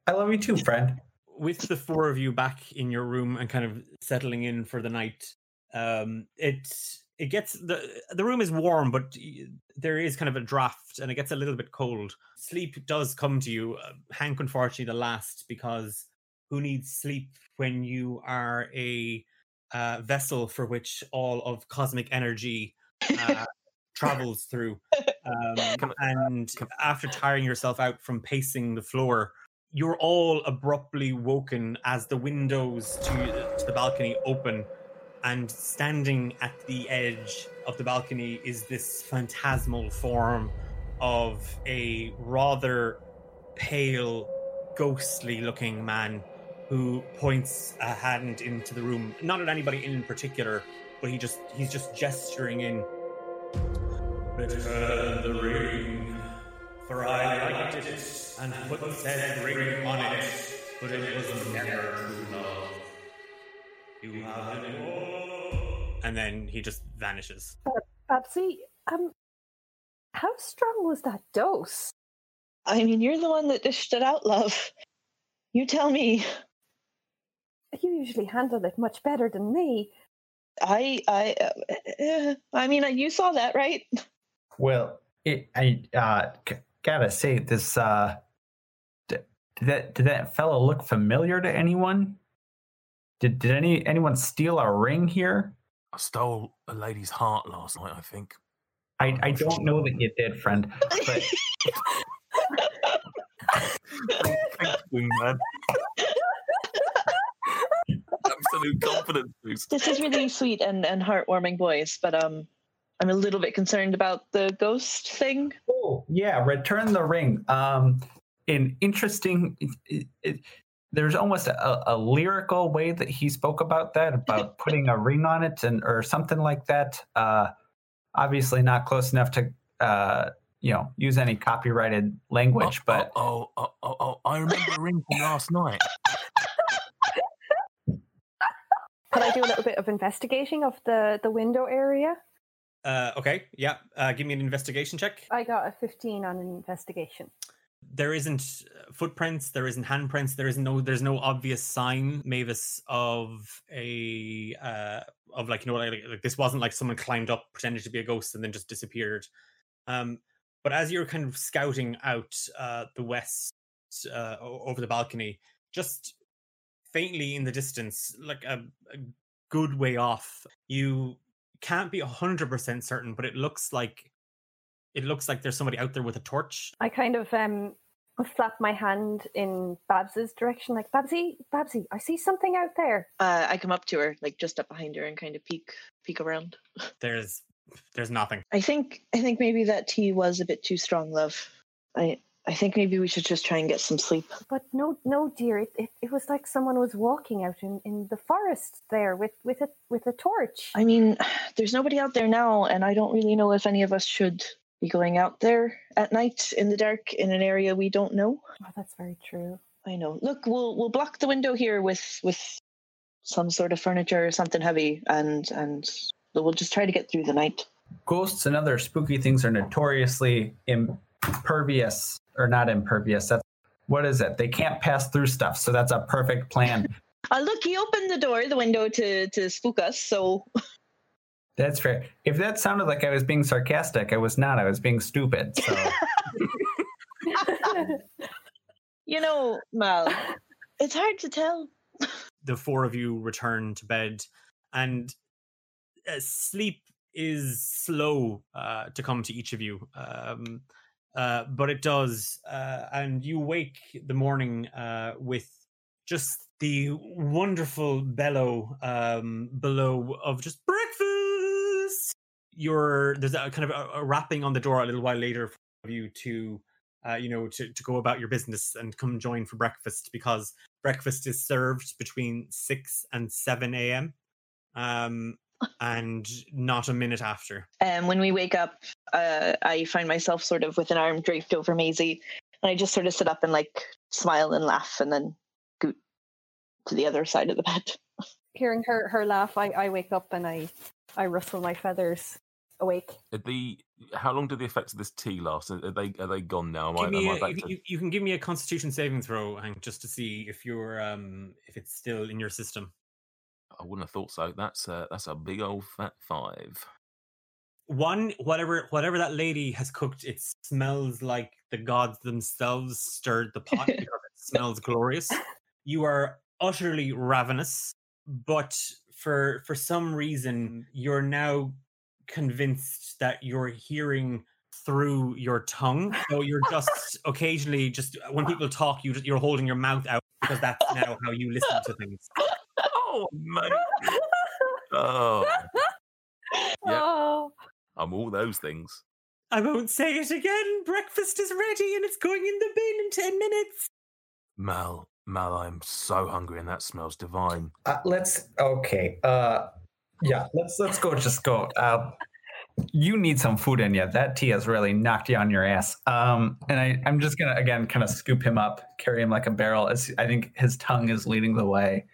I 0.08 0.12
love 0.14 0.32
you 0.32 0.38
too, 0.38 0.58
friend. 0.58 0.99
with 1.38 1.60
the 1.68 1.76
four 1.76 2.10
of 2.10 2.18
you 2.18 2.32
back 2.32 2.72
in 2.72 2.90
your 2.90 3.04
room 3.04 3.38
and 3.38 3.49
kind 3.49 3.66
of 3.66 3.84
settling 4.02 4.44
in 4.44 4.66
for 4.66 4.82
the 4.82 4.90
night 4.90 5.34
um 5.74 6.26
it 6.38 6.68
it 7.19 7.27
gets 7.27 7.53
the 7.53 8.02
the 8.11 8.23
room 8.23 8.41
is 8.41 8.52
warm 8.52 8.91
but 8.91 9.15
there 9.76 9.98
is 9.98 10.15
kind 10.15 10.30
of 10.30 10.35
a 10.35 10.41
draft 10.41 10.99
and 10.99 11.11
it 11.11 11.15
gets 11.15 11.31
a 11.31 11.35
little 11.35 11.56
bit 11.56 11.72
cold. 11.72 12.15
Sleep 12.35 12.85
does 12.85 13.14
come 13.14 13.39
to 13.41 13.52
you 13.52 13.76
uh, 13.76 13.94
hank 14.11 14.39
unfortunately 14.39 14.85
the 14.85 14.98
last 14.98 15.45
because 15.48 16.06
who 16.49 16.61
needs 16.61 16.94
sleep 16.94 17.30
when 17.57 17.84
you 17.84 18.22
are 18.26 18.68
a 18.73 19.26
uh, 19.73 20.02
vessel 20.02 20.48
for 20.48 20.65
which 20.65 21.03
all 21.11 21.41
of 21.41 21.68
cosmic 21.68 22.07
energy 22.11 22.76
uh, 23.19 23.45
travels 23.95 24.44
through? 24.45 24.80
Um, 25.26 25.91
and 25.99 26.53
after 26.80 27.07
tiring 27.07 27.44
yourself 27.44 27.80
out 27.80 28.02
from 28.02 28.22
pacing 28.22 28.76
the 28.76 28.81
floor 28.81 29.34
you're 29.73 29.98
all 29.98 30.41
abruptly 30.45 31.14
woken 31.14 31.77
as 31.84 32.07
the 32.07 32.18
windows 32.18 32.98
to, 33.03 33.11
to 33.57 33.65
the 33.65 33.72
balcony 33.73 34.15
open 34.26 34.65
and 35.28 35.52
standing 35.52 36.34
at 36.40 36.54
the 36.68 36.90
edge 36.90 37.48
of 37.66 37.78
the 37.78 37.84
balcony 37.84 38.40
is 38.45 38.64
this 38.64 39.04
phantasmal 39.04 39.90
form 39.90 40.49
of 41.02 41.54
a 41.66 42.14
rather 42.20 42.99
pale 43.56 44.30
ghostly 44.78 45.41
looking 45.41 45.84
man 45.84 46.24
who 46.70 47.04
points 47.18 47.76
a 47.82 47.94
hand 47.94 48.40
into 48.40 48.74
the 48.74 48.82
room 48.82 49.14
not 49.22 49.41
at 49.41 49.49
anybody 49.49 49.84
in 49.84 50.02
particular 50.04 50.64
but 51.02 51.10
he 51.10 51.18
just 51.18 51.40
he's 51.56 51.70
just 51.70 51.94
gesturing 51.94 52.62
in 52.62 52.86
return 54.38 55.24
the 55.24 55.40
ring 55.41 56.16
for 56.88 57.06
I 57.06 57.52
liked 57.52 57.76
it 57.76 58.36
and 58.40 58.54
put 58.70 58.94
said 58.94 59.44
ring 59.44 59.86
on 59.86 59.99
it, 59.99 60.24
but 60.80 60.90
it 60.90 61.18
was 61.18 61.54
never 61.54 61.82
true 61.98 62.26
love. 62.32 62.70
You 64.02 64.24
have 64.24 64.64
it 64.64 64.76
all. 64.80 65.16
And 66.03 66.15
then 66.15 66.48
he 66.48 66.61
just 66.61 66.84
vanishes. 66.98 67.57
Babsy, 68.10 68.60
um, 68.91 69.11
how 70.14 70.30
strong 70.38 70.86
was 70.86 71.02
that 71.03 71.22
dose? 71.34 71.91
I 72.65 72.84
mean, 72.84 73.02
you're 73.02 73.19
the 73.19 73.30
one 73.30 73.48
that 73.49 73.64
dished 73.64 73.94
it 73.94 74.02
out, 74.02 74.26
love. 74.26 74.72
You 75.53 75.65
tell 75.65 75.90
me. 75.90 76.26
You 77.82 77.90
usually 77.90 78.26
handle 78.26 78.64
it 78.65 78.78
much 78.78 79.03
better 79.03 79.30
than 79.30 79.53
me. 79.53 79.91
I, 80.61 81.02
I, 81.07 81.36
uh, 81.40 82.03
uh, 82.03 82.36
I 82.53 82.68
mean, 82.68 82.84
uh, 82.84 82.88
you 82.88 83.10
saw 83.10 83.32
that, 83.32 83.56
right? 83.56 83.84
Well, 84.57 84.99
it, 85.26 85.49
I 85.56 85.84
uh, 85.95 86.30
g- 86.48 86.56
gotta 86.84 87.11
say 87.11 87.40
this. 87.40 87.78
Uh, 87.78 88.15
d- 89.07 89.18
did 89.57 89.68
that 89.68 89.94
did 89.94 90.07
that 90.07 90.36
fellow 90.36 90.65
look 90.65 90.82
familiar 90.82 91.40
to 91.41 91.52
anyone? 91.52 92.15
Did 93.19 93.40
did 93.40 93.52
any 93.52 93.86
anyone 93.86 94.15
steal 94.15 94.57
a 94.57 94.72
ring 94.72 95.07
here? 95.07 95.53
I 95.93 95.97
stole 95.97 96.55
a 96.68 96.73
lady's 96.73 97.09
heart 97.09 97.49
last 97.49 97.80
night, 97.80 97.93
I 97.95 98.01
think. 98.01 98.34
I, 98.99 99.18
I 99.22 99.31
don't 99.31 99.64
know 99.64 99.84
that 99.84 99.99
you 99.99 100.11
did, 100.18 100.39
friend. 100.39 100.72
But 100.80 100.91
Thanks, 104.59 104.84
wingman. 104.93 105.38
Absolute 108.26 108.81
confidence 108.81 109.31
boost. 109.43 109.69
this 109.69 109.88
is 109.88 109.99
really 110.01 110.27
sweet 110.30 110.61
and, 110.61 110.85
and 110.85 111.01
heartwarming 111.01 111.57
voice, 111.57 111.97
but 112.01 112.22
um, 112.22 112.47
I'm 112.99 113.09
a 113.09 113.14
little 113.14 113.39
bit 113.39 113.53
concerned 113.53 113.93
about 113.93 114.31
the 114.31 114.55
ghost 114.59 115.11
thing. 115.11 115.53
oh 115.69 116.03
yeah, 116.09 116.43
return 116.43 116.93
the 116.93 117.03
ring. 117.03 117.45
Um, 117.47 118.01
an 118.47 118.76
interesting. 118.81 119.55
It, 119.59 119.69
it, 119.88 120.07
it, 120.23 120.39
there's 120.98 121.14
almost 121.14 121.45
a, 121.45 121.94
a 121.94 121.95
lyrical 121.95 122.72
way 122.72 122.91
that 122.91 123.07
he 123.07 123.30
spoke 123.30 123.61
about 123.61 123.94
that, 123.94 124.15
about 124.15 124.57
putting 124.64 124.90
a 124.90 124.98
ring 124.98 125.26
on 125.26 125.44
it, 125.44 125.64
and 125.64 125.84
or 125.84 126.02
something 126.02 126.40
like 126.40 126.65
that. 126.65 127.06
Uh, 127.15 127.49
obviously 128.15 128.64
not 128.64 128.88
close 128.88 129.14
enough 129.14 129.30
to 129.30 129.53
uh, 129.80 130.32
you 130.60 130.74
know 130.74 130.91
use 130.98 131.19
any 131.19 131.36
copyrighted 131.36 132.19
language, 132.32 132.80
oh, 132.80 132.84
but 132.88 133.11
oh, 133.15 133.52
oh, 133.56 133.68
oh, 133.84 133.90
oh, 133.90 133.95
oh, 133.99 134.22
I 134.26 134.40
remember 134.40 134.72
a 134.76 134.82
ring 134.82 135.03
from 135.07 135.22
last 135.22 135.52
night. 135.52 135.80
Could 139.14 139.22
I 139.24 139.30
do 139.32 139.41
a 139.41 139.48
little 139.48 139.64
bit 139.64 139.78
of 139.78 139.88
investigating 139.88 140.64
of 140.64 140.82
the, 140.86 141.19
the 141.22 141.30
window 141.30 141.65
area? 141.65 142.15
Uh, 142.84 143.11
okay, 143.18 143.44
yeah. 143.56 143.78
Uh, 143.95 144.14
give 144.14 144.26
me 144.26 144.34
an 144.34 144.41
investigation 144.41 144.98
check. 144.98 145.24
I 145.30 145.44
got 145.44 145.68
a 145.68 145.74
15 145.80 146.26
on 146.26 146.38
an 146.38 146.48
investigation. 146.48 147.30
There 147.94 148.14
isn't 148.14 148.64
uh, 148.68 148.91
footprints. 148.94 149.52
There 149.52 149.68
isn't 149.68 149.86
handprints. 149.86 150.36
There 150.36 150.48
is 150.48 150.58
no. 150.58 150.82
There's 150.82 151.02
no 151.02 151.18
obvious 151.18 151.64
sign, 151.64 152.22
Mavis, 152.26 152.82
of 152.88 153.62
a 153.72 154.56
uh, 154.62 155.02
of 155.34 155.49
like 155.49 155.66
you 155.66 155.72
know 155.72 155.78
like, 155.78 155.94
like 156.10 156.22
this 156.22 156.38
wasn't 156.38 156.62
like 156.62 156.74
someone 156.74 156.98
climbed 156.98 157.30
up 157.30 157.45
pretended 157.54 157.84
to 157.84 157.90
be 157.90 157.99
a 157.99 158.04
ghost 158.04 158.36
and 158.36 158.44
then 158.44 158.52
just 158.52 158.68
disappeared. 158.70 159.26
Um, 159.88 160.20
but 160.64 160.74
as 160.74 160.91
you're 160.91 161.06
kind 161.06 161.24
of 161.24 161.38
scouting 161.38 161.95
out 162.04 162.36
uh, 162.58 162.86
the 162.95 163.04
west 163.04 163.54
uh, 164.14 164.36
over 164.41 164.82
the 164.82 164.88
balcony, 164.88 165.40
just 165.72 166.16
faintly 166.91 167.36
in 167.36 167.44
the 167.44 167.52
distance, 167.52 168.16
like 168.20 168.44
a, 168.44 168.64
a 168.94 168.98
good 169.49 169.78
way 169.78 169.98
off, 169.98 170.45
you 170.68 171.16
can't 171.62 171.91
be 171.91 171.99
hundred 171.99 172.49
percent 172.49 172.84
certain, 172.84 173.14
but 173.14 173.26
it 173.26 173.36
looks 173.36 173.72
like 173.72 174.12
it 174.98 175.03
looks 175.03 175.30
like 175.30 175.44
there's 175.44 175.56
somebody 175.56 175.78
out 175.78 175.94
there 175.94 176.02
with 176.02 176.15
a 176.15 176.22
torch. 176.22 176.74
I 176.82 176.90
kind 176.90 177.15
of 177.15 177.32
um 177.34 177.76
flap 178.36 178.56
my 178.60 178.74
hand 178.74 179.28
in 179.36 179.78
Babs's 179.88 180.34
direction, 180.34 180.74
like 180.74 180.91
Babsy, 180.91 181.38
Babsy, 181.52 181.86
I 181.91 181.99
see 181.99 182.18
something 182.18 182.56
out 182.56 182.72
there. 182.76 183.07
Uh, 183.19 183.45
I 183.48 183.57
come 183.57 183.72
up 183.72 183.86
to 183.86 183.99
her, 183.99 184.15
like 184.24 184.40
just 184.40 184.60
up 184.60 184.68
behind 184.68 184.95
her, 184.95 185.03
and 185.03 185.15
kind 185.15 185.36
of 185.36 185.45
peek 185.45 185.72
peek 186.03 186.19
around. 186.19 186.57
There's 186.99 187.44
there's 187.94 188.10
nothing. 188.10 188.44
I 188.52 188.61
think 188.61 189.03
I 189.14 189.22
think 189.22 189.40
maybe 189.40 189.65
that 189.65 189.88
tea 189.88 190.14
was 190.14 190.40
a 190.40 190.45
bit 190.45 190.64
too 190.64 190.78
strong, 190.78 191.11
love. 191.11 191.49
I 191.95 192.18
I 192.48 192.53
think 192.53 192.78
maybe 192.78 192.98
we 192.98 193.10
should 193.10 193.26
just 193.26 193.45
try 193.45 193.57
and 193.57 193.68
get 193.68 193.82
some 193.82 193.98
sleep. 193.98 194.32
But 194.49 194.64
no, 194.72 194.98
no, 195.03 195.34
dear, 195.38 195.60
it, 195.60 195.74
it, 195.78 195.90
it 196.02 196.11
was 196.11 196.30
like 196.30 196.48
someone 196.48 196.80
was 196.80 196.95
walking 196.95 197.44
out 197.44 197.57
in, 197.61 197.82
in 197.84 198.07
the 198.10 198.15
forest 198.15 198.84
there 198.90 199.18
with 199.18 199.32
with 199.44 199.60
a 199.61 199.68
with 199.90 200.07
a 200.07 200.14
torch. 200.14 200.72
I 200.74 200.86
mean, 200.86 201.18
there's 201.57 201.74
nobody 201.74 201.99
out 201.99 202.14
there 202.14 202.28
now, 202.28 202.65
and 202.65 202.86
I 202.86 202.94
don't 202.94 203.14
really 203.14 203.36
know 203.36 203.52
if 203.52 203.68
any 203.68 203.84
of 203.84 203.91
us 203.91 204.06
should 204.06 204.44
be 204.82 204.90
going 204.90 205.18
out 205.18 205.40
there 205.40 205.80
at 205.95 206.12
night 206.12 206.54
in 206.58 206.70
the 206.70 206.78
dark 206.78 207.14
in 207.14 207.32
an 207.32 207.41
area 207.41 207.76
we 207.76 207.90
don't 207.90 208.14
know. 208.14 208.40
Oh, 208.64 208.68
that's 208.76 208.94
very 208.98 209.18
true. 209.28 209.60
I 209.86 209.95
know. 209.95 210.20
Look, 210.22 210.45
we'll 210.45 210.76
we'll 210.78 210.90
block 210.90 211.20
the 211.20 211.28
window 211.28 211.54
here 211.54 211.82
with 211.82 212.20
with 212.24 212.40
some 213.24 213.49
sort 213.49 213.74
of 213.74 213.80
furniture 213.80 214.26
or 214.26 214.32
something 214.32 214.62
heavy, 214.62 215.02
and 215.08 215.49
and 215.52 215.90
we'll 216.34 216.52
just 216.52 216.74
try 216.74 216.86
to 216.86 216.91
get 216.91 217.10
through 217.10 217.24
the 217.24 217.34
night. 217.34 217.66
ghosts 218.06 218.45
and 218.45 218.56
other 218.56 218.78
spooky 218.78 219.18
things 219.18 219.44
are 219.45 219.52
notoriously 219.52 220.54
impervious 220.68 222.20
or 222.38 222.48
not 222.48 222.70
impervious. 222.70 223.30
That's 223.30 223.44
what 223.88 224.06
is 224.06 224.20
it? 224.22 224.38
They 224.38 224.49
can't 224.49 224.82
pass 224.82 225.10
through 225.10 225.28
stuff, 225.28 225.58
so 225.58 225.72
that's 225.72 225.91
a 225.91 226.06
perfect 226.08 226.52
plan. 226.52 226.88
Uh, 227.30 227.40
look, 227.41 227.62
he 227.62 227.76
opened 227.76 228.10
the 228.10 228.18
door, 228.18 228.48
the 228.48 228.56
window 228.56 228.88
to 228.88 229.28
to 229.32 229.49
spook 229.49 229.80
us. 229.80 229.99
So 229.99 230.45
That's 231.58 231.80
fair. 231.80 232.06
If 232.24 232.38
that 232.38 232.60
sounded 232.60 232.86
like 232.86 233.04
I 233.04 233.10
was 233.10 233.24
being 233.24 233.44
sarcastic, 233.44 234.14
I 234.14 234.18
was 234.18 234.38
not. 234.38 234.60
I 234.60 234.66
was 234.66 234.80
being 234.80 235.00
stupid. 235.00 235.58
So 235.58 235.76
you 239.06 239.22
know, 239.22 239.60
Mal, 239.74 240.14
it's 240.80 240.96
hard 240.96 241.18
to 241.20 241.30
tell. 241.30 241.68
the 242.44 242.56
four 242.56 242.84
of 242.84 242.96
you 242.96 243.20
return 243.20 243.74
to 243.76 243.86
bed 243.86 244.22
and 244.74 245.14
uh, 246.08 246.20
sleep 246.20 246.82
is 247.14 247.64
slow 247.64 248.44
uh, 248.54 248.86
to 248.94 249.02
come 249.02 249.24
to 249.24 249.34
each 249.34 249.54
of 249.54 249.62
you 249.62 249.88
um, 249.96 250.62
uh, 251.16 251.46
but 251.50 251.70
it 251.70 251.82
does 251.82 252.40
uh, 252.50 252.84
and 252.94 253.26
you 253.26 253.40
wake 253.40 253.78
the 254.06 254.14
morning 254.14 254.68
uh, 254.68 255.14
with 255.20 255.50
just 256.08 256.48
the 256.60 256.90
wonderful 256.94 258.02
bellow 258.02 258.78
um, 258.84 259.50
below 259.60 260.16
of 260.24 260.42
just 260.42 260.64
breakfast 260.66 261.27
you're 262.58 263.16
there's 263.18 263.36
a 263.36 263.50
kind 263.52 263.64
of 263.64 263.70
a, 263.70 264.00
a 264.00 264.04
rapping 264.04 264.44
on 264.44 264.52
the 264.52 264.60
door 264.60 264.82
a 264.82 264.86
little 264.86 265.02
while 265.02 265.16
later 265.16 265.52
for 265.84 265.92
you 265.92 266.10
to 266.10 266.60
uh, 267.08 267.16
you 267.16 267.30
know 267.30 267.48
to, 267.48 267.72
to 267.72 267.84
go 267.84 267.98
about 267.98 268.20
your 268.20 268.28
business 268.28 268.76
and 268.76 268.98
come 268.98 269.20
join 269.20 269.46
for 269.46 269.56
breakfast 269.56 270.10
because 270.12 270.54
breakfast 270.82 271.28
is 271.28 271.46
served 271.46 271.98
between 272.00 272.48
6 272.50 273.06
and 273.14 273.32
7 273.32 273.74
a.m 273.74 274.14
um 274.76 275.38
and 275.80 276.28
not 276.52 276.88
a 276.88 276.94
minute 276.94 277.22
after 277.22 277.68
And 277.80 278.08
when 278.08 278.20
we 278.20 278.32
wake 278.32 278.54
up, 278.54 278.76
uh, 279.12 279.54
I 279.64 279.86
find 279.86 280.08
myself 280.08 280.44
sort 280.44 280.64
of 280.64 280.78
with 280.78 280.92
an 280.92 280.98
arm 280.98 281.20
draped 281.22 281.52
over 281.52 281.74
Maisie, 281.74 282.22
And 282.62 282.70
I 282.70 282.76
just 282.76 282.94
sort 282.94 283.08
of 283.08 283.16
sit 283.16 283.28
up 283.28 283.42
and 283.42 283.52
like 283.52 283.82
smile 284.12 284.54
and 284.54 284.64
laugh 284.64 284.98
and 285.00 285.12
then 285.12 285.36
go 285.80 285.94
to 286.90 286.96
the 286.96 287.08
other 287.08 287.26
side 287.26 287.50
of 287.50 287.58
the 287.58 287.64
bed. 287.64 287.92
Hearing 288.54 288.84
her 288.86 289.08
her 289.08 289.26
laugh, 289.26 289.58
I, 289.58 289.70
I 289.70 289.90
wake 289.90 290.12
up 290.12 290.28
and 290.32 290.46
I 290.46 290.70
I 291.16 291.26
rustle 291.26 291.62
my 291.62 291.74
feathers 291.74 292.38
awake. 292.80 293.12
Are 293.34 293.40
The 293.40 293.78
how 294.14 294.32
long 294.34 294.48
do 294.48 294.56
the 294.56 294.66
effects 294.66 294.94
of 294.94 294.99
this 294.99 295.12
tea 295.12 295.40
last? 295.40 295.72
Are 295.72 295.91
they 295.91 296.14
are 296.20 296.28
they 296.28 296.41
gone 296.41 296.72
now? 296.72 296.90
Am 296.90 296.99
I, 296.99 297.06
am 297.06 297.30
I 297.30 297.38
a, 297.38 297.40
back 297.40 297.70
you, 297.70 297.78
to- 297.78 297.82
you 297.86 297.98
can 297.98 298.10
give 298.10 298.24
me 298.24 298.34
a 298.34 298.40
Constitution 298.40 298.91
saving 298.91 299.22
throw, 299.22 299.56
Hank, 299.58 299.82
just 299.82 300.02
to 300.02 300.08
see 300.08 300.45
if 300.48 300.66
you're 300.66 301.02
um 301.02 301.54
if 301.68 301.78
it's 301.78 301.95
still 301.95 302.30
in 302.30 302.40
your 302.40 302.49
system. 302.49 302.91
I 303.80 303.84
wouldn't 303.84 304.08
have 304.08 304.12
thought 304.12 304.32
so. 304.32 304.54
That's 304.56 304.88
a, 304.88 305.08
that's 305.12 305.28
a 305.28 305.36
big 305.36 305.62
old 305.62 305.84
fat 305.86 306.14
five. 306.20 306.84
One, 307.88 308.34
whatever 308.40 308.88
whatever 308.90 309.18
that 309.18 309.34
lady 309.34 309.72
has 309.72 309.91
cooked, 309.91 310.24
it 310.24 310.41
smells 310.62 311.22
like 311.22 311.54
the 311.72 311.78
gods 311.78 312.20
themselves 312.20 312.99
stirred 312.99 313.52
the 313.54 313.62
pot 313.62 313.88
because 313.88 314.02
it 314.02 314.08
smells 314.36 314.80
glorious. 314.80 315.30
You 315.90 316.04
are 316.04 316.40
utterly 316.60 317.14
ravenous, 317.14 317.94
but 318.45 318.78
for 319.16 319.64
for 319.66 319.74
some 319.74 320.14
reason 320.14 320.86
you're 320.91 321.22
now 321.22 321.72
convinced 322.28 323.20
that 323.20 323.41
you're 323.41 323.68
hearing 323.68 324.44
through 324.86 325.36
your 325.36 325.62
tongue. 325.62 326.16
So 326.30 326.41
you're 326.41 326.62
just 326.70 327.18
occasionally 327.26 327.90
just 327.90 328.18
when 328.32 328.45
people 328.45 328.70
talk, 328.70 329.04
you 329.04 329.14
just 329.14 329.26
you're 329.26 329.38
holding 329.38 329.68
your 329.68 329.76
mouth 329.76 330.06
out 330.08 330.22
because 330.41 330.60
that's 330.60 330.86
now 330.94 331.18
how 331.26 331.32
you 331.32 331.52
listen 331.52 331.82
to 331.86 331.94
things. 331.94 332.30
Oh 332.80 333.28
my! 333.34 333.70
Oh, 334.94 335.45
Yeah. 336.86 337.02
Oh, 337.02 337.52
I'm 337.98 338.14
all 338.14 338.30
those 338.30 338.58
things. 338.58 339.04
I 339.52 339.62
won't 339.62 339.90
say 339.90 340.16
it 340.16 340.32
again. 340.32 340.84
Breakfast 340.86 341.40
is 341.40 341.52
ready 341.52 341.95
and 341.95 342.06
it's 342.06 342.18
going 342.18 342.45
in 342.45 342.60
the 342.60 342.70
bin 342.76 343.06
in 343.06 343.10
ten 343.12 343.40
minutes. 343.40 343.88
Mal, 344.58 345.08
Mal, 345.26 345.54
I'm 345.54 345.80
so 345.84 346.28
hungry 346.28 346.60
and 346.60 346.68
that 346.68 346.82
smells 346.82 347.16
divine. 347.16 347.72
Uh, 347.86 347.98
let's 348.06 348.49
okay. 348.60 349.20
Uh, 349.24 349.68
yeah, 350.22 350.48
let's 350.53 350.77
let's 350.80 350.99
go. 350.99 351.15
Just 351.15 351.44
go. 351.44 351.69
Uh, 351.76 352.11
you 352.91 353.18
need 353.18 353.39
some 353.39 353.57
food 353.57 353.80
in 353.80 353.94
you. 353.94 354.07
That 354.11 354.35
tea 354.35 354.49
has 354.49 354.68
really 354.68 354.94
knocked 354.94 355.30
you 355.30 355.38
on 355.38 355.49
your 355.49 355.64
ass. 355.64 355.98
Um, 356.06 356.57
and 356.69 356.80
I 356.80 357.02
I'm 357.06 357.19
just 357.19 357.38
gonna 357.38 357.56
again 357.56 357.88
kind 357.88 358.03
of 358.03 358.10
scoop 358.10 358.44
him 358.44 358.57
up, 358.57 358.98
carry 358.98 359.22
him 359.22 359.30
like 359.30 359.48
a 359.48 359.52
barrel. 359.52 359.88
As 359.88 360.11
I 360.18 360.27
think 360.27 360.52
his 360.56 360.77
tongue 360.77 361.10
is 361.10 361.27
leading 361.27 361.56
the 361.56 361.65
way. 361.65 362.06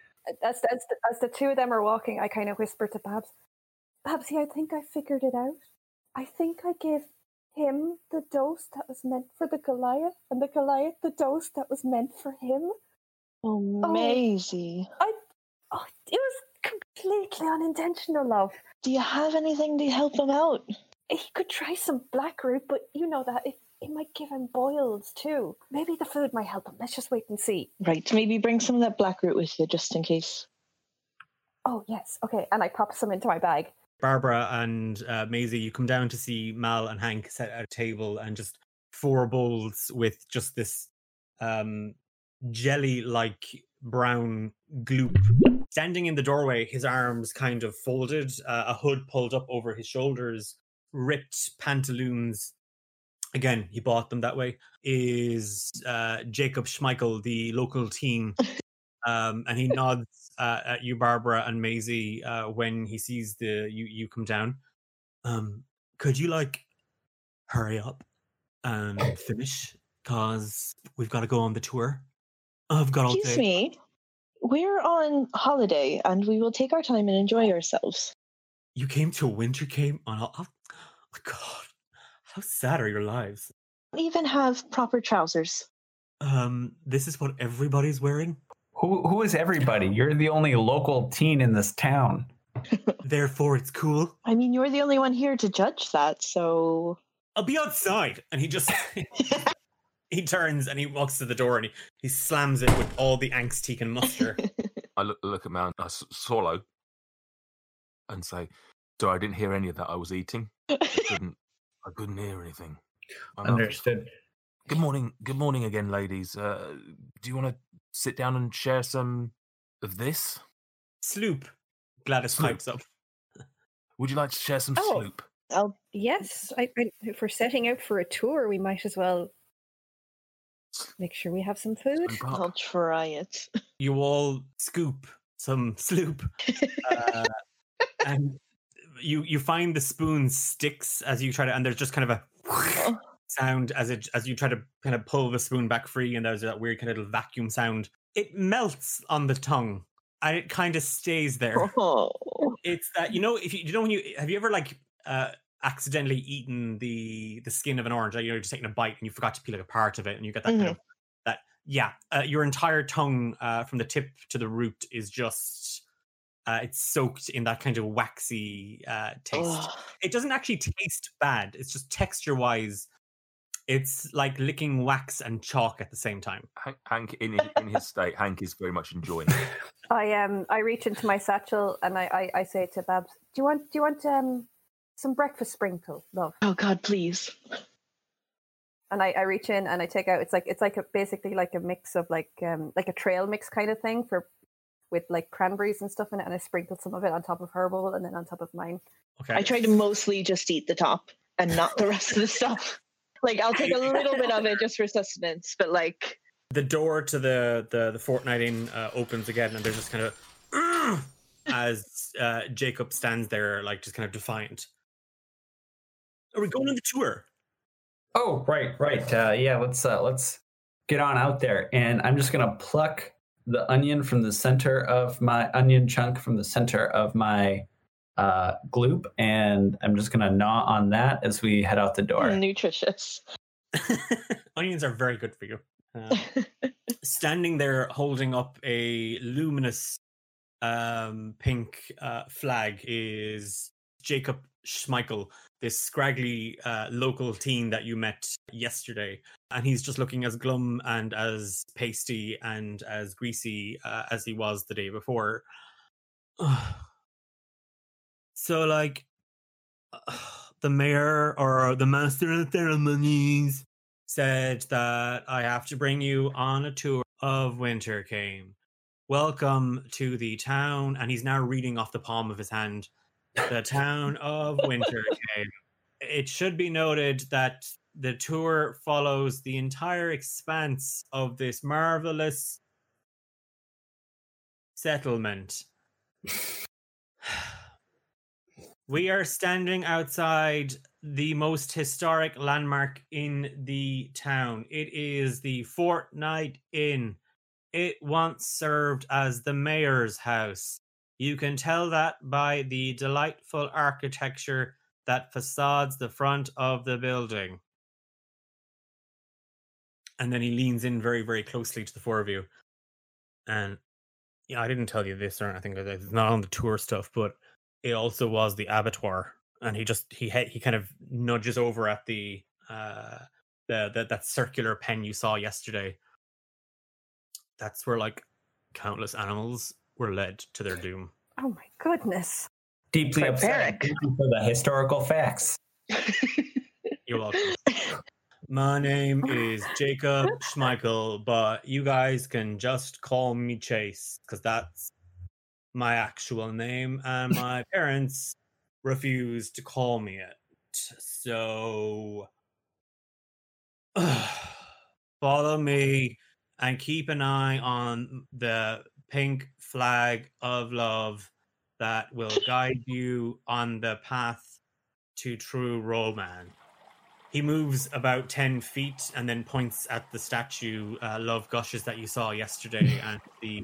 as, 0.43 0.61
as, 0.71 0.79
the, 0.89 0.95
as 1.11 1.19
the 1.19 1.27
two 1.27 1.47
of 1.47 1.57
them 1.57 1.73
are 1.73 1.83
walking, 1.83 2.19
I 2.21 2.27
kind 2.27 2.49
of 2.49 2.57
whisper 2.57 2.87
to 2.87 2.99
Babs, 2.99 3.27
Babsy, 4.05 4.37
I 4.37 4.45
think 4.45 4.71
I 4.73 4.81
figured 4.81 5.23
it 5.23 5.35
out. 5.35 5.55
I 6.15 6.25
think 6.25 6.59
I 6.65 6.73
gave 6.79 7.01
him 7.55 7.97
the 8.11 8.23
dose 8.31 8.67
that 8.75 8.87
was 8.87 9.01
meant 9.03 9.25
for 9.37 9.47
the 9.47 9.57
Goliath, 9.57 10.15
and 10.29 10.41
the 10.41 10.47
Goliath 10.47 10.95
the 11.01 11.11
dose 11.11 11.49
that 11.55 11.69
was 11.69 11.83
meant 11.83 12.11
for 12.21 12.35
him. 12.41 12.71
Oh, 13.43 13.59
Maisie. 13.59 14.89
I, 15.01 15.11
oh, 15.71 15.85
it 16.07 16.19
was 16.19 16.41
completely 16.63 17.47
unintentional, 17.47 18.27
love. 18.27 18.51
Do 18.81 18.91
you 18.91 19.01
have 19.01 19.35
anything 19.35 19.77
to 19.77 19.89
help 19.89 20.17
him 20.17 20.29
out? 20.29 20.63
He 21.09 21.19
could 21.35 21.49
try 21.49 21.75
some 21.75 22.01
black 22.11 22.43
root, 22.43 22.63
but 22.67 22.81
you 22.93 23.07
know 23.07 23.23
that 23.25 23.43
it, 23.45 23.55
it 23.81 23.91
might 23.91 24.13
give 24.15 24.29
him 24.29 24.49
boils 24.53 25.11
too. 25.15 25.55
Maybe 25.69 25.95
the 25.99 26.05
food 26.05 26.31
might 26.33 26.47
help 26.47 26.67
him. 26.67 26.75
Let's 26.79 26.95
just 26.95 27.11
wait 27.11 27.25
and 27.29 27.39
see. 27.39 27.69
Right, 27.85 28.11
maybe 28.13 28.37
bring 28.37 28.59
some 28.59 28.75
of 28.75 28.81
that 28.81 28.97
black 28.97 29.21
root 29.21 29.35
with 29.35 29.59
you 29.59 29.67
just 29.67 29.95
in 29.95 30.03
case. 30.03 30.47
Oh 31.65 31.83
yes, 31.87 32.17
okay. 32.25 32.47
And 32.51 32.63
I 32.63 32.69
pop 32.69 32.93
some 32.93 33.11
into 33.11 33.27
my 33.27 33.39
bag. 33.39 33.67
Barbara 34.01 34.49
and 34.51 35.01
uh, 35.07 35.25
Maisie, 35.29 35.59
you 35.59 35.71
come 35.71 35.85
down 35.85 36.09
to 36.09 36.17
see 36.17 36.51
Mal 36.55 36.87
and 36.87 36.99
Hank 36.99 37.29
set 37.31 37.51
at 37.51 37.63
a 37.63 37.67
table 37.67 38.17
and 38.17 38.35
just 38.35 38.57
four 38.91 39.27
bowls 39.27 39.89
with 39.93 40.27
just 40.27 40.55
this 40.55 40.89
um, 41.39 41.93
jelly-like 42.51 43.45
brown 43.81 44.51
gloop. 44.83 45.17
Standing 45.73 46.05
in 46.05 46.13
the 46.13 46.21
doorway, 46.21 46.65
his 46.65 46.85
arms 46.85 47.33
kind 47.33 47.63
of 47.63 47.75
folded, 47.75 48.31
uh, 48.47 48.65
a 48.67 48.75
hood 48.75 49.07
pulled 49.07 49.33
up 49.33 49.47
over 49.49 49.73
his 49.73 49.87
shoulders, 49.87 50.57
ripped 50.91 51.57
pantaloons. 51.57 52.53
Again, 53.33 53.67
he 53.71 53.79
bought 53.79 54.11
them 54.11 54.21
that 54.21 54.37
way. 54.37 54.59
Is 54.83 55.71
uh, 55.87 56.25
Jacob 56.29 56.65
Schmeichel, 56.65 57.23
the 57.23 57.53
local 57.53 57.89
team, 57.89 58.35
um, 59.07 59.45
and 59.47 59.57
he 59.57 59.67
nods 59.67 60.29
uh, 60.37 60.59
at 60.63 60.83
you, 60.83 60.95
Barbara 60.95 61.43
and 61.47 61.59
Maisie, 61.59 62.23
uh, 62.23 62.49
when 62.49 62.85
he 62.85 62.99
sees 62.99 63.35
the 63.37 63.67
you 63.67 63.85
you 63.85 64.07
come 64.07 64.25
down. 64.25 64.57
Um, 65.25 65.63
could 65.97 66.19
you 66.19 66.27
like 66.27 66.63
hurry 67.47 67.79
up 67.79 68.03
and 68.63 69.01
finish? 69.17 69.75
Cause 70.05 70.75
we've 70.97 71.09
got 71.09 71.21
to 71.21 71.27
go 71.27 71.39
on 71.39 71.53
the 71.53 71.61
tour. 71.61 72.03
I've 72.69 72.91
got 72.91 73.05
all 73.05 73.15
Excuse 73.15 73.37
day. 73.37 73.41
me. 73.41 73.77
We're 74.43 74.81
on 74.81 75.27
holiday 75.33 76.01
and 76.03 76.27
we 76.27 76.41
will 76.41 76.51
take 76.51 76.73
our 76.73 76.81
time 76.81 77.07
and 77.07 77.15
enjoy 77.15 77.49
ourselves. 77.49 78.13
You 78.75 78.87
came 78.87 79.09
to 79.11 79.25
a 79.25 79.29
winter 79.29 79.65
camp 79.65 80.01
on. 80.05 80.21
Oh, 80.21 80.31
oh 80.37 80.45
my 81.13 81.19
God, 81.23 81.65
how 82.23 82.41
sad 82.41 82.81
are 82.81 82.89
your 82.89 83.03
lives? 83.03 83.53
We 83.93 84.01
even 84.01 84.25
have 84.25 84.69
proper 84.69 84.99
trousers. 84.99 85.63
Um, 86.19 86.73
this 86.85 87.07
is 87.07 87.21
what 87.21 87.31
everybody's 87.39 88.01
wearing. 88.01 88.35
Who 88.73 89.07
who 89.07 89.21
is 89.21 89.33
everybody? 89.33 89.87
You're 89.87 90.13
the 90.13 90.29
only 90.29 90.55
local 90.55 91.07
teen 91.07 91.39
in 91.39 91.53
this 91.53 91.73
town. 91.75 92.25
Therefore, 93.05 93.55
it's 93.55 93.71
cool. 93.71 94.13
I 94.25 94.35
mean, 94.35 94.51
you're 94.51 94.69
the 94.69 94.81
only 94.81 94.99
one 94.99 95.13
here 95.13 95.37
to 95.37 95.47
judge 95.47 95.91
that, 95.91 96.21
so. 96.21 96.97
I'll 97.37 97.43
be 97.43 97.57
outside. 97.57 98.23
And 98.31 98.41
he 98.41 98.47
just 98.47 98.71
he 100.13 100.23
turns 100.23 100.67
and 100.67 100.79
he 100.79 100.85
walks 100.85 101.17
to 101.17 101.25
the 101.25 101.35
door 101.35 101.57
and 101.57 101.65
he, 101.65 101.71
he 102.01 102.07
slams 102.09 102.61
it 102.61 102.69
with 102.77 102.93
all 102.97 103.17
the 103.17 103.29
angst 103.31 103.65
he 103.65 103.75
can 103.75 103.89
muster. 103.89 104.37
I 104.97 105.01
look, 105.03 105.17
look 105.23 105.45
at 105.45 105.51
Mal, 105.51 105.71
I 105.79 105.85
s- 105.85 106.03
swallow, 106.11 106.61
and 108.09 108.23
say, 108.23 108.47
"Sorry, 109.01 109.15
I 109.15 109.17
didn't 109.19 109.35
hear 109.35 109.53
any 109.53 109.69
of 109.69 109.75
that. 109.75 109.89
I 109.89 109.95
was 109.95 110.11
eating. 110.13 110.49
I 110.69 110.77
couldn't. 111.07 111.35
I 111.85 111.89
couldn't 111.95 112.17
hear 112.17 112.41
anything." 112.41 112.77
My 113.37 113.43
mouth 113.43 113.51
was 113.51 113.61
Understood. 113.61 114.09
Good 114.67 114.77
morning. 114.77 115.13
Good 115.23 115.35
morning 115.37 115.65
again, 115.65 115.89
ladies. 115.89 116.37
Uh, 116.37 116.75
do 117.21 117.29
you 117.29 117.35
want 117.35 117.47
to 117.47 117.55
sit 117.91 118.15
down 118.15 118.35
and 118.35 118.53
share 118.53 118.83
some 118.83 119.31
of 119.81 119.97
this? 119.97 120.39
Sloop. 121.01 121.45
Gladys 122.05 122.33
Sloop. 122.33 122.51
pipes 122.51 122.67
up. 122.67 122.81
Would 123.97 124.09
you 124.09 124.15
like 124.15 124.31
to 124.31 124.39
share 124.39 124.59
some 124.59 124.75
Oh. 124.79 125.01
sloop? 125.01 125.21
Oh 125.51 125.75
yes, 125.91 126.51
I, 126.57 126.69
I, 126.79 126.85
if 127.01 127.21
we're 127.21 127.27
setting 127.27 127.67
out 127.67 127.81
for 127.81 127.99
a 127.99 128.05
tour, 128.05 128.47
we 128.47 128.57
might 128.57 128.85
as 128.85 128.95
well 128.97 129.29
make 130.99 131.13
sure 131.13 131.31
we 131.31 131.41
have 131.41 131.57
some 131.57 131.75
food. 131.75 132.07
I'll 132.25 132.53
try 132.57 133.05
it. 133.05 133.49
You 133.79 133.95
all 133.95 134.43
scoop 134.57 135.07
some 135.37 135.75
sloop. 135.77 136.23
Uh, 136.89 137.23
and 138.05 138.39
you 139.01 139.23
you 139.23 139.39
find 139.39 139.75
the 139.75 139.81
spoon 139.81 140.29
sticks 140.29 141.01
as 141.01 141.21
you 141.21 141.33
try 141.33 141.45
to 141.45 141.53
and 141.53 141.65
there's 141.65 141.75
just 141.75 141.93
kind 141.93 142.09
of 142.09 142.17
a 142.17 142.99
sound 143.27 143.71
as 143.71 143.89
it 143.89 144.07
as 144.13 144.27
you 144.27 144.35
try 144.35 144.47
to 144.47 144.61
kind 144.83 144.95
of 144.95 145.05
pull 145.05 145.29
the 145.29 145.39
spoon 145.39 145.67
back 145.67 145.87
free 145.87 146.15
and 146.15 146.25
there's 146.25 146.41
that 146.41 146.59
weird 146.59 146.79
kind 146.79 146.89
of 146.89 146.97
little 146.97 147.11
vacuum 147.11 147.49
sound. 147.49 147.89
It 148.15 148.35
melts 148.35 149.03
on 149.09 149.27
the 149.27 149.33
tongue 149.33 149.83
and 150.21 150.37
it 150.37 150.49
kind 150.49 150.75
of 150.75 150.83
stays 150.83 151.37
there. 151.37 151.57
Oh. 151.77 152.11
it's 152.63 152.89
that 152.95 153.13
you 153.13 153.19
know 153.19 153.35
if 153.35 153.53
you, 153.53 153.61
you 153.65 153.73
know 153.73 153.81
when 153.81 153.91
you 153.91 154.01
have 154.17 154.29
you 154.29 154.37
ever 154.37 154.49
like 154.49 154.79
uh 155.05 155.31
accidentally 155.63 156.17
eaten 156.17 156.77
the 156.79 157.41
the 157.45 157.51
skin 157.51 157.79
of 157.79 157.85
an 157.85 157.91
orange. 157.91 158.15
You 158.15 158.21
know 158.21 158.25
you're 158.25 158.39
just 158.39 158.51
taking 158.51 158.65
a 158.65 158.69
bite 158.69 158.95
and 158.99 159.05
you 159.05 159.11
forgot 159.11 159.33
to 159.35 159.41
peel 159.41 159.53
like 159.53 159.61
a 159.63 159.67
part 159.67 159.99
of 159.99 160.07
it 160.07 160.17
and 160.17 160.25
you 160.25 160.31
get 160.31 160.43
that 160.43 160.57
kind 160.57 160.67
of 160.69 160.77
that 161.25 161.39
yeah 161.65 161.91
uh, 162.11 162.23
your 162.25 162.43
entire 162.43 162.83
tongue 162.83 163.35
uh 163.41 163.63
from 163.63 163.77
the 163.77 163.85
tip 163.85 164.09
to 164.29 164.37
the 164.37 164.47
root 164.47 164.85
is 164.91 165.09
just 165.09 165.83
uh 166.45 166.59
it's 166.61 166.81
soaked 166.81 167.29
in 167.29 167.45
that 167.45 167.59
kind 167.59 167.77
of 167.77 167.85
waxy 167.85 168.81
uh 168.87 169.11
taste. 169.23 169.61
Ugh. 169.63 169.69
it 170.01 170.11
doesn't 170.11 170.31
actually 170.31 170.57
taste 170.57 171.11
bad. 171.19 171.55
It's 171.57 171.71
just 171.71 171.89
texture 171.91 172.35
wise 172.35 172.87
it's 173.67 174.13
like 174.13 174.37
licking 174.39 174.83
wax 174.83 175.21
and 175.21 175.41
chalk 175.41 175.79
at 175.79 175.89
the 175.89 175.95
same 175.95 176.19
time. 176.19 176.45
Hank, 176.57 176.77
Hank 176.85 177.13
in, 177.21 177.33
his- 177.33 177.49
in 177.57 177.67
his 177.69 177.87
state, 177.87 178.15
Hank 178.17 178.41
is 178.41 178.55
very 178.59 178.73
much 178.73 178.91
enjoying 178.93 179.29
it. 179.29 179.47
I 179.89 180.13
um 180.13 180.45
I 180.49 180.59
reach 180.59 180.87
into 180.87 181.05
my 181.05 181.17
satchel 181.17 181.77
and 181.83 181.97
I, 181.97 182.29
I, 182.35 182.39
I 182.39 182.43
say 182.43 182.67
to 182.73 182.83
Babs, 182.83 183.11
"Do 183.35 183.41
you 183.41 183.43
want 183.43 183.71
do 183.71 183.79
you 183.79 183.81
want 183.81 184.05
um 184.05 184.47
some 184.95 185.13
breakfast 185.13 185.51
sprinkle, 185.51 186.05
love?" 186.13 186.33
Oh, 186.41 186.53
God, 186.53 186.81
please. 186.81 187.31
And 188.91 189.01
I, 189.01 189.11
I 189.11 189.21
reach 189.21 189.49
in 189.49 189.65
and 189.65 189.81
I 189.81 189.87
take 189.87 190.07
out. 190.07 190.21
It's 190.21 190.33
like 190.33 190.43
it's 190.45 190.61
like 190.61 190.77
a, 190.77 190.83
basically 190.93 191.33
like 191.33 191.55
a 191.55 191.59
mix 191.59 191.95
of 191.95 192.07
like 192.11 192.29
um 192.43 192.71
like 192.75 192.87
a 192.87 192.93
trail 192.93 193.25
mix 193.25 193.49
kind 193.49 193.71
of 193.71 193.79
thing 193.79 194.03
for 194.03 194.27
with 194.91 195.03
like 195.09 195.31
cranberries 195.31 195.81
and 195.81 195.91
stuff 195.91 196.09
in 196.13 196.19
it, 196.19 196.25
and 196.25 196.33
I 196.33 196.37
sprinkle 196.37 196.77
some 196.79 196.93
of 196.93 197.03
it 197.03 197.11
on 197.11 197.23
top 197.23 197.41
of 197.41 197.49
her 197.51 197.67
bowl 197.67 197.93
and 197.95 198.05
then 198.05 198.13
on 198.13 198.23
top 198.25 198.41
of 198.41 198.53
mine. 198.53 198.79
okay 199.21 199.33
I 199.33 199.41
try 199.41 199.59
to 199.59 199.67
mostly 199.67 200.21
just 200.21 200.49
eat 200.51 200.67
the 200.67 200.75
top 200.75 201.09
and 201.39 201.55
not 201.55 201.75
the 201.77 201.87
rest 201.87 202.11
of 202.11 202.17
the 202.17 202.27
stuff. 202.27 202.79
Like, 203.25 203.39
I'll 203.39 203.53
take 203.53 203.73
a 203.73 203.77
little 203.77 204.15
bit 204.15 204.29
of 204.31 204.45
it 204.45 204.59
just 204.59 204.75
for 204.75 204.85
sustenance, 204.85 205.55
but 205.57 205.71
like, 205.71 206.19
the 206.49 206.61
door 206.61 207.01
to 207.03 207.19
the 207.19 207.65
the 207.71 207.91
the 207.91 207.99
Fortnight 207.99 208.41
Inn 208.41 208.67
uh, 208.75 208.91
opens 208.93 209.29
again, 209.29 209.55
and 209.55 209.63
there's 209.63 209.77
just 209.77 209.91
kind 209.93 210.03
of 210.03 211.07
as 211.47 212.11
uh, 212.19 212.41
Jacob 212.53 212.91
stands 212.91 213.29
there, 213.29 213.63
like 213.63 213.81
just 213.81 213.95
kind 213.95 214.05
of 214.05 214.11
defiant. 214.11 214.67
Are 216.35 216.41
we 216.41 216.47
going 216.47 216.67
on 216.67 216.75
the 216.75 216.81
tour? 216.83 217.25
Oh, 218.15 218.43
right, 218.47 218.71
right. 218.79 219.13
Uh, 219.13 219.31
yeah, 219.31 219.57
let's 219.57 219.85
uh, 219.85 220.01
let's 220.01 220.39
get 220.87 220.99
on 220.99 221.17
out 221.17 221.39
there, 221.39 221.69
and 221.73 222.01
I'm 222.03 222.17
just 222.17 222.31
gonna 222.31 222.55
pluck 222.59 223.11
the 223.45 223.69
onion 223.71 224.03
from 224.03 224.21
the 224.21 224.31
center 224.31 224.81
of 224.85 225.19
my 225.21 225.51
onion 225.51 225.87
chunk 225.87 226.17
from 226.17 226.37
the 226.37 226.43
center 226.43 226.87
of 226.87 227.13
my 227.15 227.65
uh, 228.17 228.53
gloop, 228.69 229.05
and 229.17 229.77
I'm 229.81 229.95
just 229.95 230.11
gonna 230.11 230.31
gnaw 230.31 230.63
on 230.65 230.89
that 230.91 231.23
as 231.23 231.41
we 231.41 231.63
head 231.63 231.79
out 231.79 231.95
the 231.95 232.01
door. 232.01 232.29
Nutritious. 232.35 233.21
Onions 234.57 234.83
are 234.83 234.93
very 234.93 235.17
good 235.17 235.35
for 235.35 235.45
you. 235.45 235.59
Uh, 235.95 236.15
standing 237.03 237.57
there 237.57 237.87
holding 237.91 238.33
up 238.33 238.57
a 238.63 239.19
luminous 239.19 239.99
um, 240.61 241.35
pink 241.39 241.91
uh, 242.01 242.23
flag 242.29 242.79
is 242.83 243.71
Jacob 244.01 244.39
Schmeichel, 244.65 245.27
this 245.61 245.79
scraggly 245.79 246.57
uh, 246.65 246.87
local 246.91 247.33
teen 247.33 247.69
that 247.69 247.85
you 247.85 247.95
met 247.95 248.25
yesterday. 248.51 249.21
And 249.51 249.65
he's 249.65 249.81
just 249.81 249.97
looking 249.97 250.25
as 250.25 250.35
glum 250.35 250.81
and 250.85 251.13
as 251.13 251.63
pasty 251.75 252.37
and 252.41 252.81
as 252.83 253.13
greasy 253.13 253.79
uh, 253.83 254.03
as 254.11 254.25
he 254.25 254.33
was 254.33 254.65
the 254.65 254.75
day 254.75 254.89
before. 254.89 255.43
so, 258.33 258.65
like, 258.65 259.05
the 260.61 260.69
mayor 260.69 261.37
or 261.37 261.75
the 261.75 261.85
master 261.85 262.31
of 262.31 262.51
ceremonies 262.51 263.65
said 264.05 264.65
that 264.69 265.23
I 265.27 265.41
have 265.41 265.65
to 265.67 265.77
bring 265.77 266.01
you 266.01 266.31
on 266.35 266.65
a 266.65 266.71
tour 266.71 267.03
of 267.21 267.55
Wintercame. 267.55 268.53
Welcome 269.07 269.85
to 269.91 270.17
the 270.17 270.37
town. 270.37 270.97
And 270.99 271.09
he's 271.09 271.23
now 271.23 271.39
reading 271.41 271.77
off 271.77 271.91
the 271.91 271.99
palm 271.99 272.31
of 272.31 272.37
his 272.37 272.49
hand 272.49 272.87
the 273.35 273.61
town 273.61 274.17
of 274.17 274.57
Wintercame. 274.59 275.49
It 276.01 276.27
should 276.27 276.57
be 276.57 276.69
noted 276.69 277.23
that 277.31 277.65
the 277.99 278.13
tour 278.13 278.77
follows 278.83 279.41
the 279.41 279.57
entire 279.57 280.11
expanse 280.11 281.05
of 281.11 281.37
this 281.37 281.63
marvelous 281.63 282.59
settlement. 284.75 285.63
we 288.87 289.09
are 289.09 289.23
standing 289.23 289.85
outside 289.85 290.73
the 291.01 291.33
most 291.33 291.71
historic 291.71 292.37
landmark 292.37 293.01
in 293.11 293.49
the 293.63 294.09
town. 294.13 294.65
It 294.69 294.93
is 294.93 295.41
the 295.41 295.63
Fortnight 295.63 296.57
Inn. 296.71 297.15
It 297.71 297.95
once 298.01 298.47
served 298.47 299.05
as 299.09 299.43
the 299.43 299.53
mayor's 299.53 300.17
house. 300.17 300.79
You 301.23 301.37
can 301.37 301.55
tell 301.55 301.89
that 301.89 302.15
by 302.29 302.63
the 302.63 302.91
delightful 302.95 303.69
architecture 303.73 304.75
that 305.07 305.31
facades 305.31 305.97
the 305.97 306.09
front 306.09 306.49
of 306.57 306.83
the 306.83 306.97
building. 306.97 307.61
And 310.19 310.33
then 310.33 310.41
he 310.41 310.51
leans 310.51 310.83
in 310.83 311.01
very, 311.01 311.21
very 311.21 311.41
closely 311.41 311.85
to 311.85 311.93
the 311.93 312.01
four 312.01 312.19
of 312.19 312.27
you. 312.27 312.43
And 313.47 313.77
yeah, 314.49 314.61
I 314.61 314.67
didn't 314.67 314.87
tell 314.87 315.07
you 315.07 315.15
this 315.15 315.41
or 315.41 315.49
anything. 315.49 315.77
It's 315.77 316.11
not 316.11 316.27
on 316.27 316.41
the 316.41 316.47
tour 316.47 316.77
stuff, 316.77 317.09
but 317.15 317.37
it 317.83 317.93
also 317.93 318.27
was 318.27 318.57
the 318.57 318.65
abattoir. 318.65 319.33
And 319.61 319.77
he 319.77 319.85
just 319.85 320.11
he 320.11 320.29
he 320.29 320.59
kind 320.59 320.75
of 320.75 320.89
nudges 321.09 321.57
over 321.57 321.87
at 321.87 322.05
the 322.05 322.43
uh 322.69 323.19
the, 323.69 323.91
the 323.93 324.07
that 324.09 324.25
circular 324.25 324.75
pen 324.75 325.05
you 325.05 325.13
saw 325.13 325.35
yesterday. 325.35 325.97
That's 327.59 327.87
where 327.87 327.97
like 327.97 328.21
countless 328.73 329.15
animals 329.15 329.73
were 329.97 330.13
led 330.13 330.39
to 330.53 330.63
their 330.63 330.75
doom. 330.75 331.11
Oh 331.41 331.49
my 331.49 331.65
goodness. 331.79 332.49
Deeply 332.91 333.27
upset 333.27 333.81
for 333.83 334.29
the 334.29 334.43
historical 334.43 335.01
facts. 335.01 335.57
You're 337.07 337.19
welcome. 337.19 337.41
My 338.49 338.77
name 338.77 339.23
is 339.29 339.63
Jacob 339.77 340.29
Schmeichel, 340.43 341.25
but 341.25 341.67
you 341.67 341.83
guys 341.83 342.27
can 342.27 342.59
just 342.59 343.01
call 343.01 343.33
me 343.33 343.57
Chase 343.57 344.19
because 344.21 344.41
that's 344.41 344.91
my 345.73 345.95
actual 345.95 346.51
name, 346.51 347.01
and 347.03 347.33
my 347.35 347.63
parents 347.73 348.35
refused 348.83 349.55
to 349.55 349.61
call 349.61 349.99
me 349.99 350.17
it. 350.17 350.35
So 350.73 352.27
follow 355.19 355.57
me 355.57 356.19
and 356.59 356.77
keep 356.77 357.09
an 357.09 357.21
eye 357.21 357.57
on 357.57 358.27
the 358.33 358.83
pink 359.13 359.47
flag 359.59 360.27
of 360.41 360.73
love 360.73 361.29
that 361.79 362.11
will 362.15 362.35
guide 362.47 362.81
you 362.87 363.39
on 363.47 363.79
the 363.79 363.99
path 364.03 364.59
to 365.15 365.37
true 365.37 365.79
romance. 365.81 366.49
He 367.29 367.39
moves 367.43 367.87
about 367.93 368.27
10 368.27 368.61
feet 368.61 369.11
and 369.15 369.29
then 369.29 369.43
points 369.43 369.85
at 369.91 370.11
the 370.11 370.17
statue, 370.17 370.97
uh, 371.03 371.19
Love 371.19 371.47
Gushes, 371.51 371.83
that 371.83 371.99
you 371.99 372.07
saw 372.07 372.31
yesterday, 372.31 372.99
and 373.05 373.21
the 373.41 373.63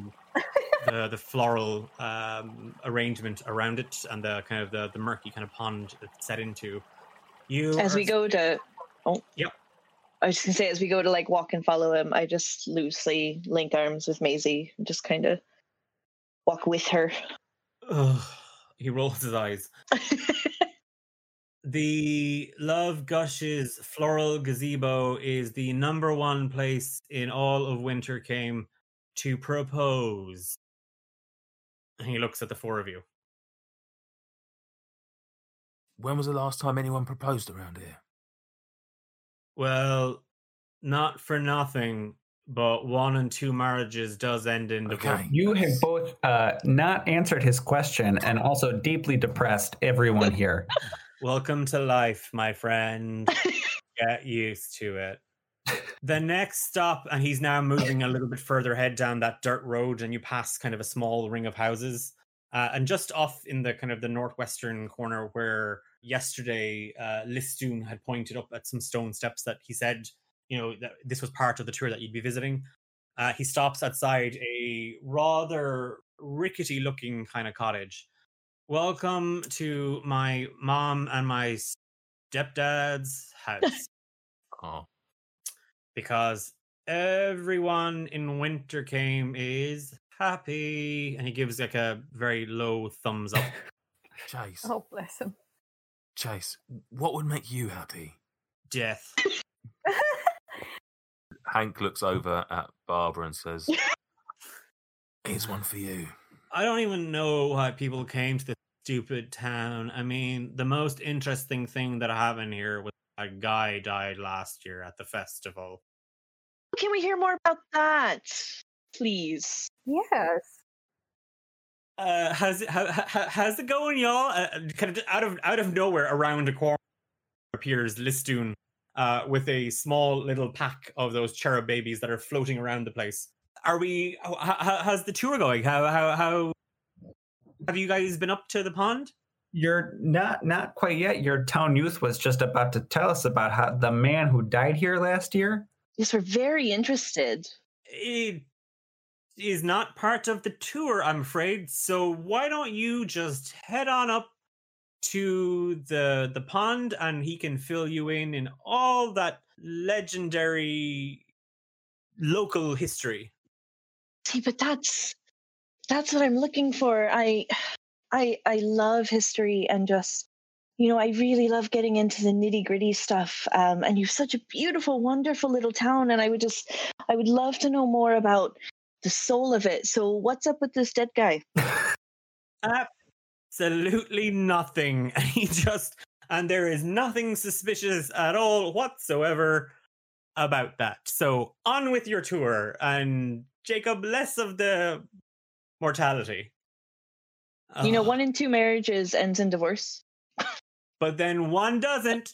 the, 0.86 1.08
the 1.08 1.18
floral 1.18 1.90
um, 2.00 2.76
arrangement 2.86 3.42
around 3.48 3.80
it 3.80 4.06
and 4.12 4.24
the 4.24 4.44
kind 4.48 4.62
of 4.62 4.70
the, 4.72 4.90
the 4.94 5.00
murky 5.00 5.32
kind 5.32 5.44
of 5.44 5.52
pond 5.52 5.96
it's 6.02 6.28
set 6.28 6.40
into. 6.40 6.82
You 7.48 7.78
As 7.80 7.96
are 7.96 7.98
we 7.98 8.06
go 8.06 8.28
to, 8.28 8.60
oh, 9.06 9.24
Yep. 9.36 9.52
I 10.22 10.28
was 10.28 10.36
just 10.36 10.46
gonna 10.46 10.54
say, 10.56 10.70
as 10.70 10.82
we 10.82 10.88
go 10.88 11.02
to 11.02 11.10
like 11.10 11.30
walk 11.30 11.54
and 11.54 11.64
follow 11.64 11.94
him, 11.94 12.14
I 12.14 12.26
just 12.26 12.68
loosely 12.68 13.42
link 13.46 13.74
arms 13.74 14.08
with 14.08 14.22
Maisie 14.22 14.74
and 14.78 14.86
just 14.86 15.04
kind 15.04 15.26
of 15.26 15.40
walk 16.46 16.68
with 16.68 16.88
her. 16.88 17.12
Ugh, 17.90 18.22
he 18.78 18.90
rolls 18.90 19.22
his 19.22 19.34
eyes. 19.34 19.70
The 21.66 22.52
Love 22.58 23.06
Gushes 23.06 23.78
floral 23.84 24.40
gazebo 24.40 25.18
is 25.18 25.52
the 25.52 25.72
number 25.74 26.14
one 26.14 26.50
place 26.50 27.00
in 27.10 27.30
all 27.30 27.66
of 27.66 27.80
Wintercame 27.80 28.66
to 29.18 29.38
propose. 29.38 30.58
And 32.00 32.08
he 32.08 32.18
looks 32.18 32.42
at 32.42 32.50
the 32.50 32.56
four 32.56 32.80
of 32.80 32.88
you. 32.88 33.04
When 35.98 36.18
was 36.18 36.28
the 36.28 36.34
last 36.34 36.60
time 36.60 36.78
anyone 36.78 37.06
proposed 37.06 37.50
around 37.50 37.78
here? 37.78 37.98
Well, 39.60 40.24
not 40.82 41.20
for 41.20 41.38
nothing, 41.38 42.14
but 42.48 42.88
one 42.88 43.18
and 43.18 43.30
two 43.30 43.52
marriages 43.52 44.16
does 44.16 44.48
end 44.48 44.72
in 44.72 44.86
divorce. 44.86 45.20
Okay. 45.20 45.28
You 45.34 45.54
have 45.54 45.82
both 45.82 46.16
uh, 46.24 46.54
not 46.64 47.06
answered 47.10 47.44
his 47.44 47.60
question 47.60 48.18
and 48.20 48.40
also 48.40 48.72
deeply 48.72 49.18
depressed 49.18 49.76
everyone 49.82 50.32
here. 50.32 50.66
Welcome 51.22 51.66
to 51.66 51.80
life, 51.80 52.30
my 52.32 52.54
friend. 52.54 53.28
Get 54.00 54.26
used 54.26 54.78
to 54.78 54.96
it. 54.96 55.20
The 56.04 56.22
next 56.22 56.70
stop, 56.70 57.06
and 57.12 57.22
he's 57.22 57.42
now 57.42 57.62
moving 57.62 58.04
a 58.04 58.08
little 58.08 58.30
bit 58.30 58.40
further 58.40 58.72
ahead 58.72 58.96
down 58.96 59.20
that 59.20 59.42
dirt 59.42 59.66
road, 59.66 60.02
and 60.02 60.14
you 60.14 60.22
pass 60.22 60.58
kind 60.58 60.74
of 60.74 60.80
a 60.80 60.86
small 60.86 61.30
ring 61.30 61.46
of 61.46 61.56
houses. 61.56 62.14
Uh, 62.54 62.70
and 62.74 62.88
just 62.88 63.12
off 63.12 63.42
in 63.46 63.62
the 63.62 63.74
kind 63.74 63.92
of 63.92 64.00
the 64.00 64.08
northwestern 64.08 64.88
corner 64.88 65.32
where 65.34 65.82
yesterday 66.02 66.94
uh, 67.00 67.22
Listoon 67.28 67.82
had 67.82 68.04
pointed 68.06 68.38
up 68.38 68.48
at 68.54 68.68
some 68.68 68.82
stone 68.82 69.14
steps 69.14 69.44
that 69.44 69.58
he 69.64 69.74
said, 69.74 70.08
you 70.48 70.58
know, 70.58 70.74
that 70.82 70.92
this 71.06 71.22
was 71.22 71.30
part 71.32 71.60
of 71.60 71.66
the 71.66 71.72
tour 71.72 71.90
that 71.90 72.02
you'd 72.02 72.14
be 72.14 72.22
visiting. 72.22 72.64
Uh, 73.18 73.34
he 73.34 73.44
stops 73.44 73.84
outside 73.84 74.36
a 74.38 74.96
rather 75.04 75.98
rickety 76.20 76.80
looking 76.80 77.26
kind 77.26 77.48
of 77.48 77.54
cottage. 77.54 78.08
Welcome 78.68 79.44
to 79.50 80.02
my 80.06 80.48
mom 80.62 81.10
and 81.12 81.28
my 81.28 81.58
stepdad's 82.34 83.34
house 83.44 83.88
Oh, 84.64 84.88
because 85.96 86.54
everyone 86.88 88.08
in 88.12 88.40
Wintercame 88.40 89.34
is 89.38 89.98
happy 90.18 91.16
and 91.18 91.26
he 91.26 91.34
gives 91.34 91.60
like 91.60 91.76
a 91.76 92.02
very 92.14 92.46
low 92.46 92.90
thumbs 92.90 93.34
up 93.34 93.44
Chase, 94.28 94.66
Oh, 94.70 94.86
bless 94.92 95.20
him. 95.20 95.34
Chase, 96.20 96.58
what 96.90 97.14
would 97.14 97.26
make 97.26 97.50
you 97.50 97.70
happy? 97.70 98.16
death 98.70 99.16
Hank 101.48 101.80
looks 101.80 102.04
over 102.04 102.46
at 102.52 102.70
Barbara 102.88 103.26
and 103.28 103.36
says, 103.36 103.68
"Here's 105.24 105.48
one 105.48 105.62
for 105.64 105.78
you." 105.78 106.08
i 106.52 106.66
don't 106.66 106.80
even 106.80 107.10
know 107.12 107.48
why 107.48 107.72
people 107.72 108.04
came 108.04 108.38
to 108.38 108.46
this 108.48 108.56
stupid 108.84 109.32
town 109.32 109.92
i 109.96 110.04
mean 110.04 110.52
the 110.56 110.66
most 110.66 111.00
interesting 111.00 111.66
thing 111.66 112.00
that 112.00 112.10
happened 112.10 112.54
here 112.54 112.82
was 112.82 112.92
a 113.18 113.28
guy 113.30 113.80
died 113.80 114.18
last 114.18 114.66
year 114.66 114.82
at 114.84 114.98
the 114.98 115.06
festival 115.06 115.82
Can 116.78 116.92
we 116.92 117.00
hear 117.00 117.16
more 117.16 117.38
about 117.46 117.60
that, 117.74 118.26
please? 118.96 119.70
Yes. 119.86 120.42
Uh 122.00 122.34
how's 122.34 122.62
it 122.62 122.70
how, 122.70 122.86
how, 122.92 123.28
how's 123.28 123.60
it 123.60 123.68
going 123.68 123.98
y'all 123.98 124.32
uh, 124.32 124.48
kind 124.78 124.98
of 124.98 125.04
out 125.08 125.24
of 125.24 125.38
out 125.44 125.60
of 125.60 125.74
nowhere 125.74 126.08
around 126.12 126.50
a 126.50 126.54
corner 126.54 126.78
appears 127.54 128.00
listoon 128.00 128.54
uh 128.96 129.24
with 129.28 129.48
a 129.50 129.70
small 129.70 130.18
little 130.24 130.50
pack 130.50 130.92
of 130.98 131.14
those 131.14 131.34
cherub 131.34 131.68
babies 131.68 132.00
that 132.00 132.10
are 132.10 132.18
floating 132.18 132.58
around 132.58 132.86
the 132.88 132.92
place 132.92 133.28
are 133.66 133.78
we 133.78 134.18
how, 134.24 134.36
how, 134.36 134.78
how's 134.82 135.04
the 135.04 135.12
tour 135.12 135.38
going 135.38 135.62
how 135.64 135.86
how 135.88 136.16
how 136.16 136.52
have 137.68 137.78
you 137.78 137.88
guys 137.88 138.18
been 138.18 138.30
up 138.30 138.48
to 138.48 138.64
the 138.64 138.72
pond 138.72 139.12
You're 139.52 139.98
not 140.00 140.46
not 140.46 140.76
quite 140.76 140.98
yet. 140.98 141.24
Your 141.24 141.44
town 141.44 141.76
youth 141.76 142.02
was 142.02 142.18
just 142.18 142.42
about 142.42 142.72
to 142.74 142.82
tell 142.82 143.10
us 143.10 143.26
about 143.26 143.52
how 143.52 143.76
the 143.76 143.92
man 143.92 144.28
who 144.28 144.44
died 144.44 144.76
here 144.76 144.98
last 144.98 145.36
year. 145.36 145.68
Yes, 145.98 146.14
we're 146.14 146.22
very 146.22 146.72
interested. 146.72 147.48
It 147.86 148.44
is 149.40 149.64
not 149.64 149.96
part 149.96 150.28
of 150.28 150.44
the 150.44 150.52
tour, 150.52 151.04
I'm 151.04 151.22
afraid. 151.22 151.70
So 151.70 152.14
why 152.14 152.50
don't 152.50 152.74
you 152.74 153.06
just 153.06 153.54
head 153.54 153.88
on 153.88 154.10
up 154.10 154.30
to 155.02 155.76
the 155.88 156.30
the 156.34 156.42
pond 156.42 156.94
and 157.00 157.24
he 157.24 157.38
can 157.38 157.58
fill 157.58 157.88
you 157.88 158.10
in 158.10 158.34
in 158.34 158.50
all 158.66 159.14
that 159.14 159.42
legendary 159.62 161.26
local 162.20 162.76
history. 162.76 163.32
See, 164.26 164.42
but 164.42 164.58
that's 164.58 165.16
that's 165.88 166.14
what 166.14 166.22
I'm 166.22 166.36
looking 166.36 166.74
for. 166.74 167.10
I 167.12 167.46
I 168.12 168.38
I 168.46 168.60
love 168.62 169.10
history 169.10 169.68
and 169.70 169.88
just 169.88 170.30
you 170.78 170.88
know, 170.88 170.98
I 170.98 171.08
really 171.08 171.50
love 171.50 171.72
getting 171.72 171.98
into 171.98 172.24
the 172.24 172.30
nitty 172.30 172.64
gritty 172.64 172.94
stuff. 172.94 173.50
Um, 173.52 173.84
and 173.84 174.00
you've 174.00 174.10
such 174.10 174.34
a 174.34 174.40
beautiful, 174.48 175.02
wonderful 175.02 175.52
little 175.52 175.74
town, 175.74 176.10
and 176.10 176.22
I 176.22 176.30
would 176.30 176.40
just, 176.40 176.72
I 177.10 177.18
would 177.18 177.28
love 177.28 177.60
to 177.60 177.70
know 177.70 177.86
more 177.86 178.14
about 178.14 178.58
the 179.04 179.10
soul 179.10 179.54
of 179.54 179.66
it. 179.66 179.86
So, 179.86 180.12
what's 180.12 180.48
up 180.48 180.58
with 180.62 180.74
this 180.74 180.94
dead 180.94 181.10
guy? 181.16 181.44
Absolutely 182.64 184.32
nothing. 184.32 185.12
And 185.16 185.24
he 185.24 185.48
just, 185.48 185.96
and 186.30 186.50
there 186.50 186.68
is 186.68 186.84
nothing 186.84 187.36
suspicious 187.36 188.12
at 188.16 188.36
all 188.36 188.74
whatsoever 188.74 189.72
about 190.36 190.78
that. 190.78 190.98
So, 191.06 191.56
on 191.66 191.92
with 191.92 192.08
your 192.08 192.22
tour, 192.22 192.76
and 192.82 193.46
Jacob, 193.64 194.04
less 194.04 194.38
of 194.38 194.58
the 194.58 195.04
mortality. 195.82 196.52
You 197.84 197.92
know, 197.92 198.02
one 198.02 198.20
in 198.20 198.34
two 198.34 198.50
marriages 198.50 199.14
ends 199.14 199.40
in 199.40 199.52
divorce. 199.52 200.04
but 201.00 201.18
then 201.18 201.52
one 201.52 201.80
doesn't. 201.80 202.32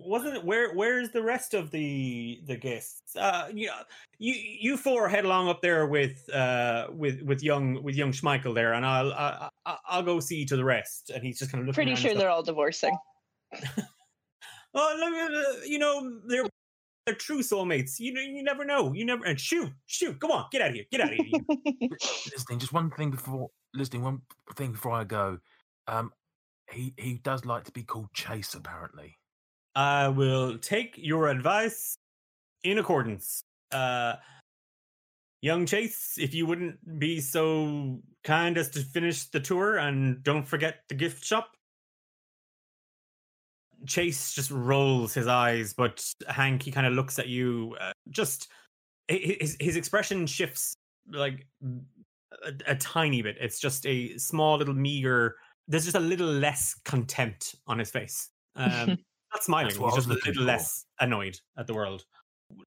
Wasn't 0.00 0.36
it? 0.36 0.44
Where 0.44 0.72
Where's 0.74 1.10
the 1.10 1.22
rest 1.22 1.54
of 1.54 1.70
the 1.70 2.40
the 2.46 2.56
guests? 2.56 3.16
Uh, 3.16 3.48
you 3.52 3.70
you 4.18 4.34
you 4.34 4.76
four 4.76 5.08
head 5.08 5.24
along 5.24 5.48
up 5.48 5.62
there 5.62 5.86
with 5.86 6.28
uh 6.32 6.88
with 6.90 7.22
with 7.22 7.42
young 7.42 7.82
with 7.82 7.94
young 7.94 8.12
Schmeichel 8.12 8.54
there, 8.54 8.74
and 8.74 8.84
I'll 8.84 9.12
I, 9.12 9.48
I- 9.66 9.76
I'll 9.88 10.02
go 10.02 10.20
see 10.20 10.44
to 10.46 10.56
the 10.56 10.64
rest. 10.64 11.10
And 11.14 11.24
he's 11.24 11.38
just 11.38 11.50
kind 11.50 11.62
of 11.62 11.66
looking. 11.68 11.86
Pretty 11.86 12.00
sure 12.00 12.14
they're 12.14 12.30
all 12.30 12.42
divorcing. 12.42 12.96
Oh, 14.76 14.96
look 14.98 15.68
you 15.68 15.78
know 15.78 16.18
they're 16.26 16.46
they're 17.06 17.14
true 17.14 17.42
soulmates. 17.42 18.00
You 18.00 18.12
know 18.12 18.20
you 18.20 18.42
never 18.42 18.64
know. 18.64 18.92
You 18.92 19.04
never 19.04 19.24
and 19.24 19.38
shoot 19.38 19.70
shoot. 19.86 20.18
Come 20.20 20.32
on, 20.32 20.46
get 20.50 20.62
out 20.62 20.70
of 20.70 20.74
here. 20.74 20.84
Get 20.90 21.00
out 21.00 21.12
of 21.12 21.18
here. 21.24 21.40
listening, 22.32 22.58
just 22.58 22.72
one 22.72 22.90
thing 22.90 23.12
before 23.12 23.50
listening, 23.72 24.02
one 24.02 24.22
thing 24.56 24.72
before 24.72 24.90
I 24.90 25.04
go. 25.04 25.38
Um, 25.86 26.12
he 26.70 26.94
he 26.96 27.14
does 27.14 27.44
like 27.44 27.64
to 27.64 27.72
be 27.72 27.82
called 27.82 28.12
Chase, 28.14 28.54
apparently. 28.54 29.16
I 29.74 30.08
will 30.08 30.58
take 30.58 30.94
your 30.96 31.28
advice 31.28 31.96
in 32.62 32.78
accordance. 32.78 33.44
Uh, 33.72 34.14
young 35.42 35.66
Chase, 35.66 36.14
if 36.16 36.32
you 36.32 36.46
wouldn't 36.46 36.98
be 36.98 37.20
so 37.20 38.00
kind 38.22 38.56
as 38.56 38.70
to 38.70 38.80
finish 38.80 39.28
the 39.30 39.40
tour 39.40 39.76
and 39.76 40.22
don't 40.22 40.46
forget 40.46 40.76
the 40.88 40.94
gift 40.94 41.24
shop. 41.24 41.50
Chase 43.86 44.32
just 44.32 44.50
rolls 44.50 45.12
his 45.12 45.26
eyes, 45.26 45.74
but 45.74 46.02
Hank, 46.28 46.62
he 46.62 46.70
kind 46.70 46.86
of 46.86 46.94
looks 46.94 47.18
at 47.18 47.28
you. 47.28 47.76
Uh, 47.78 47.92
just 48.08 48.48
his 49.08 49.58
his 49.60 49.76
expression 49.76 50.26
shifts 50.26 50.74
like 51.12 51.46
a, 51.62 52.52
a 52.68 52.76
tiny 52.76 53.20
bit. 53.20 53.36
It's 53.38 53.60
just 53.60 53.84
a 53.84 54.16
small 54.16 54.56
little 54.56 54.74
meager. 54.74 55.36
There's 55.66 55.84
just 55.84 55.96
a 55.96 56.00
little 56.00 56.28
less 56.28 56.74
contempt 56.84 57.54
on 57.66 57.78
his 57.78 57.90
face. 57.90 58.30
Um, 58.56 58.98
not 59.32 59.42
smiling. 59.42 59.70
He's 59.70 59.94
just 59.94 60.06
a 60.06 60.10
little 60.10 60.34
for. 60.34 60.40
less 60.40 60.84
annoyed 61.00 61.38
at 61.58 61.66
the 61.66 61.74
world. 61.74 62.04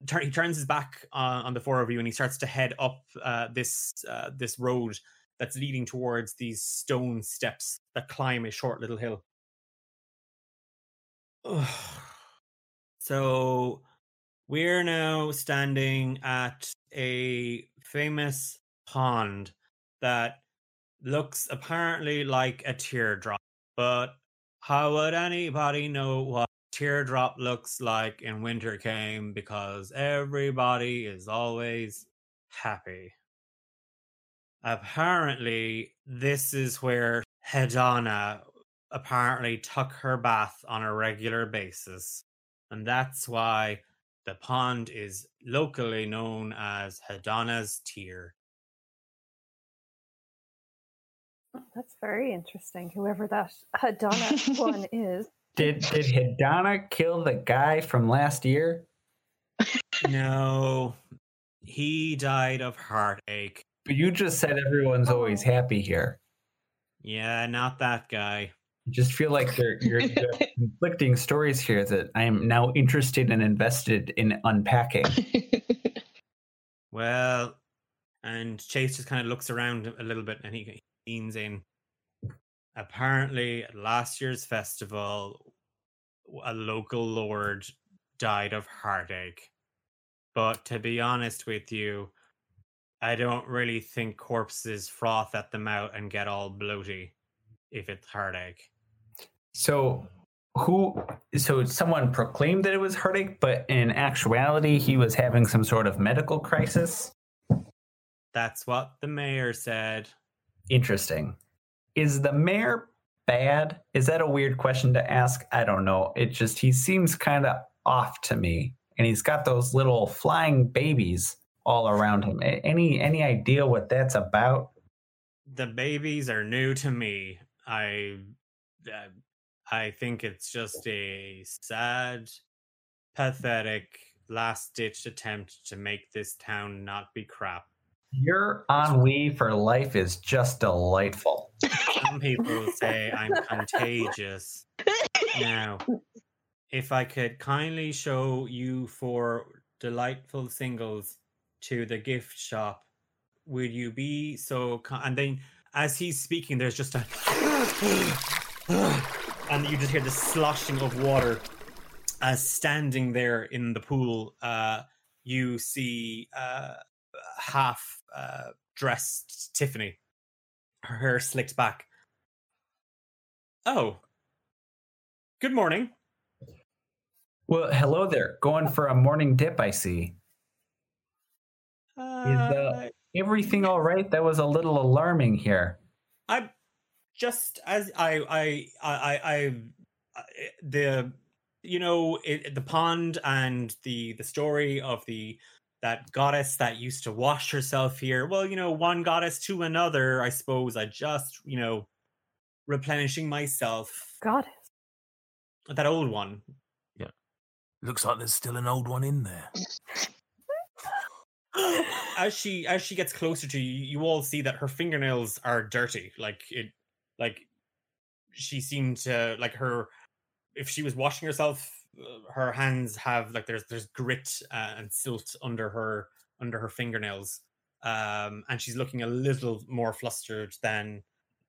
Tur- 0.05 0.19
He 0.19 0.31
turns 0.31 0.57
his 0.57 0.65
back 0.65 1.05
on, 1.13 1.45
on 1.45 1.53
the 1.53 1.59
four 1.59 1.81
of 1.81 1.91
you 1.91 1.99
and 1.99 2.07
he 2.07 2.11
starts 2.11 2.37
to 2.39 2.45
head 2.45 2.73
up 2.79 3.03
uh, 3.23 3.47
this 3.53 3.93
uh, 4.09 4.31
this 4.35 4.59
road 4.59 4.97
that's 5.39 5.55
leading 5.55 5.85
towards 5.85 6.33
these 6.33 6.63
stone 6.63 7.21
steps 7.21 7.79
that 7.93 8.07
climb 8.07 8.45
a 8.45 8.51
short 8.51 8.81
little 8.81 8.97
hill. 8.97 9.23
so 12.99 13.81
we're 14.47 14.83
now 14.83 15.31
standing 15.31 16.19
at 16.23 16.71
a 16.93 17.67
famous 17.81 18.59
pond 18.87 19.51
that 20.01 20.39
looks 21.07 21.47
apparently 21.51 22.23
like 22.23 22.63
a 22.65 22.73
teardrop, 22.73 23.39
but 23.75 24.15
how 24.59 24.93
would 24.93 25.13
anybody 25.13 25.87
know 25.87 26.21
what 26.21 26.47
teardrop 26.77 27.35
looks 27.39 27.81
like 27.81 28.21
in 28.21 28.41
Wintercame 28.41 29.33
because 29.33 29.91
everybody 29.93 31.07
is 31.07 31.27
always 31.27 32.05
happy. 32.49 33.11
Apparently, 34.63 35.95
this 36.05 36.53
is 36.53 36.79
where 36.79 37.23
Hedana 37.49 38.41
apparently 38.91 39.57
took 39.57 39.91
her 39.91 40.17
bath 40.17 40.63
on 40.67 40.83
a 40.83 40.93
regular 40.93 41.47
basis, 41.47 42.23
and 42.69 42.85
that's 42.85 43.27
why 43.27 43.79
the 44.27 44.35
pond 44.35 44.89
is 44.89 45.25
locally 45.43 46.05
known 46.05 46.53
as 46.55 47.01
Hedana's 47.09 47.81
Tear. 47.85 48.35
Oh, 51.55 51.63
that's 51.75 51.95
very 52.01 52.33
interesting. 52.33 52.91
Whoever 52.93 53.27
that 53.27 53.51
Hadonna 53.75 54.57
one 54.59 54.85
is. 54.91 55.27
Did 55.55 55.79
did 55.79 56.05
Hidana 56.05 56.89
kill 56.89 57.23
the 57.23 57.33
guy 57.33 57.81
from 57.81 58.07
last 58.07 58.45
year? 58.45 58.85
No, 60.09 60.93
he 61.63 62.15
died 62.15 62.61
of 62.61 62.75
heartache. 62.75 63.63
But 63.85 63.95
you 63.95 64.11
just 64.11 64.39
said 64.39 64.57
everyone's 64.67 65.09
always 65.09 65.41
oh. 65.47 65.51
happy 65.51 65.81
here. 65.81 66.19
Yeah, 67.01 67.47
not 67.47 67.79
that 67.79 68.09
guy. 68.09 68.51
I 68.87 68.89
just 68.89 69.13
feel 69.13 69.31
like 69.31 69.55
there 69.55 69.79
you're, 69.81 70.01
you're 70.01 70.31
conflicting 70.59 71.15
stories 71.15 71.59
here 71.59 71.83
that 71.85 72.11
I 72.13 72.23
am 72.23 72.47
now 72.47 72.71
interested 72.75 73.31
and 73.31 73.41
invested 73.41 74.11
in 74.17 74.39
unpacking. 74.43 75.05
Well, 76.97 77.55
and 78.23 78.59
Chase 78.59 78.95
just 78.95 79.07
kind 79.07 79.21
of 79.21 79.27
looks 79.27 79.51
around 79.51 79.93
a 79.99 80.03
little 80.03 80.23
bit 80.23 80.39
and 80.43 80.55
he 80.55 80.79
he 81.07 81.35
in. 81.35 81.61
Apparently, 82.75 83.63
at 83.63 83.75
last 83.75 84.21
year's 84.21 84.45
festival, 84.45 85.53
a 86.45 86.53
local 86.53 87.05
lord 87.05 87.65
died 88.19 88.53
of 88.53 88.67
heartache. 88.67 89.49
But 90.35 90.65
to 90.65 90.77
be 90.77 91.01
honest 91.01 91.47
with 91.47 91.71
you, 91.71 92.09
I 93.01 93.15
don't 93.15 93.47
really 93.47 93.79
think 93.79 94.17
corpses 94.17 94.89
froth 94.89 95.33
at 95.33 95.51
the 95.51 95.59
mouth 95.59 95.91
and 95.95 96.11
get 96.11 96.27
all 96.27 96.51
bloaty 96.51 97.11
if 97.71 97.89
it's 97.89 98.07
heartache. 98.07 98.61
So 99.53 100.07
who 100.55 101.01
so 101.35 101.63
someone 101.63 102.11
proclaimed 102.11 102.65
that 102.65 102.73
it 102.73 102.79
was 102.79 102.95
heartache, 102.95 103.39
but 103.39 103.65
in 103.69 103.91
actuality 103.91 104.79
he 104.79 104.97
was 104.97 105.15
having 105.15 105.45
some 105.45 105.63
sort 105.63 105.87
of 105.87 105.99
medical 105.99 106.39
crisis? 106.39 107.11
That's 108.33 108.67
what 108.67 108.93
the 109.01 109.07
mayor 109.07 109.53
said. 109.53 110.09
Interesting. 110.69 111.35
Is 111.95 112.21
the 112.21 112.33
mayor 112.33 112.89
bad? 113.25 113.81
Is 113.93 114.05
that 114.07 114.21
a 114.21 114.27
weird 114.27 114.57
question 114.57 114.93
to 114.93 115.11
ask? 115.11 115.43
I 115.51 115.63
don't 115.63 115.85
know. 115.85 116.13
It 116.15 116.27
just 116.27 116.59
he 116.59 116.71
seems 116.71 117.15
kind 117.15 117.45
of 117.45 117.57
off 117.85 118.21
to 118.21 118.35
me. 118.35 118.73
And 118.97 119.05
he's 119.05 119.21
got 119.21 119.45
those 119.45 119.73
little 119.73 120.07
flying 120.07 120.67
babies 120.67 121.37
all 121.65 121.87
around 121.87 122.23
him. 122.23 122.41
Any 122.43 122.99
any 122.99 123.23
idea 123.23 123.65
what 123.65 123.89
that's 123.89 124.15
about? 124.15 124.71
the 125.53 125.67
babies 125.67 126.29
are 126.29 126.43
new 126.43 126.73
to 126.75 126.91
me. 126.91 127.39
I, 127.65 128.17
I 129.71 129.91
think 129.91 130.23
it's 130.23 130.51
just 130.51 130.85
a 130.87 131.43
sad, 131.45 132.29
pathetic, 133.15 133.99
last-ditch 134.29 135.05
attempt 135.05 135.65
to 135.67 135.75
make 135.75 136.11
this 136.11 136.35
town 136.35 136.83
not 136.83 137.13
be 137.13 137.23
crap. 137.23 137.65
Your 138.11 138.65
ennui 138.69 139.35
for 139.35 139.53
life 139.53 139.95
is 139.95 140.17
just 140.17 140.61
delightful. 140.61 141.51
Some 142.05 142.19
people 142.19 142.67
say 142.75 143.11
I'm 143.11 143.31
contagious. 143.43 144.65
Now, 145.39 145.77
if 146.71 146.91
I 146.91 147.03
could 147.03 147.39
kindly 147.39 147.91
show 147.91 148.47
you 148.49 148.87
four 148.87 149.61
delightful 149.79 150.49
singles 150.49 151.17
to 151.61 151.85
the 151.85 151.97
gift 151.97 152.37
shop, 152.37 152.85
would 153.45 153.71
you 153.71 153.91
be 153.91 154.37
so? 154.37 154.81
And 154.91 155.17
then, 155.17 155.39
as 155.73 155.97
he's 155.97 156.21
speaking, 156.21 156.57
there's 156.57 156.75
just 156.75 156.95
a. 156.95 157.05
and 159.49 159.69
you 159.69 159.77
just 159.77 159.91
hear 159.91 160.01
the 160.01 160.11
sloshing 160.11 160.81
of 160.81 161.01
water. 161.01 161.39
As 162.19 162.47
standing 162.47 163.13
there 163.13 163.43
in 163.43 163.73
the 163.73 163.79
pool, 163.79 164.33
uh, 164.41 164.81
you 165.23 165.59
see 165.59 166.29
uh, 166.35 166.73
half 167.39 168.01
uh, 168.15 168.51
dressed 168.75 169.55
Tiffany, 169.55 169.97
her 170.83 170.97
hair 170.97 171.19
slicked 171.19 171.55
back. 171.55 171.85
Oh, 173.65 173.97
good 175.41 175.53
morning. 175.53 175.89
Well, 177.47 177.71
hello 177.71 178.07
there. 178.07 178.37
Going 178.41 178.67
for 178.67 178.87
a 178.87 178.95
morning 178.95 179.35
dip, 179.35 179.59
I 179.59 179.71
see. 179.71 180.15
Uh, 181.97 182.01
uh, 182.01 182.89
Everything 183.15 183.65
all 183.65 183.81
right? 183.81 184.09
That 184.11 184.23
was 184.23 184.39
a 184.39 184.45
little 184.45 184.79
alarming 184.79 185.35
here. 185.35 185.79
I 186.29 186.49
just 187.15 187.59
as 187.65 187.91
I 187.97 188.21
I 188.29 188.67
I 188.81 188.93
I, 188.93 189.19
I 189.23 189.53
the 190.61 191.11
you 191.63 191.79
know 191.79 192.19
it, 192.23 192.53
the 192.53 192.61
pond 192.61 193.17
and 193.23 193.75
the 193.83 194.13
the 194.13 194.23
story 194.23 194.81
of 194.81 195.03
the 195.07 195.39
that 195.81 196.11
goddess 196.11 196.55
that 196.57 196.77
used 196.77 197.03
to 197.03 197.11
wash 197.11 197.51
herself 197.51 197.99
here. 197.99 198.25
Well, 198.25 198.45
you 198.45 198.55
know, 198.55 198.71
one 198.71 199.03
goddess 199.03 199.39
to 199.41 199.63
another. 199.63 200.21
I 200.21 200.29
suppose 200.29 200.75
I 200.75 200.85
just 200.85 201.39
you 201.45 201.59
know 201.59 201.87
replenishing 202.67 203.29
myself. 203.29 204.15
Goddess. 204.21 204.51
That 205.69 205.85
old 205.85 206.09
one. 206.09 206.41
Yeah. 206.97 207.07
Looks 207.81 208.05
like 208.05 208.17
there's 208.17 208.33
still 208.33 208.57
an 208.57 208.67
old 208.67 208.87
one 208.87 209.03
in 209.03 209.23
there. 209.23 209.51
as 212.17 212.33
she 212.33 212.65
as 212.67 212.81
she 212.81 212.95
gets 212.95 213.13
closer 213.13 213.47
to 213.47 213.59
you, 213.59 213.85
you 213.85 214.01
all 214.01 214.23
see 214.23 214.41
that 214.41 214.55
her 214.55 214.67
fingernails 214.67 215.39
are 215.43 215.63
dirty. 215.63 216.11
Like 216.17 216.41
it, 216.51 216.67
like 217.19 217.39
she 218.31 218.61
seemed 218.61 218.97
to 218.97 219.35
like 219.39 219.53
her. 219.55 219.89
If 220.55 220.69
she 220.69 220.81
was 220.81 220.95
washing 220.95 221.27
herself, 221.27 221.69
her 222.33 222.51
hands 222.51 222.95
have 222.97 223.31
like 223.31 223.45
there's 223.45 223.65
there's 223.69 223.87
grit 223.87 224.41
uh, 224.51 224.75
and 224.77 224.91
silt 224.91 225.35
under 225.41 225.69
her 225.69 226.07
under 226.39 226.59
her 226.59 226.69
fingernails, 226.69 227.41
um, 227.83 228.43
and 228.49 228.61
she's 228.61 228.75
looking 228.75 229.01
a 229.01 229.07
little 229.07 229.63
more 229.67 229.93
flustered 229.93 230.55
than 230.61 231.03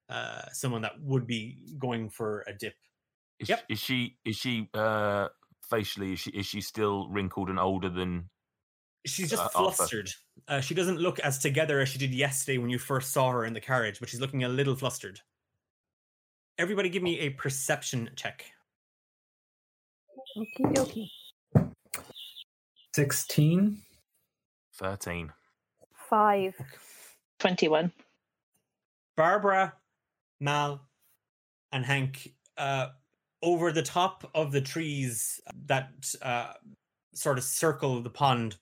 uh, 0.08 0.42
someone 0.52 0.82
that 0.82 1.00
would 1.00 1.26
be 1.26 1.58
going 1.78 2.08
for 2.10 2.44
a 2.46 2.52
dip. 2.52 2.74
Is, 3.38 3.48
Yep. 3.48 3.64
is 3.68 3.78
she 3.78 4.16
is 4.24 4.36
she 4.36 4.68
uh 4.74 5.28
facially 5.68 6.14
is 6.14 6.20
she 6.20 6.30
is 6.30 6.46
she 6.46 6.60
still 6.60 7.08
wrinkled 7.08 7.50
and 7.50 7.58
older 7.58 7.88
than 7.88 8.30
She's 9.06 9.30
just 9.30 9.42
Uh, 9.42 9.48
flustered. 9.48 10.10
Uh, 10.48 10.60
she 10.60 10.74
doesn't 10.74 10.98
look 10.98 11.18
as 11.20 11.38
together 11.38 11.80
as 11.80 11.88
she 11.88 11.98
did 11.98 12.12
yesterday 12.12 12.58
when 12.58 12.68
you 12.68 12.78
first 12.78 13.12
saw 13.12 13.30
her 13.30 13.44
in 13.44 13.54
the 13.54 13.60
carriage, 13.60 14.00
but 14.00 14.08
she's 14.08 14.20
looking 14.20 14.44
a 14.44 14.48
little 14.48 14.74
flustered. 14.74 15.20
Everybody, 16.58 16.88
give 16.88 17.02
me 17.02 17.20
a 17.20 17.30
perception 17.30 18.10
check. 18.16 18.50
Okie 20.36 20.74
dokie. 20.74 21.10
16? 22.94 23.82
13? 24.74 25.32
Five. 26.08 26.54
21. 27.38 27.92
Barbara, 29.16 29.74
Mal, 30.40 30.80
and 31.72 31.84
Hank, 31.84 32.32
uh, 32.56 32.88
over 33.42 33.72
the 33.72 33.82
top 33.82 34.28
of 34.34 34.52
the 34.52 34.60
trees 34.60 35.40
that 35.66 35.90
uh, 36.22 36.54
sort 37.14 37.38
of 37.38 37.44
circle 37.44 38.00
the 38.00 38.10
pond, 38.10 38.56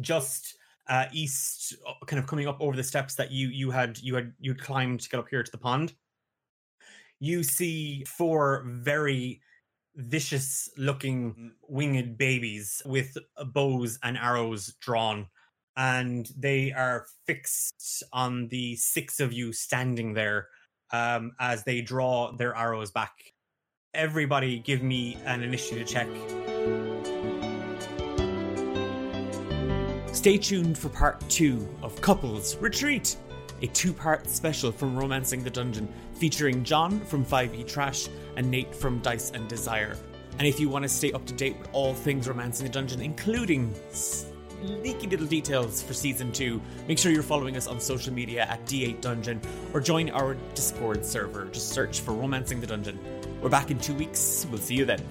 just 0.00 0.56
uh, 0.88 1.06
east, 1.12 1.74
uh, 1.86 2.04
kind 2.06 2.20
of 2.20 2.28
coming 2.28 2.46
up 2.46 2.60
over 2.60 2.76
the 2.76 2.84
steps 2.84 3.14
that 3.14 3.30
you 3.30 3.48
you 3.48 3.70
had 3.70 3.98
you 3.98 4.14
had 4.14 4.32
you 4.40 4.52
had 4.52 4.60
climbed 4.60 5.00
to 5.00 5.08
get 5.08 5.20
up 5.20 5.28
here 5.28 5.42
to 5.42 5.50
the 5.50 5.58
pond. 5.58 5.94
You 7.18 7.42
see 7.42 8.04
four 8.04 8.64
very 8.66 9.40
vicious 10.00 10.68
looking 10.76 11.52
winged 11.68 12.16
babies 12.18 12.82
with 12.84 13.16
bows 13.52 13.98
and 14.02 14.16
arrows 14.16 14.74
drawn 14.80 15.26
and 15.76 16.30
they 16.36 16.72
are 16.72 17.06
fixed 17.26 18.02
on 18.12 18.48
the 18.48 18.76
six 18.76 19.20
of 19.20 19.32
you 19.32 19.52
standing 19.52 20.12
there 20.12 20.48
um, 20.92 21.32
as 21.38 21.64
they 21.64 21.80
draw 21.80 22.32
their 22.32 22.54
arrows 22.54 22.90
back. 22.90 23.12
Everybody, 23.94 24.58
give 24.58 24.82
me 24.82 25.16
an 25.24 25.42
initiative 25.42 25.86
check. 25.86 26.08
Stay 30.12 30.36
tuned 30.36 30.76
for 30.76 30.88
part 30.90 31.20
two 31.30 31.66
of 31.82 32.00
Couples 32.00 32.56
Retreat, 32.56 33.16
a 33.62 33.66
two 33.68 33.92
part 33.92 34.28
special 34.28 34.72
from 34.72 34.96
Romancing 34.96 35.42
the 35.42 35.50
Dungeon 35.50 35.92
featuring 36.14 36.64
John 36.64 37.00
from 37.00 37.24
5e 37.24 37.66
Trash 37.66 38.08
and 38.36 38.50
Nate 38.50 38.74
from 38.74 39.00
Dice 39.00 39.30
and 39.30 39.48
Desire. 39.48 39.96
And 40.38 40.46
if 40.46 40.58
you 40.58 40.68
want 40.68 40.84
to 40.84 40.88
stay 40.88 41.12
up 41.12 41.26
to 41.26 41.34
date 41.34 41.58
with 41.58 41.68
all 41.72 41.92
things 41.92 42.26
Romancing 42.28 42.66
the 42.66 42.72
Dungeon, 42.72 43.00
including 43.00 43.74
sneaky 43.90 45.06
little 45.06 45.26
details 45.26 45.82
for 45.82 45.92
season 45.92 46.32
two, 46.32 46.60
make 46.88 46.98
sure 46.98 47.12
you're 47.12 47.22
following 47.22 47.56
us 47.56 47.66
on 47.66 47.80
social 47.80 48.12
media 48.12 48.42
at 48.44 48.64
D8 48.64 49.00
Dungeon 49.00 49.40
or 49.74 49.80
join 49.80 50.10
our 50.10 50.34
Discord 50.54 51.04
server. 51.04 51.46
Just 51.46 51.70
search 51.70 52.00
for 52.00 52.12
Romancing 52.12 52.60
the 52.60 52.66
Dungeon. 52.66 52.98
We're 53.42 53.50
back 53.50 53.70
in 53.70 53.78
two 53.78 53.94
weeks. 53.94 54.46
We'll 54.50 54.60
see 54.60 54.76
you 54.76 54.84
then. 54.84 55.02